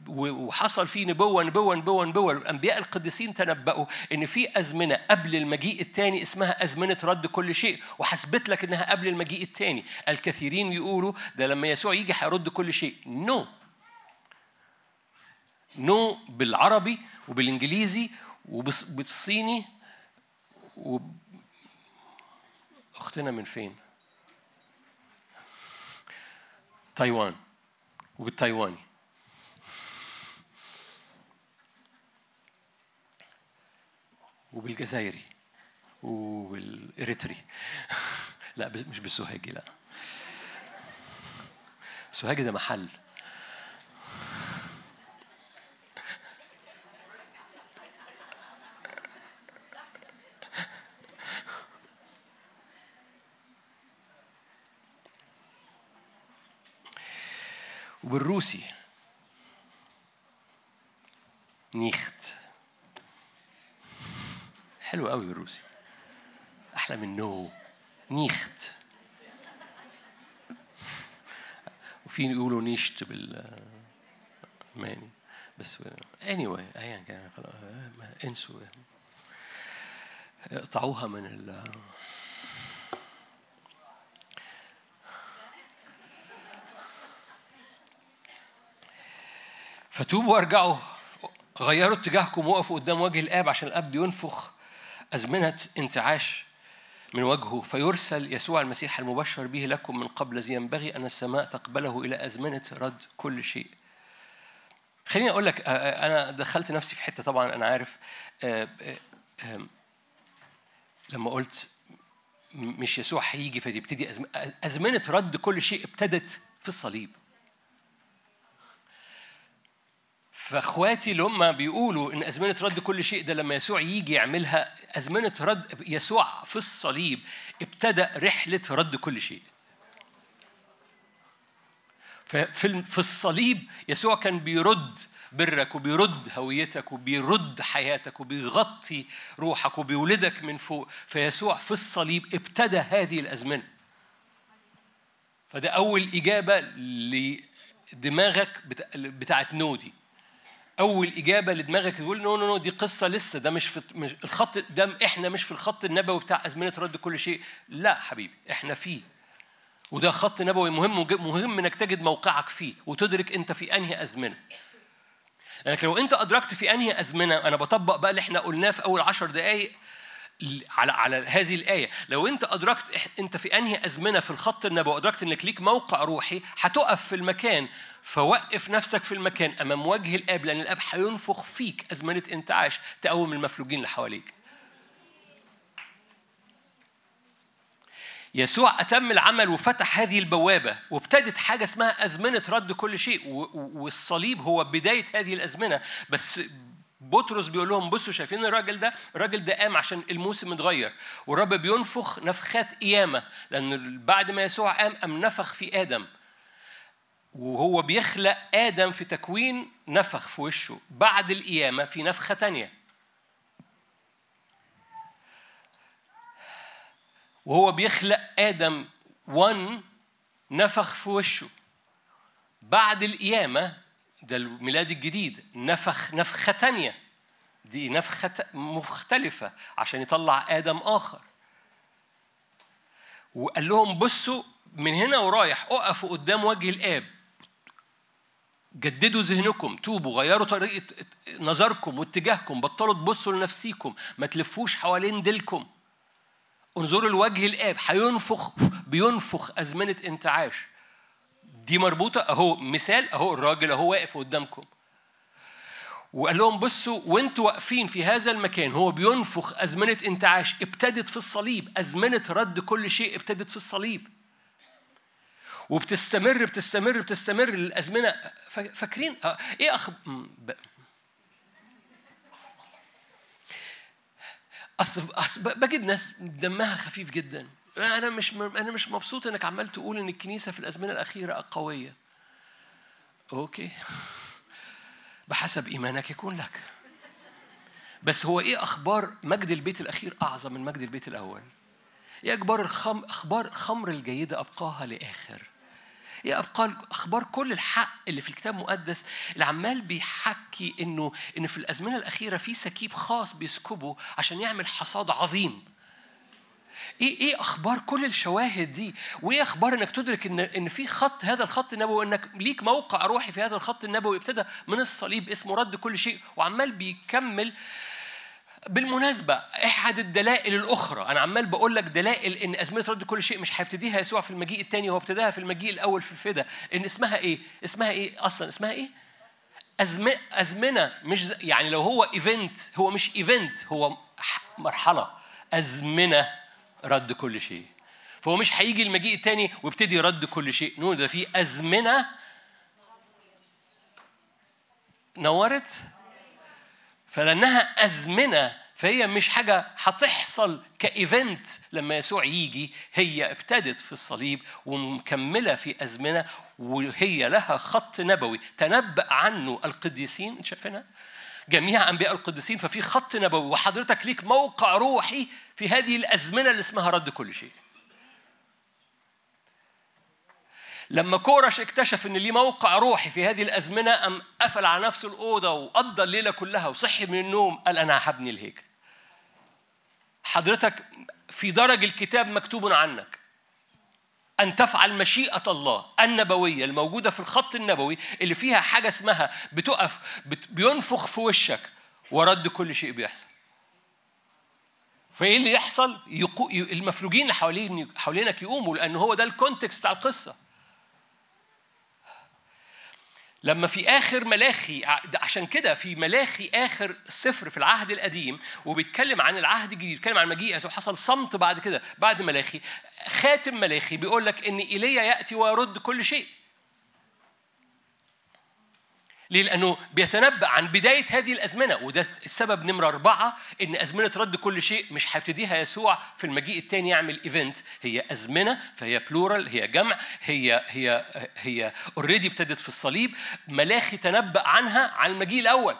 وحصل 0.07 0.87
فيه 0.87 1.05
نبوة 1.05 1.43
نبوة 1.43 1.75
نبوة 1.75 2.05
نبوة. 2.05 2.33
الأنبياء 2.33 2.77
القديسين 2.77 3.33
تنبأوا 3.33 3.85
إن 4.13 4.25
في 4.25 4.59
أزمنة 4.59 4.99
قبل 5.11 5.35
المجيء 5.35 5.81
الثاني 5.81 6.21
اسمها 6.21 6.63
أزمنة 6.63 6.97
رد 7.03 7.25
كل 7.25 7.55
شيء 7.55 7.79
وحسبت 7.99 8.49
لك 8.49 8.63
إنها 8.63 8.91
قبل 8.91 9.07
المجيء 9.07 9.43
الثاني. 9.43 9.85
الكثيرين 10.09 10.73
يقولوا 10.73 11.13
ده 11.35 11.47
لما 11.47 11.67
يسوع 11.67 11.93
يجي 11.93 12.13
هيرد 12.19 12.49
كل 12.49 12.73
شيء. 12.73 12.95
نو 13.05 13.43
no. 13.43 13.60
نو 15.77 16.17
بالعربي 16.29 16.99
وبالإنجليزي 17.27 18.09
وبالصيني 18.45 19.65
و 20.77 20.99
أختنا 22.95 23.31
من 23.31 23.43
فين؟ 23.43 23.75
تايوان 26.95 27.35
وبالتايواني. 28.19 28.77
وبالجزائري 34.53 35.23
وبالإريتري. 36.03 37.37
لا 38.57 38.83
مش 38.89 38.99
بالسوهاجي 38.99 39.51
لا. 39.51 39.63
السوهاجي 42.11 42.43
ده 42.43 42.51
محل. 42.51 42.89
وبالروسي 58.11 58.63
نيخت. 61.75 62.35
حلو 64.81 65.09
قوي 65.09 65.25
بالروسي. 65.25 65.61
أحلى 66.75 66.97
من 66.97 67.15
نو. 67.15 67.51
نيخت. 68.09 68.71
وفي 72.05 72.23
يقولوا 72.23 72.61
نيشت 72.61 73.03
بالماني 73.03 75.09
بس 75.57 75.77
anyway 76.21 76.75
ايا 76.75 77.03
كان 77.07 77.29
انسوا. 78.23 78.61
اقطعوها 80.51 81.07
من 81.07 81.25
ال 81.25 81.71
فتوبوا 89.91 90.33
وارجعوا 90.33 90.77
غيروا 91.61 91.95
اتجاهكم 91.97 92.47
وقفوا 92.47 92.79
قدام 92.79 93.01
وجه 93.01 93.19
الآب 93.19 93.49
عشان 93.49 93.67
الآب 93.67 93.91
بينفخ 93.91 94.51
أزمنة 95.13 95.59
انتعاش 95.77 96.45
من 97.13 97.23
وجهه 97.23 97.61
فيرسل 97.61 98.33
يسوع 98.33 98.61
المسيح 98.61 98.99
المبشر 98.99 99.47
به 99.47 99.65
لكم 99.65 99.99
من 99.99 100.07
قبل 100.07 100.37
الذي 100.37 100.53
ينبغي 100.53 100.95
أن 100.95 101.05
السماء 101.05 101.45
تقبله 101.45 102.01
إلى 102.01 102.25
أزمنة 102.25 102.61
رد 102.71 103.03
كل 103.17 103.43
شيء. 103.43 103.67
خليني 105.05 105.29
أقول 105.29 105.45
لك 105.45 105.61
آه، 105.61 105.69
آه، 105.71 106.05
أنا 106.07 106.31
دخلت 106.31 106.71
نفسي 106.71 106.95
في 106.95 107.01
حتة 107.01 107.23
طبعا 107.23 107.55
أنا 107.55 107.65
عارف 107.65 107.97
آه، 108.43 108.67
لما 111.09 111.31
قلت 111.31 111.67
مش 112.55 112.99
يسوع 112.99 113.23
هيجي 113.29 113.59
فتبتدي 113.59 114.13
أزم- 114.13 114.37
أزمنة 114.63 115.03
رد 115.09 115.35
كل 115.35 115.61
شيء 115.61 115.83
ابتدت 115.85 116.41
في 116.61 116.67
الصليب. 116.67 117.09
فاخواتي 120.51 121.11
اللي 121.11 121.23
هم 121.23 121.51
بيقولوا 121.51 122.13
إن 122.13 122.23
أزمنة 122.23 122.55
رد 122.61 122.79
كل 122.79 123.03
شيء 123.03 123.23
ده 123.23 123.33
لما 123.33 123.55
يسوع 123.55 123.81
يجي 123.81 124.13
يعملها 124.13 124.75
أزمنة 124.97 125.33
رد 125.41 125.83
يسوع 125.87 126.43
في 126.43 126.55
الصليب 126.55 127.19
ابتدى 127.61 128.01
رحلة 128.01 128.61
رد 128.71 128.95
كل 128.95 129.21
شيء. 129.21 129.41
ففي 132.25 132.83
في 132.83 132.97
الصليب 132.97 133.67
يسوع 133.89 134.15
كان 134.15 134.39
بيرد 134.39 134.99
برك 135.31 135.75
وبيرد 135.75 136.29
هويتك 136.37 136.91
وبيرد 136.91 137.61
حياتك 137.61 138.19
وبيغطي 138.19 139.05
روحك 139.39 139.77
وبيولدك 139.77 140.43
من 140.43 140.57
فوق. 140.57 140.87
فيسوع 141.07 141.55
في 141.55 141.71
الصليب 141.71 142.35
ابتدى 142.35 142.77
هذه 142.79 143.19
الأزمنة. 143.19 143.63
فده 145.49 145.69
أول 145.69 146.09
إجابة 146.13 146.59
ل... 146.59 147.39
دماغك 147.93 148.61
بتا... 148.65 148.85
بتاعت 148.95 149.53
no 149.53 149.72
دي. 149.72 150.00
أول 150.79 151.07
إجابة 151.17 151.53
لدماغك 151.53 151.97
تقول 151.97 152.21
no 152.21 152.37
no 152.37 152.47
no 152.47 152.57
دي 152.57 152.69
قصة 152.69 153.07
لسه 153.07 153.39
ده 153.39 153.49
مش 153.49 153.67
في 153.67 153.81
مش 153.95 154.15
الخط 154.23 154.57
ده 154.57 154.97
إحنا 155.05 155.29
مش 155.29 155.43
في 155.43 155.51
الخط 155.51 155.85
النبوي 155.85 156.19
بتاع 156.19 156.41
أزمنة 156.45 156.73
رد 156.77 156.95
كل 156.97 157.19
شيء. 157.19 157.41
لا 157.69 157.95
حبيبي 157.99 158.33
إحنا 158.51 158.73
فيه. 158.73 159.01
وده 159.91 160.11
خط 160.11 160.41
نبوي 160.41 160.69
مهم 160.69 161.07
مهم 161.27 161.59
إنك 161.59 161.75
تجد 161.75 162.01
موقعك 162.01 162.49
فيه 162.49 162.73
وتدرك 162.85 163.31
أنت 163.31 163.51
في 163.51 163.75
أنهي 163.75 164.03
أزمنة. 164.03 164.35
لأنك 165.65 165.83
لو 165.83 165.97
أنت 165.97 166.13
أدركت 166.13 166.53
في 166.53 166.73
أنهي 166.73 166.99
أزمنة 166.99 167.35
أنا 167.35 167.55
بطبق 167.55 167.95
بقى 167.95 168.09
اللي 168.11 168.21
إحنا 168.21 168.39
قلناه 168.39 168.71
في 168.71 168.85
أول 168.85 169.01
عشر 169.01 169.25
دقائق 169.25 169.71
على 170.69 170.91
على 170.91 171.15
هذه 171.27 171.55
الآية. 171.55 171.89
لو 172.09 172.27
أنت 172.27 172.43
أدركت 172.43 173.09
أنت 173.19 173.37
في 173.37 173.57
أنهي 173.57 173.85
أزمنة 173.85 174.19
في 174.19 174.31
الخط 174.31 174.65
النبوي 174.65 174.97
ادركت 174.97 175.23
إنك 175.23 175.45
ليك 175.45 175.61
موقع 175.61 176.03
روحي 176.03 176.41
هتقف 176.61 177.07
في 177.07 177.15
المكان 177.15 177.67
فوقف 178.03 178.69
نفسك 178.69 179.03
في 179.03 179.11
المكان 179.11 179.51
أمام 179.61 179.87
وجه 179.87 180.15
الآب 180.15 180.45
لأن 180.45 180.61
الآب 180.61 180.77
هينفخ 180.91 181.41
فيك 181.41 181.85
أزمنة 181.91 182.23
انتعاش 182.31 182.79
تقوم 183.01 183.33
المفلوجين 183.33 183.77
اللي 183.77 183.87
حواليك. 183.87 184.33
يسوع 188.35 188.81
أتم 188.81 189.11
العمل 189.11 189.49
وفتح 189.49 189.99
هذه 189.99 190.19
البوابة 190.19 190.77
وابتدت 190.91 191.37
حاجة 191.37 191.63
اسمها 191.63 192.05
أزمنة 192.05 192.43
رد 192.49 192.71
كل 192.71 192.99
شيء 192.99 193.21
والصليب 193.53 194.41
هو 194.41 194.63
بداية 194.63 195.05
هذه 195.15 195.33
الأزمنة 195.33 195.81
بس 196.09 196.41
بطرس 197.01 197.47
بيقول 197.47 197.69
لهم 197.69 197.89
بصوا 197.89 198.13
شايفين 198.13 198.45
الراجل 198.45 198.79
ده؟ 198.79 198.93
الراجل 199.15 199.45
ده 199.45 199.53
قام 199.53 199.77
عشان 199.77 200.03
الموسم 200.11 200.53
اتغير 200.53 200.93
والرب 201.27 201.53
بينفخ 201.53 202.19
نفخات 202.19 202.75
قيامة 202.75 203.23
لأن 203.51 203.99
بعد 204.05 204.31
ما 204.31 204.43
يسوع 204.43 204.71
قام 204.71 204.95
قام 204.95 205.21
نفخ 205.21 205.53
في 205.53 205.81
آدم. 205.81 206.07
وهو 207.33 207.81
بيخلق 207.81 208.37
آدم 208.53 208.91
في 208.91 209.05
تكوين 209.05 209.71
نفخ 209.87 210.27
في 210.27 210.41
وشه. 210.41 210.79
بعد 210.89 211.31
القيامة 211.31 211.85
في 211.85 212.03
نفخة 212.03 212.33
تانية. 212.33 212.73
وهو 217.45 217.71
بيخلق 217.71 218.19
آدم 218.39 218.85
1 219.27 219.81
نفخ 220.51 220.93
في 220.93 221.09
وشه. 221.09 221.49
بعد 222.61 223.03
القيامة 223.03 223.77
ده 224.23 224.35
الميلاد 224.37 224.91
الجديد 224.91 225.45
نفخ 225.55 226.13
نفخة 226.13 226.51
تانية. 226.51 226.95
دي 227.65 227.89
نفخة 227.89 228.45
مختلفة 228.53 229.51
عشان 229.77 230.01
يطلع 230.01 230.45
آدم 230.57 230.77
آخر. 230.77 231.21
وقال 233.35 233.67
لهم 233.67 233.99
بصوا 233.99 234.43
من 234.73 234.93
هنا 234.93 235.17
ورايح 235.17 235.65
أقفوا 235.71 236.09
قدام 236.09 236.45
وجه 236.45 236.69
الآب. 236.69 237.03
جددوا 238.75 239.21
ذهنكم 239.21 239.75
توبوا 239.75 240.21
غيروا 240.21 240.45
طريقة 240.47 241.05
نظركم 241.39 241.99
واتجاهكم 241.99 242.61
بطلوا 242.61 242.93
تبصوا 242.93 243.33
لنفسيكم 243.33 243.95
ما 244.17 244.25
تلفوش 244.25 244.75
حوالين 244.75 245.21
ديلكم. 245.21 245.67
انظروا 246.77 247.09
لوجه 247.09 247.45
الآب 247.45 247.75
هينفخ 247.87 248.51
بينفخ 248.87 249.59
أزمنة 249.59 249.95
انتعاش. 250.05 250.67
دي 251.65 251.77
مربوطة 251.77 252.21
أهو 252.21 252.55
مثال 252.55 253.09
أهو 253.13 253.33
الراجل 253.33 253.71
أهو 253.71 253.91
واقف 253.91 254.17
قدامكم. 254.17 254.63
وقال 256.13 256.37
لهم 256.37 256.59
بصوا 256.59 257.01
وانتوا 257.05 257.45
واقفين 257.45 257.87
في 257.87 258.03
هذا 258.05 258.31
المكان 258.31 258.71
هو 258.71 258.91
بينفخ 258.91 259.53
أزمنة 259.59 259.97
انتعاش 260.07 260.61
ابتدت 260.61 261.09
في 261.09 261.17
الصليب 261.17 261.77
أزمنة 261.77 262.23
رد 262.29 262.59
كل 262.59 262.89
شيء 262.89 263.15
ابتدت 263.15 263.49
في 263.49 263.55
الصليب. 263.55 264.07
وبتستمر 265.69 266.45
بتستمر 266.45 266.99
بتستمر 267.01 267.49
الأزمنة 267.49 268.15
فا- 268.49 268.71
فاكرين؟ 268.73 269.15
آه، 269.23 269.37
إيه 269.59 269.75
أخ 269.75 269.89
أصل 274.79 275.01
بجد 275.55 275.83
ناس 275.85 276.13
دمها 276.19 276.75
خفيف 276.75 277.09
جدا. 277.09 277.47
أنا 277.77 278.09
مش 278.09 278.33
أنا 278.33 278.71
مش 278.71 278.89
مبسوط 278.89 279.27
إنك 279.27 279.45
عمال 279.45 279.67
تقول 279.67 279.97
إن 279.97 280.09
الكنيسة 280.09 280.51
في 280.51 280.59
الأزمنة 280.59 280.91
الأخيرة 280.91 281.45
قوية. 281.51 281.95
okay. 283.33 283.69
بحسب 285.27 285.67
إيمانك 285.67 286.11
يكون 286.11 286.37
لك. 286.37 286.59
بس 288.03 288.25
هو 288.25 288.39
إيه 288.39 288.63
أخبار 288.63 289.13
مجد 289.23 289.51
البيت 289.51 289.81
الأخير 289.81 290.17
أعظم 290.21 290.53
من 290.53 290.61
مجد 290.61 290.81
البيت 290.81 291.07
الأول؟ 291.07 291.41
إيه 292.23 292.35
أخبار 292.35 292.61
الخم 292.61 293.03
أخبار 293.03 293.51
خمر 293.51 293.89
الجيدة 293.89 294.39
أبقاها 294.39 294.85
لآخر؟ 294.85 295.41
إيه 296.25 296.39
أبقى 296.39 296.73
أخبار 296.91 297.23
كل 297.23 297.51
الحق 297.51 297.93
اللي 298.07 298.21
في 298.21 298.29
الكتاب 298.29 298.53
المقدس؟ 298.53 299.05
اللي 299.33 299.45
عمال 299.45 299.81
بيحكي 299.81 300.75
إنه 300.79 301.11
إن 301.37 301.47
في 301.47 301.57
الأزمنة 301.57 301.97
الأخيرة 301.97 302.37
في 302.37 302.53
سكيب 302.53 302.93
خاص 302.93 303.33
بيسكبه 303.33 303.95
عشان 304.17 304.41
يعمل 304.41 304.67
حصاد 304.67 305.09
عظيم. 305.11 305.70
إيه 307.01 307.19
إيه 307.21 307.39
أخبار 307.39 307.79
كل 307.79 308.05
الشواهد 308.05 308.73
دي 308.73 308.95
وايه 309.21 309.41
أخبار 309.41 309.73
انك 309.73 309.91
تدرك 309.91 310.25
ان 310.25 310.39
ان 310.39 310.67
في 310.67 310.87
خط 310.87 311.25
هذا 311.25 311.43
الخط 311.43 311.73
النبوي 311.73 312.05
انك 312.05 312.29
ليك 312.35 312.63
موقع 312.63 313.05
روحي 313.05 313.31
في 313.31 313.41
هذا 313.41 313.55
الخط 313.55 313.83
النبوي 313.83 314.17
ابتدى 314.17 314.43
من 314.67 314.79
الصليب 314.79 315.29
اسمه 315.29 315.55
رد 315.55 315.75
كل 315.75 315.97
شيء 315.97 316.19
وعمال 316.37 316.71
بيكمل 316.71 317.53
بالمناسبة 318.69 319.33
أحد 319.33 319.99
الدلائل 319.99 320.55
الأخرى 320.55 321.05
أنا 321.05 321.19
عمال 321.19 321.45
بقول 321.45 321.75
لك 321.75 321.83
دلائل 321.83 322.33
إن 322.33 322.55
أزمنة 322.55 322.85
رد 322.89 323.03
كل 323.03 323.23
شيء 323.23 323.39
مش 323.39 323.61
هيبتديها 323.61 323.99
يسوع 323.99 324.21
في 324.21 324.31
المجيء 324.31 324.61
الثاني 324.61 324.89
هو 324.89 324.97
ابتداها 324.97 325.31
في 325.31 325.37
المجيء 325.37 325.69
الأول 325.69 326.01
في 326.01 326.11
الفدا 326.11 326.45
إن 326.73 326.83
اسمها 326.83 327.17
إيه؟ 327.17 327.39
اسمها 327.63 327.91
إيه 327.91 328.25
أصلا؟ 328.25 328.47
اسمها 328.47 328.71
إيه؟ 328.71 328.89
أزمنة 329.79 330.17
أزمنة 330.31 330.91
مش 331.03 331.29
يعني 331.41 331.69
لو 331.69 331.81
هو 331.81 332.03
event 332.03 332.59
هو 332.75 332.89
مش 332.89 333.15
event 333.15 333.65
هو 333.65 333.97
مرحلة 334.57 335.09
أزمنة 335.53 336.29
رد 336.85 337.11
كل 337.11 337.41
شيء. 337.41 337.65
فهو 338.21 338.35
مش 338.35 338.61
هيجي 338.61 338.83
المجيء 338.83 339.15
الثاني 339.15 339.51
ويبتدي 339.63 339.99
رد 339.99 340.25
كل 340.25 340.53
شيء. 340.53 340.79
no 340.79 340.93
ده 340.93 341.07
في 341.07 341.27
أزمنة. 341.35 342.05
نورت؟ 345.17 345.81
فلأنها 347.07 347.85
أزمنة 347.85 348.57
فهي 348.75 349.07
مش 349.07 349.29
حاجة 349.29 349.67
هتحصل 349.77 350.63
ك 350.79 350.91
event 350.91 351.47
لما 351.73 351.97
يسوع 351.97 352.23
يجي. 352.23 352.73
هي 352.93 353.31
ابتدت 353.31 353.81
في 353.81 353.91
الصليب 353.91 354.41
ومكملة 354.65 355.55
في 355.55 355.83
أزمنة 355.83 356.25
وهي 356.59 357.29
لها 357.29 357.57
خط 357.57 357.99
نبوي. 357.99 358.39
تنبأ 358.57 359.13
عنه 359.13 359.59
القديسين 359.65 360.43
شايفينها؟ 360.43 360.83
جميع 361.51 361.89
أنبياء 361.89 362.11
القديسين 362.11 362.57
ففي 362.57 362.81
خط 362.81 363.15
نبوي 363.15 363.49
وحضرتك 363.49 364.05
ليك 364.05 364.23
موقع 364.23 364.77
روحي 364.77 365.27
في 365.55 365.69
هذه 365.69 365.95
الأزمنة 365.95 366.49
اللي 366.49 366.59
اسمها 366.59 366.89
رد 366.89 367.09
كل 367.09 367.33
شيء. 367.33 367.51
لما 370.89 371.17
كورش 371.17 371.59
اكتشف 371.59 372.05
إن 372.05 372.17
ليه 372.17 372.31
موقع 372.31 372.77
روحي 372.77 373.09
في 373.09 373.25
هذه 373.25 373.41
الأزمنة 373.41 373.95
قام 373.95 374.21
قفل 374.41 374.65
على 374.65 374.87
نفسه 374.87 375.13
الأوضة 375.13 375.49
وقضى 375.49 376.03
الليلة 376.03 376.31
كلها 376.31 376.67
وصحي 376.67 377.05
من 377.05 377.19
النوم 377.19 377.55
قال 377.55 377.77
أنا 377.77 377.99
هبني 378.03 378.29
الهيكل. 378.29 378.63
حضرتك 380.23 380.85
في 381.29 381.51
درج 381.51 381.83
الكتاب 381.83 382.27
مكتوب 382.27 382.71
عنك 382.71 383.20
أن 384.41 384.55
تفعل 384.55 384.93
مشيئة 384.93 385.43
الله 385.47 385.85
النبوية 385.99 386.65
الموجودة 386.65 387.09
في 387.09 387.19
الخط 387.19 387.55
النبوي 387.55 387.97
اللي 388.21 388.35
فيها 388.35 388.61
حاجة 388.61 388.87
اسمها 388.87 389.31
بتقف 389.53 389.99
بت 390.25 390.47
بينفخ 390.51 391.07
في 391.07 391.19
وشك 391.19 391.59
ورد 392.11 392.47
كل 392.47 392.75
شيء 392.75 392.91
بيحصل. 392.91 393.25
فإيه 395.13 395.37
اللي 395.37 395.51
يحصل؟ 395.51 395.97
المفلوجين 396.51 397.21
اللي 397.21 397.33
حوالين 397.33 397.91
حوالينك 397.95 398.41
يقوموا 398.41 398.77
لأن 398.77 398.95
هو 398.95 399.13
ده 399.13 399.23
ال 399.23 399.30
context 399.30 399.79
بتاع 399.79 399.91
القصة. 399.91 400.35
لما 403.43 403.67
في 403.67 403.89
آخر 403.89 404.25
ملاخي 404.25 404.81
عشان 405.15 405.45
كده 405.45 405.73
في 405.73 405.95
ملاخي 405.95 406.49
آخر 406.53 406.95
سفر 407.07 407.49
في 407.49 407.57
العهد 407.57 407.91
القديم 407.91 408.39
وبيتكلم 408.65 409.21
عن 409.21 409.37
العهد 409.37 409.71
الجديد 409.71 409.95
بيتكلم 409.95 410.17
عن 410.17 410.27
مجيء 410.27 410.55
يسوع 410.55 410.71
حصل 410.71 410.97
صمت 410.97 411.35
بعد 411.35 411.59
كده 411.59 411.81
بعد 411.97 412.21
ملاخي. 412.21 412.61
ختام 413.07 413.59
ملاخي 413.59 413.97
بيقول 413.97 414.25
لك 414.25 414.47
إن 414.47 414.57
إيليا 414.57 415.03
يأتي 415.03 415.35
ويرد 415.35 415.77
كل 415.77 416.05
شيء. 416.05 416.25
ليه؟ 419.31 419.43
لأنه 419.43 419.77
بيتنبأ 419.93 420.47
عن 420.47 420.67
بداية 420.67 421.05
هذه 421.09 421.33
الأزمنة 421.33 421.75
وده 421.81 422.05
السبب 422.25 422.65
نمرة 422.65 422.87
أربعة 422.87 423.37
إن 423.61 423.75
أزمنة 423.75 424.11
رد 424.17 424.35
كل 424.35 424.61
شيء 424.61 424.85
مش 424.91 425.15
هيبتديها 425.15 425.57
يسوع 425.57 425.97
في 426.17 426.23
المجيء 426.23 426.57
الثاني 426.57 426.89
يعمل 426.89 427.21
event 427.25 427.57
هي 427.81 428.03
أزمنة 428.11 428.59
فهي 428.75 428.99
plural 428.99 429.47
هي 429.47 429.67
جمع 429.67 429.97
هي 430.23 430.65
هي 430.67 431.05
هي 431.37 431.73
already 431.97 432.27
ابتدت 432.27 432.59
في 432.59 432.67
الصليب. 432.67 433.15
ملاخي 433.47 433.97
تنبأ 433.97 434.47
عنها 434.47 434.91
عن 434.91 435.11
المجيء 435.11 435.39
الأول. 435.39 435.75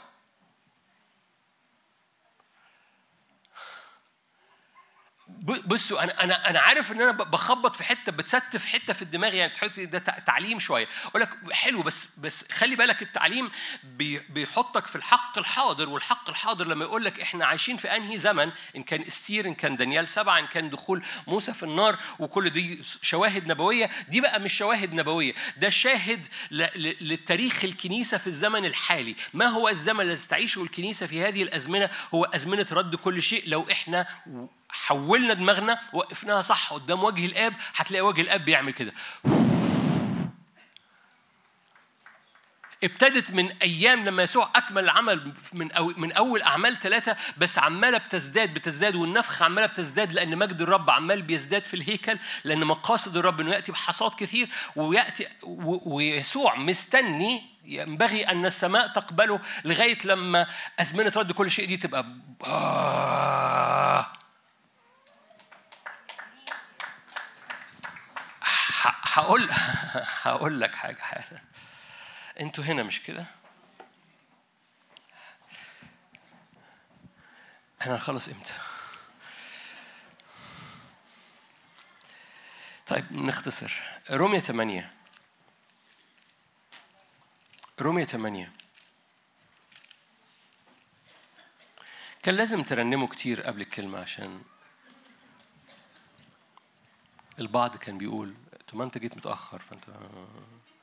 بصوا 5.42 6.04
أنا 6.04 6.24
أنا 6.24 6.50
أنا 6.50 6.60
عارف 6.60 6.92
إن 6.92 7.02
أنا 7.02 7.12
بخبط 7.12 7.76
في 7.76 7.84
حتة 7.84 8.12
بتستف 8.12 8.66
حتة 8.66 8.94
في 8.94 9.02
الدماغ 9.02 9.34
يعني 9.34 9.54
تحط 9.54 9.80
ده 9.80 10.00
تع- 10.00 10.20
تعليم 10.20 10.60
شوية. 10.60 10.88
أقول 11.06 11.22
لك 11.22 11.30
حلو 11.54 11.82
بس 11.84 12.10
بس 12.18 12.46
خلي 12.52 12.76
بالك 12.76 13.02
التعليم 13.02 13.52
بي- 13.84 14.20
بيحطك 14.20 14.88
في 14.88 14.96
الحق 14.96 15.38
الحاضر 15.38 15.90
والحق 15.90 16.30
الحاضر 16.30 16.68
لما 16.68 16.86
يقول 16.86 17.06
لك 17.06 17.22
إحنا 17.22 17.46
عايشين 17.46 17.78
في 17.78 17.96
أنهي 17.96 18.18
زمن؟ 18.18 18.52
إن 18.76 18.84
كان 18.84 19.02
إستير 19.02 19.46
إن 19.48 19.54
كان 19.54 19.76
دانيال 19.76 20.08
سبعة 20.08 20.40
إن 20.40 20.48
كان 20.48 20.70
دخول 20.70 21.04
موسى 21.28 21.54
في 21.54 21.64
النار 21.64 21.98
وكل 22.20 22.50
دي 22.50 22.82
شواهد 23.02 23.48
نبوية. 23.48 23.90
دي 24.10 24.22
بقى 24.22 24.40
مش 24.40 24.54
شواهد 24.54 24.94
نبوية 24.94 25.34
ده 25.58 25.70
شاهد 25.70 26.28
ل- 26.52 26.62
ل- 26.76 26.96
للتاريخ 27.02 27.64
الكنيسة 27.64 28.18
في 28.18 28.28
الزمن 28.28 28.66
الحالي. 28.66 29.16
ما 29.34 29.46
هو 29.46 29.70
الزمن 29.70 30.02
الذي 30.02 30.28
تعيشه 30.28 30.64
الكنيسة 30.64 31.06
في 31.06 31.22
هذه 31.24 31.44
الأزمنة؟ 31.44 31.90
هو 32.14 32.26
أزمنة 32.26 32.68
رد 32.72 32.96
كل 32.96 33.22
شيء 33.22 33.44
لو 33.48 33.66
إحنا 33.72 34.06
حولنا 34.72 35.34
دماغنا 35.34 35.80
وقفناها 35.94 36.42
صح 36.42 36.74
قدام 36.74 37.04
وجه 37.04 37.26
الآب 37.26 37.54
هتلاقي 37.76 38.02
وجه 38.02 38.22
الآب 38.22 38.46
بيعمل 38.46 38.74
كده. 38.74 38.94
ابتدت 42.84 43.32
من 43.32 43.52
أيام 43.62 44.06
لما 44.06 44.24
يسوع 44.24 44.50
أكمل 44.56 44.84
العمل 44.84 45.34
من 45.54 45.72
أو 45.72 45.94
من 45.98 46.12
أول 46.12 46.42
أعمال 46.42 46.80
ثلاثة 46.80 47.16
بس 47.38 47.60
عمالة 47.60 47.98
بتزداد 47.98 48.54
بتزداد 48.54 48.96
والنفخ 48.96 49.42
عمالة 49.42 49.68
بتزداد 49.68 50.14
لأن 50.14 50.38
مجد 50.38 50.62
الرب 50.62 50.90
عمال 50.90 51.22
بيزداد 51.22 51.64
في 51.64 51.74
الهيكل 51.74 52.18
لأن 52.44 52.66
مقاصد 52.66 53.18
الرب 53.18 53.40
إنه 53.42 53.52
يأتي 53.52 53.72
بحصاد 53.72 54.12
كثير 54.18 54.50
ويأتي 54.76 55.28
ويسوع 55.86 56.56
مستني 56.56 57.44
ينبغي 57.66 58.24
أن 58.24 58.46
السماء 58.46 58.88
تقبله 58.88 59.40
لغاية 59.66 59.98
لما 60.06 60.48
أزمنة 60.80 61.14
رد 61.16 61.32
كل 61.32 61.52
شيء 61.52 61.68
دي 61.68 61.78
تبقى 61.78 62.06
هقول 69.12 69.50
هقول 70.24 70.62
لك 70.62 70.76
حاجة 70.76 71.02
حالا. 71.02 71.42
أنتوا 72.40 72.64
هنا 72.64 72.84
مش 72.84 73.04
كده؟ 73.04 73.26
إحنا 77.82 77.96
هنخلص 77.96 78.30
إمتى؟ 78.30 78.54
طيب 82.88 83.06
نختصر. 83.12 83.74
رومية 84.12 84.40
8 84.40 84.92
رومية 87.82 88.06
8 88.06 88.52
كان 92.24 92.36
لازم 92.36 92.64
ترنموا 92.64 93.08
كتير 93.08 93.42
قبل 93.42 93.62
الكلمة 93.62 94.00
عشان 94.00 94.42
البعض 97.40 97.78
كان 97.78 97.98
بيقول 97.98 98.34
طب 98.72 98.78
ما 98.78 98.84
انت 98.84 98.98
جيت 98.98 99.18
متأخر 99.18 99.60
فانت 99.60 99.84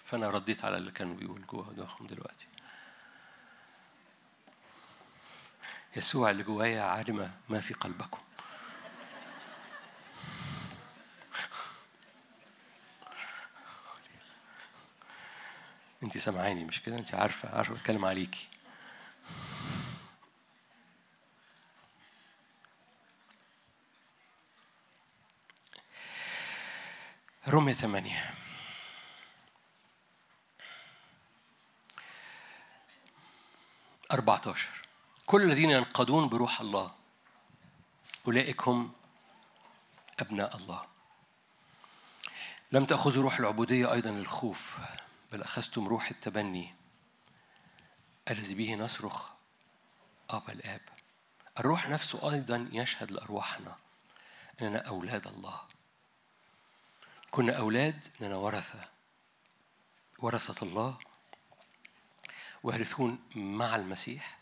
فانا 0.04 0.30
رديت 0.30 0.64
على 0.64 0.76
اللي 0.76 0.90
كانوا 0.90 1.16
بيقول 1.16 1.46
جوه 1.46 1.72
دماغهم 1.72 2.06
دلوقتي. 2.06 2.46
يسوع 5.96 6.30
اللي 6.30 6.42
جوايا 6.42 6.82
عالم 6.82 7.30
ما 7.48 7.60
في 7.60 7.74
قلبكم. 7.74 8.18
انت 16.02 16.18
سامعاني 16.18 16.64
مش 16.64 16.82
كده؟ 16.82 16.98
انت 16.98 17.14
عارفة 17.14 17.56
عارفة 17.56 17.74
بتكلم 17.74 18.04
عليكي. 18.04 18.48
رومية 27.48 27.72
8 27.72 28.34
14 34.12 34.68
كل 35.26 35.42
الذين 35.42 35.70
ينقضون 35.70 36.28
بروح 36.28 36.60
الله 36.60 36.94
أولئك 38.26 38.68
هم 38.68 38.92
أبناء 40.18 40.56
الله. 40.56 40.86
لم 42.72 42.84
تأخذوا 42.84 43.22
روح 43.22 43.38
العبودية 43.38 43.92
أيضا 43.92 44.10
للخوف 44.10 44.78
بل 45.32 45.42
أخذتم 45.42 45.88
روح 45.88 46.10
التبني. 46.10 46.74
الذي 48.30 48.54
به 48.54 48.74
نصرخ 48.74 49.30
أبا 50.30 50.52
الآب. 50.52 50.80
الروح 51.58 51.88
نفسه 51.88 52.32
أيضا 52.32 52.68
يشهد 52.72 53.10
لأرواحنا 53.10 53.76
أننا 54.62 54.78
أولاد 54.78 55.26
الله. 55.26 55.60
كنا 57.30 57.52
أولاد 57.58 58.04
فإننا 58.22 58.36
ورثة 58.36 58.88
ورثة 60.18 60.66
الله 60.66 60.98
ويرثون 62.62 63.18
مع 63.34 63.76
المسيح. 63.76 64.38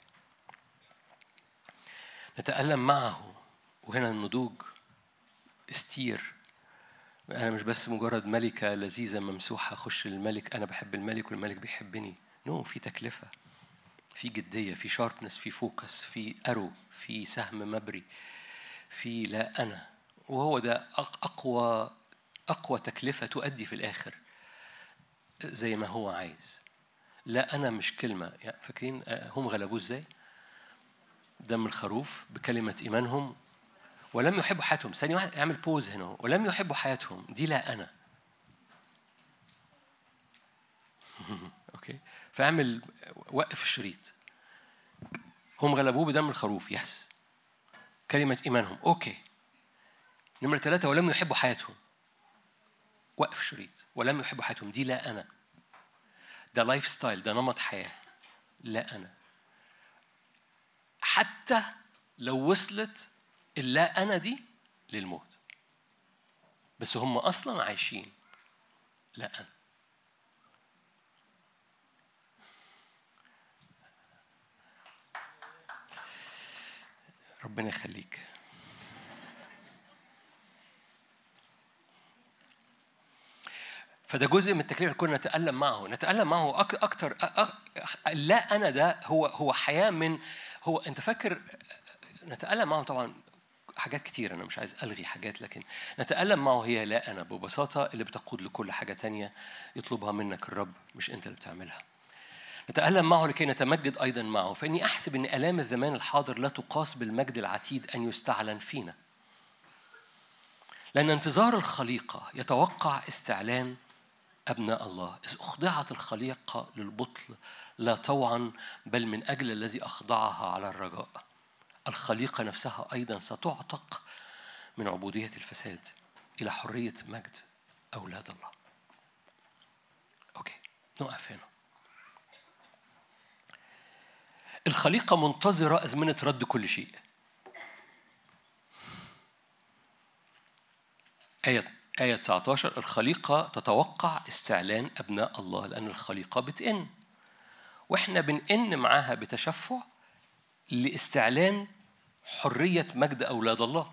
نتألم 2.40 2.86
معه 2.86 3.34
وهنا 3.82 4.10
النضوج 4.10 4.52
استير. 5.70 6.32
أنا 7.30 7.50
مش 7.50 7.62
بس 7.62 7.88
مجرد 7.88 8.26
ملكة 8.26 8.74
لذيذة 8.74 9.18
ممسوحة 9.20 9.74
أخش 9.74 10.06
للملك 10.06 10.54
أنا 10.54 10.64
بحب 10.64 10.94
الملك 10.94 11.30
والملك 11.30 11.56
بيحبني. 11.56 12.14
no 12.46 12.62
no, 12.62 12.66
في 12.66 12.80
تكلفة 12.80 13.28
في 14.14 14.28
جدية 14.28 14.74
في 14.74 14.88
sharpness 14.88 15.38
في 15.38 15.50
focus 15.50 16.00
في 16.02 16.34
arrow 16.48 16.70
في 16.90 17.26
سهم 17.26 17.70
مبري 17.70 18.02
في 18.88 19.22
لا 19.22 19.62
أنا. 19.62 19.90
وهو 20.28 20.58
ده 20.58 20.88
أق- 20.94 21.18
أقوى 21.22 21.90
أقوى 22.48 22.80
تكلفة 22.80 23.26
تؤدي 23.26 23.66
في 23.66 23.74
الآخر 23.74 24.14
زي 25.44 25.76
ما 25.76 25.86
هو 25.86 26.10
عايز. 26.10 26.56
لا 27.26 27.54
أنا 27.54 27.70
مش 27.70 27.96
كلمة. 27.96 28.32
يعني 28.40 28.56
فاكرين 28.62 29.02
آه، 29.06 29.30
هم 29.36 29.48
غلبوه 29.48 29.78
إزاي؟ 29.78 30.04
دم 31.40 31.66
الخروف 31.66 32.24
بكلمة 32.30 32.76
إيمانهم. 32.82 33.36
ولم 34.14 34.38
يحبوا 34.38 34.62
حياتهم. 34.62 34.92
ثانية 34.92 35.14
واحدة 35.14 35.38
اعمل 35.38 35.54
pause 35.54 35.90
هنا. 35.90 36.16
ولم 36.20 36.46
يحبوا 36.46 36.74
حياتهم. 36.74 37.26
دي 37.28 37.46
لا 37.46 37.72
أنا. 37.72 37.90
okay. 41.74 41.98
فاعمل 42.32 42.82
وقف 43.30 43.62
الشريط. 43.62 44.14
هم 45.60 45.74
غلبوه 45.74 46.04
بدم 46.04 46.28
الخروف. 46.28 46.72
yes. 46.72 47.06
كلمة 48.10 48.38
إيمانهم. 48.46 48.78
okay. 48.86 49.16
نمرة 50.42 50.58
ثلاثة 50.58 50.88
ولم 50.88 51.10
يحبوا 51.10 51.36
حياتهم. 51.36 51.74
وقف 53.16 53.42
شريط 53.42 53.70
ولم 53.94 54.20
يحبوا 54.20 54.44
حياتهم 54.44 54.70
دي 54.70 54.84
لا 54.84 55.10
أنا. 55.10 55.28
ده 56.54 56.62
lifestyle 56.62 57.22
ده 57.22 57.32
نمط 57.32 57.58
حياة. 57.58 57.90
لا 58.60 58.96
أنا. 58.96 59.14
حتى 61.00 61.62
لو 62.18 62.50
وصلت 62.50 63.08
اللا 63.58 64.02
أنا 64.02 64.16
دي 64.16 64.44
للموت. 64.90 65.26
بس 66.80 66.96
هم 66.96 67.18
أصلا 67.18 67.62
عايشين. 67.64 68.12
لا 69.16 69.40
أنا. 69.40 69.48
ربنا 77.44 77.68
يخليك. 77.68 78.20
فده 84.06 84.26
جزء 84.26 84.54
من 84.54 84.60
التكليف 84.60 84.82
اللي 84.90 84.94
كنا 84.94 85.16
نتألم 85.16 85.54
معه. 85.54 85.86
نتألم 85.86 86.28
معه 86.30 86.52
أك- 86.52 86.82
أكتر 86.82 87.16
لا 88.12 88.56
أنا 88.56 88.70
ده 88.70 89.00
هو 89.04 89.26
هو 89.26 89.52
حياة 89.52 89.90
من 89.90 90.18
هو 90.64 90.78
أنت 90.78 91.00
فاكر 91.00 91.40
نتألم 92.28 92.68
معه 92.68 92.82
طبعا 92.82 93.14
حاجات 93.76 94.02
كتير 94.02 94.34
أنا 94.34 94.44
مش 94.44 94.58
عايز 94.58 94.74
ألغي 94.82 95.04
حاجات 95.04 95.42
لكن 95.42 95.62
نتألم 96.00 96.44
معه 96.44 96.60
هي 96.66 96.84
لا 96.84 97.10
أنا 97.10 97.22
ببساطة 97.22 97.86
اللي 97.86 98.04
بتقود 98.04 98.42
لكل 98.42 98.72
حاجة 98.72 98.92
تانية 98.92 99.32
يطلبها 99.76 100.12
منك 100.12 100.48
الرب 100.48 100.72
مش 100.94 101.10
أنت 101.10 101.26
اللي 101.26 101.36
بتعملها. 101.36 101.78
نتألم 102.70 103.08
معه 103.08 103.26
لكي 103.26 103.46
نتمجد 103.46 103.98
أيضا 103.98 104.22
معه. 104.22 104.52
فإني 104.54 104.84
أحسب 104.84 105.14
أن 105.14 105.24
آلام 105.24 105.60
الزمان 105.60 105.94
الحاضر 105.94 106.38
لا 106.38 106.48
تقاس 106.48 106.94
بالمجد 106.94 107.38
العتيد 107.38 107.90
أن 107.94 108.08
يستعلن 108.08 108.58
فينا. 108.58 108.94
لأن 110.94 111.10
انتظار 111.10 111.54
الخليقة 111.54 112.22
يتوقع 112.34 113.00
استعلان 113.08 113.76
أبناء 114.48 114.86
الله. 114.86 115.18
إذ 115.24 115.34
أخضعت 115.40 115.90
الخليقة 115.90 116.70
للبطل 116.76 117.36
لا 117.78 117.94
طوعا 117.94 118.52
بل 118.86 119.06
من 119.06 119.30
أجل 119.30 119.50
الذي 119.50 119.82
أخضعها 119.82 120.52
على 120.54 120.68
الرجاء. 120.68 121.08
الخليقة 121.88 122.44
نفسها 122.44 122.88
أيضا 122.92 123.20
ستعتق 123.20 124.02
من 124.76 124.88
عبودية 124.88 125.30
الفساد 125.36 125.88
إلى 126.40 126.50
حرية 126.50 126.94
مجد 127.08 127.36
أولاد 127.94 128.30
الله. 128.30 128.50
أوكي 130.36 130.54
نقف 131.00 131.32
هنا. 131.32 131.46
الخليقة 134.66 135.16
منتظرة 135.16 135.84
أزمنة 135.84 136.16
رد 136.22 136.44
كل 136.44 136.68
شيء. 136.68 136.98
آية 141.46 141.75
آية 142.00 142.16
19 142.16 142.76
الخليقة 142.76 143.48
تتوقع 143.48 144.20
استعلان 144.28 144.90
أبناء 144.96 145.40
الله 145.40 145.66
لأن 145.66 145.86
الخليقة 145.86 146.40
بتئن. 146.40 146.86
وإحنا 147.88 148.20
بنئن 148.20 148.78
معاها 148.78 149.14
بتشفع 149.14 149.82
لاستعلان 150.70 151.68
حرية 152.24 152.86
مجد 152.94 153.22
أولاد 153.22 153.60
الله. 153.60 153.92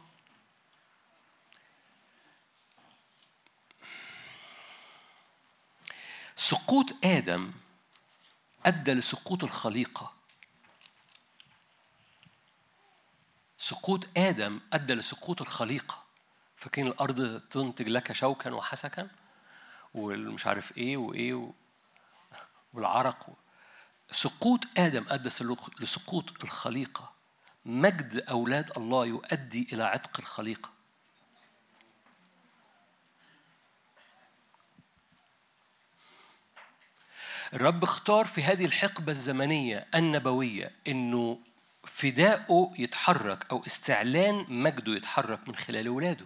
سقوط 6.35 7.05
آدم 7.05 7.51
أدى 8.65 8.93
لسقوط 8.93 9.43
الخليقة. 9.43 10.13
سقوط 13.57 14.07
آدم 14.17 14.59
أدى 14.73 14.93
لسقوط 14.93 15.41
الخليقة. 15.41 16.02
فاكرين 16.63 16.87
الأرض 16.87 17.41
تنتج 17.49 17.87
لك 17.87 18.11
شوكا 18.11 18.51
وحسكا؟ 18.51 19.07
والمش 19.93 20.47
عارف 20.47 20.77
إيه 20.77 20.97
وإيه 20.97 21.33
و... 21.33 21.51
والعرق 22.73 23.29
سقوط 24.11 24.59
آدم 24.77 25.05
أدى 25.09 25.29
سلوك- 25.29 25.81
لسقوط 25.81 26.43
الخليقة. 26.43 27.11
مجد 27.65 28.17
أولاد 28.29 28.71
الله 28.77 29.05
يؤدي 29.05 29.67
إلى 29.73 29.83
عتق 29.83 30.19
الخليقة. 30.19 30.69
الرب 37.53 37.83
اختار 37.83 38.25
في 38.25 38.43
هذه 38.43 38.65
الحقبة 38.65 39.11
الزمنية 39.11 39.85
النبوية 39.95 40.71
إنه 40.87 41.39
فداؤه 41.85 42.73
يتحرك 42.77 43.45
أو 43.51 43.63
استعلان 43.65 44.45
مجده 44.49 44.91
يتحرك 44.95 45.47
من 45.49 45.55
خلال 45.55 45.89
ولاده. 45.89 46.25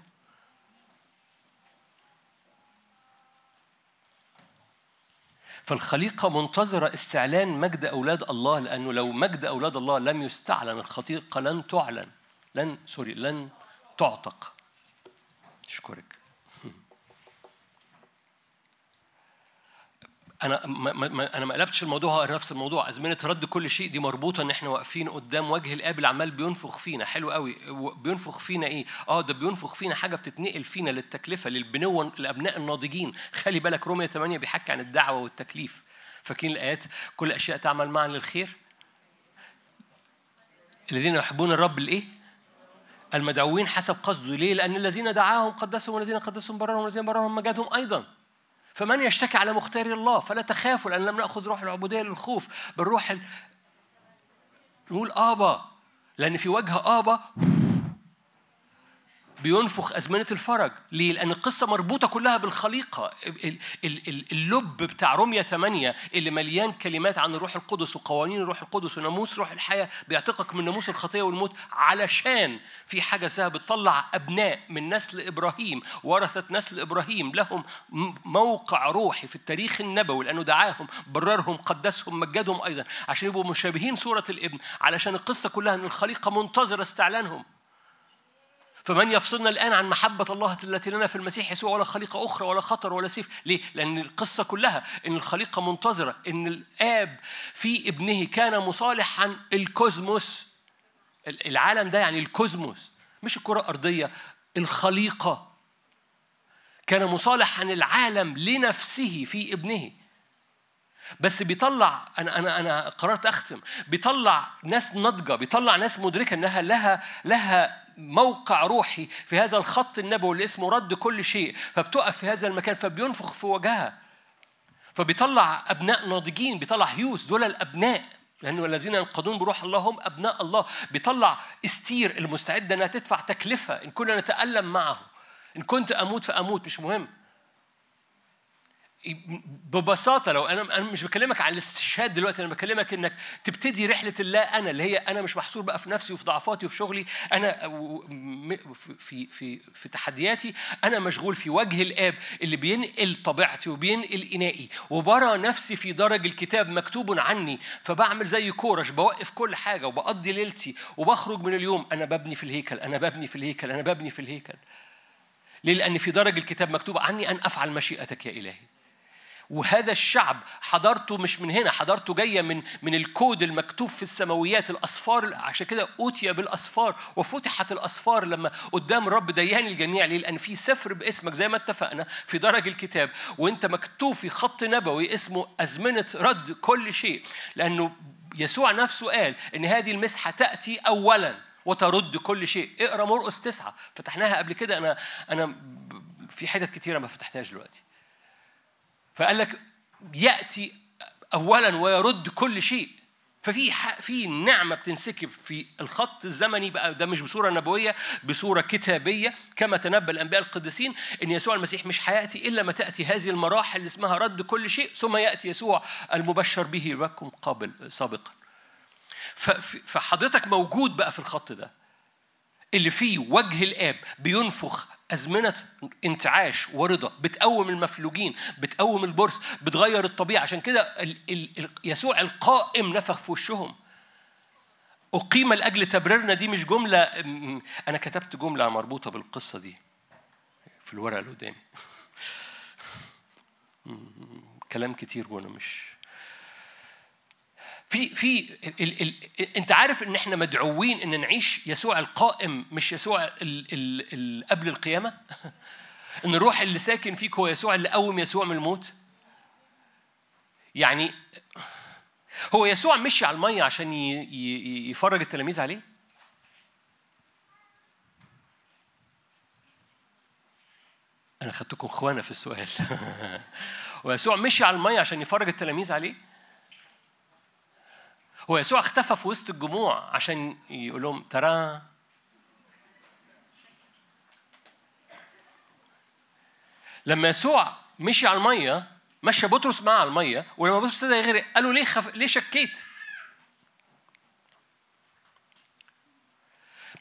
فالخليقة 5.68 6.30
منتظرة 6.30 6.94
استعلان 6.94 7.48
مجد 7.48 7.86
أولاد 7.86 8.30
الله 8.30 8.60
لأنه 8.60 8.94
لو 8.94 9.12
مجد 9.12 9.46
أولاد 9.46 9.78
الله 9.78 10.00
لم 10.00 10.22
يستعلن 10.22 10.80
الخليقة 10.80 11.40
لن 11.40 11.68
تعلن 11.68 12.08
لن 12.56 12.78
سوري 12.86 13.14
لن 13.14 13.50
تعتق. 13.98 14.54
أشكرك 15.68 16.16
أنا 20.44 20.68
ما 20.68 20.94
ما 20.94 21.38
أنا 21.38 21.46
ما 21.46 21.54
قلبتش 21.54 21.84
الموضوع 21.84 22.14
هو 22.14 22.34
نفس 22.34 22.52
الموضوع. 22.52 22.90
ازمنه 22.90 23.18
رد 23.24 23.46
كل 23.46 23.70
شيء 23.70 23.90
دي 23.90 24.00
مربوطة 24.00 24.42
إن 24.42 24.50
إحنا 24.50 24.70
واقفين 24.70 25.10
قدام 25.10 25.52
وجه 25.52 25.74
الاب 25.74 25.96
اللي 25.96 26.08
عمال 26.08 26.32
بينفخ 26.32 26.78
فينا. 26.78 27.06
حلو 27.06 27.32
قوي. 27.32 27.56
بينفخ 27.98 28.38
فينا 28.40 28.68
إيه؟ 28.68 28.86
آه 29.10 29.22
ده 29.22 29.34
بينفخ 29.34 29.76
فينا 29.76 29.96
حاجة 29.96 30.16
بتتنقل 30.16 30.64
فينا 30.64 30.90
للتكلفة 30.90 31.50
للبنوه 31.50 32.12
الابناء 32.20 32.58
الناضجين. 32.58 33.14
خلي 33.34 33.60
بالك 33.60 33.88
رومية 33.88 34.08
8 34.08 34.38
بيحكي 34.38 34.72
عن 34.72 34.80
الدعوة 34.80 35.20
والتكليف. 35.20 35.84
فاكرين 36.24 36.52
الآيات؟ 36.52 36.84
كل 37.18 37.28
الاشياء 37.28 37.58
تعمل 37.58 37.90
معا 37.90 38.08
للخير. 38.08 38.50
الذين 40.92 41.16
يحبون 41.16 41.52
الرب 41.52 41.78
الإيه؟ 41.78 42.04
المدعوين 43.14 43.68
حسب 43.68 43.96
قصده. 44.04 44.36
ليه؟ 44.36 44.54
لأن 44.54 44.76
الذين 44.76 45.14
دعاهم 45.14 45.52
قدسهم 45.52 45.96
والذين 45.96 46.20
قدسهم 46.20 46.58
بررهم 46.58 46.80
والذين 46.80 47.06
بررهم 47.06 47.36
مجدهم 47.36 47.74
أيضا. 47.74 48.17
فمن 48.78 49.02
يشتكي 49.02 49.38
على 49.38 49.54
مختار 49.54 49.86
الله 49.86 50.20
فلا 50.20 50.42
تخافوا 50.42 50.92
لأن 50.92 51.06
لم 51.06 51.18
نأخذ 51.18 51.48
روح 51.48 51.62
العبودية 51.62 52.02
للخوف 52.02 52.48
بالروح 52.78 53.12
ال... 53.12 53.20
نقول 54.92 55.12
آبا 55.12 55.62
لأن 56.18 56.38
في 56.38 56.50
وجه 56.50 57.00
آبا 57.00 57.20
بينفخ 59.44 59.94
أزمنة 59.94 60.26
الفرج. 60.32 60.72
ليه؟ 60.92 61.14
لأن 61.14 61.32
القصة 61.32 61.68
مربوطة 61.68 62.08
كلها 62.08 62.38
بالخليقة. 62.38 63.12
ال- 63.28 63.58
ال- 63.86 64.10
ال- 64.10 64.26
اللب 64.32 64.78
بتاع 64.78 65.16
رومية 65.16 65.42
8 65.42 65.96
اللي 66.14 66.30
مليان 66.32 66.72
كلمات 66.72 67.18
عن 67.18 67.36
الروح 67.36 67.56
القدس 67.56 67.96
وقوانين 67.96 68.42
الروح 68.42 68.62
القدس 68.62 68.98
وناموس 68.98 69.40
روح 69.40 69.52
الحياة 69.52 69.90
بيعتقك 70.08 70.56
من 70.56 70.66
ناموس 70.66 70.90
الخطية 70.90 71.22
والموت 71.22 71.52
علشان 71.72 72.60
في 72.88 73.02
حاجة 73.02 73.26
اسمها 73.26 73.48
بتطلع 73.48 74.06
أبناء 74.14 74.60
من 74.70 74.94
نسل 74.94 75.28
إبراهيم 75.28 75.82
ورثة 76.04 76.44
نسل 76.50 76.80
إبراهيم. 76.80 77.32
لهم 77.36 77.64
موقع 78.26 78.86
روحي 78.92 79.28
في 79.28 79.36
التاريخ 79.36 79.82
النبوي 79.82 80.26
لأنه 80.26 80.44
دعاهم 80.44 80.88
بررهم 81.08 81.58
قدسهم 81.58 82.20
مجدهم 82.20 82.62
أيضا 82.62 82.84
عشان 83.10 83.30
يبقوا 83.30 83.44
مشابهين 83.44 83.96
صورة 83.96 84.24
الابن 84.30 84.58
علشان 84.82 85.16
القصة 85.16 85.50
كلها 85.50 85.74
أن 85.76 85.86
الخليقة 85.86 86.32
منتظرة 86.32 86.82
استعلانهم. 86.82 87.44
فمن 88.88 89.12
يفصلنا 89.12 89.50
الآن 89.50 89.74
عن 89.74 89.86
محبة 89.86 90.26
الله 90.30 90.58
التي 90.64 90.90
لنا 90.90 91.08
في 91.08 91.16
المسيح 91.16 91.52
يسوع 91.52 91.72
ولا 91.72 91.84
خليقة 91.84 92.26
أخرى 92.26 92.48
ولا 92.48 92.62
خطر 92.62 92.94
ولا 92.94 93.08
سيف. 93.08 93.30
ليه؟ 93.46 93.62
لأن 93.76 93.98
القصة 93.98 94.44
كلها 94.44 94.84
إن 95.08 95.16
الخليقة 95.16 95.62
منتظرة 95.72 96.16
إن 96.28 96.48
الآب 96.48 97.20
في 97.54 97.90
ابنه 97.90 98.26
كان 98.26 98.60
مصالحا 98.60 99.36
الكوزموس. 99.54 100.48
العالم 101.28 101.90
ده 101.90 102.00
يعني 102.00 102.20
الكوزموس 102.20 102.92
مش 103.24 103.38
الكرة 103.38 103.60
الأرضية 103.60 104.12
الخليقة. 104.58 105.54
كان 106.88 107.06
مصالح 107.06 107.60
عن 107.60 107.72
العالم 107.72 108.38
لنفسه 108.38 109.26
في 109.26 109.54
ابنه. 109.54 109.92
بس 111.20 111.44
بيطلع 111.44 112.08
أنا 112.20 112.40
أنا 112.40 112.60
أنا 112.60 112.90
قررت 112.90 113.26
أختم. 113.26 113.62
بيطلع 113.88 114.48
ناس 114.64 114.96
ناضجة 114.96 115.36
بيطلع 115.36 115.76
ناس 115.76 116.00
مدركة 116.00 116.34
إنها 116.34 116.62
لها 116.62 117.04
لها 117.26 117.87
موقع 117.98 118.64
روحي 118.64 119.06
في 119.26 119.40
هذا 119.40 119.58
الخط 119.58 120.00
النبوي 120.00 120.32
اللي 120.32 120.44
اسمه 120.44 120.70
رد 120.70 120.94
كل 120.94 121.24
شيء 121.24 121.56
فبتقف 121.74 122.18
في 122.18 122.30
هذا 122.30 122.48
المكان 122.48 122.76
فبينفخ 122.76 123.34
في 123.34 123.46
وجهها. 123.46 124.00
فبيطلع 124.94 125.64
أبناء 125.68 126.08
ناضجين 126.08 126.60
بيطلع 126.60 126.86
هيوس 126.86 127.26
دول 127.26 127.44
الأبناء 127.44 128.04
لأنه 128.42 128.66
الذين 128.66 128.96
ينقضون 128.96 129.38
بروح 129.38 129.64
الله 129.64 129.80
هم 129.80 129.98
أبناء 130.02 130.42
الله. 130.42 130.66
بيطلع 130.92 131.38
استير 131.66 132.18
المستعده 132.18 132.76
إنها 132.76 132.88
تدفع 132.88 133.20
تكلفة 133.20 133.74
إن 133.74 133.92
كنا 133.92 134.20
نتألم 134.20 134.74
معه. 134.74 135.00
إن 135.58 135.62
كنت 135.62 135.92
أموت 135.92 136.26
فأموت 136.26 136.66
مش 136.66 136.80
مهم. 136.80 137.08
ببساطة 139.72 140.32
لو 140.32 140.46
أنا 140.46 140.78
أنا 140.78 140.92
مش 140.92 141.04
بكلمك 141.04 141.42
عن 141.42 141.54
الاستشهاد 141.54 142.14
دلوقتي 142.14 142.42
أنا 142.42 142.50
بكلمك 142.50 142.94
إنك 142.94 143.14
تبتدي 143.44 143.86
رحلة 143.86 144.14
اللا 144.20 144.58
أنا 144.58 144.70
اللي 144.70 144.84
هي 144.84 144.98
أنا 144.98 145.22
مش 145.22 145.38
محصور 145.38 145.64
بقى 145.64 145.80
في 145.80 145.90
نفسي 145.90 146.14
وفي 146.14 146.24
ضعفاتي 146.24 146.66
وفي 146.66 146.76
شغلي 146.76 147.06
أنا 147.34 147.70
في 149.00 149.28
في, 149.32 149.60
في 149.74 149.90
تحدياتي 149.90 150.54
أنا 150.84 151.00
مشغول 151.00 151.36
في 151.36 151.50
وجه 151.50 151.82
الآب 151.82 152.14
اللي 152.42 152.56
بينقل 152.56 153.16
طبيعتي 153.24 153.70
وبينقل 153.70 154.30
إنائي 154.34 154.70
وبرى 154.90 155.38
نفسي 155.38 155.76
في 155.76 155.92
درج 155.92 156.26
الكتاب 156.26 156.70
مكتوب 156.70 157.20
عني 157.20 157.60
فبعمل 157.84 158.26
زي 158.28 158.52
كورش 158.52 158.90
بوقف 158.90 159.30
كل 159.30 159.56
حاجة 159.56 159.88
وبقضي 159.88 160.32
ليلتي 160.32 160.76
وبخرج 160.98 161.42
من 161.42 161.54
اليوم 161.54 161.86
أنا 161.92 162.06
ببني 162.06 162.36
في 162.36 162.44
الهيكل 162.44 162.80
أنا 162.80 162.98
ببني 162.98 163.28
في 163.28 163.36
الهيكل 163.36 163.72
أنا 163.72 163.82
ببني 163.82 164.10
في 164.10 164.20
الهيكل 164.20 164.54
ليه؟ 165.64 165.74
لأن 165.74 165.98
في 165.98 166.12
درج 166.12 166.38
الكتاب 166.38 166.72
مكتوب 166.72 166.98
عني 166.98 167.32
أن 167.32 167.36
أفعل 167.36 167.72
مشيئتك 167.72 168.26
يا 168.26 168.32
إلهي 168.32 168.77
وهذا 169.50 169.92
الشعب 169.92 170.38
حضرته 170.62 171.18
مش 171.18 171.42
من 171.42 171.52
هنا 171.52 171.72
حضرته 171.72 172.14
جاية 172.14 172.42
من 172.42 172.64
من 172.82 172.96
الكود 172.96 173.44
المكتوب 173.44 173.90
في 173.90 174.04
السماويات 174.04 174.70
الأصفار 174.70 175.36
عشان 175.36 175.68
كده 175.68 175.90
أوتي 176.00 176.34
بالأصفار 176.34 176.96
وفتحت 177.16 177.72
الأصفار 177.72 178.26
لما 178.26 178.52
قدام 178.72 179.08
الرب 179.08 179.32
ديان 179.32 179.68
الجميع 179.68 180.06
ليه؟ 180.06 180.18
لأن 180.18 180.38
في 180.38 180.56
سفر 180.56 180.94
باسمك 180.94 181.34
زي 181.34 181.48
ما 181.48 181.58
اتفقنا 181.58 182.06
في 182.26 182.38
درج 182.38 182.68
الكتاب 182.68 183.10
وأنت 183.38 183.66
مكتوب 183.66 184.14
في 184.14 184.30
خط 184.30 184.64
نبوي 184.64 185.14
اسمه 185.14 185.48
أزمنة 185.60 186.06
رد 186.16 186.52
كل 186.52 186.94
شيء 186.94 187.24
لأنه 187.56 187.92
يسوع 188.36 188.72
نفسه 188.72 189.12
قال 189.12 189.36
إن 189.56 189.66
هذه 189.66 189.92
المسحة 189.92 190.32
تأتي 190.32 190.78
اولا 190.78 191.36
وترد 191.66 192.18
كل 192.18 192.48
شيء 192.48 192.70
اقرأ 192.80 193.06
مرقس 193.06 193.42
تسعة 193.42 193.76
فتحناها 193.96 194.38
قبل 194.38 194.54
كده 194.54 194.78
أنا 194.78 194.98
أنا 195.32 195.56
في 196.30 196.48
حتت 196.48 196.72
كتيرة 196.72 197.00
ما 197.00 197.08
فتحتهاش 197.08 197.52
دلوقتي 197.52 197.82
فقال 199.18 199.38
لك 199.38 199.60
يأتي 200.14 200.74
اولا 201.34 201.76
ويرد 201.76 202.30
كل 202.30 202.62
شيء. 202.62 202.90
ففي 203.42 203.72
في 204.02 204.28
نعمة 204.28 204.76
بتنسكب 204.76 205.30
في 205.30 205.66
الخط 205.82 206.26
الزمني 206.26 206.70
بقى. 206.70 206.94
ده 206.96 207.06
مش 207.06 207.22
بصورة 207.22 207.50
نبوية 207.50 207.96
بصورة 208.24 208.62
كتابية. 208.62 209.34
كما 209.56 209.78
تنبأ 209.78 210.12
الأنبياء 210.12 210.42
القديسين 210.42 210.94
إن 211.24 211.32
يسوع 211.32 211.56
المسيح 211.56 211.86
مش 211.86 212.10
هيأتي 212.10 212.48
إلا 212.48 212.64
ما 212.64 212.72
تأتي 212.72 213.06
هذه 213.06 213.30
المراحل 213.30 213.78
اللي 213.80 213.88
اسمها 213.88 214.18
رد 214.18 214.42
كل 214.42 214.70
شيء 214.70 214.90
ثم 214.94 215.18
يأتي 215.18 215.48
يسوع 215.48 215.84
المبشر 216.14 216.64
به 216.64 216.96
لكم 217.00 217.30
قابل 217.30 217.72
سابقا. 217.92 218.32
فحضرتك 219.86 220.48
موجود 220.48 220.98
بقى 220.98 221.12
في 221.12 221.20
الخط 221.20 221.52
ده. 221.52 221.72
اللي 222.74 222.90
فيه 222.90 223.18
وجه 223.20 223.64
الآب 223.64 223.96
بينفخ 224.20 224.88
أزمنة 225.12 225.54
انتعاش 226.06 226.70
ورضا 226.74 227.12
بتقوم 227.22 227.70
المفلوجين 227.70 228.36
بتقوم 228.60 229.04
البرص 229.04 229.42
بتغير 229.62 230.06
الطبيعة. 230.06 230.42
عشان 230.42 230.62
كده 230.62 230.82
ال- 230.82 231.18
ال- 231.60 231.70
يسوع 231.84 232.22
القائم 232.22 232.94
نفخ 232.98 233.18
في 233.18 233.32
وشهم. 233.32 233.76
أقيم 235.14 235.54
لأجل 235.54 235.86
تبريرنا 235.90 236.34
دي 236.34 236.48
مش 236.48 236.66
جملة 236.66 236.98
أنا 237.88 237.98
كتبت 237.98 238.36
جملة 238.36 238.70
مربوطة 238.70 239.12
بالقصة 239.12 239.60
دي 239.60 239.78
في 240.86 240.94
الورقة 240.94 241.20
اللي 241.20 241.32
قدامي. 241.32 241.56
كلام 244.72 244.94
كتير 244.94 245.26
وأنا 245.34 245.48
مش 245.48 245.84
في 247.90 248.10
في 248.10 248.58
ال 248.80 249.02
ال 249.02 249.14
انت 249.58 249.72
عارف 249.72 250.04
ان 250.04 250.16
إحنا 250.16 250.36
مدعوين 250.36 251.02
ان 251.02 251.22
نعيش 251.22 251.68
يسوع 251.68 252.00
القائم 252.00 252.66
مش 252.72 252.94
يسوع 252.94 253.24
ال 253.24 253.74
ال 253.74 254.14
ال 254.14 254.48
قبل 254.48 254.68
القيامة؟ 254.68 255.14
ان 256.26 256.36
الروح 256.36 256.62
اللي 256.62 256.80
ساكن 256.80 257.16
فيك 257.16 257.36
هو 257.36 257.48
يسوع 257.48 257.76
اللي 257.76 257.90
قوم 257.90 258.20
يسوع 258.20 258.46
من 258.46 258.56
الموت؟ 258.56 258.94
يعني 260.76 261.14
هو 262.56 262.66
يسوع 262.66 262.98
مشي 262.98 263.26
على 263.26 263.36
المية 263.36 263.64
عشان 263.64 263.94
يفرج 263.94 265.22
التلاميذ 265.22 265.62
عليه؟ 265.62 265.82
أنا 271.42 271.52
خدتكم 271.52 271.88
إخوانا 271.88 272.22
في 272.22 272.32
السؤال. 272.32 272.68
ويسوع 274.04 274.36
مشي 274.36 274.64
على 274.64 274.78
المية 274.78 275.00
عشان 275.00 275.22
يفرج 275.22 275.48
التلاميذ 275.48 275.94
عليه؟ 275.94 276.16
هو 278.50 278.58
يسوع 278.58 278.80
اختفى 278.80 279.16
في 279.16 279.28
وسط 279.28 279.50
الجموع 279.50 280.16
عشان 280.16 280.58
يقول 280.70 281.02
لهم 281.02 281.24
ترى 281.24 281.82
لما 287.06 287.30
يسوع 287.30 287.74
مشي 288.00 288.28
على 288.28 288.38
المية 288.38 288.84
مشى 289.24 289.48
بطرس 289.48 289.82
معاه 289.82 290.00
على 290.00 290.08
المية 290.08 290.46
ولما 290.58 290.80
بطرس 290.80 291.04
ابتدى 291.04 291.20
يغرق 291.20 291.46
قالوا 291.56 291.74
ليه 291.74 291.86
خف... 291.86 292.16
ليه 292.16 292.28
شكيت؟ 292.28 292.84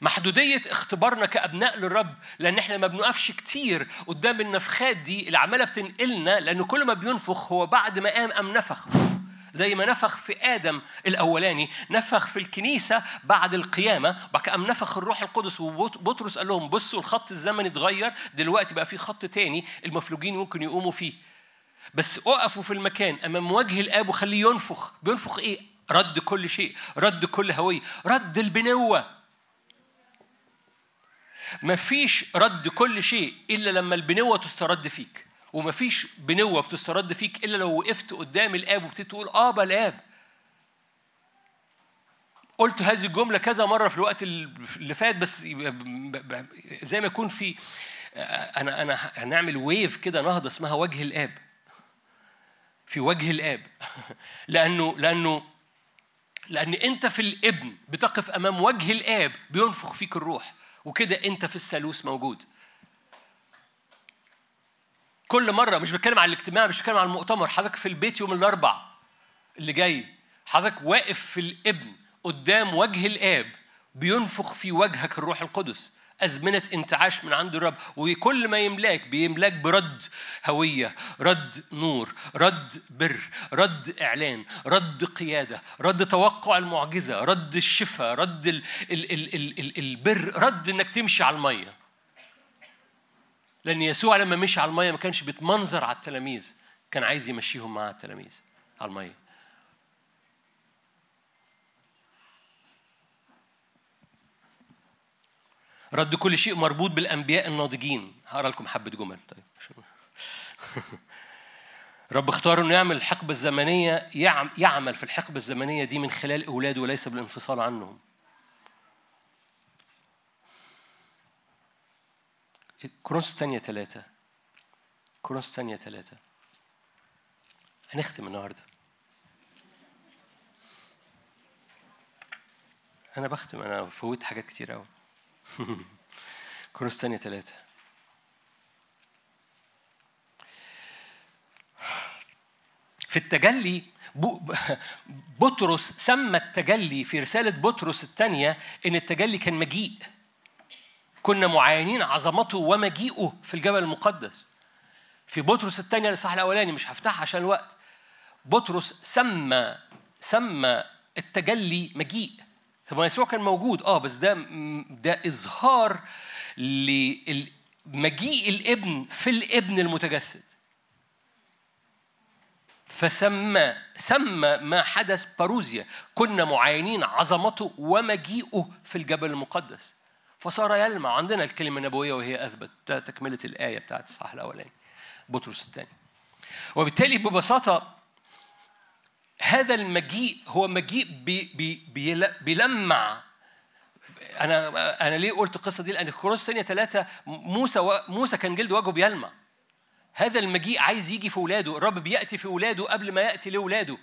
محدودية 0.01 0.61
اختبارنا 0.65 1.25
كأبناء 1.25 1.77
للرب 1.79 2.15
لأن 2.39 2.57
إحنا 2.57 2.77
ما 2.77 2.87
بنقفش 2.87 3.31
كتير 3.31 3.87
قدام 4.07 4.41
النفخات 4.41 4.97
دي 4.97 5.27
اللي 5.27 5.37
عمالة 5.37 5.65
بتنقلنا 5.65 6.39
لأن 6.39 6.63
كل 6.63 6.85
ما 6.85 6.93
بينفخ 6.93 7.51
هو 7.51 7.65
بعد 7.65 7.99
ما 7.99 8.09
قام 8.09 8.31
قام 8.31 8.53
نفخ 8.53 8.87
زي 9.57 9.75
ما 9.75 9.85
نفخ 9.85 10.17
في 10.17 10.33
آدم 10.55 10.81
الأولاني 11.07 11.69
نفخ 11.89 12.27
في 12.27 12.39
الكنيسة 12.39 13.03
بعد 13.23 13.53
القيامة 13.53 14.17
كده 14.33 14.51
قام 14.51 14.67
نفخ 14.67 14.97
الروح 14.97 15.21
القدس 15.21 15.61
وبطرس 15.61 16.37
قال 16.37 16.47
لهم 16.47 16.69
بصوا 16.69 16.99
الخط 16.99 17.31
الزمني 17.31 17.67
اتغير 17.67 18.13
دلوقتي 18.33 18.73
بقى 18.73 18.85
في 18.85 18.97
خط 18.97 19.25
تاني 19.25 19.65
المفلوجين 19.85 20.37
ممكن 20.37 20.61
يقوموا 20.61 20.91
فيه. 20.91 21.13
بس 21.93 22.19
اقفوا 22.27 22.63
في 22.63 22.73
المكان 22.73 23.17
أمام 23.25 23.51
وجه 23.51 23.81
الآب 23.81 24.09
وخليه 24.09 24.49
ينفخ. 24.49 24.93
بينفخ 25.03 25.39
إيه؟ 25.39 25.59
رد 25.91 26.19
كل 26.19 26.49
شيء 26.49 26.75
رد 26.97 27.25
كل 27.25 27.51
هوية 27.51 27.81
رد 28.05 28.37
البنوة. 28.37 29.05
مفيش 31.63 32.35
رد 32.35 32.67
كل 32.67 33.03
شيء 33.03 33.33
إلا 33.49 33.69
لما 33.69 33.95
البنوة 33.95 34.37
تسترد 34.37 34.87
فيك. 34.87 35.27
ومفيش 35.53 36.07
بنوة 36.19 36.61
بتسترد 36.61 37.13
فيك 37.13 37.43
إلا 37.43 37.57
لو 37.57 37.79
وقفت 37.79 38.13
قدام 38.13 38.55
الآب 38.55 38.83
وابتديت 38.83 39.09
تقول 39.09 39.29
ابا 39.29 39.63
الاب 39.63 39.99
قلت 42.57 42.81
هذه 42.81 43.05
الجملة 43.05 43.37
كذا 43.37 43.65
مرة 43.65 43.87
في 43.87 43.97
الوقت 43.97 44.23
اللي 44.23 44.93
فات 44.93 45.15
بس 45.15 45.41
زي 46.83 47.01
ما 47.01 47.07
يكون 47.07 47.27
في 47.27 47.55
أنا 48.57 48.81
أنا 48.81 48.97
هنعمل 49.15 49.57
ويف 49.57 49.97
كده 49.97 50.21
نهضة 50.21 50.47
اسمها 50.47 50.73
وجه 50.73 51.01
الآب. 51.01 51.37
في 52.85 52.99
وجه 52.99 53.31
الآب. 53.31 53.61
لأنه 54.47 54.97
لأنه 54.97 55.43
لأن 56.49 56.73
أنت 56.73 57.05
في 57.05 57.21
الابن 57.21 57.75
بتقف 57.89 58.29
أمام 58.29 58.61
وجه 58.61 58.91
الآب 58.91 59.31
بينفخ 59.49 59.93
فيك 59.93 60.15
الروح 60.15 60.53
وكده 60.85 61.15
أنت 61.25 61.45
في 61.45 61.55
الثالوث 61.55 62.05
موجود. 62.05 62.43
كل 65.27 65.51
مرة 65.51 65.77
مش 65.77 65.91
بتكلم 65.91 66.19
عن 66.19 66.29
الاجتماع 66.29 66.67
مش 66.67 66.79
بتكلم 66.79 66.97
عن 66.97 67.05
المؤتمر 67.05 67.47
حضرتك 67.47 67.75
في 67.75 67.87
البيت 67.87 68.19
يوم 68.19 68.33
الأربع 68.33 68.81
اللي 69.57 69.73
جاي 69.73 70.05
حضرتك 70.45 70.75
واقف 70.83 71.19
في 71.19 71.39
الابن 71.39 71.91
قدام 72.23 72.73
وجه 72.75 73.07
الآب 73.07 73.45
بينفخ 73.95 74.53
في 74.53 74.71
وجهك 74.71 75.17
الروح 75.17 75.41
القدس 75.41 75.93
أزمنة 76.21 76.61
انتعاش 76.73 77.23
من 77.25 77.33
عند 77.33 77.55
الرب 77.55 77.73
وكل 77.95 78.47
ما 78.47 78.59
يملاك 78.59 79.07
بيملاك 79.07 79.53
برد 79.53 80.03
هوية 80.45 80.95
رد 81.19 81.63
نور 81.71 82.13
رد 82.35 82.81
بر 82.89 83.19
رد 83.53 83.95
إعلان 84.01 84.45
رد 84.65 85.03
قيادة 85.05 85.61
رد 85.81 86.07
توقع 86.07 86.57
المعجزة 86.57 87.19
رد 87.23 87.55
الشفاء 87.55 88.15
رد 88.15 88.47
ال 88.47 88.63
ال 88.91 89.11
ال 89.11 89.35
ال 89.35 89.59
ال 89.59 89.77
البر 89.79 90.33
رد 90.35 90.69
إنك 90.69 90.89
تمشي 90.89 91.23
على 91.23 91.35
المية. 91.35 91.73
لأن 93.67 93.81
يسوع 93.81 94.17
لما 94.17 94.35
مشي 94.35 94.59
على 94.59 94.69
المية 94.69 94.91
ما 94.91 94.97
كانش 94.97 95.21
بيتمنظر 95.23 95.83
على 95.83 95.95
التلاميذ 95.95 96.53
كان 96.91 97.03
عايز 97.03 97.29
يمشيهم 97.29 97.73
مع 97.73 97.89
التلاميذ 97.89 98.41
على 98.81 98.89
المية. 98.89 99.13
رد 105.93 106.15
كل 106.15 106.37
شيء 106.37 106.55
مربوط 106.55 106.91
بالأنبياء 106.91 107.47
الناضجين. 107.47 108.13
هقرأ 108.27 108.49
لكم 108.49 108.67
حبة 108.67 108.91
جمل. 108.91 109.17
طيب 109.29 109.43
رب 112.11 112.29
اختار 112.29 112.61
إنه 112.61 112.73
يعمل 112.73 112.95
الحقبة 112.95 113.31
الزمنية 113.31 114.09
يعم 114.15 114.49
يعمل 114.57 114.93
في 114.93 115.03
الحقبة 115.03 115.37
الزمنية 115.37 115.83
دي 115.83 115.99
من 115.99 116.11
خلال 116.11 116.45
أولاده 116.45 116.81
وليس 116.81 117.07
بالانفصال 117.07 117.59
عنهم. 117.59 117.99
كورنثوس 123.03 123.33
الثانية 123.33 123.59
ثلاثة 123.59 124.03
كورنثوس 125.21 125.49
الثانية 125.49 125.75
ثلاثة 125.75 126.17
هنختم 127.91 128.27
النهارده. 128.27 128.61
أنا 133.17 133.27
بختم 133.27 133.61
أنا 133.61 133.85
فوت 133.85 134.23
حاجات 134.23 134.45
كتير 134.45 134.73
أوي. 134.73 134.85
كورنثوس 136.73 136.95
الثانية 136.95 137.17
ثلاثة 137.17 137.53
في 143.09 143.19
التجلي 143.19 143.83
بطرس 145.39 145.91
سمى 145.91 146.37
التجلي 146.37 147.03
في 147.03 147.19
رسالة 147.19 147.49
بطرس 147.49 148.03
الثانية 148.03 148.57
إن 148.85 148.95
التجلي 148.95 149.37
كان 149.37 149.53
مجيء. 149.53 149.99
كنا 151.27 151.47
معاينين 151.47 152.01
عظمته 152.01 152.57
ومجيئه 152.57 153.33
في 153.43 153.53
الجبل 153.53 153.77
المقدس. 153.77 154.45
في 155.27 155.41
بطرس 155.41 155.79
الثانية 155.79 156.09
الإصحاح 156.09 156.33
الأولاني 156.33 156.71
مش 156.71 156.91
هفتحها 156.91 157.21
عشان 157.21 157.41
الوقت. 157.41 157.75
بطرس 158.45 158.99
سمى 159.03 159.77
سمى 160.19 160.83
التجلي 161.17 161.91
مجيء. 161.95 162.31
طب 162.87 163.03
يسوع 163.03 163.25
كان 163.25 163.41
موجود. 163.41 163.83
آه 163.83 163.97
بس 163.97 164.13
ده 164.15 164.33
ده 164.89 165.21
إظهار 165.25 165.99
لمجيء 166.57 168.49
الابن 168.49 169.05
في 169.09 169.29
الابن 169.29 169.79
المتجسد. 169.79 170.43
فسمى 172.85 173.75
سمى 173.95 174.57
ما 174.57 174.81
حدث 174.83 175.35
باروزيا 175.35 175.85
كنا 176.15 176.45
معاينين 176.45 177.03
عظمته 177.03 177.71
ومجيئه 177.77 178.69
في 178.83 178.97
الجبل 178.97 179.31
المقدس. 179.31 179.96
فصار 180.39 180.75
يلمع 180.75 181.15
عندنا 181.15 181.43
الكلمة 181.43 181.77
النبوية 181.77 182.13
وهي 182.13 182.45
أثبت 182.45 182.69
ده 182.87 182.99
تكملة 182.99 183.37
الآية 183.45 183.79
بتاعت 183.79 184.09
الصح 184.09 184.33
الأولاني 184.33 184.71
بطرس 185.29 185.65
الثاني. 185.67 185.87
وبالتالي 186.75 187.17
ببساطة 187.17 187.97
هذا 189.41 189.75
المجيء 189.75 190.37
هو 190.47 190.67
مجيء 190.67 191.05
بي 191.23 191.53
بي 191.55 191.75
بي 191.93 192.27
بيلمع. 192.41 193.21
أنا 194.21 195.07
أنا 195.07 195.15
ليه 195.15 195.31
قلت 195.31 195.55
القصة 195.55 195.83
دي؟ 195.83 195.91
لأن 195.91 196.11
في 196.11 196.17
كورنثوس 196.17 196.41
الثانية 196.41 196.61
ثلاثة 196.61 197.07
موسى 197.27 197.79
و... 197.79 197.99
موسى 198.07 198.37
كان 198.37 198.55
جلد 198.55 198.71
وجهه 198.71 198.91
بيلمع. 198.91 199.31
هذا 200.13 200.39
المجيء 200.39 200.79
عايز 200.79 201.11
يجي 201.11 201.29
في 201.29 201.37
اولاده 201.37 201.77
الرب 201.77 201.99
بيأتي 201.99 202.37
في 202.37 202.45
اولاده 202.45 202.83
قبل 202.83 203.11
ما 203.11 203.21
يأتي 203.21 203.49
لاولاده 203.49 203.97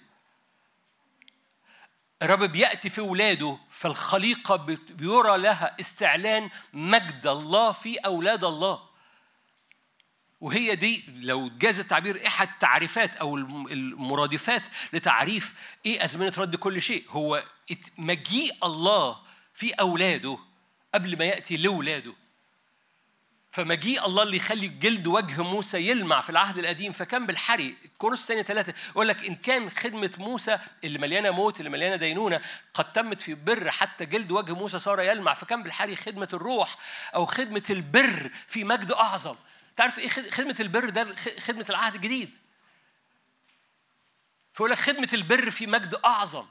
الرب 2.25 2.45
بيأتي 2.45 2.89
في 2.89 3.01
اولاده 3.01 3.59
فالخليقة 3.71 4.57
بيرى 4.91 5.39
لها 5.39 5.77
استعلان 5.81 6.51
مجد 6.73 7.27
الله 7.27 7.73
في 7.73 7.97
أولاد 7.97 8.45
الله. 8.45 8.81
وهي 10.41 10.77
دي 10.77 11.05
لو 11.21 11.49
جاز 11.49 11.81
التعبير 11.81 12.27
احد 12.27 12.49
تعريفات 12.61 13.17
أو 13.17 13.37
المرادفات 13.37 14.69
لتعريف 14.93 15.55
إيه 15.87 16.05
أزمنة 16.05 16.33
رد 16.39 16.57
كل 16.57 16.83
شيء. 16.83 17.05
هو 17.09 17.45
مجيء 17.99 18.55
الله 18.65 19.17
في 19.55 19.73
أولاده 19.73 20.39
قبل 20.95 21.19
ما 21.19 21.25
يأتي 21.25 21.57
لاولاده 21.57 22.13
فمجيء 23.55 24.07
الله 24.07 24.23
اللي 24.23 24.37
يخلي 24.37 24.69
جلد 24.69 25.07
وجه 25.07 25.43
موسى 25.43 25.79
يلمع 25.89 26.21
في 26.21 26.31
العهد 26.31 26.59
القديم 26.59 26.93
فكان 26.93 27.27
بالحري. 27.27 27.77
كورس 27.99 28.23
الثانية 28.23 28.43
ثلاثة 28.43 28.75
يقول 28.91 29.09
لك 29.09 29.25
إن 29.25 29.35
كان 29.35 29.71
خدمة 29.71 30.11
موسى 30.19 30.59
اللي 30.85 30.99
مليانة 30.99 31.31
موت 31.31 31.59
اللي 31.61 31.71
مليانة 31.71 31.97
دينونة 31.97 32.41
قد 32.75 32.93
تمت 32.93 33.23
في 33.23 33.35
بر 33.35 33.71
حتى 33.71 34.07
جلد 34.07 34.31
وجه 34.31 34.55
موسى 34.55 34.79
صار 34.79 35.01
يلمع 35.01 35.35
فكان 35.35 35.63
بالحري 35.63 35.97
خدمة 35.97 36.29
الروح 36.33 36.77
أو 37.15 37.25
خدمة 37.25 37.63
البر 37.71 38.31
في 38.47 38.65
مجد 38.65 38.93
أعظم. 38.93 39.37
تعرف 39.77 39.99
إيه 39.99 40.09
خد- 40.09 40.31
خدمة 40.31 40.57
البر 40.61 40.91
ده 40.91 41.15
خ- 41.17 41.41
خدمة 41.41 41.67
العهد 41.71 41.95
الجديد؟ 41.95 42.31
فيقول 44.53 44.71
لك 44.71 44.79
خدمة 44.79 45.09
البر 45.13 45.51
في 45.51 45.67
مجد 45.67 45.95
أعظم. 46.05 46.47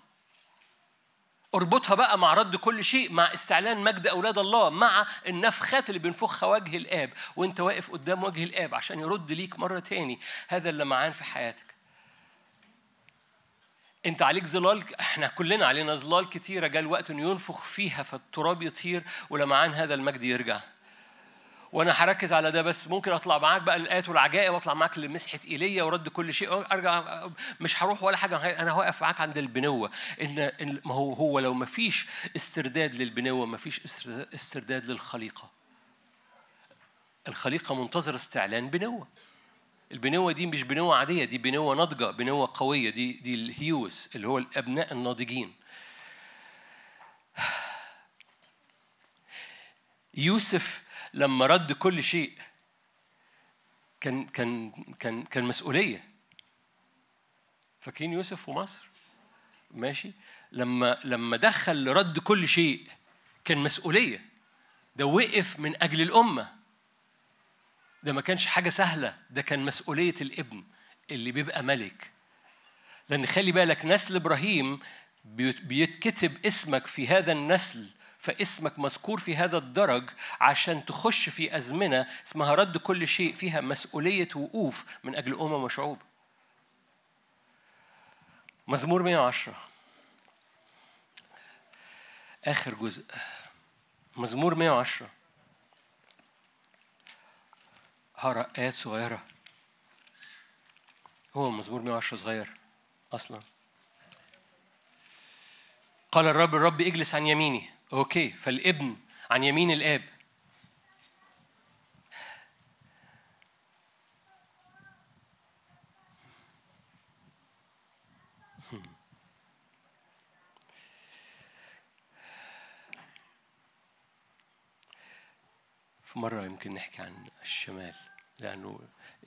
اربطها 1.56 1.96
بقى 1.96 2.18
مع 2.18 2.34
رد 2.34 2.56
كل 2.56 2.84
شيء 2.84 3.12
مع 3.12 3.34
استعلان 3.34 3.78
مجد 3.78 4.08
أولاد 4.08 4.38
الله 4.38 4.70
مع 4.70 5.06
النفخات 5.28 5.90
اللي 5.90 6.00
بينفخها 6.00 6.50
وجه 6.50 6.78
الآب. 6.78 7.10
وانت 7.36 7.60
واقف 7.60 7.92
قدام 7.92 8.24
وجه 8.24 8.44
الآب 8.44 8.76
عشان 8.76 9.00
يرد 9.00 9.32
ليك 9.32 9.60
مرة 9.60 9.80
تاني. 9.80 10.20
هذا 10.48 10.70
اللمعان 10.70 11.12
في 11.12 11.24
حياتك. 11.24 11.66
انت 14.06 14.22
عليك 14.22 14.46
ظلال 14.46 15.00
إحنا 15.00 15.28
كلنا 15.28 15.66
علينا 15.66 15.96
ظلال 15.96 16.30
كتيرة. 16.30 16.68
جاء 16.68 16.82
الوقت 16.82 17.12
إنه 17.12 17.30
ينفخ 17.30 17.62
فيها 17.62 18.04
فالتراب 18.04 18.62
يطير 18.62 19.04
ولمعان 19.30 19.74
هذا 19.74 19.94
المجد 19.94 20.24
يرجع. 20.24 20.60
وأنا 21.74 21.92
هركز 21.92 22.34
على 22.34 22.52
ده 22.52 22.62
بس. 22.62 22.88
ممكن 22.88 23.12
أطلع 23.12 23.38
معاك 23.38 23.62
بقى 23.62 23.76
الايات 23.76 24.10
والعجائب 24.10 24.54
وأطلع 24.54 24.74
معاك 24.74 24.98
لمسحة 24.98 25.40
إيليا 25.48 25.84
ورد 25.84 26.08
كل 26.10 26.34
شيء. 26.34 26.54
أرجع 26.72 27.28
مش 27.60 27.84
هروح 27.84 28.04
ولا 28.04 28.18
حاجة. 28.18 28.62
أنا 28.62 28.74
واقف 28.74 29.02
معاك 29.02 29.22
عند 29.22 29.38
البنوة. 29.38 29.92
ان 30.22 30.82
ما 30.86 30.94
هو 30.94 31.14
هو 31.14 31.40
لو 31.40 31.54
ما 31.54 31.66
فيش 31.66 32.08
استرداد 32.36 32.96
للبنوة 32.96 33.46
ما 33.46 33.58
فيش 33.58 33.82
استرداد- 34.36 34.86
للخليقة. 34.86 35.50
الخليقة 37.28 37.76
منتظره 37.76 38.16
استعلان 38.16 38.70
بنوة. 38.70 39.08
البنوة 39.92 40.32
دي 40.32 40.46
مش 40.46 40.64
بنوة 40.64 40.96
عادية 40.98 41.26
دي 41.26 41.38
بنوة 41.38 41.76
ناضجة 41.76 42.12
بنوة 42.12 42.52
قوية. 42.54 42.90
دي 42.90 43.14
دي 43.14 43.34
الهيوس 43.34 44.10
اللي 44.16 44.28
هو 44.28 44.38
الأبناء 44.38 44.94
الناضجين. 44.94 45.54
يوسف 50.14 50.84
لما 51.14 51.46
رد 51.46 51.72
كل 51.74 52.04
شيء 52.04 52.38
كان 54.02 54.26
كان 54.26 54.72
كان 55.00 55.24
كان 55.24 55.44
مسؤولية. 55.44 56.04
فاكرين 57.80 58.14
يوسف 58.14 58.50
ومصر؟ 58.50 58.84
ماشي. 59.72 60.12
لما 60.52 61.00
لما 61.04 61.38
دخل 61.38 61.84
لرد 61.84 62.20
كل 62.20 62.48
شيء 62.48 62.88
كان 63.46 63.58
مسؤولية. 63.58 64.26
ده 64.96 65.06
وقف 65.06 65.60
من 65.60 65.84
أجل 65.84 66.02
الأمة. 66.02 66.52
ده 68.04 68.14
ما 68.14 68.22
كانش 68.22 68.46
حاجة 68.46 68.70
سهلة. 68.70 69.18
ده 69.30 69.42
كان 69.42 69.66
مسؤولية 69.66 70.16
الابن 70.22 70.64
اللي 71.12 71.32
بيبقى 71.32 71.64
ملك. 71.64 72.12
لأن 73.10 73.26
خلي 73.26 73.52
بالك 73.52 73.86
نسل 73.86 74.16
إبراهيم 74.16 74.80
بيت- 75.26 75.62
بيتكتب 75.62 76.46
اسمك 76.46 76.88
في 76.88 77.08
هذا 77.08 77.32
النسل 77.32 77.90
فاسمك 78.24 78.80
مذكور 78.80 79.20
في 79.20 79.36
هذا 79.36 79.58
الدرج 79.58 80.10
عشان 80.42 80.86
تخش 80.86 81.30
في 81.30 81.58
أزمنة 81.58 82.08
اسمها 82.28 82.56
رد 82.56 82.78
كل 82.78 83.08
شيء 83.08 83.34
فيها 83.34 83.62
مسؤولية 83.62 84.30
وقوف 84.36 84.86
من 85.04 85.16
أجل 85.16 85.34
أمم 85.34 85.64
وشعوب. 85.64 86.02
مزمور 88.68 89.04
110 89.04 89.56
آخر 92.46 92.74
جزء. 92.74 93.06
مزمور 94.16 94.56
110 94.56 95.10
هقرا 98.16 98.48
آيات 98.58 98.74
صغيرة. 98.74 99.24
هو 101.36 101.52
مزمور 101.52 101.82
110 101.82 102.18
صغير 102.18 102.50
أصلا. 103.14 103.40
قال 106.12 106.28
الرب 106.28 106.56
الرب 106.56 106.82
اجلس 106.82 107.16
عن 107.16 107.28
يميني. 107.28 107.70
أوكي 107.94 108.30
فالابن 108.30 108.98
عن 109.32 109.44
يمين 109.44 109.72
الآب. 109.72 110.02
في 126.04 126.20
مرة 126.20 126.46
يمكن 126.46 126.74
نحكي 126.74 127.02
عن 127.02 127.28
الشمال 127.42 127.94
لأنه 128.40 128.80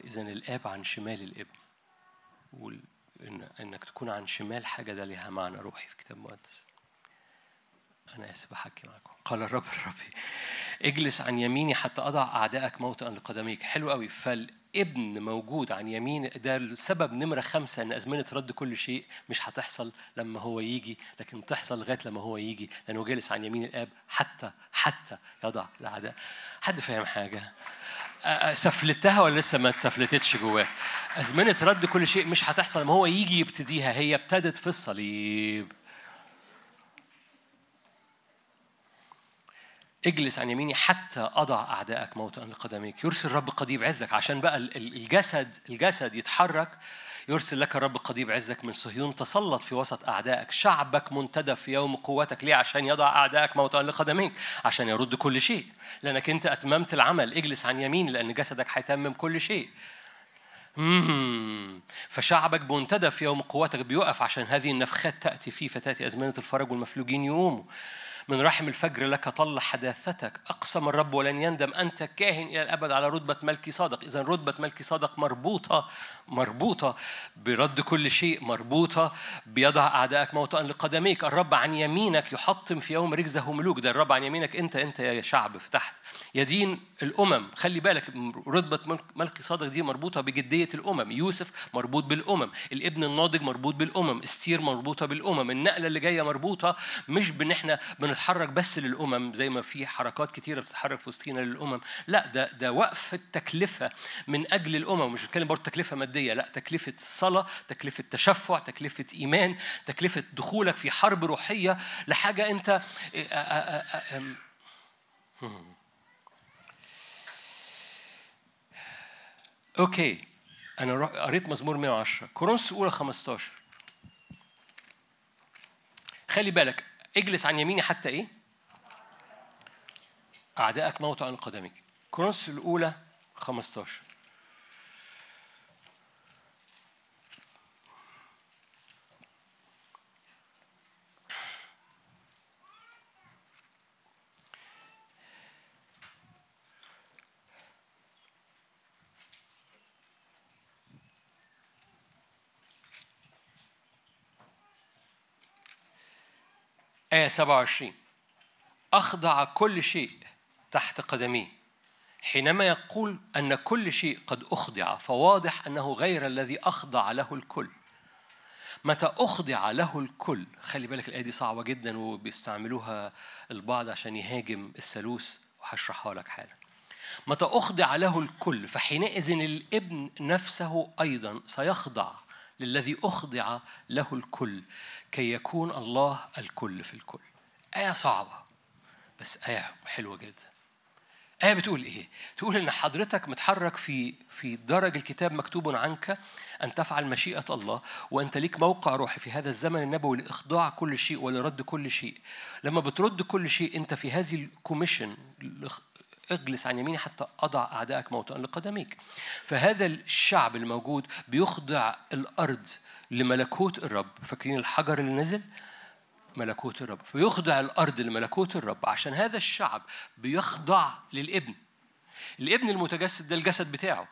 إذا 0.05 0.23
الآب 0.23 0.69
عن 0.69 0.85
شمال 0.85 1.23
الابن 1.23 1.57
وال... 2.53 2.81
إن... 3.21 3.49
إنك 3.61 3.85
تكون 3.85 4.09
عن 4.11 4.27
شمال 4.27 4.67
حاجة 4.67 4.93
ده 4.93 5.05
ليها 5.05 5.31
معنى 5.31 5.57
روحي 5.57 5.89
في 5.89 5.97
كتاب 5.97 6.19
مقدس 6.19 6.66
أنا 8.15 8.31
آسف 8.31 8.53
أحكي 8.53 8.87
معكم. 8.89 9.11
قال 9.25 9.43
الرب 9.43 9.65
الرب. 9.73 9.95
اجلس 10.83 11.21
عن 11.21 11.39
يميني 11.39 11.75
حتى 11.75 12.01
أضع 12.03 12.23
أعدائك 12.23 12.81
موطئا 12.81 13.11
لقدميك. 13.11 13.63
حلو 13.63 13.91
قوي 13.91 14.09
فالابن 14.09 15.19
موجود 15.19 15.73
عن 15.73 15.89
يمين 15.89 16.31
ده 16.37 16.57
السبب 16.57 17.13
نمرة 17.13 17.41
خمسة 17.41 17.83
إن 17.83 17.93
أزمنة 17.93 18.25
رد 18.33 18.53
كل 18.53 18.77
شيء 18.77 19.05
مش 19.29 19.49
هتحصل 19.49 19.93
لما 20.17 20.41
هو 20.41 20.61
يجي 20.61 20.99
لكن 21.21 21.47
تحصل 21.47 21.79
لغاية 21.81 21.99
لما 22.05 22.21
هو 22.21 22.37
يجي 22.37 22.71
لأنه 22.89 23.05
جالس 23.05 23.33
عن 23.33 23.45
يمين 23.45 23.65
الآب 23.65 23.89
حتى 24.09 24.51
حتى 24.73 25.19
يضع 25.45 25.67
الأعداء. 25.81 26.15
حد 26.63 26.81
فاهم 26.81 27.05
حاجة؟ 27.05 27.53
سفلتها 28.55 29.21
ولا 29.21 29.41
لسه 29.41 29.59
ما 29.59 29.69
اتسفلتتش 29.69 30.37
جواك 30.37 30.69
أزمنة 31.17 31.57
رد 31.63 31.87
كل 31.87 32.07
شيء 32.07 32.27
مش 32.27 32.51
هتحصل 32.51 32.81
لما 32.81 32.93
هو 32.93 33.07
يجي 33.07 33.39
يبتديها. 33.39 33.93
هي 33.93 34.15
ابتدت 34.15 34.59
في 34.59 34.67
الصليب. 34.67 35.73
اجلس 40.07 40.39
عن 40.39 40.51
يميني 40.51 40.75
حتى 40.75 41.31
أضع 41.35 41.61
اعدائك 41.61 42.17
موطئا 42.17 42.45
لقدميك. 42.45 43.05
يرسل 43.05 43.29
الرب 43.29 43.51
قضيب 43.51 43.85
عزك 43.85 44.13
عشان 44.13 44.41
بقى 44.41 44.57
ال- 44.57 44.77
ال- 44.77 44.95
الجسد 44.97 45.57
الجسد 45.69 46.15
يتحرك. 46.15 46.69
يرسل 47.29 47.61
لك 47.61 47.77
الرب 47.77 47.97
قضيب 47.97 48.31
عزك 48.31 48.65
من 48.65 48.73
صهيون 48.73 49.15
تسلط 49.17 49.63
في 49.63 49.75
وسط 49.75 50.09
أعدائك. 50.09 50.51
شعبك 50.51 51.13
منتدب 51.13 51.55
في 51.55 51.73
يوم 51.73 51.97
قوتك. 51.97 52.45
ليه؟ 52.45 52.55
عشان 52.55 52.85
يضع 52.87 53.07
أعدائك 53.09 53.57
موطئا 53.57 53.83
لقدميك. 53.83 54.33
عشان 54.65 54.89
يرد 54.89 55.15
كل 55.15 55.41
شيء. 55.41 55.67
لأنك 56.03 56.31
أنت 56.31 56.47
أتممت 56.47 56.95
العمل. 56.95 57.33
اجلس 57.35 57.67
عن 57.67 57.81
يمين 57.81 58.09
لأن 58.09 58.35
جسدك 58.35 58.67
هيتمم 58.73 59.13
كل 59.13 59.41
شيء. 59.41 59.69
مم. 60.77 61.81
فشعبك 62.09 62.71
منتدب 62.71 63.09
في 63.09 63.25
يوم 63.25 63.41
قوتك. 63.41 63.81
بيقف 63.81 64.23
عشان 64.23 64.45
هذه 64.45 64.71
النفخات 64.71 65.15
تأتي 65.23 65.51
فيه 65.51 65.69
فتأتي 65.69 66.07
أزمنة 66.07 66.35
الفرج 66.39 66.71
والمفلوجين 66.71 67.25
يقوموا. 67.25 67.63
من 68.29 68.41
رحم 68.41 68.69
الفجر 68.69 69.07
لك 69.07 69.29
طل 69.29 69.61
حداثتك. 69.61 70.41
أقسم 70.47 70.89
الرب 70.89 71.15
ولن 71.15 71.43
يندم. 71.43 71.75
أنت 71.75 72.03
كاهن 72.03 72.47
إلى 72.47 72.63
الأبد 72.63 72.93
على 72.93 73.09
رتبة 73.09 73.37
ملكي 73.43 73.71
صادق. 73.71 74.03
إذا 74.03 74.23
رتبة 74.23 74.55
ملكي 74.59 74.83
صادق 74.83 75.19
مربوطة 75.19 75.89
مربوطة 76.29 76.97
برد 77.37 77.81
كل 77.81 78.11
شيء 78.11 78.45
مربوطة 78.45 79.13
بيضع 79.47 79.87
أعدائك 79.87 80.35
موطئا 80.35 80.63
لقدميك. 80.63 81.25
الرب 81.25 81.55
عن 81.55 81.75
يمينك 81.75 82.33
يحطم 82.33 82.81
في 82.81 82.95
يوم 82.95 83.15
رجزه 83.15 83.53
ملوك. 83.53 83.81
ده 83.81 83.91
الرب 83.91 84.13
عن 84.13 84.25
يمينك. 84.25 84.57
أنت 84.57 84.77
أنت 84.77 85.01
يا 85.01 85.23
شعب 85.23 85.59
في 85.59 85.71
تحت 85.71 85.95
يدين 86.37 86.81
الأمم 87.03 87.51
خلي 87.57 87.81
بالك 87.81 88.05
رتبة 88.49 88.99
ملك- 89.17 89.43
صادق 89.43 89.67
دي 89.67 89.83
مربوطة 89.83 90.21
بجدية 90.21 90.69
الأمم. 90.75 91.11
يوسف 91.11 91.69
مربوط 91.75 92.05
بالأمم 92.05 92.51
الابن 92.73 93.05
الناضج 93.05 93.43
مربوط 93.43 93.75
بالأمم 93.75 94.23
استير 94.23 94.61
مربوطة 94.61 95.07
بالأمم. 95.07 95.51
النقلة 95.51 95.87
اللي 95.87 96.01
جاية 96.01 96.23
مربوطة 96.23 96.77
مش 97.09 97.31
بإن 97.31 97.51
إحنا 97.51 97.79
بنتحرك 97.99 98.49
بس 98.49 98.79
للأمم 98.79 99.35
زي 99.35 99.49
ما 99.49 99.63
في 99.63 99.87
حركات 99.87 100.33
كتيرة 100.33 100.61
بتتحرك 100.61 101.01
في 101.01 101.09
وسطينا 101.09 101.41
للأمم. 101.41 101.81
لا 102.07 102.27
ده 102.27 102.51
ده 102.53 102.73
وقف 102.73 103.15
التكلفة 103.15 103.91
من 104.29 104.53
أجل 104.53 104.77
الأمم. 104.77 105.13
مش 105.13 105.25
بتكلم 105.25 105.49
برضه 105.49 105.63
تكلفة 105.63 105.97
مادية 105.97 106.33
لا 106.33 106.49
تكلفة 106.53 106.93
صلاة 106.99 107.47
تكلفة 107.69 108.05
تشفع 108.11 108.59
تكلفة 108.59 109.05
إيمان 109.15 109.57
تكلفة 109.87 110.25
دخولك 110.33 110.77
في 110.77 110.91
حرب 110.91 111.25
روحية 111.25 111.79
لحاجة 112.09 112.51
أنت 112.51 112.81
أوكي. 119.79 120.25
أنا 120.81 121.07
قريت 121.07 121.49
مزمور 121.49 121.77
110 121.77 122.29
كورنثوس 122.35 122.73
الأولى 122.73 122.91
15 122.91 123.51
خلي 126.31 126.51
بالك 126.51 126.85
اجلس 127.17 127.47
عن 127.47 127.59
يميني 127.59 127.83
حتى 127.83 128.09
إيه؟ 128.09 128.29
أعدائك 130.59 131.01
موت 131.01 131.23
عن 131.23 131.37
قدمك 131.37 131.73
كورنثوس 132.11 132.49
الأولى 132.49 132.95
15 133.35 134.01
آية 157.17 157.29
27 157.29 157.95
أخضع 158.93 159.45
كل 159.45 159.83
شيء 159.83 160.19
تحت 160.73 161.01
قدميه 161.01 161.47
حينما 162.23 162.65
يقول 162.67 163.19
أن 163.37 163.55
كل 163.55 163.93
شيء 163.93 164.19
قد 164.27 164.45
أخضع 164.53 164.97
فواضح 164.97 165.67
أنه 165.67 165.93
غير 165.93 166.27
الذي 166.27 166.59
أخضع 166.59 167.13
له 167.13 167.35
الكل. 167.35 167.69
متى 168.85 169.07
أخضع 169.07 169.71
له 169.71 169.99
الكل؟ 169.99 170.47
خلي 170.63 170.87
بالك 170.87 171.09
الآية 171.09 171.23
دي 171.23 171.31
صعبة 171.31 171.63
جدا 171.63 171.99
وبيستعملوها 171.99 173.13
البعض 173.51 173.89
عشان 173.89 174.17
يهاجم 174.17 174.73
الثالوث 174.79 175.37
وهشرحها 175.61 176.15
لك 176.15 176.29
حالا. 176.29 176.55
متى 177.27 177.45
أخضع 177.45 177.97
له 177.97 178.19
الكل 178.19 178.69
فحينئذ 178.69 179.31
الابن 179.31 180.11
نفسه 180.21 180.91
أيضا 181.01 181.43
سيخضع. 181.47 182.13
للذي 182.61 182.97
أخضع 183.05 183.61
له 183.89 184.07
الكل 184.13 184.63
كي 185.13 185.33
يكون 185.33 185.71
الله 185.71 186.21
الكل 186.39 186.85
في 186.85 186.95
الكل 186.95 187.19
آية 187.77 187.93
صعبة 187.93 188.47
بس 189.21 189.39
آية 189.49 189.73
حلوة 189.87 190.17
جدا 190.17 190.43
آية 191.45 191.55
بتقول 191.55 191.83
إيه؟ 191.83 192.09
تقول 192.37 192.57
إن 192.57 192.71
حضرتك 192.71 193.29
متحرك 193.29 193.77
في 193.77 194.15
في 194.31 194.57
درج 194.57 194.97
الكتاب 194.97 195.33
مكتوب 195.33 195.77
عنك 195.77 196.19
أن 196.63 196.75
تفعل 196.75 197.07
مشيئة 197.07 197.45
الله 197.51 197.83
وأنت 198.11 198.39
ليك 198.39 198.61
موقع 198.61 198.97
روحي 198.97 199.21
في 199.21 199.31
هذا 199.31 199.49
الزمن 199.49 199.83
النبوي 199.83 200.17
لإخضاع 200.17 200.69
كل 200.69 200.99
شيء 200.99 201.21
ولرد 201.21 201.63
كل 201.63 201.91
شيء. 201.91 202.21
لما 202.65 202.81
بترد 202.81 203.23
كل 203.23 203.51
شيء 203.51 203.77
أنت 203.77 203.95
في 203.95 204.13
هذه 204.13 204.35
ال 204.35 204.42
commission 204.42 205.17
اجلس 206.31 206.67
عن 206.67 206.79
يميني 206.79 206.99
حتى 206.99 207.27
أضع 207.41 207.65
أعدائك 207.73 208.13
موطئا 208.13 208.39
لقدميك. 208.39 208.97
فهذا 209.45 209.87
الشعب 209.87 210.57
الموجود 210.57 211.07
بيخضع 211.29 211.95
الأرض 212.13 212.69
لملكوت 213.11 213.85
الرب، 213.85 214.11
فاكرين 214.23 214.59
الحجر 214.59 214.99
اللي 214.99 215.13
نزل؟ 215.13 215.41
ملكوت 216.37 216.83
الرب. 216.83 217.01
فيخضع 217.05 217.61
الأرض 217.61 218.01
لملكوت 218.01 218.57
الرب. 218.57 218.87
عشان 218.87 219.15
هذا 219.15 219.37
الشعب 219.37 219.83
بيخضع 220.19 220.89
للابن. 221.13 221.55
الابن 222.41 222.69
المتجسد 222.69 223.29
ده 223.29 223.37
الجسد 223.37 223.73
بتاعه. 223.73 224.09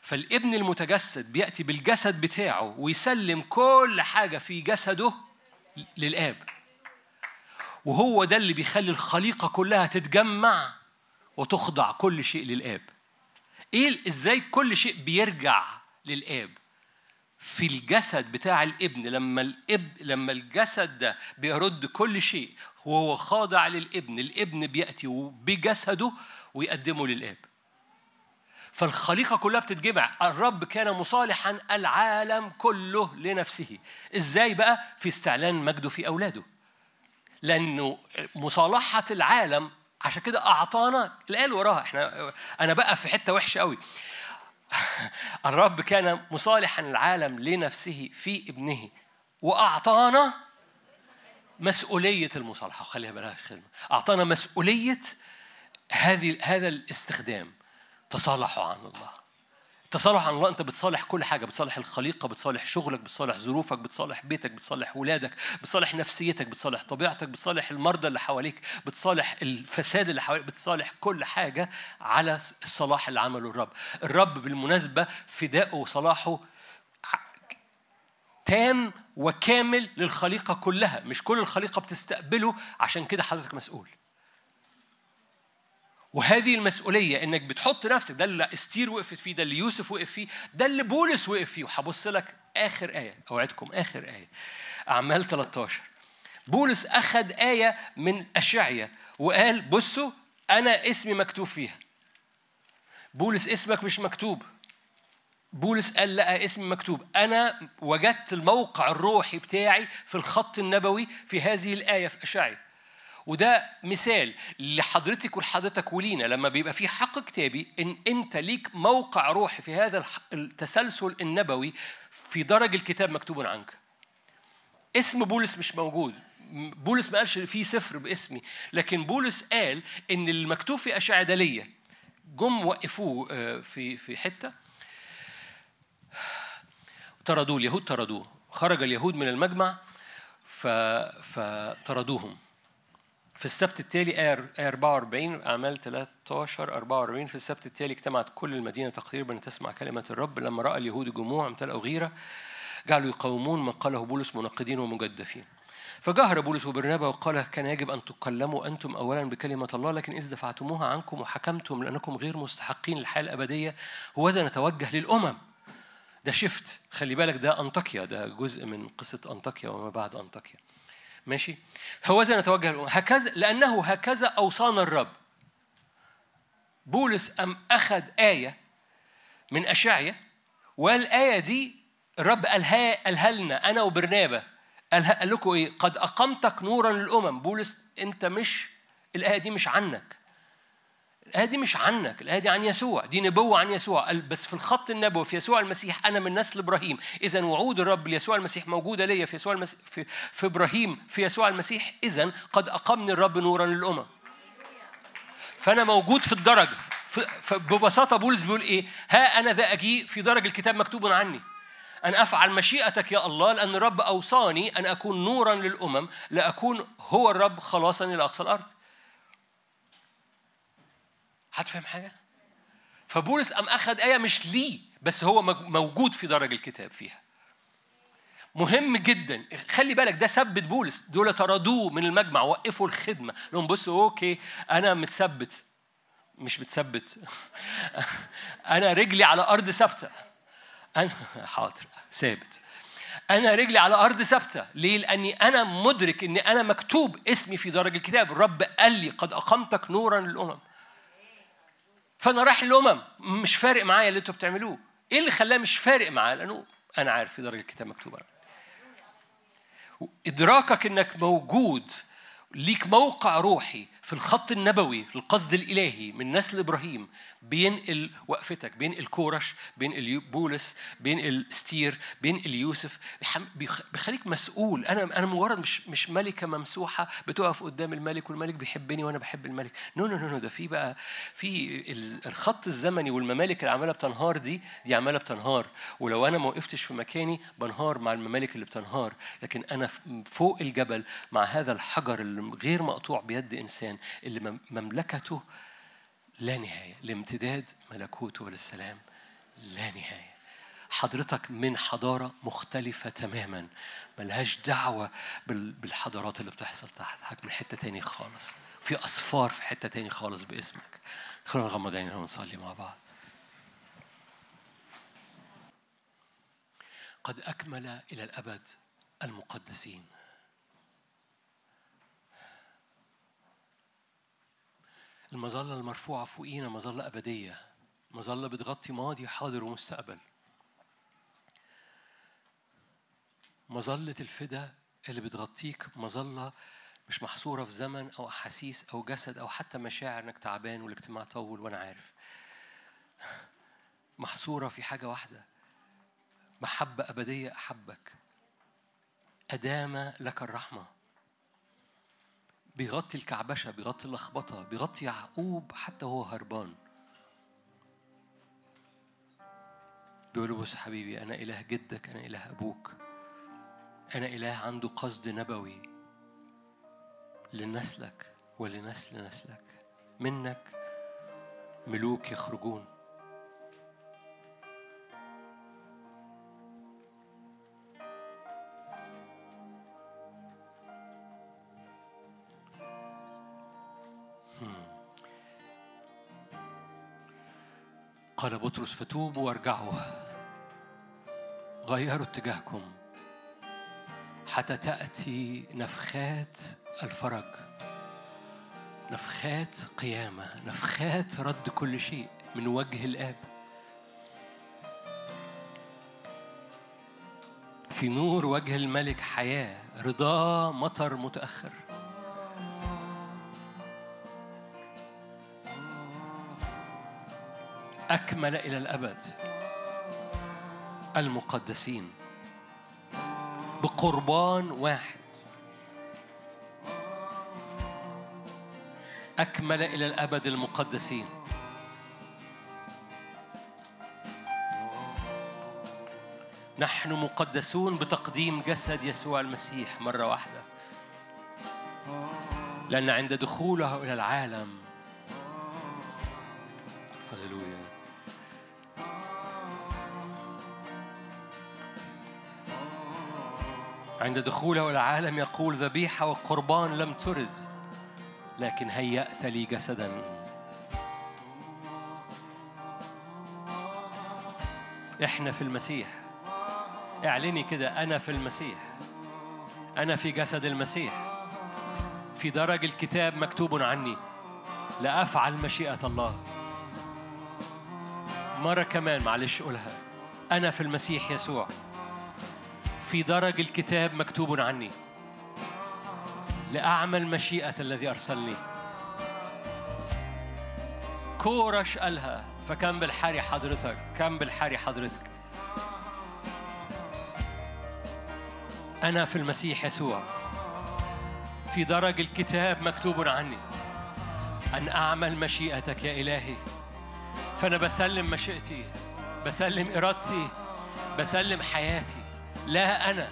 فالابن 0.00 0.54
المتجسد 0.54 1.32
بيأتي 1.32 1.62
بالجسد 1.62 2.20
بتاعه 2.20 2.74
ويسلم 2.78 3.40
كل 3.40 4.00
حاجة 4.00 4.38
في 4.38 4.60
جسده 4.60 5.12
للآب. 5.96 6.36
وهو 7.84 8.24
ده 8.24 8.36
اللي 8.36 8.52
بيخلي 8.52 8.90
الخليقة 8.90 9.48
كلها 9.48 9.86
تتجمع 9.86 10.72
وتخضع 11.36 11.92
كل 11.92 12.24
شيء 12.24 12.44
للآب. 12.46 12.80
إيه 13.74 14.08
إزاي 14.08 14.40
كل 14.40 14.76
شيء 14.76 14.94
بيرجع 15.02 15.64
للآب؟ 16.06 16.50
في 17.38 17.66
الجسد 17.66 18.32
بتاع 18.32 18.62
الابن 18.62 19.02
لما 19.02 19.42
الاب 19.42 19.90
لما 20.00 20.32
الجسد 20.32 20.98
ده 20.98 21.16
بيرد 21.38 21.86
كل 21.86 22.22
شيء 22.22 22.54
وهو 22.84 23.16
خاضع 23.16 23.66
للابن 23.66 24.18
الابن 24.18 24.66
بيأتي 24.66 25.06
بجسده 25.42 26.12
ويقدمه 26.54 27.06
للآب. 27.06 27.36
فالخليقة 28.72 29.36
كلها 29.36 29.60
بتتجمع. 29.60 30.16
الرب 30.22 30.64
كان 30.64 30.90
مصالحا 30.92 31.58
العالم 31.70 32.48
كله 32.58 33.16
لنفسه. 33.16 33.78
إزاي 34.16 34.54
بقى؟ 34.54 34.94
في 34.98 35.08
استعلان 35.08 35.54
مجده 35.54 35.88
في 35.88 36.06
أولاده. 36.06 36.42
لأنه 37.42 37.98
مصالحة 38.34 39.04
العالم 39.10 39.70
عشان 40.02 40.22
كده 40.22 40.46
أعطانا 40.46 41.18
الآية 41.30 41.52
وراها. 41.52 41.80
إحنا 41.80 42.32
أنا 42.60 42.72
بقى 42.72 42.96
في 42.96 43.08
حتة 43.08 43.32
وحشة 43.32 43.58
قوي 43.58 43.78
الرب 45.46 45.80
كان 45.80 46.26
مصالحا 46.30 46.82
العالم 46.82 47.38
لنفسه 47.38 48.10
في 48.12 48.44
ابنه 48.48 48.88
وأعطانا 49.42 50.34
مسؤولية 51.60 52.30
المصالحة. 52.36 52.84
خليها 52.84 53.10
بلاش 53.10 53.36
خدمة. 53.44 53.62
أعطانا 53.92 54.24
مسؤولية 54.24 55.00
هذه 55.92 56.38
هذا 56.42 56.68
الاستخدام. 56.68 57.52
تصالحوا 58.10 58.64
عن 58.64 58.76
الله. 58.76 59.10
تصالح 59.96 60.26
عن 60.26 60.34
الله 60.34 60.48
أنت 60.48 60.62
بتصالح 60.62 61.02
كل 61.02 61.24
حاجة 61.24 61.46
بتصالح 61.46 61.78
الخليقة 61.78 62.28
بتصالح 62.28 62.66
شغلك 62.66 63.00
بتصالح 63.00 63.36
ظروفك 63.36 63.78
بتصالح 63.78 64.26
بيتك 64.26 64.50
بتصالح 64.50 64.96
ولادك 64.96 65.30
بتصالح 65.62 65.94
نفسيتك 65.94 66.48
بتصالح 66.48 66.82
طبيعتك 66.82 67.28
بتصالح 67.28 67.70
المرضى 67.70 68.08
اللي 68.08 68.20
حواليك 68.20 68.60
بتصالح 68.86 69.36
الفساد 69.42 70.08
اللي 70.08 70.20
حواليك 70.20 70.44
بتصالح 70.44 70.92
كل 71.00 71.24
حاجة 71.24 71.70
على 72.00 72.40
الصلاح 72.62 73.08
اللي 73.08 73.20
عمله 73.20 73.50
الرب. 73.50 73.68
الرب 74.02 74.38
بالمناسبة 74.38 75.06
فدائه 75.26 75.74
وصلاحه 75.74 76.40
تام 78.44 78.92
وكامل 79.16 79.90
للخليقة 79.96 80.54
كلها. 80.54 81.00
مش 81.04 81.22
كل 81.22 81.38
الخليقة 81.38 81.80
بتستقبله 81.80 82.54
عشان 82.80 83.06
كده 83.06 83.22
حضرتك 83.22 83.54
مسؤول. 83.54 83.88
وهذه 86.16 86.54
المسؤولية 86.54 87.22
إنك 87.22 87.42
بتحط 87.42 87.86
نفسك 87.86 88.14
ده 88.14 88.24
اللي 88.24 88.48
استير 88.52 88.90
وقفت 88.90 89.14
فيه 89.14 89.34
ده 89.34 89.42
اللي 89.42 89.56
يوسف 89.56 89.92
وقف 89.92 90.10
فيه 90.10 90.26
ده 90.54 90.66
اللي 90.66 90.82
بولس 90.82 91.28
وقف 91.28 91.52
فيه. 91.52 91.64
وهبص 91.64 92.06
لك 92.06 92.34
آخر 92.56 92.90
آية 92.90 93.14
أوعدكم 93.30 93.72
آخر 93.72 94.04
آية. 94.08 94.28
أعمال 94.88 95.24
13 95.24 95.80
بولس 96.46 96.86
أخذ 96.86 97.30
آية 97.32 97.76
من 97.96 98.26
أشعية 98.36 98.90
وقال 99.18 99.62
بصوا 99.62 100.10
أنا 100.50 100.90
اسمي 100.90 101.14
مكتوب 101.14 101.46
فيها. 101.46 101.78
بولس 103.14 103.48
اسمك 103.48 103.84
مش 103.84 103.98
مكتوب. 104.00 104.42
بولس 105.52 105.96
قال 105.96 106.16
لقى 106.16 106.44
اسمي 106.44 106.64
مكتوب. 106.64 107.04
أنا 107.16 107.68
وجدت 107.80 108.32
الموقع 108.32 108.90
الروحي 108.90 109.38
بتاعي 109.38 109.88
في 110.06 110.14
الخط 110.14 110.58
النبوي 110.58 111.08
في 111.26 111.40
هذه 111.40 111.74
الآية 111.74 112.08
في 112.08 112.22
أشعية. 112.22 112.65
وده 113.26 113.70
مثال 113.84 114.34
لحضرتك 114.58 115.36
ولحضرتك 115.36 115.92
ولينا 115.92 116.24
لما 116.24 116.48
بيبقى 116.48 116.72
في 116.72 116.88
حق 116.88 117.18
كتابي 117.18 117.72
إن 117.78 117.96
أنت 118.06 118.36
ليك 118.36 118.74
موقع 118.74 119.32
روحي 119.32 119.62
في 119.62 119.74
هذا 119.74 120.04
التسلسل 120.32 121.16
النبوي 121.20 121.72
في 122.10 122.42
درج 122.42 122.74
الكتاب 122.74 123.10
مكتوب 123.10 123.40
عنك. 123.40 123.74
اسم 124.96 125.24
بولس 125.24 125.58
مش 125.58 125.74
موجود. 125.74 126.14
بولس 126.76 127.12
ما 127.12 127.18
قالش 127.18 127.38
في 127.38 127.64
سفر 127.64 127.98
باسمي 127.98 128.42
لكن 128.72 129.04
بولس 129.04 129.42
قال 129.42 129.82
إن 130.10 130.28
المكتوب 130.28 130.78
في 130.78 130.96
أشعة 130.96 131.22
ده 131.22 131.34
ليا 131.34 131.68
جم 132.36 132.66
وقفوه 132.66 133.28
آه، 133.30 133.60
في 133.60 133.96
في 133.96 134.16
حتة. 134.16 134.52
طردوه 137.24 137.56
اليهود 137.56 137.84
طردوه. 137.84 138.26
خرج 138.50 138.82
اليهود 138.82 139.14
من 139.14 139.28
المجمع 139.28 139.76
فطردوهم 141.22 142.36
في 143.36 143.44
السبت 143.44 143.80
التالي 143.80 144.10
آية 144.10 144.50
آية 144.58 144.68
44 144.68 145.42
أعمال 145.42 145.80
13 145.80 146.74
44 146.74 147.26
في 147.26 147.34
السبت 147.34 147.66
التالي 147.66 147.92
اجتمعت 147.92 148.26
كل 148.34 148.54
المدينة 148.54 148.88
تقريبا 148.88 149.32
لتسمع 149.32 149.72
كلمة 149.72 150.04
الرب. 150.10 150.38
لما 150.38 150.62
رأى 150.62 150.78
اليهود 150.78 151.06
الجموع 151.06 151.46
امتلأوا 151.46 151.80
غيرة 151.80 152.12
جعلوا 152.86 153.08
يقاومون 153.08 153.60
ما 153.60 153.72
قاله 153.72 154.04
بولس 154.04 154.36
منقدين 154.36 154.78
ومجدفين. 154.78 155.44
فجهر 156.00 156.40
بولس 156.40 156.66
وبرنابا 156.66 157.06
وقال 157.06 157.42
كان 157.42 157.66
يجب 157.66 157.90
أن 157.90 158.04
تكلموا 158.04 158.66
أنتم 158.66 158.96
أولا 158.96 159.24
بكلمة 159.24 159.68
الله 159.74 159.90
لكن 159.90 160.12
إذ 160.12 160.30
دفعتموها 160.30 160.86
عنكم 160.86 161.20
وحكمتم 161.20 161.82
لأنكم 161.82 162.16
غير 162.16 162.36
مستحقين 162.36 162.98
للحياة 162.98 163.22
الأبدية 163.22 163.74
هوذا 164.18 164.46
نتوجه 164.46 164.96
للأمم. 164.96 165.34
ده 166.24 166.32
شفت 166.32 166.80
خلي 166.90 167.14
بالك 167.14 167.34
ده 167.34 167.60
أنطاكيا 167.60 168.04
ده 168.04 168.26
جزء 168.26 168.66
من 168.66 168.88
قصة 168.88 169.32
أنطاكيا 169.32 169.68
وما 169.68 169.90
بعد 169.90 170.16
أنطاكيا 170.16 170.56
ماشي؟ 171.26 171.56
هوذا 172.04 172.40
نتوجه 172.40 172.70
للأمم 172.70 172.86
هكذا 172.90 173.30
لأنه 173.30 173.84
هكذا 173.84 174.26
أوصانا 174.26 174.82
الرب. 174.82 175.08
بولس 176.86 177.40
أم 177.40 177.56
أخذ 177.70 178.02
آية 178.18 178.56
من 179.52 179.66
أشعية 179.66 180.20
والآية 180.76 181.38
دي 181.38 181.76
الرب 182.18 182.46
قالها 182.46 183.04
قالها 183.04 183.30
لنا 183.30 183.70
أنا 183.70 183.82
وبرنابا 183.82 184.42
قالها 184.92 185.18
قال 185.18 185.30
لكم 185.30 185.50
إيه؟ 185.50 185.72
قد 185.78 185.96
أقمتك 185.96 186.62
نورا 186.62 186.92
للأمم. 186.92 187.40
بولس 187.40 187.78
أنت 187.98 188.24
مش 188.24 188.68
الآية 189.16 189.38
دي 189.38 189.50
مش 189.50 189.68
عنك. 189.68 190.16
الآية 191.26 191.44
دي 191.44 191.56
مش 191.56 191.76
عنك، 191.76 192.22
الآية 192.22 192.38
دي 192.38 192.48
عن 192.48 192.64
يسوع، 192.64 193.06
دي 193.06 193.20
نبوة 193.20 193.58
عن 193.58 193.70
يسوع، 193.72 194.12
بس 194.12 194.46
في 194.46 194.54
الخط 194.54 194.90
النبوي 194.90 195.24
في 195.24 195.36
يسوع 195.36 195.60
المسيح 195.60 196.06
أنا 196.06 196.20
من 196.20 196.34
نسل 196.34 196.58
إبراهيم، 196.58 196.98
إذا 197.22 197.44
وعود 197.44 197.80
الرب 197.80 198.08
ليسوع 198.08 198.36
المسيح 198.36 198.68
موجودة 198.68 199.04
ليا 199.04 199.26
في 199.26 199.36
يسوع 199.36 199.52
المسيح 199.52 199.80
في, 199.90 200.04
في 200.32 200.46
إبراهيم 200.46 200.98
في 201.08 201.22
يسوع 201.22 201.48
المسيح، 201.48 201.94
إذا 202.04 202.32
قد 202.52 202.68
أقامني 202.68 203.12
الرب 203.12 203.38
نورا 203.38 203.66
للأمم. 203.66 204.06
فأنا 205.56 205.84
موجود 205.84 206.22
في 206.22 206.32
الدرجة، 206.32 206.76
فببساطة 207.42 208.16
بولس 208.16 208.42
بيقول 208.42 208.60
إيه؟ 208.60 208.86
ها 209.10 209.38
أنا 209.38 209.52
ذا 209.52 209.72
أجيء 209.72 210.06
في 210.06 210.22
درج 210.22 210.46
الكتاب 210.46 210.74
مكتوب 210.74 211.06
عني. 211.06 211.40
أن 212.04 212.14
أفعل 212.14 212.50
مشيئتك 212.50 213.12
يا 213.12 213.26
الله 213.26 213.52
لأن 213.52 213.74
الرب 213.74 214.00
أوصاني 214.00 214.78
أن 214.78 214.86
أكون 214.86 215.24
نورا 215.24 215.54
للأمم 215.54 216.08
لأكون 216.30 216.86
هو 217.00 217.30
الرب 217.30 217.60
خلاصا 217.60 218.04
إلى 218.04 218.24
أقصى 218.24 218.42
الأرض. 218.42 218.64
هتفهم 221.56 221.84
حاجة؟ 221.84 222.12
فبولس 223.08 223.52
قام 223.52 223.68
أخذ 223.68 224.00
آية 224.00 224.18
مش 224.18 224.46
ليه 224.46 224.78
بس 225.02 225.24
هو 225.24 225.42
موجود 225.42 226.14
في 226.14 226.26
درج 226.26 226.52
الكتاب 226.52 226.90
فيها. 226.90 227.20
مهم 228.54 228.96
جدا. 228.96 229.44
خلي 229.70 229.94
بالك 229.94 230.14
ده 230.14 230.26
ثبت 230.26 230.62
بولس. 230.62 231.00
دول 231.00 231.34
طردوه 231.34 231.90
من 231.90 232.04
المجمع 232.04 232.40
وقفوا 232.40 232.86
الخدمة. 232.88 233.34
لهم 233.52 233.66
بصوا 233.66 234.04
okay 234.04 234.38
أنا 234.70 234.94
متثبت. 234.94 235.64
مش 236.38 236.58
بتثبت. 236.58 237.18
أنا 238.76 238.92
رجلي 238.92 239.24
على 239.24 239.42
أرض 239.42 239.70
ثابتة. 239.70 240.08
أنا 240.96 241.10
حاضر 241.54 241.86
ثابت. 242.12 242.60
أنا 243.30 243.54
رجلي 243.54 243.78
على 243.78 243.94
أرض 243.94 244.22
ثابتة. 244.22 244.66
ليه؟ 244.74 244.98
لأني 244.98 245.34
أنا 245.34 245.64
مدرك 245.64 246.24
إن 246.24 246.36
أنا 246.36 246.62
مكتوب 246.62 247.28
اسمي 247.28 247.56
في 247.56 247.70
درج 247.70 247.94
الكتاب. 247.94 248.32
الرب 248.32 248.62
قال 248.62 248.92
لي 248.92 249.10
قد 249.10 249.32
أقمتك 249.32 249.90
نورا 249.90 250.20
للأمم. 250.20 250.58
فانا 252.18 252.42
رايح 252.42 252.62
للامم 252.64 253.02
مش 253.20 253.56
فارق 253.56 253.84
معايا 253.84 254.08
اللي 254.08 254.18
أنتوا 254.18 254.34
بتعملوه. 254.34 254.78
إيه 255.12 255.18
اللي 255.18 255.30
خلاه 255.30 255.58
مش 255.58 255.78
فارق 255.78 256.10
معاه؟ 256.10 256.34
لأنه 256.34 256.64
أنا 256.98 257.12
عارف 257.12 257.32
في 257.34 257.42
درج 257.42 257.58
الكتاب 257.58 257.86
مكتوب 257.86 258.14
أنا. 258.14 258.24
ادراكك 260.26 260.86
إنك 260.86 261.16
موجود 261.16 261.92
ليك 262.54 262.86
موقع 262.86 263.40
روحي. 263.40 263.86
في 264.06 264.12
الخط 264.12 264.52
النبوي 264.52 265.04
القصد 265.16 265.54
الإلهي 265.54 266.12
من 266.12 266.32
نسل 266.32 266.58
إبراهيم 266.58 267.08
بينقل 267.42 268.10
وقفتك 268.28 268.76
بينقل 268.76 269.06
كورش 269.06 269.54
بينقل 269.76 270.20
بولس 270.20 270.76
بينقل 271.00 271.46
أستير 271.50 271.98
بينقل 272.22 272.54
يوسف 272.54 272.98
بيخليك 273.92 274.26
مسؤول. 274.26 274.84
أنا 274.86 275.18
أنا 275.18 275.26
مجرد 275.26 275.58
مش 275.60 275.88
مش 275.88 276.10
ملكة 276.10 276.46
ممسوحة 276.46 277.08
بتقف 277.28 277.62
قدام 277.62 277.92
الملك 277.92 278.30
والملك 278.30 278.54
بيحبني 278.54 279.04
وأنا 279.04 279.18
بحب 279.18 279.46
الملك. 279.46 279.72
no 279.96 280.06
no 280.06 280.16
no 280.28 280.38
ده 280.38 280.48
في 280.48 280.68
بقى 280.68 280.96
في 281.34 281.66
ال- 281.92 282.26
الخط 282.26 282.66
الزمني 282.66 283.10
والممالك 283.10 283.60
اللي 283.60 283.70
عمالة 283.70 283.92
بتنهار 283.92 284.36
دي 284.36 284.60
دي 284.86 284.94
عمالة 284.94 285.18
بتنهار. 285.18 285.66
ولو 286.00 286.26
أنا 286.26 286.38
ما 286.38 286.46
وقفتش 286.48 286.82
في 286.82 286.94
مكاني 286.94 287.40
بنهار 287.58 287.98
مع 287.98 288.12
الممالك 288.12 288.54
اللي 288.54 288.66
بتنهار. 288.66 289.14
لكن 289.42 289.64
أنا 289.72 289.86
ف- 289.86 290.00
فوق 290.26 290.58
الجبل 290.60 291.04
مع 291.32 291.44
هذا 291.44 291.72
الحجر 291.72 292.20
اللي 292.20 292.56
غير 292.62 292.82
مقطوع 292.82 293.20
بيد 293.20 293.52
انسان 293.96 294.08
اللي 294.22 294.40
مم- 294.40 294.60
مملكته 294.70 295.42
لا 296.38 296.58
نهاية 296.58 296.94
لامتداد 297.02 297.70
ملكوته 297.90 298.50
للسلام 298.50 298.98
لا 299.62 299.90
نهاية. 299.90 300.36
حضرتك 300.90 301.50
من 301.50 301.76
حضارة 301.76 302.34
مختلفة 302.42 303.10
تماما. 303.10 303.68
ملهاش 304.18 304.58
دعوة 304.60 305.10
بال- 305.46 305.72
بالحضارات 305.72 306.40
اللي 306.40 306.50
بتحصل 306.50 306.88
تحت 306.88 307.22
حضرتك 307.22 307.44
من 307.44 307.50
حتة 307.50 307.76
تاني 307.76 308.00
خالص. 308.00 308.50
في 308.80 308.96
أصفار 308.96 309.50
في 309.50 309.62
حتة 309.62 309.88
تاني 309.88 310.10
خالص 310.10 310.42
باسمك. 310.44 311.00
خلونا 311.44 311.68
نغمض 311.68 311.96
عينينا 311.96 312.16
ونصلي 312.16 312.56
مع 312.56 312.72
بعض. 312.72 312.96
قد 317.24 317.40
أكمل 317.40 318.00
إلى 318.12 318.24
الأبد 318.24 318.68
المقدسين. 319.22 320.06
المظلة 325.32 325.80
المرفوعة 325.80 326.24
فوقينا 326.24 326.68
مظلة 326.68 327.06
أبدية. 327.06 327.60
مظلة 328.10 328.48
بتغطي 328.48 328.92
ماضي 328.92 329.28
حاضر 329.28 329.64
ومستقبل. 329.64 330.18
مظلة 333.68 334.14
الفدا 334.20 334.74
اللي 335.08 335.20
بتغطيك 335.20 335.96
مظلة 335.96 336.52
مش 337.08 337.22
محصورة 337.22 337.64
في 337.64 337.70
زمن 337.72 338.10
أو 338.18 338.28
أحاسيس 338.28 338.86
أو 338.94 339.02
جسد 339.02 339.38
أو 339.38 339.48
حتى 339.48 339.78
مشاعر 339.78 340.22
إنك 340.22 340.38
تعبان 340.38 340.82
والاجتماع 340.82 341.24
طول 341.24 341.60
وأنا 341.60 341.76
عارف. 341.78 342.12
محصورة 344.18 344.68
في 344.68 344.82
حاجة 344.82 345.08
واحدة. 345.08 345.44
محبة 346.60 347.04
أبدية 347.10 347.52
أحبك. 347.52 348.12
أدام 349.50 350.12
لك 350.20 350.42
الرحمة. 350.42 350.95
بيغطي 352.76 353.18
الكعبشة 353.18 353.70
بيغطي 353.70 354.04
اللخبطة 354.04 354.62
بيغطي 354.62 355.04
يعقوب 355.04 355.72
حتى 355.72 356.06
هو 356.06 356.22
هربان. 356.22 356.74
بيقول 360.34 360.54
بص 360.54 360.74
حبيبي 360.74 361.22
أنا 361.22 361.34
إله 361.34 361.62
جدك 361.62 362.08
أنا 362.08 362.20
إله 362.20 362.50
أبوك. 362.50 362.92
أنا 364.14 364.26
إله 364.26 364.52
عنده 364.52 364.88
قصد 364.88 365.28
نبوي 365.28 365.82
لنسلك 367.52 368.34
ولنسل 368.58 369.24
نسلك 369.24 369.64
منك 370.20 370.72
ملوك 371.86 372.32
يخرجون. 372.32 372.95
قال 388.36 388.58
بطرس 388.58 388.92
فتوبوا 388.92 389.46
وارجعوا. 389.46 389.92
غيروا 391.86 392.26
اتجاهكم 392.26 392.82
حتى 394.46 394.76
تأتي 394.76 395.66
نفخات 395.74 396.58
الفرج 397.02 397.44
نفخات 399.10 399.76
قيامة 399.98 400.66
نفخات 400.66 401.40
رد 401.40 401.68
كل 401.68 402.00
شيء 402.00 402.28
من 402.54 402.66
وجه 402.66 403.04
الآب. 403.04 403.36
في 407.90 408.08
نور 408.08 408.46
وجه 408.46 408.76
الملك 408.76 409.20
حياة 409.20 409.76
رضاه 410.02 410.72
مطر 410.72 411.16
متأخر. 411.16 411.70
أكمل 418.10 418.56
إلى 418.56 418.76
الأبد. 418.76 419.16
المقدسين. 421.16 422.10
بقربان 423.82 424.70
واحد. 424.70 425.20
أكمل 429.38 429.82
إلى 429.82 430.06
الأبد 430.06 430.46
المقدسين. 430.46 431.26
نحن 436.78 437.12
مقدسون 437.12 437.98
بتقديم 437.98 438.62
جسد 438.66 439.04
يسوع 439.04 439.40
المسيح 439.40 440.00
مرة 440.00 440.26
واحدة. 440.26 440.62
لأن 442.88 443.10
عند 443.10 443.32
دخوله 443.32 443.96
إلى 444.02 444.12
العالم 444.12 444.85
عند 454.26 454.38
دخوله 454.38 454.90
العالم 454.90 455.38
يقول 455.38 455.74
ذبيحة 455.74 456.26
وقربان 456.26 456.98
لم 456.98 457.12
ترد 457.12 457.48
لكن 458.58 458.90
هيأت 458.90 459.44
لي 459.44 459.64
جسدا. 459.64 460.10
إحنا 465.24 465.52
في 465.52 465.62
المسيح. 465.62 466.06
اعلني 467.24 467.62
كده 467.62 468.02
أنا 468.02 468.18
في 468.18 468.30
المسيح. 468.30 468.78
أنا 469.96 470.16
في 470.16 470.32
جسد 470.32 470.64
المسيح. 470.64 471.12
في 472.36 472.50
درج 472.50 472.84
الكتاب 472.84 473.36
مكتوب 473.36 473.82
عني. 473.82 474.16
لافعل 475.02 475.52
مشيئة 475.52 475.98
الله. 476.04 476.34
مرة 478.62 478.82
كمان 478.82 479.22
معلش 479.22 479.62
قولها. 479.62 479.92
أنا 480.52 480.70
في 480.70 480.80
المسيح 480.80 481.30
يسوع. 481.30 481.68
في 483.10 483.22
درج 483.22 483.60
الكتاب 483.60 484.14
مكتوب 484.14 484.60
عني. 484.60 484.90
لأعمل 486.72 487.26
مشيئة 487.26 487.74
الذي 487.80 488.10
أرسلني. 488.10 488.54
كورش 491.38 491.98
قالها 491.98 492.44
فكم 492.68 493.00
بالحري 493.00 493.42
حضرتك 493.42 493.96
كم 494.18 494.38
بالحري 494.38 494.78
حضرتك. 494.78 495.30
أنا 499.02 499.24
في 499.24 499.36
المسيح 499.36 499.84
يسوع. 499.84 500.22
في 501.74 501.84
درج 501.84 502.20
الكتاب 502.20 502.82
مكتوب 502.82 503.28
عني. 503.28 503.58
أن 504.74 504.88
أعمل 504.88 505.36
مشيئتك 505.36 506.04
يا 506.04 506.20
إلهي. 506.20 506.56
فأنا 507.60 507.76
بسلم 507.76 508.30
مشيئتي 508.30 508.84
بسلم 509.46 509.88
إرادتي 509.96 510.48
بسلم 511.18 511.62
حياتي. 511.62 512.15
لا 512.66 513.10
أنا. 513.10 513.28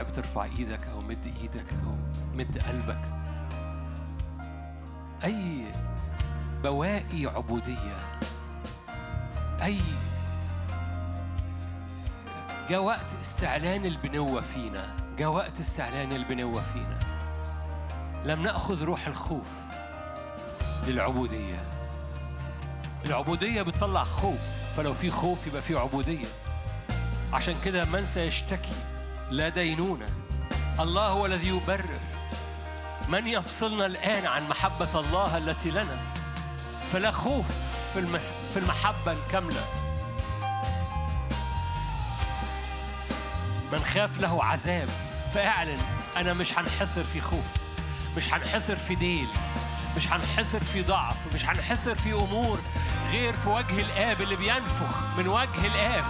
تحب 0.00 0.12
ترفع 0.12 0.44
إيدك 0.44 0.88
أو 0.92 1.00
مد 1.00 1.34
إيدك 1.40 1.72
أو 1.84 1.94
مد 2.34 2.58
قلبك. 2.58 3.00
أي 5.24 5.72
بواقي 6.62 7.26
عبودية. 7.26 8.20
أي 9.62 9.78
جاء 12.70 12.82
وقت 12.82 13.06
استعلان 13.20 13.84
البنوة 13.84 14.40
فينا. 14.40 14.96
جاء 15.18 15.28
وقت 15.28 15.60
استعلان 15.60 16.12
البنوة 16.12 16.62
فينا. 16.72 16.98
لم 18.24 18.42
نأخذ 18.42 18.84
روح 18.84 19.06
الخوف 19.06 19.48
للعبودية. 20.86 21.62
العبودية 23.06 23.62
بتطلع 23.62 24.04
خوف. 24.04 24.40
فلو 24.76 24.94
في 24.94 25.10
خوف 25.10 25.46
يبقى 25.46 25.62
في 25.62 25.76
عبودية. 25.76 26.28
عشان 27.32 27.54
كده 27.64 27.84
من 27.84 28.06
سيشتكي 28.06 28.74
لا 29.30 29.48
دينونة. 29.48 30.08
الله 30.80 31.06
هو 31.06 31.26
الذي 31.26 31.48
يبرر. 31.48 32.00
من 33.08 33.26
يفصلنا 33.26 33.86
الآن 33.86 34.26
عن 34.26 34.48
محبة 34.48 35.00
الله 35.00 35.36
التي 35.36 35.70
لنا؟ 35.70 35.98
فلا 36.92 37.10
خوف 37.10 37.46
في 37.92 37.98
المح 37.98 38.20
في 38.54 38.58
المحبة 38.58 39.12
الكاملة. 39.12 39.64
من 43.72 43.84
خاف 43.84 44.20
له 44.20 44.44
عذاب 44.44 44.88
فاعلن 45.34 45.78
أنا 46.16 46.32
مش 46.32 46.58
هنحصر 46.58 47.04
في 47.04 47.20
خوف 47.20 47.44
مش 48.16 48.34
هنحصر 48.34 48.76
في 48.76 48.94
ديل 48.94 49.28
مش 49.96 50.08
هنحصر 50.08 50.64
في 50.64 50.82
ضعف 50.82 51.16
مش 51.34 51.44
هنحصر 51.44 51.94
في 51.94 52.12
أمور 52.12 52.58
غير 53.12 53.32
في 53.32 53.48
وجه 53.48 53.80
الآب 53.80 54.20
اللي 54.20 54.36
بينفخ 54.36 55.16
من 55.18 55.28
وجه 55.28 55.66
الآب. 55.66 56.04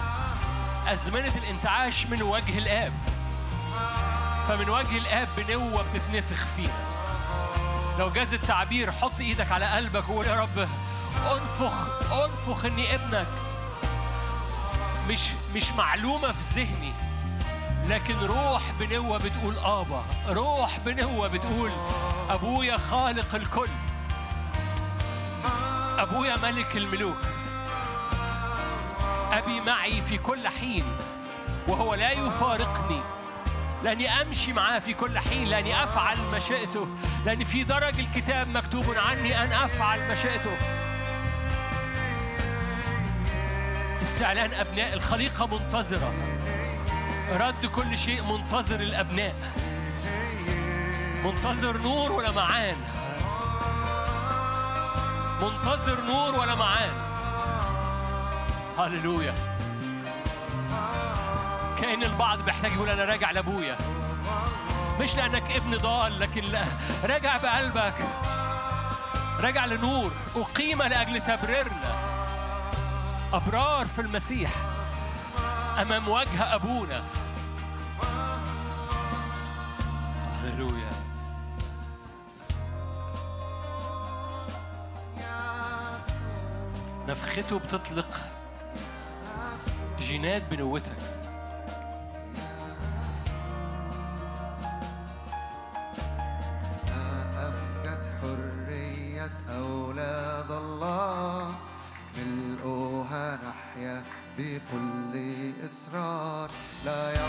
أزمنة 0.87 1.33
الانتعاش 1.37 2.05
من 2.05 2.21
وجه 2.21 2.57
الآب. 2.57 2.93
فمن 4.47 4.69
وجه 4.69 4.97
الآب 4.97 5.27
بنوة 5.37 5.85
بتتنفخ 5.93 6.45
فينا 6.55 6.91
لو 7.99 8.09
جاز 8.09 8.33
التعبير 8.33 8.91
حط 8.91 9.19
إيدك 9.19 9.51
على 9.51 9.65
قلبك 9.65 10.09
وقول 10.09 10.25
يا 10.25 10.41
رب 10.41 10.67
انفخ 11.31 11.73
انفخ 12.13 12.65
إني 12.65 12.95
ابنك. 12.95 13.27
مش 15.09 15.19
مش 15.55 15.71
معلومة 15.71 16.31
في 16.31 16.61
ذهني 16.61 16.93
لكن 17.87 18.15
روح 18.19 18.61
بنوة 18.79 19.17
بتقول 19.17 19.57
آبا. 19.57 20.03
روح 20.29 20.79
بنوة 20.85 21.27
بتقول 21.27 21.71
أبويا 22.29 22.77
خالق 22.77 23.35
الكل. 23.35 23.69
أبويا 25.97 26.37
ملك 26.37 26.77
الملوك. 26.77 27.21
أبي 29.31 29.61
معي 29.61 30.01
في 30.01 30.17
كل 30.17 30.47
حين 30.47 30.83
وهو 31.67 31.93
لا 31.93 32.11
يفارقني. 32.11 33.01
لأني 33.83 34.21
أمشي 34.21 34.53
معاه 34.53 34.79
في 34.79 34.93
كل 34.93 35.19
حين 35.19 35.47
لأني 35.47 35.83
أفعل 35.83 36.17
مشيئته 36.35 36.87
لأن 37.25 37.43
في 37.43 37.63
درج 37.63 37.99
الكتاب 37.99 38.47
مكتوب 38.47 38.85
عني 38.97 39.43
أن 39.43 39.51
أفعل 39.51 40.11
مشيئته 40.11 40.57
استعلان 44.01 44.53
أبناء 44.53 44.93
الخليقة 44.93 45.45
منتظرة. 45.45 46.13
رد 47.31 47.65
كل 47.65 47.97
شيء 47.97 48.23
منتظر 48.23 48.79
الأبناء. 48.79 49.35
منتظر 51.23 51.77
نور 51.77 52.11
ولمعان 52.11 52.75
منتظر 55.41 56.01
نور 56.01 56.35
ولمعان 56.35 56.93
هللويا. 58.79 59.50
كأن 61.81 62.03
البعض 62.03 62.39
محتاج 62.39 62.71
يقول 62.73 62.89
أنا 62.89 63.05
راجع 63.05 63.31
لأبويا. 63.31 63.77
مش 64.99 65.15
لأنك 65.15 65.51
ابن 65.51 65.77
ضال 65.77 66.19
لكن 66.19 66.43
لا. 66.43 66.65
راجع 67.03 67.37
بقلبك. 67.37 67.93
راجع 69.39 69.65
لنور. 69.65 70.11
أقيم 70.35 70.83
لأجل 70.83 71.21
تبريرنا. 71.21 71.93
أبرار 73.33 73.85
في 73.85 74.01
المسيح. 74.01 74.51
أمام 75.81 76.09
وجه 76.09 76.55
أبونا. 76.55 77.03
هللويا. 80.43 80.91
نفخته 87.07 87.59
بتطلق 87.59 88.09
جينات 89.99 90.41
بنوتك. 90.51 91.20
بكل 104.37 105.13
إصرار 105.65 106.51
لا 106.85 107.20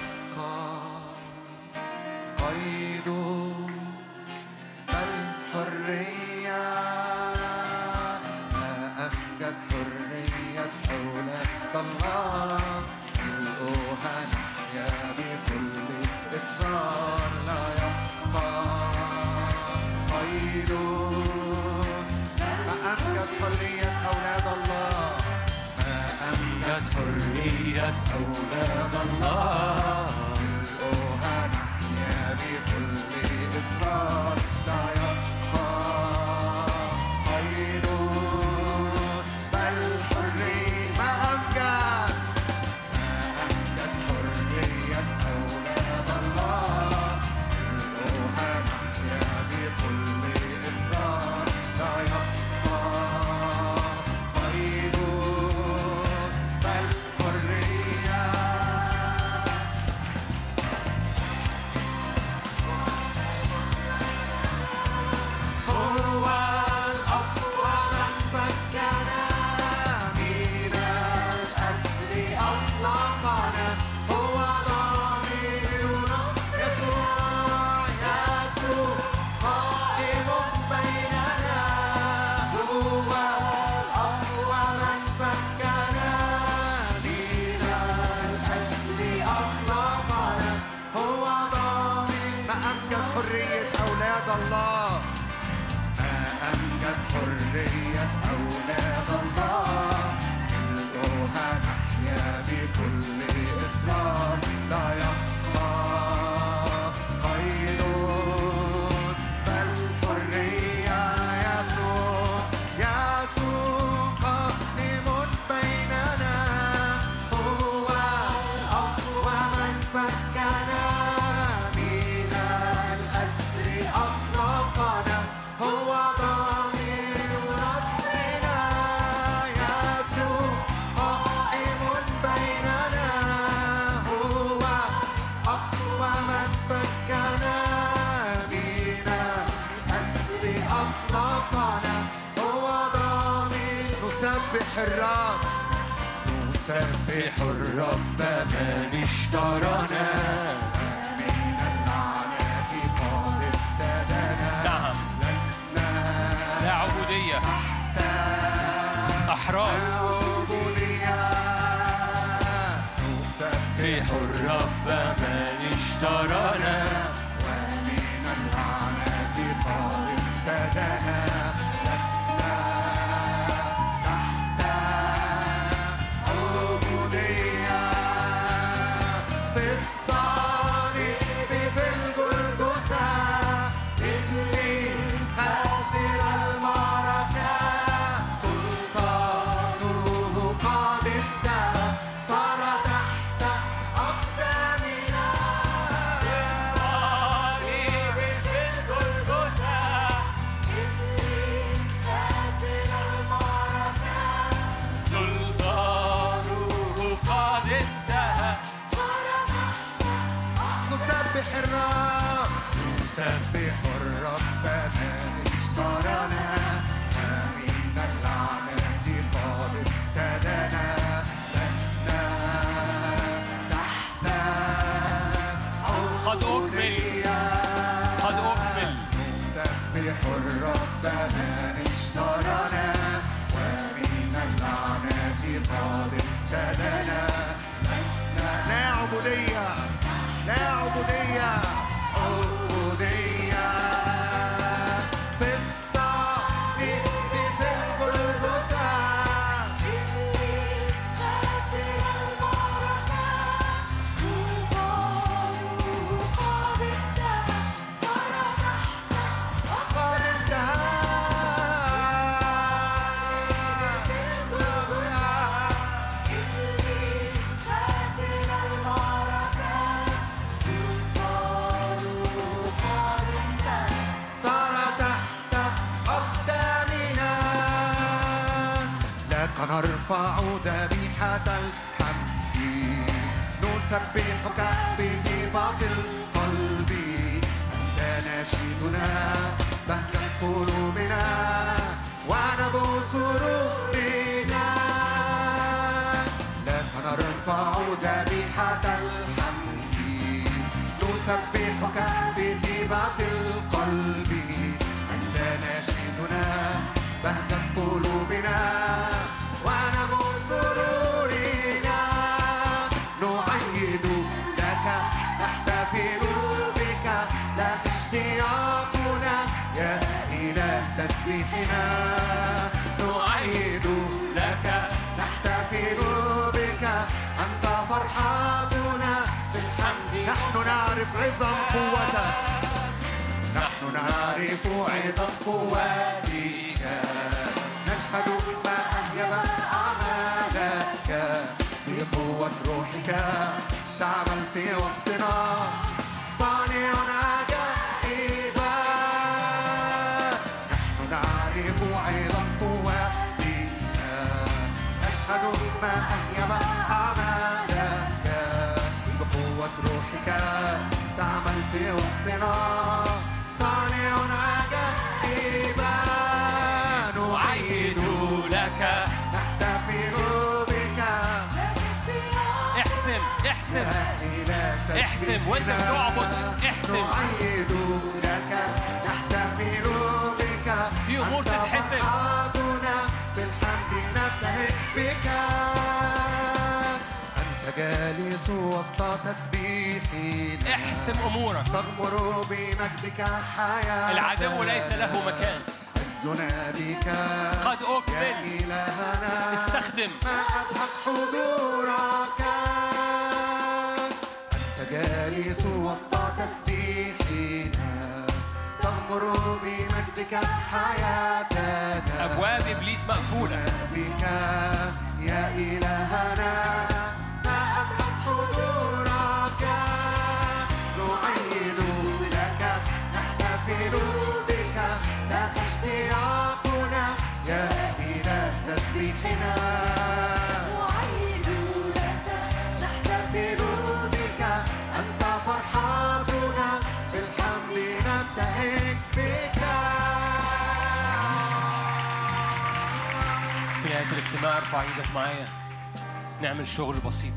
شغل 446.76 446.96
بسيط 446.96 447.32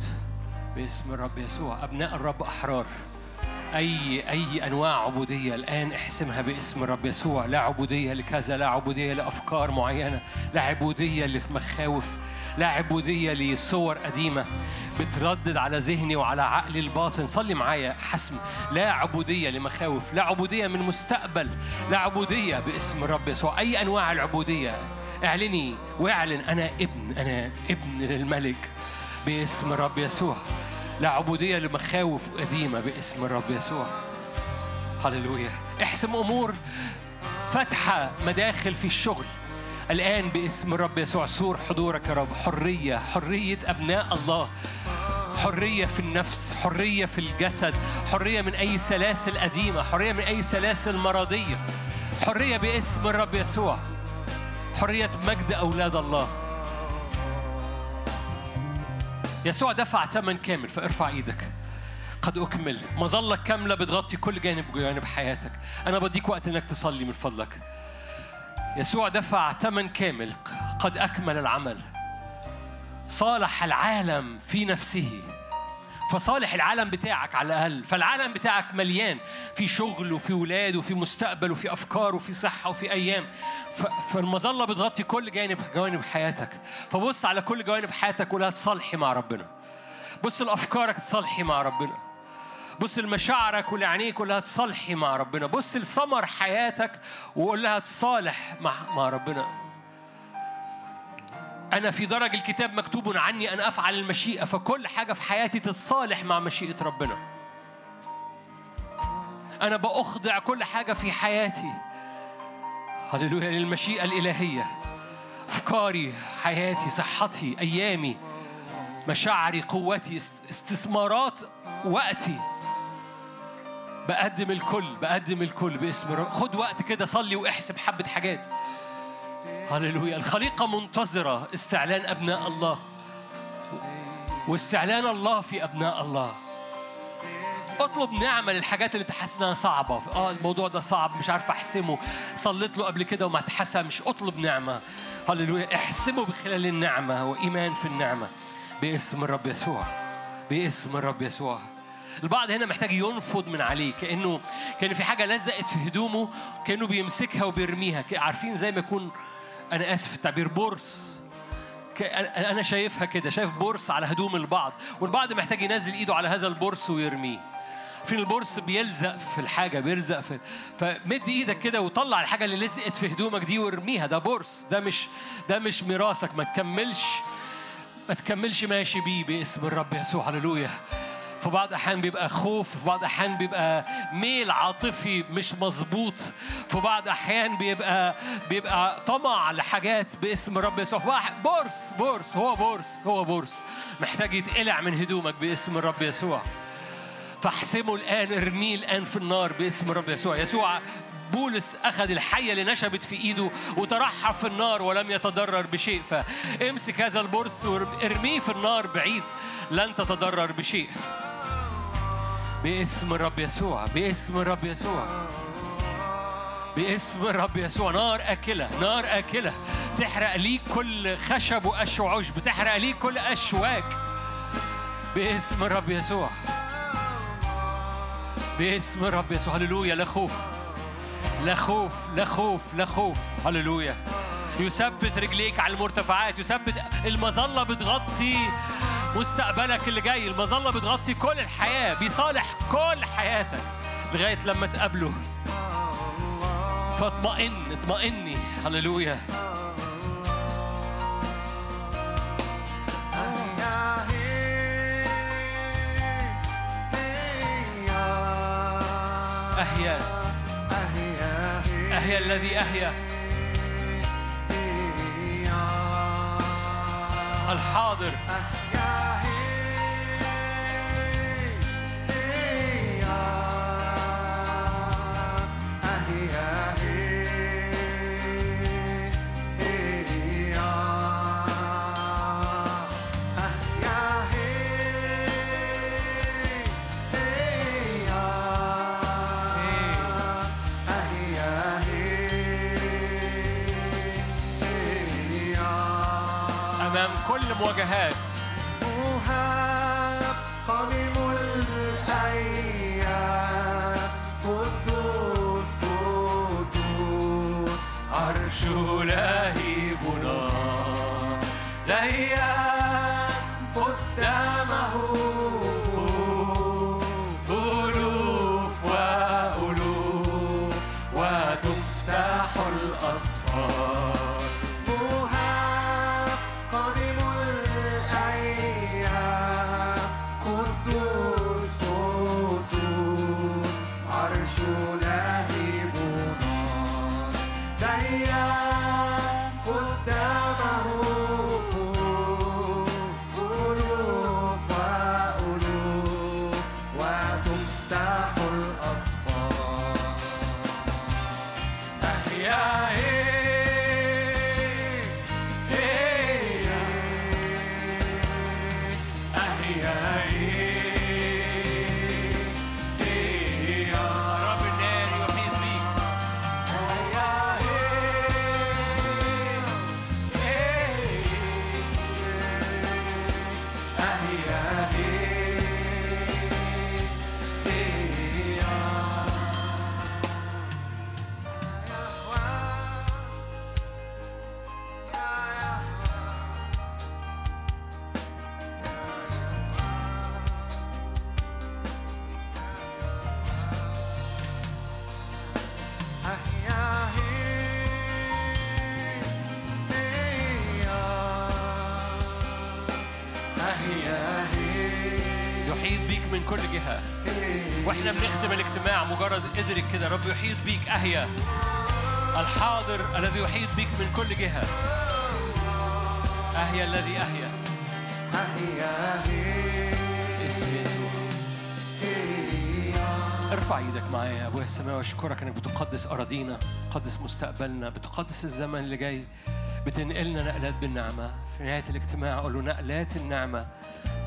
باسم 0.76 1.14
الرب 1.14 1.38
يسوع. 1.38 1.84
أبناء 1.84 2.16
الرب 2.16 2.42
أحرار. 2.42 2.86
اي 3.76 4.30
أي 4.30 4.68
أنواع 4.68 5.06
عبودية 5.06 5.56
الآن 5.56 5.92
احسمها 5.92 6.42
باسم 6.42 6.84
الرب 6.84 7.06
يسوع. 7.06 7.46
لا 7.46 7.60
عبودية 7.60 8.14
لكذا 8.14 8.58
لا 8.58 8.68
عبودية 8.68 9.14
لأفكار 9.14 9.72
معينة 9.72 10.22
لا 10.54 10.62
عبودية 10.62 11.26
لمخاوف 11.26 12.06
لا 12.58 12.68
عبودية 12.68 13.34
لصور 13.34 13.98
قديمة 13.98 14.46
بتردد 15.00 15.58
على 15.58 15.78
ذهني 15.78 16.16
وعلى 16.16 16.42
عقلي 16.42 16.80
الباطن. 16.80 17.28
صلي 17.28 17.54
معايا 17.54 17.94
حسم. 17.94 18.36
لا 18.72 18.92
عبودية 18.92 19.50
لمخاوف 19.50 20.14
لا 20.14 20.24
عبودية 20.24 20.68
من 20.68 20.82
مستقبل 20.82 21.50
لا 21.92 21.98
عبودية 21.98 22.60
باسم 22.60 23.04
الرب 23.04 23.28
يسوع. 23.28 23.60
أي 23.60 23.82
أنواع 23.82 24.12
العبودية. 24.12 24.76
اعلني 25.24 25.76
واعلن 26.00 26.40
أنا 26.40 26.70
ابن 26.82 27.14
أنا 27.18 27.52
ابن 27.70 28.00
للملك. 28.00 28.70
باسم 29.26 29.74
الرب 29.74 29.98
يسوع. 29.98 30.36
لا 31.02 31.10
عبودية 31.10 31.58
لمخاوف 31.58 32.22
قديمة 32.40 32.80
باسم 32.80 33.26
الرب 33.26 33.50
يسوع. 33.50 33.86
هللويا. 35.06 35.50
احسم 35.84 36.16
أمور 36.16 36.54
فتحة 37.54 38.12
مداخل 38.28 38.74
في 38.74 38.88
الشغل 38.88 39.26
الآن 39.92 40.30
باسم 40.30 40.74
الرب 40.74 40.98
يسوع. 40.98 41.26
سور 41.26 41.58
حضورك 41.70 42.08
يا 42.08 42.14
رب. 42.14 42.28
حرية 42.45 42.98
حرية 42.98 43.60
أبناء 43.66 44.14
الله. 44.14 44.50
حرية 45.44 45.86
في 45.86 46.00
النفس 46.00 46.54
حرية 46.64 47.06
في 47.06 47.20
الجسد. 47.20 47.74
حرية 48.12 48.42
من 48.42 48.56
أي 48.56 48.78
سلاسل 48.78 49.38
قديمة. 49.38 49.84
حرية 49.84 50.14
من 50.14 50.24
أي 50.24 50.42
سلاسل 50.42 50.98
مرضية. 50.98 51.58
حرية 52.26 52.58
باسم 52.58 53.08
الرب 53.08 53.34
يسوع. 53.34 53.78
حرية 54.82 55.10
مجد 55.28 55.52
أولاد 55.52 55.95
الله. 55.95 56.45
يسوع 59.46 59.72
دفع 59.72 60.06
ثمن 60.06 60.38
كامل 60.38 60.68
فارفع 60.68 61.08
إيدك. 61.08 61.52
قد 62.22 62.38
أكمل. 62.38 62.80
مظلة 62.96 63.36
كاملة 63.36 63.76
بتغطي 63.76 64.18
كل 64.18 64.42
جانب 64.42 64.78
جانب 64.78 65.06
حياتك. 65.06 65.52
أنا 65.88 66.00
بديك 66.00 66.30
وقت 66.30 66.48
إنك 66.48 66.64
تصلي 66.64 67.06
من 67.06 67.12
فضلك. 67.12 67.60
يسوع 68.78 69.08
دفع 69.08 69.54
ثمن 69.54 69.90
كامل. 69.90 70.34
قد 70.80 70.98
أكمل 70.98 71.38
العمل. 71.38 71.78
صالح 73.10 73.64
العالم 73.64 74.40
في 74.40 74.66
نفسه. 74.66 75.22
فصالح 76.12 76.54
العالم 76.54 76.90
بتاعك 76.90 77.36
على 77.36 77.48
الأقل. 77.48 77.84
فالعالم 77.84 78.34
بتاعك 78.34 78.74
مليان. 78.74 79.18
في 79.56 79.68
شغل 79.68 80.14
وفي 80.14 80.34
ولاد 80.34 80.76
وفي 80.76 80.94
مستقبل 80.94 81.52
وفي 81.52 81.74
أفكار 81.74 82.16
وفي 82.16 82.34
صحة 82.34 82.70
وفي 82.70 82.92
أيام. 82.92 83.26
ف- 83.76 84.14
فالمظلة 84.14 84.66
بتغطي 84.66 85.04
كل 85.04 85.32
جانب 85.32 85.58
جوانب 85.76 86.04
حياتك. 86.04 86.50
فبص 86.90 87.26
على 87.26 87.42
كل 87.42 87.64
جوانب 87.64 87.92
حياتك 87.92 88.34
ولا 88.34 88.50
تصالحي 88.50 88.98
مع 88.98 89.14
ربنا. 89.14 89.45
بص 90.24 90.42
لأفكارك 90.42 90.95
تصالحي 91.00 91.44
مع 91.44 91.62
ربنا. 91.62 91.94
بص 92.80 92.98
لمشاعرك 93.00 93.72
ولعينيك 93.72 94.22
لها 94.22 94.40
تصالحي 94.40 94.95
مع 94.95 95.18
ربنا. 95.18 95.45
بص 95.45 95.76
لثمر 95.76 96.26
حياتك 96.26 96.92
وقول 97.36 97.64
لها 97.64 97.80
تصالح 97.80 98.56
مع 98.62 98.74
مع 98.95 99.10
ربنا. 99.10 99.45
أنا 101.74 101.92
في 101.92 102.06
درج 102.06 102.36
الكتاب 102.36 102.74
مكتوب 102.74 103.18
عني 103.18 103.54
أن 103.54 103.60
أفعل 103.60 103.94
المشيئة 103.95 104.45
فكل 104.45 104.88
حاجة 104.88 105.14
في 105.14 105.22
حياتي 105.22 105.60
تتصالح 105.60 106.24
مع 106.24 106.40
مشيئة 106.40 106.84
ربنا. 106.84 107.18
أنا 109.62 109.78
بأخضع 109.78 110.40
كل 110.40 110.64
حاجة 110.64 110.94
في 110.94 111.12
حياتي. 111.12 111.74
هللويا 113.11 113.51
للمشيئة 113.51 114.03
الإلهية. 114.03 114.66
أفكاري 115.50 116.14
حياتي 116.43 116.90
صحتي 116.90 117.56
أيامي 117.59 118.17
مشاعري 119.08 119.61
قوتي 119.61 120.16
است- 120.17 120.50
استثمارات 120.50 121.40
وقتي. 121.85 122.40
بقدم 124.08 124.51
الكل 124.51 124.95
بقدم 125.01 125.42
الكل 125.42 125.77
باسم 125.77 126.14
رب 126.14 126.30
خد 126.30 126.56
وقت 126.56 126.82
كده 126.82 127.06
صلي 127.06 127.35
واحسب 127.35 127.77
حبة 127.77 128.06
حاجات. 128.06 128.48
هللويا. 129.72 130.17
الخليقة 130.17 130.67
منتظرة 130.67 131.48
استعلان 131.53 132.06
أبناء 132.06 132.48
الله. 132.48 132.80
واستعلان 134.48 135.06
الله 135.08 135.42
في 135.42 135.64
أبناء 135.64 136.01
الله. 136.01 136.32
اطلب 137.80 138.14
نعمة 138.14 138.54
للحاجات 138.54 138.95
اللي 138.95 139.06
تحس 139.06 139.38
انها 139.38 139.54
صعبة. 139.54 140.02
آه 140.16 140.32
الموضوع 140.32 140.68
ده 140.68 140.80
صعب 140.80 141.18
مش 141.20 141.30
عارف 141.30 141.50
أحسمه. 141.50 141.98
صليت 142.36 142.78
له 142.78 142.86
قبل 142.86 143.04
كده 143.04 143.26
وما 143.26 143.40
اتحسمش. 143.40 144.02
اطلب 144.02 144.40
نعمة. 144.40 144.82
هللويا. 145.30 145.76
احسمه 145.76 146.26
بخلال 146.26 146.66
النعمة. 146.66 147.26
وإيمان 147.26 147.74
في 147.74 147.86
النعمة. 147.86 148.28
باسم 148.82 149.24
الرب 149.24 149.48
يسوع. 149.48 149.84
باسم 150.50 150.98
الرب 150.98 151.22
يسوع. 151.22 151.60
البعض 152.24 152.52
هنا 152.52 152.66
محتاج 152.66 152.92
ينفض 152.92 153.48
من 153.48 153.62
عليه. 153.62 153.94
كأنه 154.02 154.40
كأن 154.82 154.94
في 154.94 155.04
حاجة 155.04 155.26
لزقت 155.26 155.70
في 155.70 155.88
هدومه 155.88 156.30
كأنه 156.66 156.88
بيمسكها 156.88 157.44
وبيرميها. 157.44 158.04
عارفين 158.16 158.58
زي 158.58 158.72
ما 158.72 158.80
يكون 158.80 159.12
أنا 159.72 159.94
آسف 159.94 160.10
في 160.10 160.16
التعبير 160.16 160.48
بورس. 160.48 161.20
أنا 162.36 162.62
شايفها 162.62 163.06
كده 163.06 163.30
شايف 163.30 163.50
بورس 163.50 163.92
على 163.92 164.06
هدوم 164.06 164.36
البعض. 164.36 164.74
والبعض 165.02 165.34
محتاج 165.34 165.62
ينزل 165.62 165.94
إيده 165.94 166.16
على 166.16 166.28
هذا 166.28 166.48
البرص 166.48 166.90
ويرميه. 166.90 167.55
فين 168.06 168.19
البرص 168.20 168.60
بيلزق 168.59 169.16
في 169.17 169.42
الحاجة 169.42 169.80
بيلزق 169.80 170.19
في 170.19 170.40
فمد 170.80 171.22
إيدك 171.27 171.59
كده 171.59 171.82
وطلع 171.82 172.22
الحاجة 172.22 172.45
اللي 172.45 172.66
لزقت 172.66 172.95
في 172.98 173.08
هدومك 173.14 173.43
دي 173.43 173.59
وارميها. 173.59 174.06
ده 174.08 174.17
برص 174.18 174.66
ده 174.72 174.80
مش 174.80 175.08
ده 175.50 175.59
مش 175.59 175.84
ميراثك. 175.84 176.35
ما 176.35 176.43
تكملش 176.43 177.03
ما 178.09 178.14
تكملش 178.16 178.64
ماشي 178.64 179.01
بيه 179.01 179.25
باسم 179.25 179.67
الرب 179.67 179.93
يسوع. 179.93 180.30
هللويا. 180.30 180.69
في 181.42 181.50
بعض 181.51 181.67
الأحيان 181.67 182.01
بيبقى 182.01 182.30
خوف 182.30 182.69
في 182.69 182.85
بعض 182.85 183.00
الأحيان 183.00 183.38
بيبقى 183.38 183.85
ميل 184.14 184.51
عاطفي 184.51 185.24
مش 185.32 185.53
مظبوط. 185.53 186.14
في 186.69 186.80
بعض 186.80 187.03
الأحيان 187.03 187.58
بيبقى 187.58 188.16
بيبقى 188.50 189.01
طمع 189.08 189.51
لحاجات 189.51 190.08
باسم 190.22 190.58
الرب 190.58 190.80
يسوع. 190.80 191.01
برص 191.44 191.94
برص 191.98 192.38
هو 192.38 192.56
برص 192.56 192.88
هو 193.08 193.24
برص 193.24 193.60
محتاج 194.01 194.34
يتقلع 194.34 194.82
من 194.82 195.00
هدومك 195.01 195.35
باسم 195.42 195.77
الرب 195.77 196.01
يسوع. 196.01 196.42
فاحسمه 197.46 197.96
الآن 197.96 198.34
ارميه 198.34 198.76
الآن 198.76 199.04
في 199.04 199.16
النار 199.16 199.54
باسم 199.54 199.92
الرب 199.92 200.10
يسوع. 200.10 200.38
يسوع 200.38 200.80
بولس 201.32 201.76
أخذ 201.84 202.12
الحية 202.12 202.52
اللي 202.52 202.64
نشبت 202.64 203.04
في 203.04 203.16
إيده 203.16 203.50
وطرحها 203.78 204.32
في 204.32 204.48
النار 204.48 204.82
ولم 204.82 205.12
يتضرر 205.12 205.62
بشيء. 205.62 206.02
فامسك 206.10 207.02
هذا 207.02 207.22
البرص 207.22 207.66
وارميه 207.66 208.40
في 208.40 208.52
النار 208.52 208.88
بعيد. 208.88 209.24
لن 209.72 209.96
تتضرر 209.96 210.52
بشيء. 210.52 210.90
باسم 212.64 213.14
الرب 213.14 213.40
يسوع 213.40 213.86
باسم 213.86 214.38
الرب 214.38 214.64
يسوع. 214.64 215.06
باسم 216.78 217.26
الرب 217.28 217.58
يسوع. 217.58 217.92
نار 217.92 218.22
آكلة 218.24 218.70
نار 218.82 219.04
آكلة. 219.08 219.54
تحرق 220.00 220.36
ليك 220.36 220.62
كل 220.76 221.18
خشب 221.18 221.66
وقش 221.66 222.00
وعشب 222.00 222.40
بتحرق 222.40 222.78
ليك 222.78 222.98
كل 222.98 223.18
أشواك. 223.18 223.98
باسم 225.16 225.64
الرب 225.64 225.90
يسوع. 225.90 226.30
باسم 228.59 229.06
الرب 229.06 229.32
يسوع. 229.32 229.56
هللويا. 229.56 229.95
لا 229.95 230.06
خوف. 230.06 230.32
لا 231.43 231.56
خوف. 231.56 231.92
لا 232.16 232.25
خوف. 232.25 232.61
لا 232.74 232.85
خوف. 232.85 233.17
هللويا. 233.45 233.95
يثبت 234.59 235.17
رجليك 235.17 235.59
على 235.59 235.74
المرتفعات. 235.74 236.40
يثبت 236.40 236.74
المظلة 237.06 237.64
بتغطي 237.64 238.38
مستقبلك 239.16 239.88
اللي 239.88 240.01
جاي. 240.01 240.27
المظلة 240.27 240.72
بتغطي 240.72 241.14
كل 241.14 241.40
الحياة. 241.40 241.93
بيصالح 241.93 242.56
كل 242.72 243.06
حياتك 243.06 243.61
لغاية 244.14 244.40
لما 244.45 244.67
تقابله. 244.67 245.11
فاطمئن. 247.00 247.53
اطمئني. 247.72 248.38
هللويا. 248.66 249.19
أحيا 259.59 260.00
أحيا 261.92 262.17
الذي 262.17 262.59
أحيا 262.59 262.93
الحاضر. 267.51 268.11
أمام 297.36 297.48
كل 297.48 297.60
مواجهات 297.60 298.14
مهاب 298.14 298.25
مجرد 409.16 409.44
ادرك 409.58 409.84
كده 409.94 410.08
رب 410.08 410.26
يحيط 410.26 410.58
بيك 410.66 410.88
أهيا 410.88 411.30
الحاضر 412.38 413.18
الذي 413.18 413.40
يحيط 413.40 413.76
بيك 413.76 413.88
من 414.00 414.14
كل 414.16 414.35
جهة. 414.35 414.61
أهيا 416.56 416.84
الذي 416.84 417.18
أهيا 417.18 417.50
اسم 420.50 420.76
يسوع. 420.76 421.10
ارفع 423.52 423.77
إيدك 423.77 424.03
معايا 424.11 424.34
يا 424.34 424.48
ابويا 424.48 424.66
السماوي 424.66 424.98
واشكرك 424.98 425.42
إنك 425.42 425.53
بتقدس 425.56 426.08
أراضينا 426.08 426.60
بتقدس 426.90 427.19
مستقبلنا 427.19 427.90
بتقدس 427.90 428.45
الزمن 428.45 428.80
اللي 428.80 428.98
جاي. 428.98 429.24
بتنقلنا 429.85 430.42
نقلات 430.42 430.74
بالنعمة. 430.74 431.32
في 431.58 431.64
نهاية 431.64 431.84
الاجتماع 431.90 432.38
أقول 432.38 432.53
له 432.53 432.61
نقلات 432.61 433.16
النعمة 433.16 433.68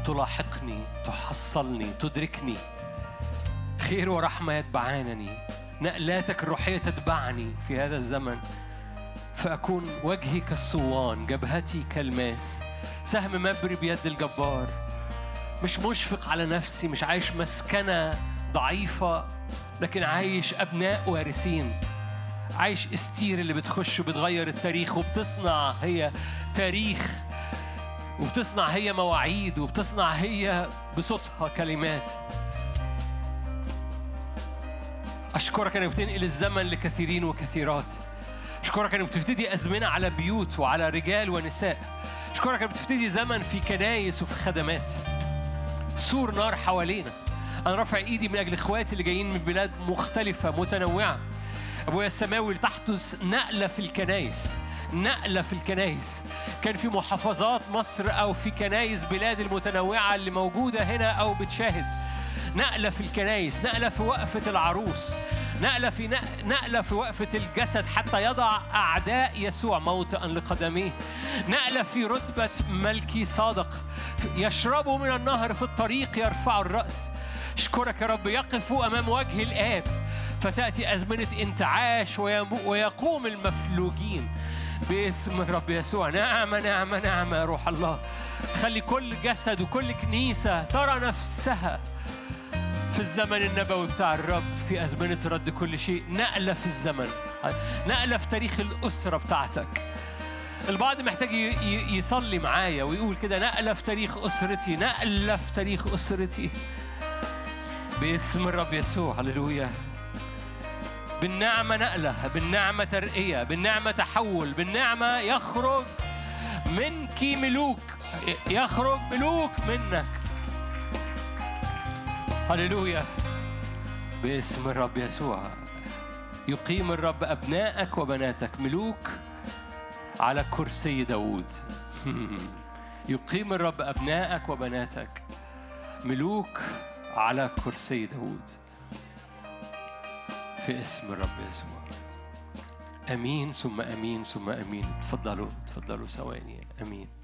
تلاحقني 0.06 0.78
تحصلني 1.04 1.92
تدركني. 2.00 2.56
خير 3.88 4.10
ورحمة 4.10 4.52
يتبعانني. 4.52 5.38
نقلاتك 5.80 6.42
الروحية 6.42 6.78
تتبعني 6.78 7.54
في 7.68 7.80
هذا 7.80 7.96
الزمن 7.96 8.38
فأكون 9.34 9.82
وجهي 10.04 10.40
كالصوان 10.40 11.26
جبهتي 11.26 11.84
كالماس. 11.90 12.62
سهم 13.04 13.42
مبري 13.42 13.74
بيد 13.74 13.98
الجبار. 14.06 14.66
مش 15.62 15.78
مشفق 15.80 16.28
على 16.28 16.46
نفسي 16.46 16.88
مش 16.88 17.04
عايش 17.04 17.32
مسكنة 17.32 18.14
ضعيفة 18.52 19.24
لكن 19.80 20.02
عايش 20.02 20.54
أبناء 20.54 21.10
وارثين. 21.10 21.72
عايش 22.56 22.92
استير 22.92 23.38
اللي 23.38 23.52
بتخش 23.52 24.00
وبتغير 24.00 24.48
التاريخ 24.48 24.96
وبتصنع 24.96 25.70
هي 25.70 26.10
تاريخ 26.54 27.10
وبتصنع 28.20 28.66
هي 28.66 28.92
مواعيد 28.92 29.58
وبتصنع 29.58 30.10
هي 30.10 30.68
بصوتها 30.98 31.48
كلمات. 31.56 32.10
أشكرك 35.38 35.76
أنك 35.76 35.88
بتنقل 35.88 36.22
الزمن 36.22 36.62
لكثيرين 36.62 37.24
وكثيرات. 37.24 37.84
أشكرك 38.62 38.94
أنك 38.94 39.08
بتبتدي 39.08 39.54
أزمنة 39.54 39.86
على 39.86 40.10
بيوت 40.10 40.58
وعلى 40.58 40.88
رجال 40.88 41.30
ونساء. 41.30 41.78
أشكرك 42.32 42.62
أنك 42.62 42.70
بتبتدي 42.70 43.08
زمن 43.08 43.38
في 43.38 43.60
كنايس 43.60 44.22
وفي 44.22 44.34
خدمات. 44.34 44.90
سور 45.96 46.34
نار 46.34 46.56
حوالينا. 46.56 47.10
أنا 47.66 47.74
رافع 47.74 47.98
إيدي 47.98 48.28
من 48.28 48.36
أجل 48.36 48.52
إخواتي 48.52 48.92
اللي 48.92 49.02
جايين 49.02 49.30
من 49.30 49.38
بلاد 49.38 49.70
مختلفة 49.88 50.50
متنوعة. 50.50 51.18
أبويا 51.88 52.06
السماوي 52.06 52.54
تحدث 52.54 53.22
نقلة 53.22 53.66
في 53.66 53.78
الكنايس. 53.78 54.48
نقلة 54.92 55.42
في 55.42 55.52
الكنايس. 55.52 56.22
كان 56.64 56.76
في 56.76 56.88
محافظات 56.88 57.62
مصر 57.72 58.04
أو 58.08 58.32
في 58.32 58.50
كنايس 58.50 59.04
بلاد 59.04 59.40
المتنوعة 59.40 60.14
اللي 60.14 60.30
موجودة 60.30 60.82
هنا 60.82 61.10
أو 61.10 61.34
بتشاهد. 61.34 61.84
نقلة 62.54 62.90
في 62.90 63.00
الكنايس 63.00 63.64
نقلة 63.64 63.88
في 63.88 64.02
وقفة 64.02 64.50
العروس 64.50 65.10
نقلة 65.62 65.90
في 65.90 66.08
نق- 66.08 66.44
نقلة 66.44 66.80
في 66.82 66.94
وقفة 66.94 67.28
الجسد 67.34 67.86
حتى 67.86 68.22
يضع 68.24 68.58
أعداء 68.74 69.32
يسوع 69.36 69.78
موطئا 69.78 70.26
لقدميه. 70.26 70.90
نقلة 71.48 71.82
في 71.82 72.04
رتبة 72.04 72.48
ملكي 72.70 73.24
صادق 73.24 73.68
يشربوا 74.34 74.98
من 74.98 75.10
النهر 75.14 75.54
في 75.54 75.62
الطريق 75.62 76.18
يرفعوا 76.18 76.60
الرأس. 76.64 77.10
اشكرك 77.56 78.00
يا 78.02 78.06
رب 78.06 78.26
يقفوا 78.26 78.86
أمام 78.86 79.08
وجه 79.08 79.42
الآب 79.42 79.84
فتأتي 80.40 80.94
أزمنة 80.94 81.26
انتعاش 81.40 82.18
ويقوم 82.66 83.26
المفلوجين. 83.26 84.28
باسم 84.90 85.40
الرب 85.40 85.70
يسوع 85.70 86.10
نعمة 86.10 86.60
نعمة 86.60 86.98
نعمة 87.00 87.36
يا 87.36 87.44
روح 87.44 87.68
الله. 87.68 87.98
خلي 88.62 88.80
كل 88.80 89.22
جسد 89.24 89.60
وكل 89.60 89.92
كنيسة 89.92 90.62
ترى 90.62 91.00
نفسها 91.00 91.80
في 92.92 93.00
الزمن 93.00 93.42
النبوي 93.42 93.86
بتاع 93.86 94.14
الرب 94.14 94.44
في 94.68 94.84
أزمنة 94.84 95.18
رد 95.26 95.50
كل 95.50 95.78
شيء. 95.78 96.04
نقلة 96.08 96.52
في 96.52 96.66
الزمن. 96.66 97.08
نقلة 97.86 98.16
في 98.16 98.26
تاريخ 98.28 98.60
الأسرة 98.60 99.16
بتاعتك. 99.16 99.94
البعض 100.68 101.00
محتاج 101.00 101.32
يصلي 101.90 102.38
معايا 102.38 102.84
ويقول 102.84 103.16
كده 103.16 103.38
نقلة 103.38 103.72
في 103.72 103.82
تاريخ 103.82 104.18
أسرتي 104.18 104.76
نقلة 104.76 105.36
في 105.36 105.52
تاريخ 105.52 105.94
أسرتي. 105.94 106.50
باسم 108.00 108.48
الرب 108.48 108.72
يسوع 108.72 109.20
هللويا. 109.20 109.70
بالنعمة 111.20 111.76
نقلة 111.76 112.14
بالنعمة 112.34 112.84
ترقية 112.84 113.42
بالنعمة 113.42 113.90
تحول 113.90 114.52
بالنعمة 114.52 115.18
يخرج 115.18 115.84
منك 116.76 117.22
ملوك. 117.22 117.80
يخرج 118.50 119.00
ملوك 119.12 119.52
منك. 119.68 120.04
هللويا 122.48 123.04
باسم 124.22 124.68
الرب 124.68 124.98
يسوع. 124.98 125.42
يقيم 126.48 126.92
الرب 126.92 127.24
أبنائك 127.24 127.98
وبناتك. 127.98 128.60
ملوك 128.60 129.10
على 130.20 130.44
كرسي 130.50 131.04
داوود. 131.04 131.44
يقيم 133.08 133.52
الرب 133.52 133.80
أبنائك 133.80 134.48
وبناتك. 134.48 135.22
ملوك 136.04 136.60
على 137.14 137.50
كرسي 137.64 138.06
داوود. 138.06 138.48
في 140.66 140.82
اسم 140.82 141.12
الرب 141.12 141.48
يسوع. 141.48 141.84
آمين 143.12 143.52
ثم 143.52 143.80
آمين 143.80 144.24
ثم 144.24 144.50
آمين. 144.50 144.84
تفضلوا 145.00 145.48
تفضلوا 145.66 146.06
ثواني. 146.06 146.66
آمين. 146.82 147.17